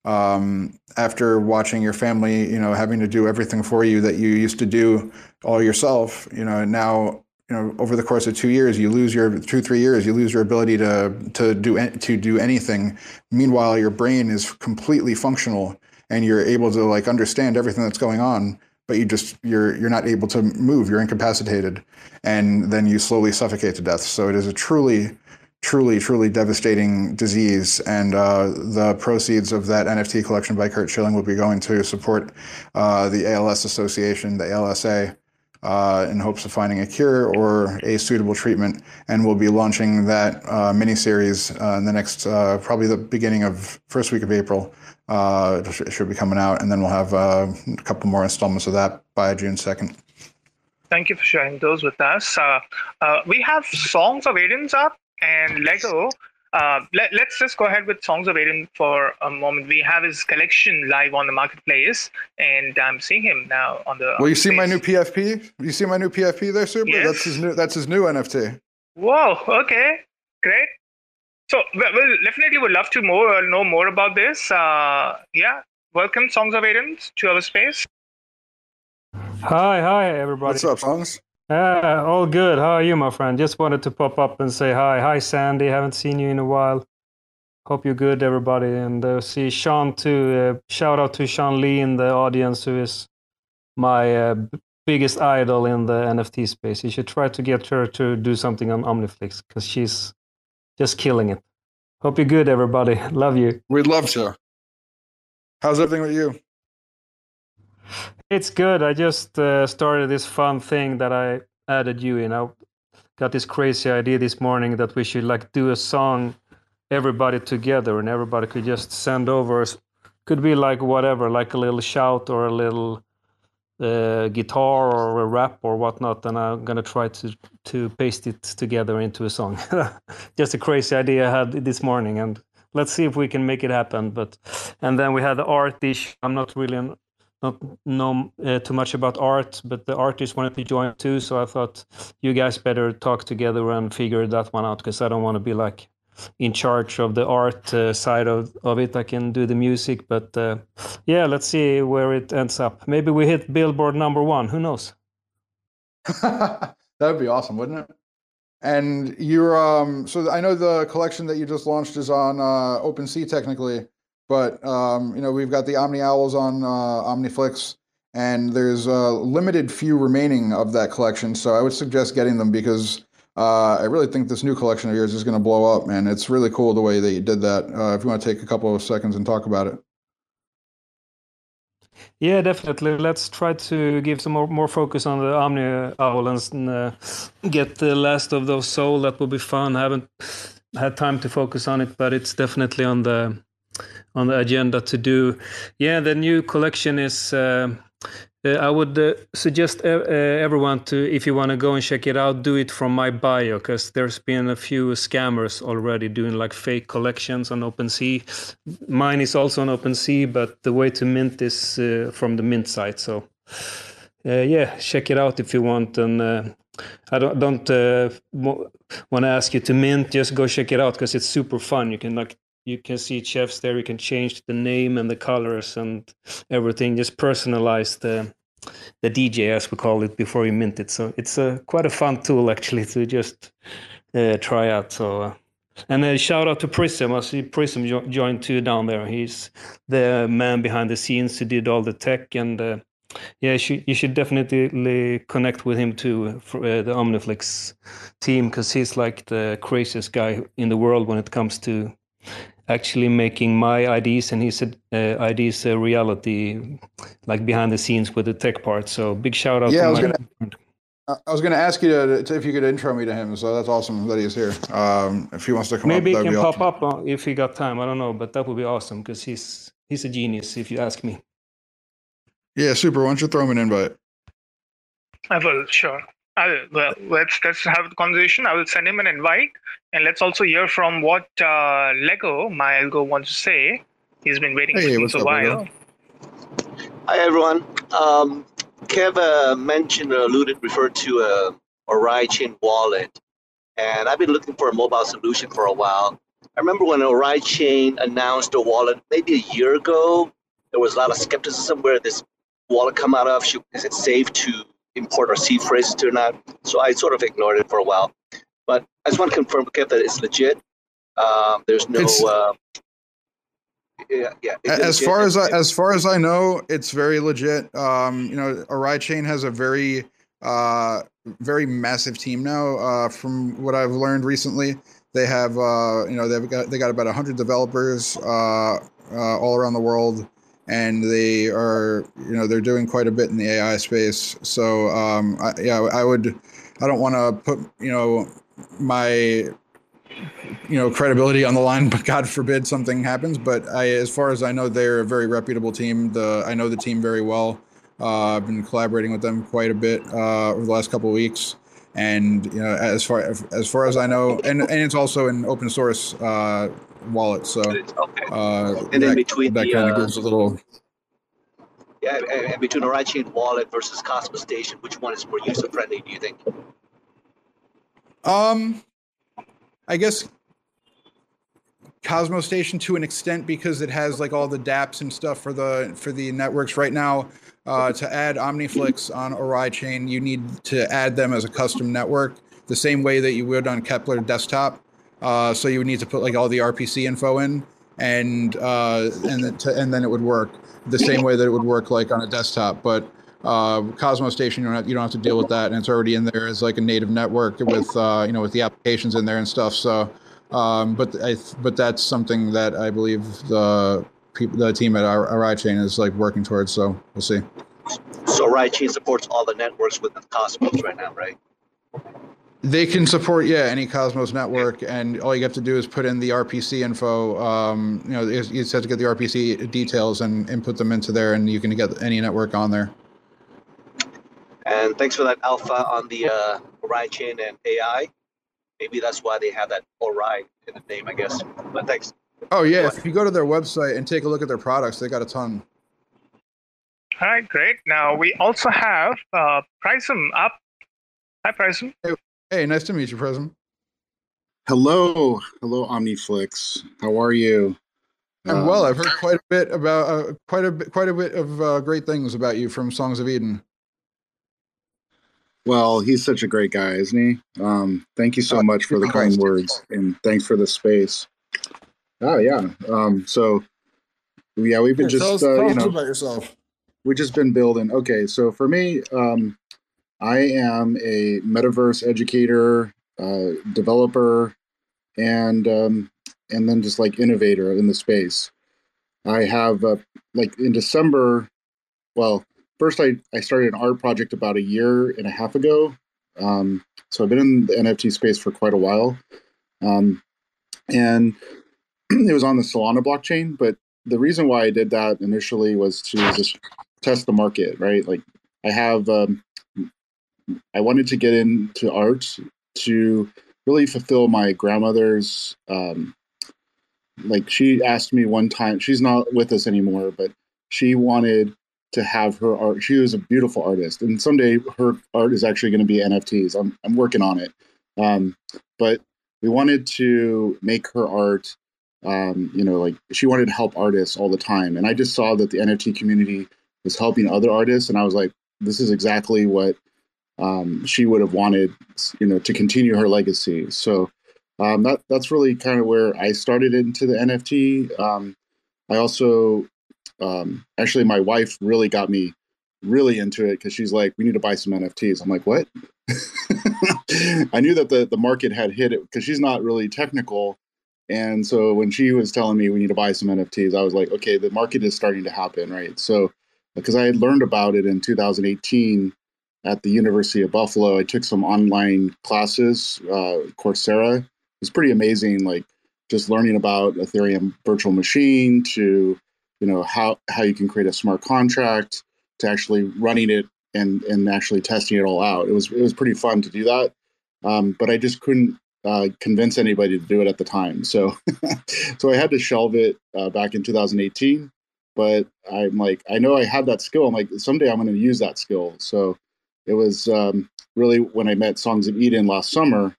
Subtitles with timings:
[0.05, 4.29] Um, after watching your family, you know, having to do everything for you that you
[4.29, 5.11] used to do
[5.43, 9.13] all yourself, you know, now you know over the course of two years you lose
[9.13, 12.97] your two three years you lose your ability to to do to do anything.
[13.31, 18.19] Meanwhile your brain is completely functional and you're able to like understand everything that's going
[18.19, 21.83] on but you just you're you're not able to move you're incapacitated
[22.23, 24.01] and then you slowly suffocate to death.
[24.01, 25.17] So it is a truly
[25.61, 31.13] truly truly devastating disease and uh, the proceeds of that nft collection by Curt schilling
[31.13, 32.31] will be going to support
[32.75, 35.17] uh, the als association the alsa
[35.63, 38.81] uh, in hopes of finding a cure or a suitable treatment.
[39.07, 42.97] And we'll be launching that uh, mini series uh, in the next, uh, probably the
[42.97, 44.73] beginning of first week of April.
[45.07, 48.67] Uh, it should be coming out, and then we'll have uh, a couple more installments
[48.67, 49.95] of that by June 2nd.
[50.89, 52.37] Thank you for sharing those with us.
[53.25, 56.09] we have Songs of Eden's up and Lego
[56.53, 59.67] uh, let, us just go ahead with Songs of Eden for a moment.
[59.67, 62.09] We have his collection live on the marketplace,
[62.39, 64.15] and I'm seeing him now on the.
[64.19, 65.51] Well, you see my new PFP?
[65.59, 66.89] You see my new PFP there, Super?
[66.89, 67.05] Yes.
[67.05, 67.53] That's his new.
[67.53, 68.59] That's his new NFT.
[68.95, 69.37] Whoa!
[69.47, 69.99] Okay,
[70.41, 70.69] great.
[71.49, 74.51] So we'll definitely would love to more uh, know more about this.
[74.51, 75.61] Uh, yeah,
[75.93, 77.85] welcome, Songs of Eden, to our space.
[79.13, 80.53] Hi, hi, everybody.
[80.53, 81.19] What's up, Songs?
[81.49, 82.59] Uh, all good.
[82.59, 83.35] How are you, my friend?
[83.35, 84.99] Just wanted to pop up and say hi.
[84.99, 85.65] Hi, Sandy.
[85.65, 86.85] Haven't seen you in a while.
[87.65, 88.67] Hope you're good, everybody.
[88.67, 90.57] And uh, see Sean too.
[90.59, 93.07] Uh, shout out to Sean Lee in the audience, who is
[93.75, 94.35] my uh,
[94.85, 96.83] biggest idol in the NFT space.
[96.83, 100.13] You should try to get her to do something on Omniflix because she's
[100.77, 101.41] just killing it.
[102.01, 102.95] Hope you're good, everybody.
[103.11, 103.61] Love you.
[103.69, 104.35] We'd love to.
[105.61, 106.39] How's everything with you?
[108.29, 108.83] It's good.
[108.83, 112.31] I just uh, started this fun thing that I added you in.
[112.31, 112.47] I
[113.17, 116.35] got this crazy idea this morning that we should like do a song,
[116.91, 119.65] everybody together, and everybody could just send over.
[120.25, 123.03] Could be like whatever, like a little shout or a little
[123.79, 127.35] uh, guitar or a rap or whatnot, and I'm gonna try to
[127.65, 129.57] to paste it together into a song.
[130.37, 132.39] just a crazy idea I had this morning, and
[132.75, 134.11] let's see if we can make it happen.
[134.11, 134.37] But
[134.83, 136.15] and then we had the art dish.
[136.21, 136.95] I'm not really an
[137.41, 141.19] not know uh, too much about art, but the artist wanted to join too.
[141.19, 141.85] So I thought
[142.21, 145.39] you guys better talk together and figure that one out because I don't want to
[145.39, 145.87] be like
[146.39, 148.95] in charge of the art uh, side of, of it.
[148.95, 150.57] I can do the music, but uh,
[151.05, 152.87] yeah, let's see where it ends up.
[152.87, 154.49] Maybe we hit Billboard number one.
[154.49, 154.93] Who knows?
[156.21, 157.95] that would be awesome, wouldn't it?
[158.61, 162.83] And you're um so I know the collection that you just launched is on uh
[162.83, 163.87] OpenSea technically.
[164.29, 167.75] But um, you know, we've got the Omni Owls on uh, OmniFlix,
[168.13, 171.35] and there's a limited few remaining of that collection.
[171.35, 173.03] So I would suggest getting them because
[173.35, 176.07] uh, I really think this new collection of yours is going to blow up, man.
[176.07, 177.65] It's really cool the way that you did that.
[177.73, 179.79] Uh, if you want to take a couple of seconds and talk about it.
[182.19, 182.97] Yeah, definitely.
[182.97, 186.91] Let's try to give some more, more focus on the Omni Owls and uh,
[187.49, 189.01] get the last of those soul.
[189.01, 189.75] That will be fun.
[189.75, 190.07] I haven't
[190.77, 193.41] had time to focus on it, but it's definitely on the
[194.15, 195.37] on the agenda to do.
[195.77, 197.33] Yeah, the new collection is.
[197.33, 197.75] Uh,
[198.45, 202.07] uh, I would uh, suggest uh, everyone to, if you want to go and check
[202.07, 206.35] it out, do it from my bio because there's been a few scammers already doing
[206.35, 208.55] like fake collections on OpenSea.
[208.87, 212.69] Mine is also on OpenSea, but the way to mint is uh, from the mint
[212.69, 213.01] site.
[213.01, 213.27] So,
[214.25, 215.97] uh, yeah, check it out if you want.
[215.97, 216.21] And
[217.11, 217.69] I don't don't
[219.11, 220.11] want to ask you to mint.
[220.11, 221.91] Just go check it out because it's super fun.
[221.91, 225.15] You can like you can see chefs there you can change the name and the
[225.15, 226.13] colors and
[226.49, 228.33] everything just personalize the
[229.01, 230.91] the dj as we call it before you mint it.
[230.91, 233.51] So it's a quite a fun tool actually to just
[234.13, 234.91] uh, try out.
[234.91, 235.33] So uh,
[235.87, 237.13] and a shout out to prism.
[237.13, 239.07] I see prism jo- joined too down there.
[239.07, 239.49] He's
[239.87, 242.77] the man behind the scenes who did all the tech and uh,
[243.41, 247.73] yeah, you should, definitely connect with him too, for, uh, the Omniflix
[248.21, 251.91] team, because he's like the craziest guy in the world when it comes to
[252.67, 256.79] actually making my ideas and his uh, IDs a reality,
[257.25, 258.87] like behind the scenes with the tech part.
[258.87, 259.71] So big shout out.
[259.71, 260.15] Yeah, I was gonna.
[261.25, 263.35] I was going to ask you to, to, if you could intro me to him.
[263.35, 264.53] So that's awesome that he's here.
[264.71, 266.99] Um, if he wants to come maybe up, he can pop awesome.
[266.99, 267.79] up if he got time.
[267.79, 270.77] I don't know, but that would be awesome because he's he's a genius, if you
[270.77, 271.19] ask me.
[272.55, 273.01] Yeah, super.
[273.01, 273.95] Why don't you throw him an invite?
[275.31, 275.65] I will.
[275.67, 275.99] Sure.
[276.39, 278.47] I'll, well, let's let's have the conversation.
[278.47, 279.51] I will send him an invite,
[279.91, 283.83] and let's also hear from what uh, Lego, my algo, wants to say.
[284.23, 285.67] He's been waiting hey, for a while.
[287.07, 287.65] Hi everyone.
[287.91, 288.45] Um,
[288.85, 291.55] Kev uh, mentioned, or alluded, referred to a
[291.89, 293.11] Oraichain wallet,
[293.77, 296.19] and I've been looking for a mobile solution for a while.
[296.55, 300.31] I remember when Oraichain announced a wallet maybe a year ago.
[300.71, 302.23] There was a lot of skepticism where this
[302.69, 303.43] wallet come out of.
[303.73, 304.63] Is it safe to
[304.95, 306.35] import or seed phrases to or not.
[306.63, 308.11] So I sort of ignored it for a while.
[308.67, 310.59] But I just want to confirm, Kev, that it's legit.
[311.17, 312.05] Um, there's no.
[312.25, 312.53] Uh,
[314.09, 314.55] yeah, yeah.
[314.65, 317.73] as far as I, as far as I know, it's very legit.
[317.75, 320.05] Um, you know, Oraichain has a very
[320.41, 321.01] uh,
[321.39, 322.77] very massive team now.
[322.77, 324.75] Uh, from what I've learned recently,
[325.13, 328.77] they have uh, you know they've got they got about hundred developers uh,
[329.11, 330.27] uh, all around the world,
[330.69, 334.37] and they are you know they're doing quite a bit in the AI space.
[334.43, 336.39] So um, I, yeah, I would
[336.81, 338.27] I don't want to put you know
[338.79, 339.09] my
[340.67, 343.37] you know credibility on the line but god forbid something happens.
[343.37, 346.13] But i as far as i know they're a very reputable team.
[346.13, 347.59] The i know the team very well.
[347.99, 351.15] Uh, i've been collaborating with them quite a bit uh, over the last couple of
[351.15, 351.55] weeks.
[351.95, 353.21] And you know as far
[353.51, 356.69] as far as i know and and it's also an open source uh,
[357.07, 360.59] wallet so uh, And then that, between that kind of uh, gives a little
[362.01, 366.01] Yeah, and, between Oraichain Wallet versus Cosmostation, which one is more user friendly?
[366.01, 366.39] Do you think?
[368.23, 368.83] Um,
[369.87, 370.27] I guess
[372.03, 375.91] Cosmostation to an extent because it has like all the DApps and stuff for the
[375.95, 377.29] for the networks right now.
[377.65, 382.37] Uh, to add OmniFlix on Oraichain, you need to add them as a custom network,
[382.65, 384.83] the same way that you would on Keplr desktop.
[385.21, 387.63] Uh, so you would need to put like all the RPC info in,
[387.97, 390.49] and uh, and then to, and then it would work
[390.87, 392.81] the same way that it would work like on a desktop.
[392.81, 393.11] But
[393.43, 396.15] uh, Cosmostation, you don't have, you don't have to deal with that, and it's already
[396.15, 399.25] in there as like a native network with uh, you know with the applications in
[399.25, 399.73] there and stuff.
[399.73, 400.09] So,
[400.51, 404.05] um, but I but that's something that I believe the
[404.53, 406.71] the team at Chain is like working towards.
[406.71, 407.41] So we'll see.
[408.25, 411.37] So Chain supports all the networks within Cosmos right now, right?
[412.61, 416.05] They can support yeah any Cosmos network, and all you have to do is put
[416.05, 417.41] in the RPC info.
[417.41, 420.91] Um, you know, you you just have to get the RPC details and input them
[420.91, 422.91] into there, and you can get any network on there.
[424.65, 428.07] And thanks for that alpha on the uh, Oraichain and AI.
[428.81, 431.41] Maybe that's why they have that Arai in the name, I guess.
[431.73, 432.13] But thanks.
[432.51, 434.99] Oh yeah, if you go to their website and take a look at their products,
[434.99, 435.61] they got a ton.
[437.21, 437.77] All right, great.
[437.85, 440.59] Now we also have uh, Prism up.
[441.45, 441.93] Hi, Prism.
[442.03, 442.11] Hey,
[442.51, 443.55] nice to meet you, Prism.
[444.67, 446.83] Hello, hello, OmniFlix.
[447.01, 447.75] How are you?
[448.45, 448.85] I'm well.
[448.85, 451.61] Um, I've heard quite a bit about uh, quite a bit, quite a bit of
[451.61, 453.61] uh, great things about you from Songs of Eden.
[455.65, 457.19] Well, he's such a great guy, isn't
[457.55, 457.63] he?
[457.63, 461.27] Um, thank you so much for the kind words and thanks for the space.
[462.21, 462.69] Oh yeah.
[462.87, 463.63] Um, so
[464.55, 466.55] yeah, we've been just tell us, uh, tell you know about yourself.
[467.03, 467.91] we just been building.
[467.91, 469.57] Okay, so for me, um,
[470.21, 474.55] I am a metaverse educator, uh, developer,
[475.17, 476.11] and um,
[476.49, 478.51] and then just like innovator in the space.
[479.25, 479.97] I have uh,
[480.33, 481.47] like in December.
[482.15, 482.43] Well,
[482.79, 485.95] first I I started an art project about a year and a half ago.
[486.39, 489.17] Um, so I've been in the NFT space for quite a while,
[489.81, 490.21] um,
[490.89, 491.35] and
[492.09, 493.57] it was on the Solana blockchain.
[493.57, 496.59] But the reason why I did that initially was to just
[497.01, 498.07] test the market, right?
[498.07, 498.21] Like
[498.65, 499.43] I have, um,
[500.75, 502.37] I wanted to get into art
[502.79, 503.29] to
[503.67, 505.55] really fulfill my grandmother's.
[505.67, 506.13] Um,
[507.25, 510.31] like she asked me one time, she's not with us anymore, but
[510.69, 511.53] she wanted
[511.91, 512.81] to have her art.
[512.81, 516.59] She was a beautiful artist, and someday her art is actually going to be NFTs.
[516.59, 517.51] I'm I'm working on it,
[517.97, 518.35] um,
[518.77, 519.01] but
[519.41, 521.55] we wanted to make her art
[522.05, 524.77] um, you know, like she wanted to help artists all the time.
[524.77, 526.47] And I just saw that the NFT community
[526.83, 527.89] was helping other artists.
[527.89, 528.31] And I was like,
[528.61, 529.75] this is exactly what
[530.39, 531.73] um, she would have wanted,
[532.19, 533.69] you know, to continue her legacy.
[533.71, 534.09] So
[534.59, 537.97] um, that that's really kind of where I started into the NFT.
[537.99, 538.35] Um,
[538.89, 539.67] I also,
[540.19, 542.33] um, actually, my wife really got me
[542.81, 545.21] really into it because she's like, we need to buy some NFTs.
[545.21, 545.67] I'm like, what?
[547.53, 550.57] I knew that the, the market had hit it because she's not really technical.
[551.09, 553.93] And so when she was telling me we need to buy some NFTs, I was
[553.93, 555.97] like, okay, the market is starting to happen, right?
[555.99, 556.31] So
[556.75, 559.11] because I had learned about it in 2018
[559.65, 564.19] at the University of Buffalo, I took some online classes, uh, Coursera.
[564.19, 564.25] It
[564.61, 565.65] was pretty amazing, like
[566.09, 569.17] just learning about Ethereum virtual machine to,
[569.59, 572.03] you know, how how you can create a smart contract
[572.39, 575.47] to actually running it and and actually testing it all out.
[575.47, 576.93] It was it was pretty fun to do that,
[577.43, 580.83] um, but I just couldn't uh, convince anybody to do it at the time.
[580.83, 581.17] So,
[581.97, 584.51] so I had to shelve it uh, back in 2018.
[584.95, 587.07] But I'm like, I know I had that skill.
[587.07, 588.75] I'm like, someday I'm going to use that skill.
[588.79, 589.17] So
[589.69, 592.95] it was um, really when I met Songs of Eden last summer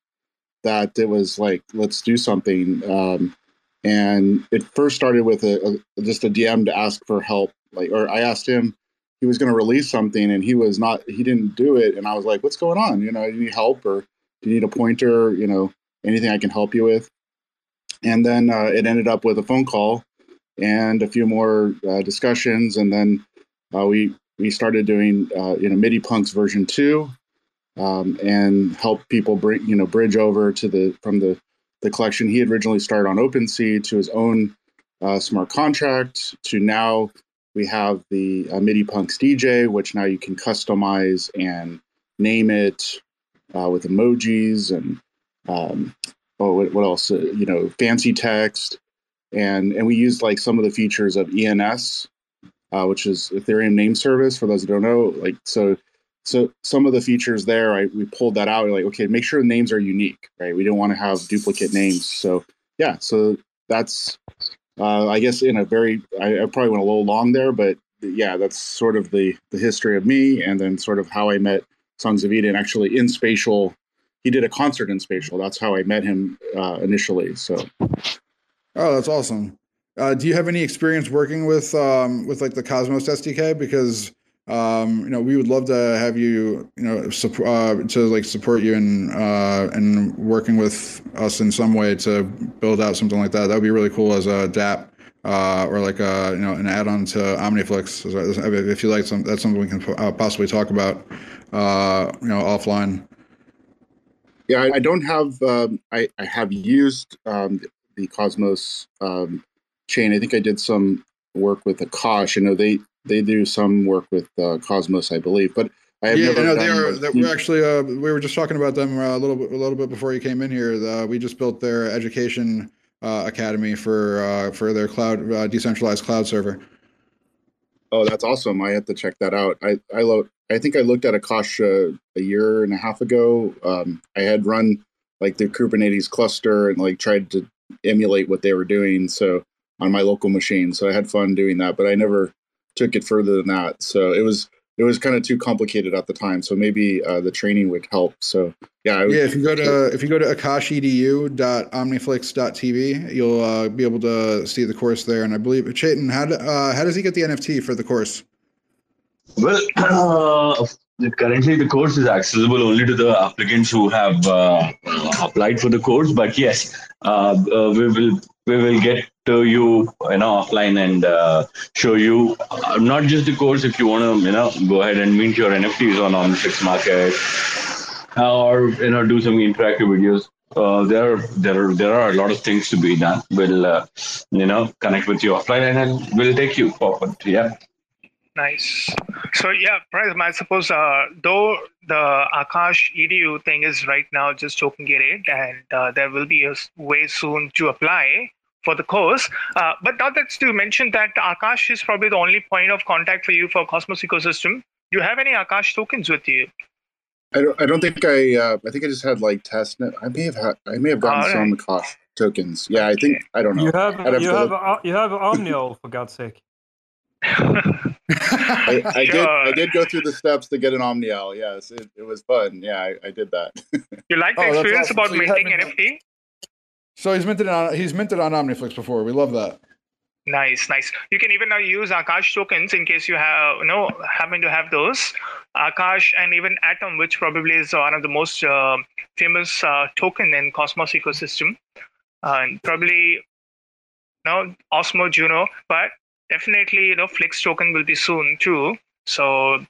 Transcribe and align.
that 0.63 0.99
it 0.99 1.09
was 1.09 1.39
like, 1.39 1.63
let's 1.73 2.03
do 2.03 2.17
something. 2.17 2.83
Um, 2.89 3.35
and 3.83 4.47
it 4.51 4.63
first 4.63 4.97
started 4.97 5.25
with 5.25 5.43
a, 5.43 5.81
a 5.99 6.03
just 6.03 6.25
a 6.25 6.31
DM 6.31 6.67
to 6.67 6.77
ask 6.77 7.01
for 7.07 7.21
help. 7.21 7.51
Like, 7.73 7.91
or 7.91 8.09
I 8.09 8.21
asked 8.21 8.49
him 8.49 8.77
he 9.21 9.27
was 9.27 9.39
going 9.39 9.51
to 9.51 9.57
release 9.57 9.91
something 9.91 10.31
and 10.31 10.43
he 10.43 10.55
was 10.55 10.79
not 10.79 11.03
he 11.09 11.23
didn't 11.23 11.55
do 11.55 11.77
it 11.77 11.97
and 11.97 12.07
i 12.07 12.15
was 12.15 12.25
like 12.25 12.43
what's 12.43 12.57
going 12.57 12.79
on 12.79 13.01
you 13.01 13.13
know 13.13 13.25
you 13.25 13.41
need 13.41 13.55
help 13.55 13.85
or 13.85 14.01
do 14.43 14.49
you 14.49 14.55
need 14.55 14.65
a 14.65 14.69
pointer 14.69 15.33
you 15.35 15.47
know 15.47 15.73
anything 16.05 16.31
i 16.31 16.39
can 16.39 16.51
help 16.51 16.75
you 16.75 16.85
with 16.85 17.09
and 18.03 18.25
then 18.25 18.49
uh, 18.49 18.65
it 18.65 18.87
ended 18.87 19.07
up 19.07 19.25
with 19.25 19.39
a 19.39 19.43
phone 19.43 19.65
call 19.65 20.03
and 20.61 21.03
a 21.03 21.07
few 21.07 21.27
more 21.27 21.75
uh, 21.89 22.01
discussions 22.03 22.77
and 22.77 22.93
then 22.93 23.25
uh, 23.75 23.87
we 23.87 24.15
we 24.41 24.51
started 24.51 24.87
doing 24.87 25.29
uh, 25.37 25.57
you 25.57 25.69
know 25.69 25.77
midi 25.77 26.01
punks 26.01 26.31
version 26.31 26.67
2 26.67 27.09
um, 27.79 28.19
and 28.23 28.75
help 28.77 29.07
people 29.09 29.37
bring 29.37 29.65
you 29.67 29.77
know 29.77 29.87
bridge 29.87 30.17
over 30.17 30.53
to 30.53 30.69
the 30.69 30.97
from 31.03 31.21
the 31.21 31.39
the 31.83 31.91
collection 31.91 32.29
he 32.29 32.39
had 32.39 32.51
originally 32.51 32.79
started 32.79 33.09
on 33.09 33.17
OpenSea 33.17 33.83
to 33.85 33.97
his 33.97 34.09
own 34.11 34.55
uh, 35.01 35.19
smart 35.19 35.49
contract 35.49 36.35
to 36.45 36.59
now 36.59 37.11
we 37.55 37.67
have 37.67 38.05
the 38.11 38.49
uh, 38.53 38.61
MIDI 38.61 38.85
Punks 38.85 39.19
DJ, 39.19 39.67
which 39.67 39.95
now 39.95 40.05
you 40.05 40.19
can 40.19 40.37
customize 40.37 41.31
and 41.39 41.81
name 42.19 42.51
it 42.51 43.01
uh, 43.55 43.69
with 43.69 43.85
emojis 43.85 44.77
and 44.77 45.01
um, 45.49 45.95
oh, 46.39 46.53
what, 46.53 46.73
what 46.73 46.85
else? 46.85 47.11
Uh, 47.11 47.19
you 47.19 47.47
know, 47.47 47.71
fancy 47.79 48.13
text, 48.13 48.79
and 49.33 49.73
and 49.73 49.87
we 49.87 49.97
used 49.97 50.23
like 50.23 50.39
some 50.39 50.59
of 50.59 50.65
the 50.65 50.71
features 50.71 51.17
of 51.17 51.35
ENS, 51.37 52.09
uh, 52.73 52.87
which 52.87 53.07
is 53.07 53.31
Ethereum 53.33 53.73
name 53.73 53.95
service. 53.95 54.37
For 54.37 54.47
those 54.47 54.63
who 54.63 54.69
don't 54.69 54.83
know, 54.83 55.15
like 55.17 55.37
so. 55.45 55.77
So 56.27 56.53
some 56.63 56.85
of 56.85 56.93
the 56.93 57.01
features 57.01 57.47
there, 57.47 57.75
I, 57.75 57.87
we 57.87 58.05
pulled 58.05 58.35
that 58.35 58.47
out. 58.47 58.69
Like, 58.69 58.85
okay, 58.85 59.07
make 59.07 59.25
sure 59.25 59.41
the 59.41 59.49
names 59.49 59.73
are 59.73 59.81
unique, 59.81 60.29
right? 60.39 60.55
We 60.55 60.65
don't 60.65 60.77
want 60.77 60.93
to 60.93 60.99
have 60.99 61.27
duplicate 61.29 61.73
names. 61.73 62.05
So 62.05 62.45
yeah, 62.77 62.99
so 63.01 63.39
that's 63.71 64.19
uh, 64.81 65.09
I 65.09 65.19
guess 65.21 65.43
in 65.43 65.57
a 65.57 65.65
very, 65.65 66.03
I, 66.21 66.43
I, 66.43 66.47
probably 66.47 66.71
went 66.71 66.83
a 66.83 66.87
little 66.87 67.05
long 67.05 67.33
there, 67.33 67.53
but 67.53 67.77
yeah, 68.01 68.39
that's 68.39 68.59
sort 68.59 68.97
of 68.97 69.11
the 69.11 69.37
the 69.51 69.59
history 69.59 69.97
of 69.97 70.07
me, 70.07 70.43
and 70.43 70.59
then 70.59 70.79
sort 70.79 70.99
of 70.99 71.11
how 71.11 71.31
I 71.31 71.39
met 71.39 71.63
Songs 71.99 72.25
of 72.25 72.33
Eden. 72.33 72.57
Actually, 72.57 72.97
in 72.97 73.09
Spatial, 73.09 73.75
he 74.25 74.31
did 74.31 74.43
a 74.43 74.49
concert 74.49 74.89
in 74.89 74.99
Spatial. 74.99 75.37
That's 75.37 75.59
how 75.59 75.77
I 75.77 75.83
met 75.83 76.03
him 76.03 76.39
uh, 76.57 76.79
initially. 76.81 77.35
So, 77.35 77.63
oh, 77.81 78.95
that's 78.95 79.09
awesome. 79.09 79.57
Uh, 79.97 80.15
do 80.15 80.27
you 80.27 80.35
have 80.35 80.49
any 80.49 80.63
experience 80.63 81.11
working 81.11 81.47
with 81.47 81.75
um, 81.75 82.27
with 82.27 82.41
like 82.41 82.55
the 82.55 82.63
Cosmos 82.63 83.09
SDK? 83.09 83.59
Because 83.59 84.13
um, 84.51 85.01
you 85.01 85.11
know, 85.11 85.21
we 85.21 85.37
would 85.37 85.47
love 85.47 85.67
to 85.67 85.97
have 85.99 86.19
you, 86.19 86.69
you 86.77 86.83
know, 86.83 87.09
support, 87.11 87.49
uh, 87.49 87.83
to 87.89 88.01
like 88.07 88.25
support 88.25 88.63
you 88.63 88.75
in 88.75 89.11
uh, 89.13 89.71
in 89.75 90.15
working 90.17 90.57
with 90.57 91.03
us 91.17 91.41
in 91.41 91.53
some 91.53 91.73
way 91.75 91.95
to 91.97 92.25
build 92.25 92.81
out 92.81 92.97
something 92.97 93.21
like 93.21 93.31
that. 93.33 93.47
That 93.47 93.55
would 93.55 93.63
be 93.63 93.71
really 93.71 93.91
cool 93.91 94.13
as 94.13 94.27
a 94.27 94.49
DApp 94.49 94.89
uh, 95.25 95.67
or 95.69 95.81
like 95.81 96.01
a, 96.01 96.33
you 96.33 96.39
know 96.39 96.55
an 96.55 96.67
add-on 96.67 97.05
to 97.07 97.19
OmniFlix. 97.19 98.71
If 98.71 98.83
you 98.83 98.89
like 98.89 99.05
some, 99.05 99.23
that's 99.23 99.43
something 99.43 99.61
we 99.61 99.69
can 99.69 99.83
uh, 99.99 100.11
possibly 100.11 100.49
talk 100.49 100.71
about, 100.71 101.07
uh, 101.53 102.11
you 102.21 102.29
know, 102.29 102.43
offline. 102.43 103.07
Yeah, 104.49 104.63
I, 104.63 104.73
I 104.75 104.79
don't 104.81 105.03
have. 105.03 105.41
Um, 105.43 105.79
I 105.93 106.09
I 106.19 106.25
have 106.25 106.53
used 106.53 107.19
um, 107.25 107.61
the 107.95 108.09
Cosmos 108.09 108.89
um, 109.01 109.45
chain. 109.91 110.15
I 110.15 110.19
think 110.19 110.33
I 110.33 110.41
did 110.41 110.59
some 110.59 111.05
work 111.35 111.65
with 111.67 111.79
Akash. 111.79 112.37
You 112.37 112.43
know, 112.43 112.55
they 112.55 112.79
they 113.05 113.23
do 113.23 113.45
some 113.45 113.85
work 113.87 114.07
with 114.11 114.29
uh, 114.39 114.59
Cosmos, 114.59 115.13
I 115.13 115.19
believe. 115.19 115.55
But 115.55 115.71
I 116.03 116.09
have 116.09 116.19
yeah, 116.19 116.27
never 116.29 116.45
no, 116.45 116.55
they 116.55 116.69
are. 116.69 116.93
That 116.93 117.15
we're 117.15 117.31
actually 117.31 117.63
uh, 117.63 117.83
we 117.83 118.11
were 118.11 118.21
just 118.21 118.35
talking 118.35 118.57
about 118.57 118.75
them 118.75 118.99
uh, 118.99 119.17
a 119.17 119.19
little 119.19 119.37
bit 119.37 119.53
a 119.53 119.57
little 119.57 119.77
bit 119.77 119.91
before 119.91 120.13
you 120.15 120.21
came 120.21 120.41
in 120.41 120.51
here. 120.51 120.75
Uh, 120.75 121.07
we 121.07 121.19
just 121.19 121.39
built 121.39 121.61
their 121.61 121.91
education 121.91 122.71
uh, 123.03 123.25
academy 123.27 123.75
for 123.75 124.23
uh, 124.25 124.53
for 124.53 124.73
their 124.73 124.89
cloud 124.89 125.31
uh, 125.33 125.47
decentralized 125.47 126.05
cloud 126.05 126.27
server. 126.27 126.61
Oh, 127.93 128.05
that's 128.05 128.25
awesome! 128.25 128.63
I 128.63 128.71
have 128.71 128.87
to 128.87 128.95
check 128.95 129.15
that 129.21 129.35
out. 129.35 129.59
I 129.63 129.79
I 129.95 130.03
lo- 130.03 130.29
I 130.51 130.59
think 130.59 130.77
I 130.77 130.81
looked 130.81 131.05
at 131.05 131.15
Akash 131.15 131.61
uh, 131.61 131.97
a 132.17 132.23
year 132.23 132.65
and 132.65 132.73
a 132.73 132.77
half 132.77 133.01
ago. 133.01 133.55
Um, 133.63 134.01
I 134.17 134.23
had 134.23 134.47
run 134.47 134.83
like 135.21 135.37
the 135.37 135.49
Kubernetes 135.49 136.09
cluster 136.09 136.71
and 136.71 136.79
like 136.79 136.99
tried 136.99 137.31
to 137.33 137.47
emulate 137.85 138.29
what 138.29 138.43
they 138.43 138.55
were 138.55 138.65
doing. 138.65 139.09
So 139.09 139.45
on 139.81 139.93
my 139.93 140.03
local 140.03 140.31
machine, 140.31 140.73
so 140.73 140.89
I 140.89 140.93
had 140.93 141.11
fun 141.11 141.35
doing 141.35 141.59
that. 141.59 141.77
But 141.77 141.87
I 141.87 141.95
never 141.95 142.33
took 142.77 142.95
it 142.95 143.05
further 143.05 143.37
than 143.37 143.49
that. 143.49 143.83
So 143.83 144.13
it 144.13 144.23
was 144.23 144.49
it 144.79 144.85
was 144.85 144.99
kind 144.99 145.15
of 145.15 145.23
too 145.23 145.37
complicated 145.37 145.93
at 145.95 146.07
the 146.07 146.15
time. 146.15 146.41
So 146.43 146.57
maybe 146.57 147.05
uh, 147.05 147.21
the 147.21 147.31
training 147.31 147.69
would 147.69 147.87
help. 147.91 148.15
So 148.21 148.55
yeah, 148.85 149.05
yeah. 149.05 149.25
If 149.25 149.35
you 149.35 149.43
go 149.43 149.55
to 149.55 149.93
if 149.93 150.03
you 150.03 150.09
go 150.09 150.19
to 150.19 150.35
akashedu.omniflix.tv, 150.35 153.15
you'll 153.15 153.43
uh, 153.43 153.69
be 153.69 153.85
able 153.85 154.01
to 154.01 154.47
see 154.47 154.65
the 154.65 154.73
course 154.75 155.05
there. 155.05 155.25
And 155.25 155.35
I 155.35 155.39
believe 155.39 155.65
Chaitan, 155.65 156.11
how 156.11 156.25
uh, 156.25 156.75
how 156.75 156.85
does 156.85 156.95
he 156.95 157.03
get 157.03 157.13
the 157.15 157.23
NFT 157.23 157.63
for 157.63 157.75
the 157.75 157.85
course? 157.85 158.23
Well, 159.37 159.61
uh, 159.77 160.67
currently 161.19 161.57
the 161.57 161.69
course 161.69 161.97
is 161.97 162.07
accessible 162.07 162.63
only 162.63 162.87
to 162.87 162.95
the 162.95 163.21
applicants 163.23 163.71
who 163.71 163.89
have 163.91 164.27
uh, 164.27 164.73
applied 165.21 165.61
for 165.61 165.69
the 165.69 165.79
course. 165.79 166.11
But 166.13 166.39
yes, 166.39 166.75
uh, 167.03 167.37
uh, 167.53 167.73
we 167.73 167.89
will 167.89 168.21
we 168.47 168.57
will 168.57 168.81
get 168.81 169.05
to 169.31 169.43
you 169.55 169.67
you 170.13 170.19
know 170.23 170.31
offline 170.41 170.79
and 170.85 171.05
uh, 171.05 171.47
show 171.83 171.95
you 172.07 172.37
uh, 172.51 172.77
not 172.93 173.05
just 173.15 173.27
the 173.27 173.37
course 173.43 173.65
if 173.73 173.79
you 173.79 173.87
want 173.93 174.05
to 174.09 174.27
you 174.27 174.33
know 174.39 174.51
go 174.69 174.83
ahead 174.83 174.99
and 175.05 175.17
mint 175.23 175.37
your 175.43 175.51
nfts 175.63 176.05
on 176.07 176.15
on 176.23 176.37
market 176.71 177.13
or 178.17 178.71
you 178.71 178.91
know 178.91 179.07
do 179.07 179.21
some 179.21 179.37
interactive 179.37 179.89
videos. 179.89 180.29
Uh, 180.57 180.85
there 180.85 181.19
there 181.39 181.65
are 181.65 181.75
there 181.75 181.95
are 181.95 182.11
a 182.11 182.15
lot 182.15 182.31
of 182.31 182.41
things 182.41 182.69
to 182.71 182.77
be 182.77 182.97
done. 182.97 183.23
We'll 183.31 183.67
uh, 183.67 183.87
you 184.31 184.47
know 184.47 184.73
connect 184.81 185.07
with 185.07 185.23
you 185.23 185.33
offline 185.33 185.63
and 185.63 185.77
then 185.77 186.09
we'll 186.17 186.35
take 186.35 186.59
you 186.59 186.71
forward. 186.71 187.15
Yeah. 187.25 187.57
Nice. 188.37 188.89
So 189.35 189.51
yeah, 189.51 189.81
Prism, 189.91 190.21
I 190.23 190.31
suppose 190.31 190.71
uh, 190.71 191.07
though 191.23 191.59
the 191.87 192.25
Akash 192.35 192.95
EDU 192.97 193.45
thing 193.45 193.65
is 193.65 193.87
right 193.87 194.07
now 194.13 194.33
just 194.33 194.59
token 194.59 194.85
gated, 194.85 195.29
and 195.29 195.63
uh, 195.73 195.91
there 195.93 196.11
will 196.11 196.27
be 196.27 196.45
a 196.45 196.55
way 196.77 197.07
soon 197.07 197.51
to 197.55 197.69
apply 197.69 198.31
for 198.65 198.75
the 198.75 198.83
course. 198.83 199.29
Uh, 199.57 199.73
but 199.83 199.97
now 199.99 200.11
that 200.11 200.31
Stu 200.31 200.53
mentioned 200.53 200.93
that 200.95 201.11
Akash 201.17 201.71
is 201.71 201.83
probably 201.83 202.09
the 202.09 202.17
only 202.17 202.45
point 202.53 202.71
of 202.71 202.85
contact 202.85 203.25
for 203.25 203.33
you 203.33 203.49
for 203.49 203.67
Cosmos 203.67 204.03
ecosystem. 204.03 204.63
Do 204.93 204.99
you 204.99 205.01
have 205.03 205.19
any 205.19 205.33
Akash 205.33 205.75
tokens 205.75 206.09
with 206.11 206.27
you? 206.29 206.49
I 207.35 207.43
don't. 207.43 207.63
I 207.63 207.67
don't 207.67 207.81
think 207.81 208.05
I. 208.05 208.35
Uh, 208.37 208.59
I 208.67 208.71
think 208.71 208.85
I 208.85 208.89
just 208.89 209.05
had 209.05 209.21
like 209.21 209.45
testnet. 209.45 209.93
I 210.03 210.09
may 210.09 210.23
have 210.23 210.35
had. 210.35 210.57
I 210.67 210.79
may 210.79 210.91
have 210.91 211.01
gotten 211.01 211.31
some 211.31 211.57
Akash 211.57 211.95
tokens. 212.17 212.67
Yeah, 212.69 212.89
I 212.89 212.95
think. 212.95 213.23
I 213.35 213.43
don't 213.43 213.55
know. 213.57 213.65
You 213.67 213.73
have. 213.73 214.01
I'd 214.01 214.21
You 214.21 214.31
have. 214.35 214.51
look. 214.51 214.61
uh, 214.61 214.77
You 214.83 214.95
have 214.95 215.13
Omni 215.13 215.53
Owl 215.53 215.75
for 215.75 215.89
God's 215.89 216.13
sake. 216.13 216.43
I, 217.23 218.83
I 218.95 219.05
did. 219.05 219.27
I 219.29 219.53
did 219.53 219.71
go 219.73 219.85
through 219.85 220.01
the 220.03 220.13
steps 220.13 220.49
to 220.49 220.59
get 220.59 220.75
an 220.75 220.83
Omni 220.83 221.13
Owl. 221.13 221.35
Yes, 221.37 221.71
it, 221.71 221.89
it 221.97 222.03
was 222.03 222.23
fun. 222.23 222.61
Yeah, 222.63 222.79
I, 222.83 222.95
I 223.07 223.11
did 223.11 223.31
that. 223.31 223.53
You 224.09 224.17
like 224.17 224.37
the 224.37 224.43
Oh, 224.43 224.53
experience 224.53 224.91
awesome. 224.91 224.99
about 224.99 225.11
So 225.11 225.17
minting 225.17 225.47
NFT? 225.47 225.99
So 227.01 227.15
he's 227.15 227.25
minted 227.25 227.49
on 227.49 227.75
he's 227.75 227.95
minted 227.95 228.21
on 228.21 228.33
OmniFlix 228.33 228.75
before. 228.75 229.05
We 229.05 229.13
love 229.13 229.33
that. 229.33 229.59
Nice, 230.27 230.69
nice. 230.69 230.93
You 231.11 231.19
can 231.19 231.33
even 231.33 231.49
now 231.49 231.57
use 231.57 231.89
Akash 231.89 232.35
tokens 232.35 232.75
in 232.75 232.85
case 232.85 233.09
you 233.09 233.15
have 233.15 233.57
you 233.61 233.65
know 233.65 233.89
happen 234.19 234.43
to 234.43 234.51
have 234.51 234.71
those. 234.71 235.15
Akash 235.57 236.13
and 236.19 236.35
even 236.35 236.59
Atom, 236.63 236.99
which 236.99 237.19
probably 237.19 237.55
is 237.55 237.73
one 237.73 237.95
of 237.95 238.03
the 238.03 238.09
most 238.09 238.45
uh, 238.45 238.77
famous 239.17 239.65
uh, 239.65 239.87
token 239.97 240.35
in 240.35 240.53
Cosmos 240.53 240.93
ecosystem, 240.93 241.57
uh, 242.23 242.41
and 242.43 242.63
probably 242.63 243.13
you 243.15 243.23
know 244.27 244.55
Osmo 244.71 245.11
Juno, 245.11 245.47
but 245.71 245.89
definitely 246.29 246.89
you 246.89 246.97
know 246.97 247.07
Flix 247.07 247.41
token 247.43 247.73
will 247.73 247.85
be 247.85 247.95
soon 247.95 248.37
too. 248.41 248.77
So 249.07 249.65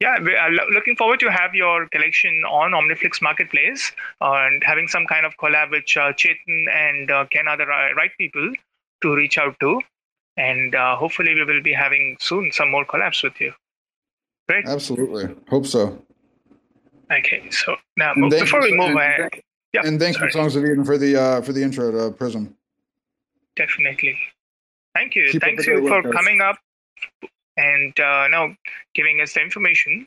yeah, 0.00 0.20
we 0.20 0.34
are 0.34 0.50
looking 0.50 0.94
forward 0.96 1.20
to 1.20 1.30
have 1.30 1.54
your 1.54 1.88
collection 1.88 2.30
on 2.50 2.72
OmniFlix 2.72 3.22
Marketplace 3.22 3.92
uh, 4.20 4.32
and 4.32 4.62
having 4.64 4.88
some 4.88 5.06
kind 5.06 5.24
of 5.24 5.32
collab 5.38 5.70
with 5.70 5.84
uh, 5.96 6.12
Chetan 6.12 6.70
and 6.70 7.10
uh, 7.10 7.24
Ken 7.30 7.48
are 7.48 7.56
the 7.56 7.66
right 7.66 8.10
people 8.18 8.52
to 9.02 9.14
reach 9.14 9.38
out 9.38 9.58
to. 9.60 9.80
And 10.36 10.74
uh, 10.74 10.96
hopefully, 10.96 11.34
we 11.34 11.44
will 11.44 11.62
be 11.62 11.72
having 11.72 12.18
soon 12.20 12.52
some 12.52 12.70
more 12.70 12.84
collabs 12.84 13.22
with 13.22 13.40
you. 13.40 13.52
Great. 14.48 14.66
Absolutely. 14.66 15.34
Hope 15.48 15.66
so. 15.66 15.98
Okay, 17.10 17.48
so 17.50 17.76
now 17.96 18.12
And 18.14 18.30
before 18.30 18.60
we 18.60 18.76
move 18.76 18.90
and 18.90 18.98
ahead, 18.98 19.30
yeah, 19.72 19.82
and 19.84 19.98
thank 19.98 20.16
sorry. 20.16 20.26
you, 20.28 20.32
Songs 20.32 20.56
of 20.56 20.64
Eden, 20.64 20.84
for 20.84 20.98
the 20.98 21.16
uh, 21.16 21.40
for 21.40 21.52
the 21.52 21.62
intro 21.62 21.90
to 21.90 22.14
Prism. 22.14 22.54
definitely. 23.56 24.18
Thank 24.94 25.14
you. 25.14 25.30
Keep 25.30 25.42
Thanks 25.42 25.66
you 25.66 25.88
for 25.88 26.02
work, 26.02 26.12
coming 26.12 26.40
up 26.40 26.58
and 27.56 27.98
uh, 28.00 28.28
now 28.28 28.54
giving 28.94 29.20
us 29.20 29.34
the 29.34 29.40
information. 29.40 30.06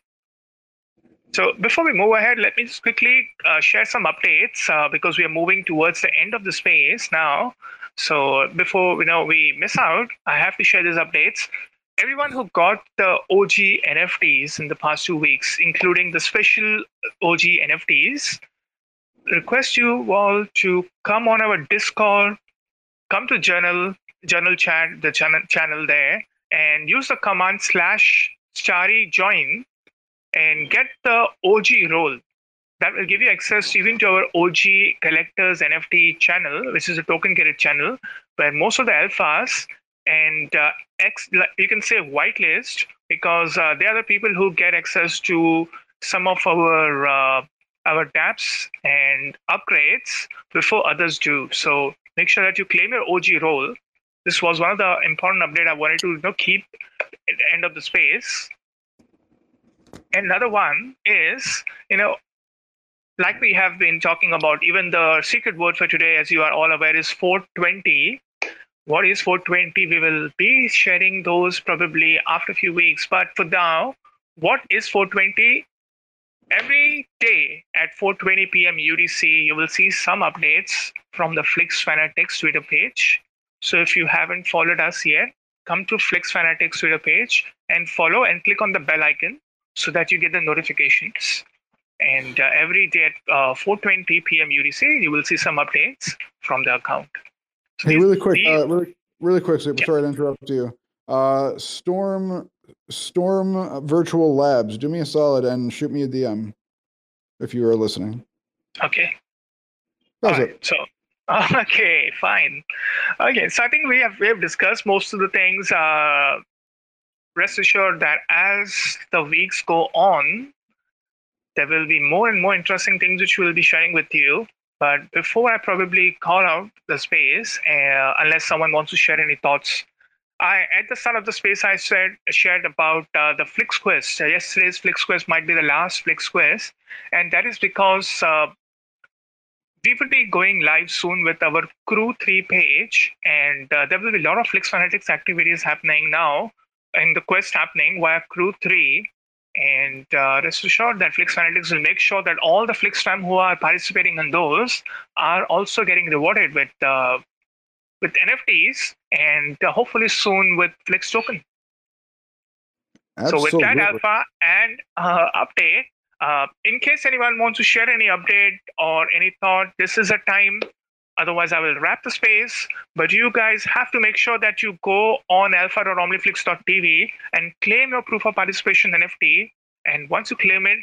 So 1.33 1.53
before 1.61 1.85
we 1.85 1.93
move 1.93 2.13
ahead, 2.13 2.39
let 2.39 2.57
me 2.57 2.65
just 2.65 2.81
quickly 2.81 3.29
uh, 3.45 3.61
share 3.61 3.85
some 3.85 4.05
updates 4.05 4.69
uh, 4.69 4.89
because 4.89 5.17
we 5.17 5.23
are 5.23 5.29
moving 5.29 5.63
towards 5.63 6.01
the 6.01 6.09
end 6.19 6.33
of 6.33 6.43
the 6.43 6.51
space 6.51 7.09
now. 7.11 7.53
So 7.97 8.47
before 8.55 8.99
you 8.99 9.05
know 9.05 9.25
we 9.25 9.55
miss 9.59 9.77
out, 9.77 10.07
I 10.25 10.39
have 10.39 10.57
to 10.57 10.63
share 10.63 10.83
these 10.83 10.95
updates. 10.95 11.47
Everyone 11.99 12.31
who 12.31 12.49
got 12.53 12.81
the 12.97 13.17
OG 13.29 13.83
NFTs 13.85 14.59
in 14.59 14.69
the 14.69 14.75
past 14.75 15.05
two 15.05 15.17
weeks, 15.17 15.57
including 15.59 16.11
the 16.11 16.19
special 16.19 16.83
OG 17.21 17.41
NFTs, 17.41 18.39
request 19.31 19.77
you 19.77 20.11
all 20.11 20.45
to 20.55 20.85
come 21.03 21.27
on 21.27 21.41
our 21.41 21.57
Discord, 21.69 22.37
come 23.09 23.27
to 23.27 23.37
journal 23.37 23.93
journal 24.25 24.55
chat 24.55 25.01
the 25.01 25.11
channel 25.11 25.41
channel 25.47 25.85
there, 25.85 26.25
and 26.51 26.89
use 26.89 27.07
the 27.07 27.17
command 27.17 27.61
slash 27.61 28.29
Starry 28.55 29.09
join 29.11 29.65
and 30.33 30.69
get 30.69 30.87
the 31.03 31.25
OG 31.43 31.91
role. 31.91 32.19
That 32.81 32.93
will 32.93 33.05
give 33.05 33.21
you 33.21 33.29
access 33.29 33.75
even 33.75 33.99
to 33.99 34.07
our 34.07 34.25
OG 34.35 34.59
collectors 35.01 35.59
NFT 35.61 36.19
channel, 36.19 36.71
which 36.71 36.87
is 36.87 36.97
a 36.97 37.03
token 37.03 37.35
credit 37.35 37.57
channel, 37.57 37.97
where 38.37 38.51
most 38.51 38.79
of 38.79 38.85
the 38.85 38.93
alphas 38.93 39.67
and 40.07 40.53
uh, 40.55 40.71
X, 40.99 41.29
you 41.57 41.67
can 41.67 41.81
say 41.81 41.97
whitelist 41.97 42.85
because 43.09 43.57
uh, 43.57 43.75
they 43.77 43.85
are 43.85 43.95
the 43.95 44.03
people 44.03 44.33
who 44.33 44.53
get 44.53 44.73
access 44.73 45.19
to 45.21 45.67
some 46.01 46.27
of 46.27 46.39
our 46.45 47.07
uh, 47.07 47.41
our 47.85 48.05
dApps 48.05 48.69
and 48.83 49.37
upgrades 49.49 50.27
before 50.53 50.87
others 50.87 51.17
do. 51.17 51.49
So 51.51 51.93
make 52.17 52.29
sure 52.29 52.45
that 52.45 52.57
you 52.57 52.65
claim 52.65 52.91
your 52.91 53.09
OG 53.09 53.41
role. 53.41 53.73
This 54.25 54.41
was 54.41 54.59
one 54.59 54.71
of 54.71 54.77
the 54.77 54.95
important 55.05 55.43
update 55.43 55.67
I 55.67 55.73
wanted 55.73 55.99
to 55.99 56.07
you 56.07 56.21
know, 56.21 56.33
keep 56.33 56.65
at 57.01 57.37
the 57.37 57.53
end 57.53 57.63
of 57.63 57.73
the 57.73 57.81
space. 57.81 58.49
Another 60.13 60.49
one 60.49 60.95
is, 61.05 61.63
you 61.89 61.97
know, 61.97 62.15
like 63.17 63.39
we 63.41 63.53
have 63.53 63.77
been 63.77 63.99
talking 63.99 64.33
about, 64.33 64.63
even 64.63 64.91
the 64.91 65.21
secret 65.23 65.57
word 65.57 65.77
for 65.77 65.87
today, 65.87 66.17
as 66.17 66.31
you 66.31 66.41
are 66.41 66.51
all 66.51 66.71
aware, 66.71 66.95
is 66.95 67.09
420. 67.09 68.21
What 68.85 69.05
is 69.05 69.21
420? 69.21 69.87
We 69.87 69.99
will 69.99 70.29
be 70.37 70.67
sharing 70.69 71.23
those 71.23 71.59
probably 71.59 72.19
after 72.27 72.53
a 72.53 72.55
few 72.55 72.73
weeks. 72.73 73.07
But 73.09 73.27
for 73.35 73.45
now, 73.45 73.93
what 74.35 74.61
is 74.69 74.87
420? 74.87 75.65
Every 76.51 77.07
day 77.19 77.63
at 77.75 77.89
4:20 77.99 78.51
p.m. 78.51 78.77
UTC, 78.77 79.45
you 79.45 79.55
will 79.55 79.67
see 79.67 79.91
some 79.91 80.21
updates 80.21 80.91
from 81.13 81.35
the 81.35 81.43
Flix 81.43 81.81
Fanatics 81.81 82.39
Twitter 82.39 82.61
page. 82.61 83.21
So 83.61 83.81
if 83.81 83.95
you 83.95 84.07
haven't 84.07 84.47
followed 84.47 84.79
us 84.79 85.05
yet, 85.05 85.29
come 85.65 85.85
to 85.85 85.97
Flix 85.97 86.31
Fanatics 86.31 86.79
Twitter 86.79 86.99
page 86.99 87.45
and 87.69 87.87
follow 87.89 88.23
and 88.23 88.43
click 88.43 88.61
on 88.61 88.71
the 88.71 88.79
bell 88.79 89.03
icon 89.03 89.39
so 89.75 89.91
that 89.91 90.11
you 90.11 90.19
get 90.19 90.31
the 90.31 90.41
notifications. 90.41 91.43
And 91.99 92.39
uh, 92.39 92.49
every 92.57 92.87
day 92.87 93.05
at 93.05 93.33
uh, 93.33 93.53
4:20 93.53 94.23
p.m. 94.25 94.49
UTC, 94.49 95.01
you 95.01 95.11
will 95.11 95.23
see 95.23 95.35
some 95.35 95.57
updates 95.57 96.15
from 96.39 96.63
the 96.63 96.75
account. 96.75 97.09
So 97.79 97.89
hey, 97.89 97.97
really 97.97 98.17
quick, 98.17 98.35
these, 98.35 98.47
uh, 98.47 98.67
really, 98.67 98.95
really 99.19 99.41
quick. 99.41 99.61
So, 99.61 99.73
yeah. 99.77 99.85
Sorry 99.85 100.01
to 100.03 100.07
interrupt 100.07 100.49
you. 100.49 100.77
Uh, 101.09 101.57
Storm 101.57 102.49
Storm 102.89 103.85
Virtual 103.85 104.35
Labs, 104.35 104.77
do 104.77 104.87
me 104.87 104.99
a 104.99 105.05
solid 105.05 105.43
and 105.43 105.71
shoot 105.73 105.91
me 105.91 106.03
a 106.03 106.07
DM 106.07 106.53
if 107.39 107.53
you 107.53 107.67
are 107.67 107.75
listening. 107.75 108.23
Okay. 108.83 109.11
That's 110.21 110.39
right, 110.39 110.49
it. 110.49 110.65
So 110.65 110.75
okay, 111.55 112.11
fine. 112.19 112.63
Okay, 113.19 113.49
so 113.49 113.63
I 113.63 113.69
think 113.69 113.87
we 113.87 113.99
have 113.99 114.13
we 114.19 114.27
have 114.27 114.41
discussed 114.41 114.85
most 114.85 115.13
of 115.13 115.19
the 115.19 115.29
things. 115.29 115.71
Uh, 115.71 116.39
rest 117.35 117.59
assured 117.59 117.99
that 117.99 118.19
as 118.29 118.97
the 119.11 119.23
weeks 119.23 119.61
go 119.61 119.85
on, 119.93 120.51
there 121.55 121.67
will 121.67 121.87
be 121.87 121.99
more 122.01 122.29
and 122.29 122.41
more 122.41 122.55
interesting 122.55 122.99
things 122.99 123.21
which 123.21 123.37
we'll 123.37 123.53
be 123.53 123.61
sharing 123.61 123.93
with 123.93 124.13
you. 124.13 124.47
But 124.79 125.11
before 125.11 125.53
I 125.53 125.57
probably 125.57 126.17
call 126.21 126.39
out 126.39 126.69
the 126.87 126.97
space, 126.97 127.59
uh, 127.69 128.13
unless 128.19 128.45
someone 128.45 128.71
wants 128.71 128.91
to 128.91 128.97
share 128.97 129.19
any 129.19 129.35
thoughts 129.35 129.85
I 130.39 130.65
at 130.77 130.87
the 130.87 130.95
start 130.95 131.17
of 131.17 131.25
the 131.25 131.33
space 131.33 131.63
I 131.65 131.75
said 131.75 132.11
shared 132.29 132.65
about 132.65 133.07
uh, 133.13 133.33
the 133.35 133.45
Flix 133.45 133.77
Quest. 133.77 134.21
Uh, 134.21 134.25
yesterday's 134.25 134.77
Flix 134.77 135.03
Quest 135.03 135.27
might 135.27 135.45
be 135.45 135.53
the 135.53 135.61
last 135.61 136.03
Flix 136.03 136.29
Quest, 136.29 136.73
and 137.11 137.31
that 137.33 137.45
is 137.45 137.59
because 137.59 138.23
uh, 138.23 138.47
we 139.83 139.95
will 139.99 140.09
be 140.09 140.25
going 140.25 140.61
live 140.61 140.89
soon 140.89 141.23
with 141.23 141.41
our 141.41 141.63
Crew3 141.89 142.47
page, 142.47 143.11
and 143.25 143.71
uh, 143.73 143.85
there 143.87 143.99
will 143.99 144.11
be 144.11 144.19
a 144.19 144.21
lot 144.21 144.37
of 144.37 144.47
Flix 144.47 144.69
Fanatics 144.69 145.09
activities 145.09 145.63
happening 145.63 146.09
now, 146.11 146.51
and 146.93 147.15
the 147.15 147.21
quest 147.21 147.53
happening 147.53 147.99
via 148.01 148.21
Crew3. 148.35 149.03
And 149.55 150.05
uh, 150.13 150.41
rest 150.43 150.63
assured 150.63 150.99
that 150.99 151.13
Flix 151.13 151.33
Fanatics 151.33 151.71
will 151.71 151.81
make 151.81 151.99
sure 151.99 152.21
that 152.23 152.37
all 152.43 152.67
the 152.67 152.73
Flix 152.73 153.01
fam 153.01 153.23
who 153.23 153.33
are 153.33 153.55
participating 153.55 154.17
in 154.17 154.31
those 154.31 154.83
are 155.17 155.45
also 155.45 155.83
getting 155.83 156.05
rewarded 156.05 156.53
with 156.53 156.69
uh, 156.81 157.17
with 158.01 158.13
NFTs 158.13 158.95
and 159.11 159.57
uh, 159.63 159.71
hopefully 159.71 160.07
soon 160.07 160.55
with 160.55 160.71
Flix 160.85 161.11
Token. 161.11 161.43
Absolutely. 163.17 163.49
So 163.49 163.57
with 163.57 163.63
that 163.63 163.77
alpha 163.77 164.23
and 164.41 164.79
uh, 164.95 165.25
update, 165.35 165.85
uh, 166.21 166.47
in 166.65 166.79
case 166.79 167.05
anyone 167.05 167.39
wants 167.39 167.57
to 167.57 167.63
share 167.63 167.89
any 167.89 168.05
update 168.05 168.57
or 168.77 169.07
any 169.15 169.35
thought, 169.39 169.67
this 169.77 169.97
is 169.97 170.11
a 170.11 170.17
time. 170.27 170.61
Otherwise, 171.17 171.51
I 171.51 171.59
will 171.59 171.79
wrap 171.79 172.03
the 172.03 172.11
space. 172.11 172.67
But 172.95 173.11
you 173.11 173.31
guys 173.31 173.63
have 173.65 173.91
to 173.91 173.99
make 173.99 174.17
sure 174.17 174.39
that 174.39 174.63
you 174.63 174.77
go 174.83 175.17
on 175.29 175.53
alpha.omniflix.tv 175.53 177.09
and 177.33 177.51
claim 177.61 177.89
your 177.89 178.01
proof 178.01 178.25
of 178.25 178.35
participation 178.35 178.91
NFT. 178.91 179.51
And 179.85 180.09
once 180.09 180.31
you 180.31 180.37
claim 180.37 180.65
it, 180.65 180.77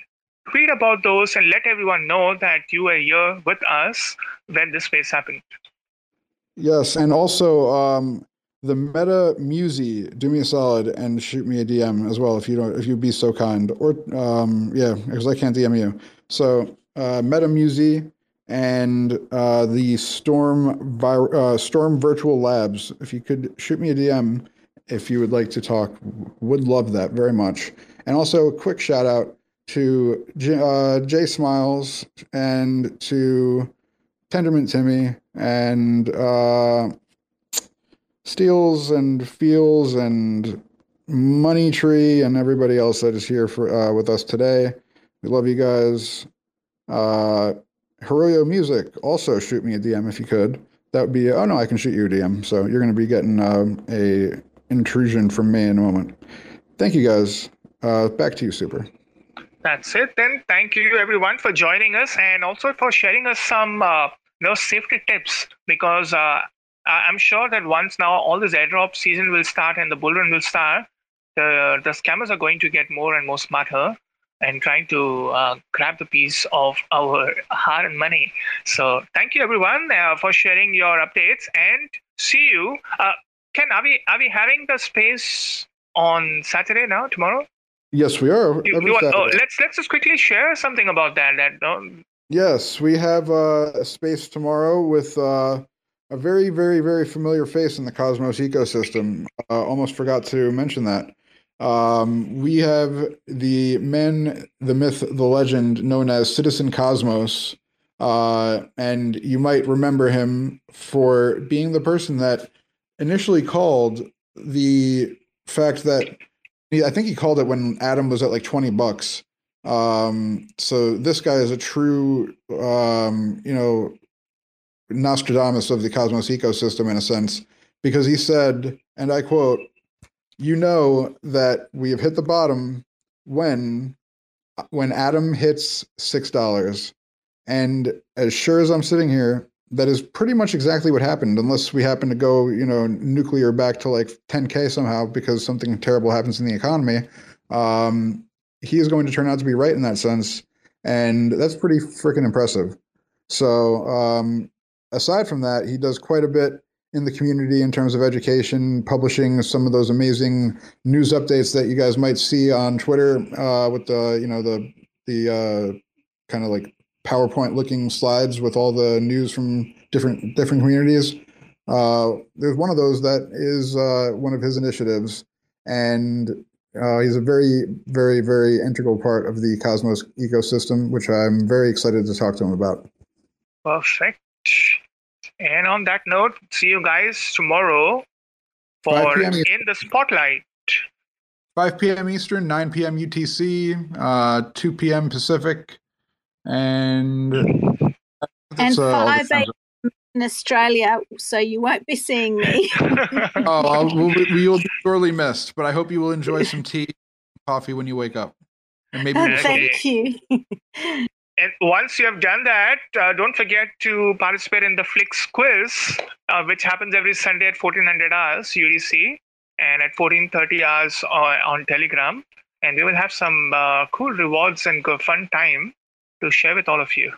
tweet 0.51 0.71
about 0.71 1.03
those 1.03 1.37
and 1.37 1.49
let 1.51 1.67
everyone 1.67 2.07
know 2.07 2.37
that 2.39 2.61
you 2.71 2.85
were 2.85 2.97
here 2.99 3.41
with 3.45 3.59
us 3.67 4.17
when 4.47 4.73
this 4.73 4.85
space 4.85 5.11
happened. 5.11 5.43
Yes, 6.57 6.97
and 6.97 7.13
also 7.13 7.71
um, 7.71 8.25
the 8.63 8.75
Meta 8.75 9.35
Musi, 9.39 10.17
do 10.19 10.29
me 10.29 10.41
a 10.41 10.45
solid 10.45 10.89
and 10.89 11.23
shoot 11.23 11.47
me 11.47 11.61
a 11.61 11.65
DM 11.65 12.09
as 12.11 12.19
well 12.19 12.37
if 12.37 12.49
you 12.49 12.57
don't, 12.57 12.79
if 12.79 12.87
you'd 12.87 13.01
be 13.01 13.13
so 13.13 13.33
kind. 13.33 13.73
Or 13.79 13.97
um, 14.15 14.73
yeah, 14.75 14.95
because 14.95 15.27
I 15.27 15.35
can't 15.35 15.55
DM 15.55 15.79
you. 15.79 15.99
So 16.29 16.77
uh, 16.97 17.23
Meta 17.23 17.47
Musi 17.47 18.11
and 18.49 19.19
uh, 19.33 19.67
the 19.67 19.97
Storm 19.97 20.99
Vi- 20.99 21.37
uh, 21.37 21.59
Storm 21.59 22.01
Virtual 22.01 22.41
Labs. 22.41 22.93
If 23.01 23.13
you 23.13 23.21
could 23.21 23.55
shoot 23.59 23.81
me 23.81 23.91
a 23.91 23.95
DM 23.95 24.47
if 24.89 25.11
you 25.11 25.21
would 25.21 25.33
like 25.33 25.51
to 25.51 25.61
talk, 25.61 25.93
would 26.41 26.67
love 26.67 26.93
that 26.93 27.11
very 27.13 27.33
much. 27.33 27.73
And 28.07 28.17
also, 28.17 28.49
a 28.49 28.53
quick 28.53 28.81
shout 28.81 29.05
out 29.05 29.37
to 29.69 30.25
uh, 30.63 31.01
Jay 31.01 31.27
Smiles 31.27 32.07
and 32.33 32.99
to 33.01 33.69
Tendermint 34.31 34.71
Timmy 34.71 35.17
and 35.35 36.09
uh, 36.15 36.91
Steels 38.27 38.91
and 38.91 39.27
Feels 39.27 39.95
and 39.95 40.61
Money 41.07 41.71
Tree 41.71 42.23
and 42.23 42.37
everybody 42.37 42.77
else 42.77 43.01
that 43.01 43.15
is 43.15 43.27
here 43.27 43.47
for 43.47 43.73
uh, 43.73 43.93
with 43.93 44.11
us 44.11 44.25
today. 44.25 44.75
We 45.23 45.29
love 45.29 45.47
you 45.47 45.55
guys. 45.55 46.27
Uh, 46.89 47.55
Hiroyo 48.03 48.45
Music, 48.45 48.93
also 49.05 49.39
shoot 49.39 49.65
me 49.65 49.75
a 49.75 49.79
DM 49.79 50.09
if 50.09 50.19
you 50.19 50.27
could. 50.27 50.61
That 50.91 51.03
would 51.03 51.13
be, 51.13 51.31
oh 51.31 51.45
no, 51.45 51.57
I 51.57 51.67
can 51.67 51.77
shoot 51.77 51.95
you 51.95 52.07
a 52.07 52.09
DM. 52.09 52.45
So 52.45 52.67
you're 52.67 52.81
going 52.81 52.93
to 52.93 52.99
be 52.99 53.07
getting 53.07 53.39
uh, 53.39 53.67
a 53.89 54.43
intrusion 54.71 55.31
from 55.31 55.53
me 55.53 55.63
in 55.63 55.79
a 55.79 55.81
moment. 55.81 56.19
Thank 56.79 56.95
you 56.95 57.07
guys. 57.07 57.49
Uh, 57.83 58.09
back 58.09 58.35
to 58.37 58.45
you, 58.45 58.51
Super. 58.51 58.89
That's 59.63 59.95
it. 59.95 60.15
Then 60.17 60.43
thank 60.49 60.75
you 60.75 60.99
everyone 60.99 61.39
for 61.39 61.53
joining 61.53 61.95
us 61.95 62.17
and 62.19 62.43
also 62.43 62.73
for 62.73 62.91
sharing 62.91 63.29
us 63.29 63.39
some 63.39 63.83
uh, 63.83 64.09
safety 64.55 65.01
tips 65.07 65.47
because 65.67 66.13
uh, 66.13 66.41
I'm 66.87 67.19
sure 67.19 67.49
that 67.51 67.65
once 67.65 67.99
now 67.99 68.13
all 68.13 68.41
this 68.41 68.55
airdrop 68.55 68.95
season 68.97 69.31
will 69.31 69.45
start 69.45 69.77
and 69.77 69.91
the 69.91 69.97
bull 69.97 70.15
run 70.15 70.31
will 70.31 70.41
start, 70.41 70.87
the 71.37 71.79
the 71.85 71.91
scammers 71.91 72.31
are 72.31 72.37
going 72.37 72.61
to 72.61 72.69
get 72.69 72.91
more 72.91 73.17
and 73.17 73.27
more 73.27 73.39
smarter 73.39 73.97
and 74.41 74.61
trying 74.61 74.87
to 74.87 75.29
uh, 75.29 75.57
grab 75.73 75.99
the 75.99 76.05
piece 76.05 76.47
of 76.53 76.77
our 76.93 77.35
hard 77.51 77.93
money. 77.95 78.33
So 78.65 79.03
thank 79.15 79.35
you 79.35 79.43
everyone 79.43 79.89
uh, 79.91 80.17
for 80.17 80.33
sharing 80.33 80.75
your 80.75 80.99
updates 80.99 81.45
and 81.55 81.89
see 82.19 82.49
you. 82.53 82.79
Uh, 82.99 83.13
Ken, 83.55 83.67
are 83.73 83.83
we 83.83 84.01
are 84.09 84.19
we 84.19 84.29
having 84.29 84.67
the 84.69 84.79
space 84.79 85.67
on 85.95 86.43
Saturday 86.45 86.87
now 86.87 87.07
tomorrow? 87.07 87.47
Yes, 87.93 88.21
we 88.21 88.31
are. 88.31 88.61
You, 88.65 88.81
you 88.83 88.93
want, 88.93 89.15
oh, 89.15 89.29
let's 89.33 89.59
let's 89.61 89.77
just 89.77 89.89
quickly 89.89 90.17
share 90.17 90.55
something 90.55 90.89
about 90.89 91.15
that. 91.15 91.37
That 91.37 91.67
um, 91.67 92.05
Yes, 92.29 92.81
we 92.81 92.99
have 92.99 93.31
uh, 93.31 93.71
a 93.75 93.85
space 93.85 94.29
tomorrow 94.29 94.83
with 94.83 95.17
uh, 95.17 95.63
a 96.11 96.17
very, 96.17 96.51
very, 96.51 96.81
very 96.81 97.05
familiar 97.05 97.47
face 97.47 97.79
in 97.79 97.85
the 97.85 97.93
Cosmos 97.93 98.39
ecosystem. 98.39 99.27
Uh, 99.51 99.65
almost 99.65 99.95
forgot 99.95 100.25
to 100.25 100.53
mention 100.53 100.85
that. 100.85 101.15
Um, 101.59 102.41
we 102.41 102.59
have 102.59 103.15
the 103.27 103.79
man, 103.79 104.47
the 104.61 104.75
myth, 104.75 105.01
the 105.01 105.25
legend 105.25 105.83
known 105.83 106.11
as 106.11 106.35
Citizen 106.35 106.71
Cosmos. 106.71 107.57
Uh, 107.99 108.65
and 108.77 109.17
you 109.17 109.39
might 109.39 109.67
remember 109.67 110.11
him 110.11 110.61
for 110.71 111.41
being 111.41 111.73
the 111.73 111.81
person 111.81 112.19
that 112.19 112.51
initially 112.99 113.41
called 113.41 114.03
the 114.37 115.17
fact 115.47 115.85
that 115.85 116.17
I 116.73 116.91
think 116.91 117.07
he 117.07 117.15
called 117.15 117.39
it 117.39 117.47
when 117.47 117.79
Atom 117.81 118.11
was 118.11 118.23
at 118.23 118.31
like 118.31 118.43
20 118.43 118.71
bucks 118.71 119.25
um, 119.67 120.47
so 120.59 120.97
this 120.97 121.21
guy 121.21 121.35
is 121.35 121.51
a 121.51 121.57
true, 121.57 122.35
um, 122.53 123.43
you 123.45 123.53
know, 123.53 123.95
Nostradamus 124.91 125.71
of 125.71 125.83
the 125.83 125.91
cosmos 125.91 126.29
ecosystem 126.29 126.91
in 126.91 126.97
a 126.97 127.01
sense, 127.01 127.45
because 127.83 128.07
he 128.07 128.17
said, 128.17 128.79
and 128.97 129.13
I 129.13 129.23
quote, 129.23 129.61
"You 130.39 130.57
know 130.57 131.15
that 131.23 131.69
we 131.73 131.91
have 131.91 132.01
hit 132.01 132.15
the 132.17 132.23
bottom 132.23 132.85
when 133.25 133.97
when 134.71 134.93
Atom 134.93 135.35
hits 135.35 135.85
six 135.99 136.31
dollars." 136.31 136.95
And 137.47 137.93
as 138.17 138.33
sure 138.35 138.61
as 138.61 138.71
I'm 138.71 138.83
sitting 138.83 139.09
here, 139.09 139.49
that 139.71 139.89
is 139.89 140.03
pretty 140.03 140.35
much 140.35 140.55
exactly 140.55 140.91
what 140.91 141.03
happened, 141.03 141.39
unless 141.39 141.73
we 141.73 141.83
happen 141.83 142.09
to 142.09 142.15
go, 142.15 142.49
you 142.49 142.65
know, 142.65 142.87
nuclear 142.87 143.53
back 143.53 143.81
to 143.81 143.89
like 143.89 144.11
10k 144.29 144.71
somehow 144.71 145.07
because 145.07 145.45
something 145.45 145.79
terrible 145.79 146.11
happens 146.11 146.41
in 146.41 146.47
the 146.47 146.55
economy. 146.55 147.01
Um, 147.51 148.25
he 148.61 148.79
is 148.79 148.89
going 148.89 149.07
to 149.07 149.13
turn 149.13 149.29
out 149.29 149.39
to 149.39 149.45
be 149.45 149.55
right 149.55 149.73
in 149.73 149.83
that 149.83 149.99
sense, 149.99 150.43
and 150.85 151.33
that's 151.33 151.57
pretty 151.57 151.79
freaking 151.79 152.25
impressive. 152.25 152.77
So, 153.29 153.87
um, 153.87 154.51
aside 154.93 155.29
from 155.29 155.41
that, 155.43 155.69
he 155.69 155.77
does 155.77 155.99
quite 155.99 156.25
a 156.25 156.29
bit 156.29 156.63
in 156.93 157.05
the 157.05 157.13
community 157.13 157.63
in 157.63 157.71
terms 157.71 157.95
of 157.95 158.03
education, 158.03 158.83
publishing 158.83 159.43
some 159.43 159.67
of 159.67 159.73
those 159.73 159.91
amazing 159.91 160.59
news 160.85 161.13
updates 161.13 161.53
that 161.55 161.67
you 161.67 161.75
guys 161.75 161.99
might 161.99 162.19
see 162.19 162.51
on 162.51 162.79
Twitter 162.79 163.19
uh, 163.39 163.69
with 163.69 163.87
the 163.87 164.19
you 164.21 164.27
know 164.27 164.43
the 164.43 164.73
the 165.07 165.31
uh, 165.31 166.33
kind 166.33 166.45
of 166.45 166.51
like 166.51 166.75
PowerPoint 167.07 167.55
looking 167.55 167.91
slides 167.91 168.41
with 168.41 168.57
all 168.57 168.73
the 168.73 169.01
news 169.01 169.31
from 169.31 169.73
different 169.93 170.37
different 170.37 170.63
communities. 170.63 171.15
Uh, 171.69 172.13
there's 172.37 172.57
one 172.57 172.71
of 172.71 172.77
those 172.77 173.03
that 173.03 173.29
is 173.33 173.77
uh, 173.77 174.17
one 174.17 174.33
of 174.33 174.41
his 174.41 174.57
initiatives, 174.57 175.25
and 175.67 176.31
uh, 176.81 177.01
he's 177.01 177.17
a 177.17 177.21
very, 177.21 177.65
very, 177.87 178.21
very 178.21 178.61
integral 178.61 179.01
part 179.01 179.27
of 179.27 179.41
the 179.41 179.59
Cosmos 179.63 180.05
ecosystem, 180.19 180.91
which 180.91 181.09
I'm 181.09 181.47
very 181.47 181.71
excited 181.71 182.07
to 182.07 182.15
talk 182.15 182.37
to 182.37 182.45
him 182.45 182.53
about. 182.53 182.89
Perfect. 183.65 184.21
And 185.39 185.67
on 185.67 185.85
that 185.85 186.03
note, 186.07 186.33
see 186.53 186.69
you 186.69 186.83
guys 186.83 187.33
tomorrow 187.35 188.03
5 188.85 189.03
for 189.05 189.15
p.m. 189.19 189.35
In 189.35 189.61
the 189.67 189.75
Spotlight. 189.75 190.43
5 191.57 191.79
p.m. 191.79 192.09
Eastern, 192.11 192.47
9 192.47 192.71
p.m. 192.71 192.99
UTC, 192.99 193.97
uh, 193.99 194.51
2 194.55 194.73
p.m. 194.73 195.09
Pacific, 195.09 195.79
and 196.45 197.35
and 198.59 198.79
uh, 198.79 198.93
five 198.93 199.27
a.m. 199.33 199.91
in 200.15 200.23
Australia, 200.23 201.01
so 201.19 201.39
you 201.39 201.61
won't 201.63 201.87
be 201.87 201.97
seeing 201.97 202.37
me. 202.37 202.71
Oh, 202.81 203.67
I'll, 203.67 203.95
we'll, 203.95 204.13
we 204.33 204.49
will 204.49 204.59
be 204.59 204.69
sorely 204.83 205.13
missed, 205.13 205.55
but 205.55 205.65
I 205.65 205.73
hope 205.73 205.91
you 205.91 206.01
will 206.01 206.13
enjoy 206.13 206.43
some 206.43 206.63
tea, 206.63 206.89
coffee 207.47 207.73
when 207.73 207.87
you 207.87 207.97
wake 207.97 208.17
up, 208.17 208.35
and 208.93 209.03
maybe 209.03 209.19
Oh, 209.19 209.37
some- 209.37 209.43
thank 209.43 209.85
you. 209.85 210.19
And 211.39 211.53
once 211.61 211.99
you 211.99 212.07
have 212.07 212.21
done 212.21 212.45
that, 212.45 212.79
uh, 212.99 213.13
don't 213.13 213.37
forget 213.37 213.69
to 213.81 214.15
participate 214.19 214.63
in 214.63 214.75
the 214.75 214.85
Flix 214.85 215.27
quiz, 215.27 215.99
uh, 216.31 216.43
which 216.45 216.63
happens 216.63 216.95
every 216.95 217.13
Sunday 217.13 217.49
at 217.49 217.63
1400 217.63 218.13
hours 218.13 218.49
UTC 218.49 219.17
and 219.59 219.83
at 219.83 219.91
1430 219.99 220.65
hours 220.65 221.05
on, 221.05 221.39
on 221.47 221.67
Telegram. 221.67 222.25
And 222.63 222.77
we 222.77 222.85
will 222.85 222.97
have 222.97 223.13
some 223.13 223.53
uh, 223.55 223.85
cool 223.93 224.13
rewards 224.13 224.65
and 224.65 224.85
fun 225.03 225.29
time 225.31 225.75
to 226.23 226.31
share 226.31 226.55
with 226.55 226.69
all 226.69 226.81
of 226.81 226.97
you. 226.97 227.13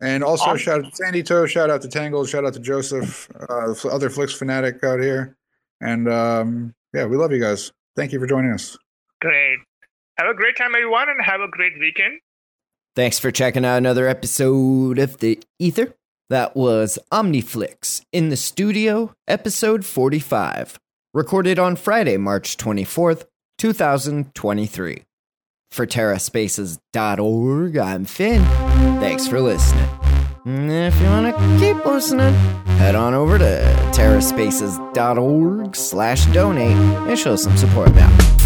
And 0.00 0.24
also 0.24 0.46
Awesome. 0.46 0.58
shout 0.58 0.84
out 0.84 0.90
to 0.90 0.96
Sandy 0.96 1.22
Toe, 1.22 1.46
shout 1.46 1.70
out 1.70 1.80
to 1.82 1.88
Tangled, 1.88 2.28
shout 2.28 2.44
out 2.44 2.52
to 2.52 2.60
Joseph, 2.60 3.30
uh, 3.48 3.72
the 3.72 3.88
other 3.90 4.10
Flix 4.10 4.34
fanatic 4.34 4.82
out 4.84 5.00
here. 5.00 5.36
And 5.80 6.08
um, 6.08 6.74
yeah, 6.92 7.06
we 7.06 7.16
love 7.16 7.32
you 7.32 7.40
guys. 7.40 7.72
Thank 7.96 8.12
you 8.12 8.18
for 8.18 8.26
joining 8.26 8.52
us. 8.52 8.76
Great. 9.20 9.58
Have 10.18 10.28
a 10.28 10.34
great 10.34 10.56
time, 10.56 10.74
everyone, 10.74 11.08
and 11.08 11.22
have 11.24 11.40
a 11.40 11.48
great 11.48 11.78
weekend. 11.78 12.20
Thanks 12.96 13.18
for 13.18 13.30
checking 13.30 13.64
out 13.66 13.76
another 13.76 14.08
episode 14.08 14.98
of 14.98 15.18
The 15.18 15.38
Ether. 15.58 15.92
That 16.30 16.56
was 16.56 16.98
Omniflix 17.12 18.00
in 18.10 18.30
the 18.30 18.38
studio, 18.38 19.14
episode 19.28 19.84
45, 19.84 20.80
recorded 21.12 21.58
on 21.58 21.76
Friday, 21.76 22.16
March 22.16 22.56
24th, 22.56 23.26
2023. 23.58 25.02
For 25.70 25.86
TerraSpaces.org, 25.86 27.76
I'm 27.76 28.06
Finn. 28.06 28.42
Thanks 28.98 29.28
for 29.28 29.42
listening. 29.42 29.90
If 30.46 30.98
you 30.98 31.06
want 31.08 31.36
to 31.36 31.58
keep 31.60 31.84
listening, 31.84 32.32
head 32.78 32.94
on 32.94 33.12
over 33.12 33.36
to 33.36 33.90
TerraSpaces.org 33.92 35.76
slash 35.76 36.24
donate 36.26 36.76
and 36.76 37.18
show 37.18 37.36
some 37.36 37.58
support 37.58 37.94
now. 37.94 38.45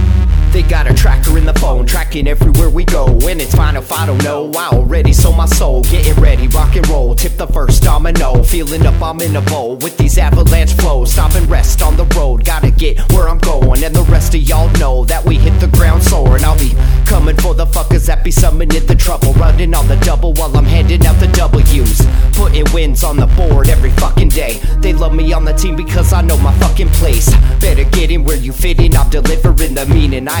They 0.51 0.63
got 0.63 0.85
a 0.85 0.93
tracker 0.93 1.37
in 1.37 1.45
the 1.45 1.53
phone, 1.53 1.85
tracking 1.85 2.27
everywhere 2.27 2.69
we 2.69 2.83
go. 2.83 3.05
And 3.05 3.39
it's 3.39 3.55
fine 3.55 3.77
if 3.77 3.89
I 3.89 4.05
don't 4.05 4.21
know. 4.21 4.51
I 4.51 4.67
already 4.73 5.13
sold 5.13 5.37
my 5.37 5.45
soul, 5.45 5.81
getting 5.83 6.21
ready, 6.21 6.47
rock 6.49 6.75
and 6.75 6.87
roll. 6.89 7.15
Tip 7.15 7.37
the 7.37 7.47
first 7.47 7.83
domino, 7.83 8.43
feeling 8.43 8.85
up, 8.85 9.01
I'm 9.01 9.21
in 9.21 9.35
a 9.37 9.41
bowl 9.41 9.77
with 9.77 9.97
these 9.97 10.17
avalanche 10.17 10.73
flows. 10.73 11.13
Stop 11.13 11.35
and 11.35 11.49
rest 11.49 11.81
on 11.81 11.95
the 11.95 12.03
road, 12.17 12.43
gotta 12.43 12.69
get 12.69 12.99
where 13.13 13.29
I'm 13.29 13.37
going. 13.37 13.81
And 13.83 13.95
the 13.95 14.03
rest 14.03 14.35
of 14.35 14.41
y'all 14.41 14.69
know 14.77 15.05
that 15.05 15.23
we 15.23 15.37
hit 15.37 15.57
the 15.61 15.67
ground 15.67 16.03
soaring. 16.03 16.43
I'll 16.43 16.57
be 16.57 16.73
coming 17.05 17.37
for 17.37 17.53
the 17.55 17.65
fuckers 17.65 18.05
that 18.07 18.23
be 18.23 18.31
summoning 18.31 18.85
the 18.85 18.95
trouble. 18.95 19.33
Running 19.33 19.73
on 19.73 19.87
the 19.87 19.95
double 19.97 20.33
while 20.33 20.55
I'm 20.57 20.65
handing 20.65 21.05
out 21.05 21.17
the 21.19 21.27
W's. 21.27 22.01
Putting 22.33 22.65
wins 22.73 23.05
on 23.05 23.15
the 23.15 23.27
board 23.27 23.69
every 23.69 23.91
fucking 23.91 24.29
day. 24.29 24.59
They 24.79 24.91
love 24.91 25.13
me 25.13 25.31
on 25.31 25.45
the 25.45 25.53
team 25.53 25.77
because 25.77 26.11
I 26.11 26.21
know 26.21 26.37
my 26.37 26.53
fucking 26.59 26.89
place. 26.89 27.33
Better 27.61 27.85
get 27.85 28.11
in 28.11 28.25
where 28.25 28.37
you 28.37 28.51
fit 28.51 28.81
in, 28.81 28.95
I'm 28.97 29.09
delivering 29.09 29.75
the 29.75 29.85
meaning. 29.85 30.27
I 30.27 30.40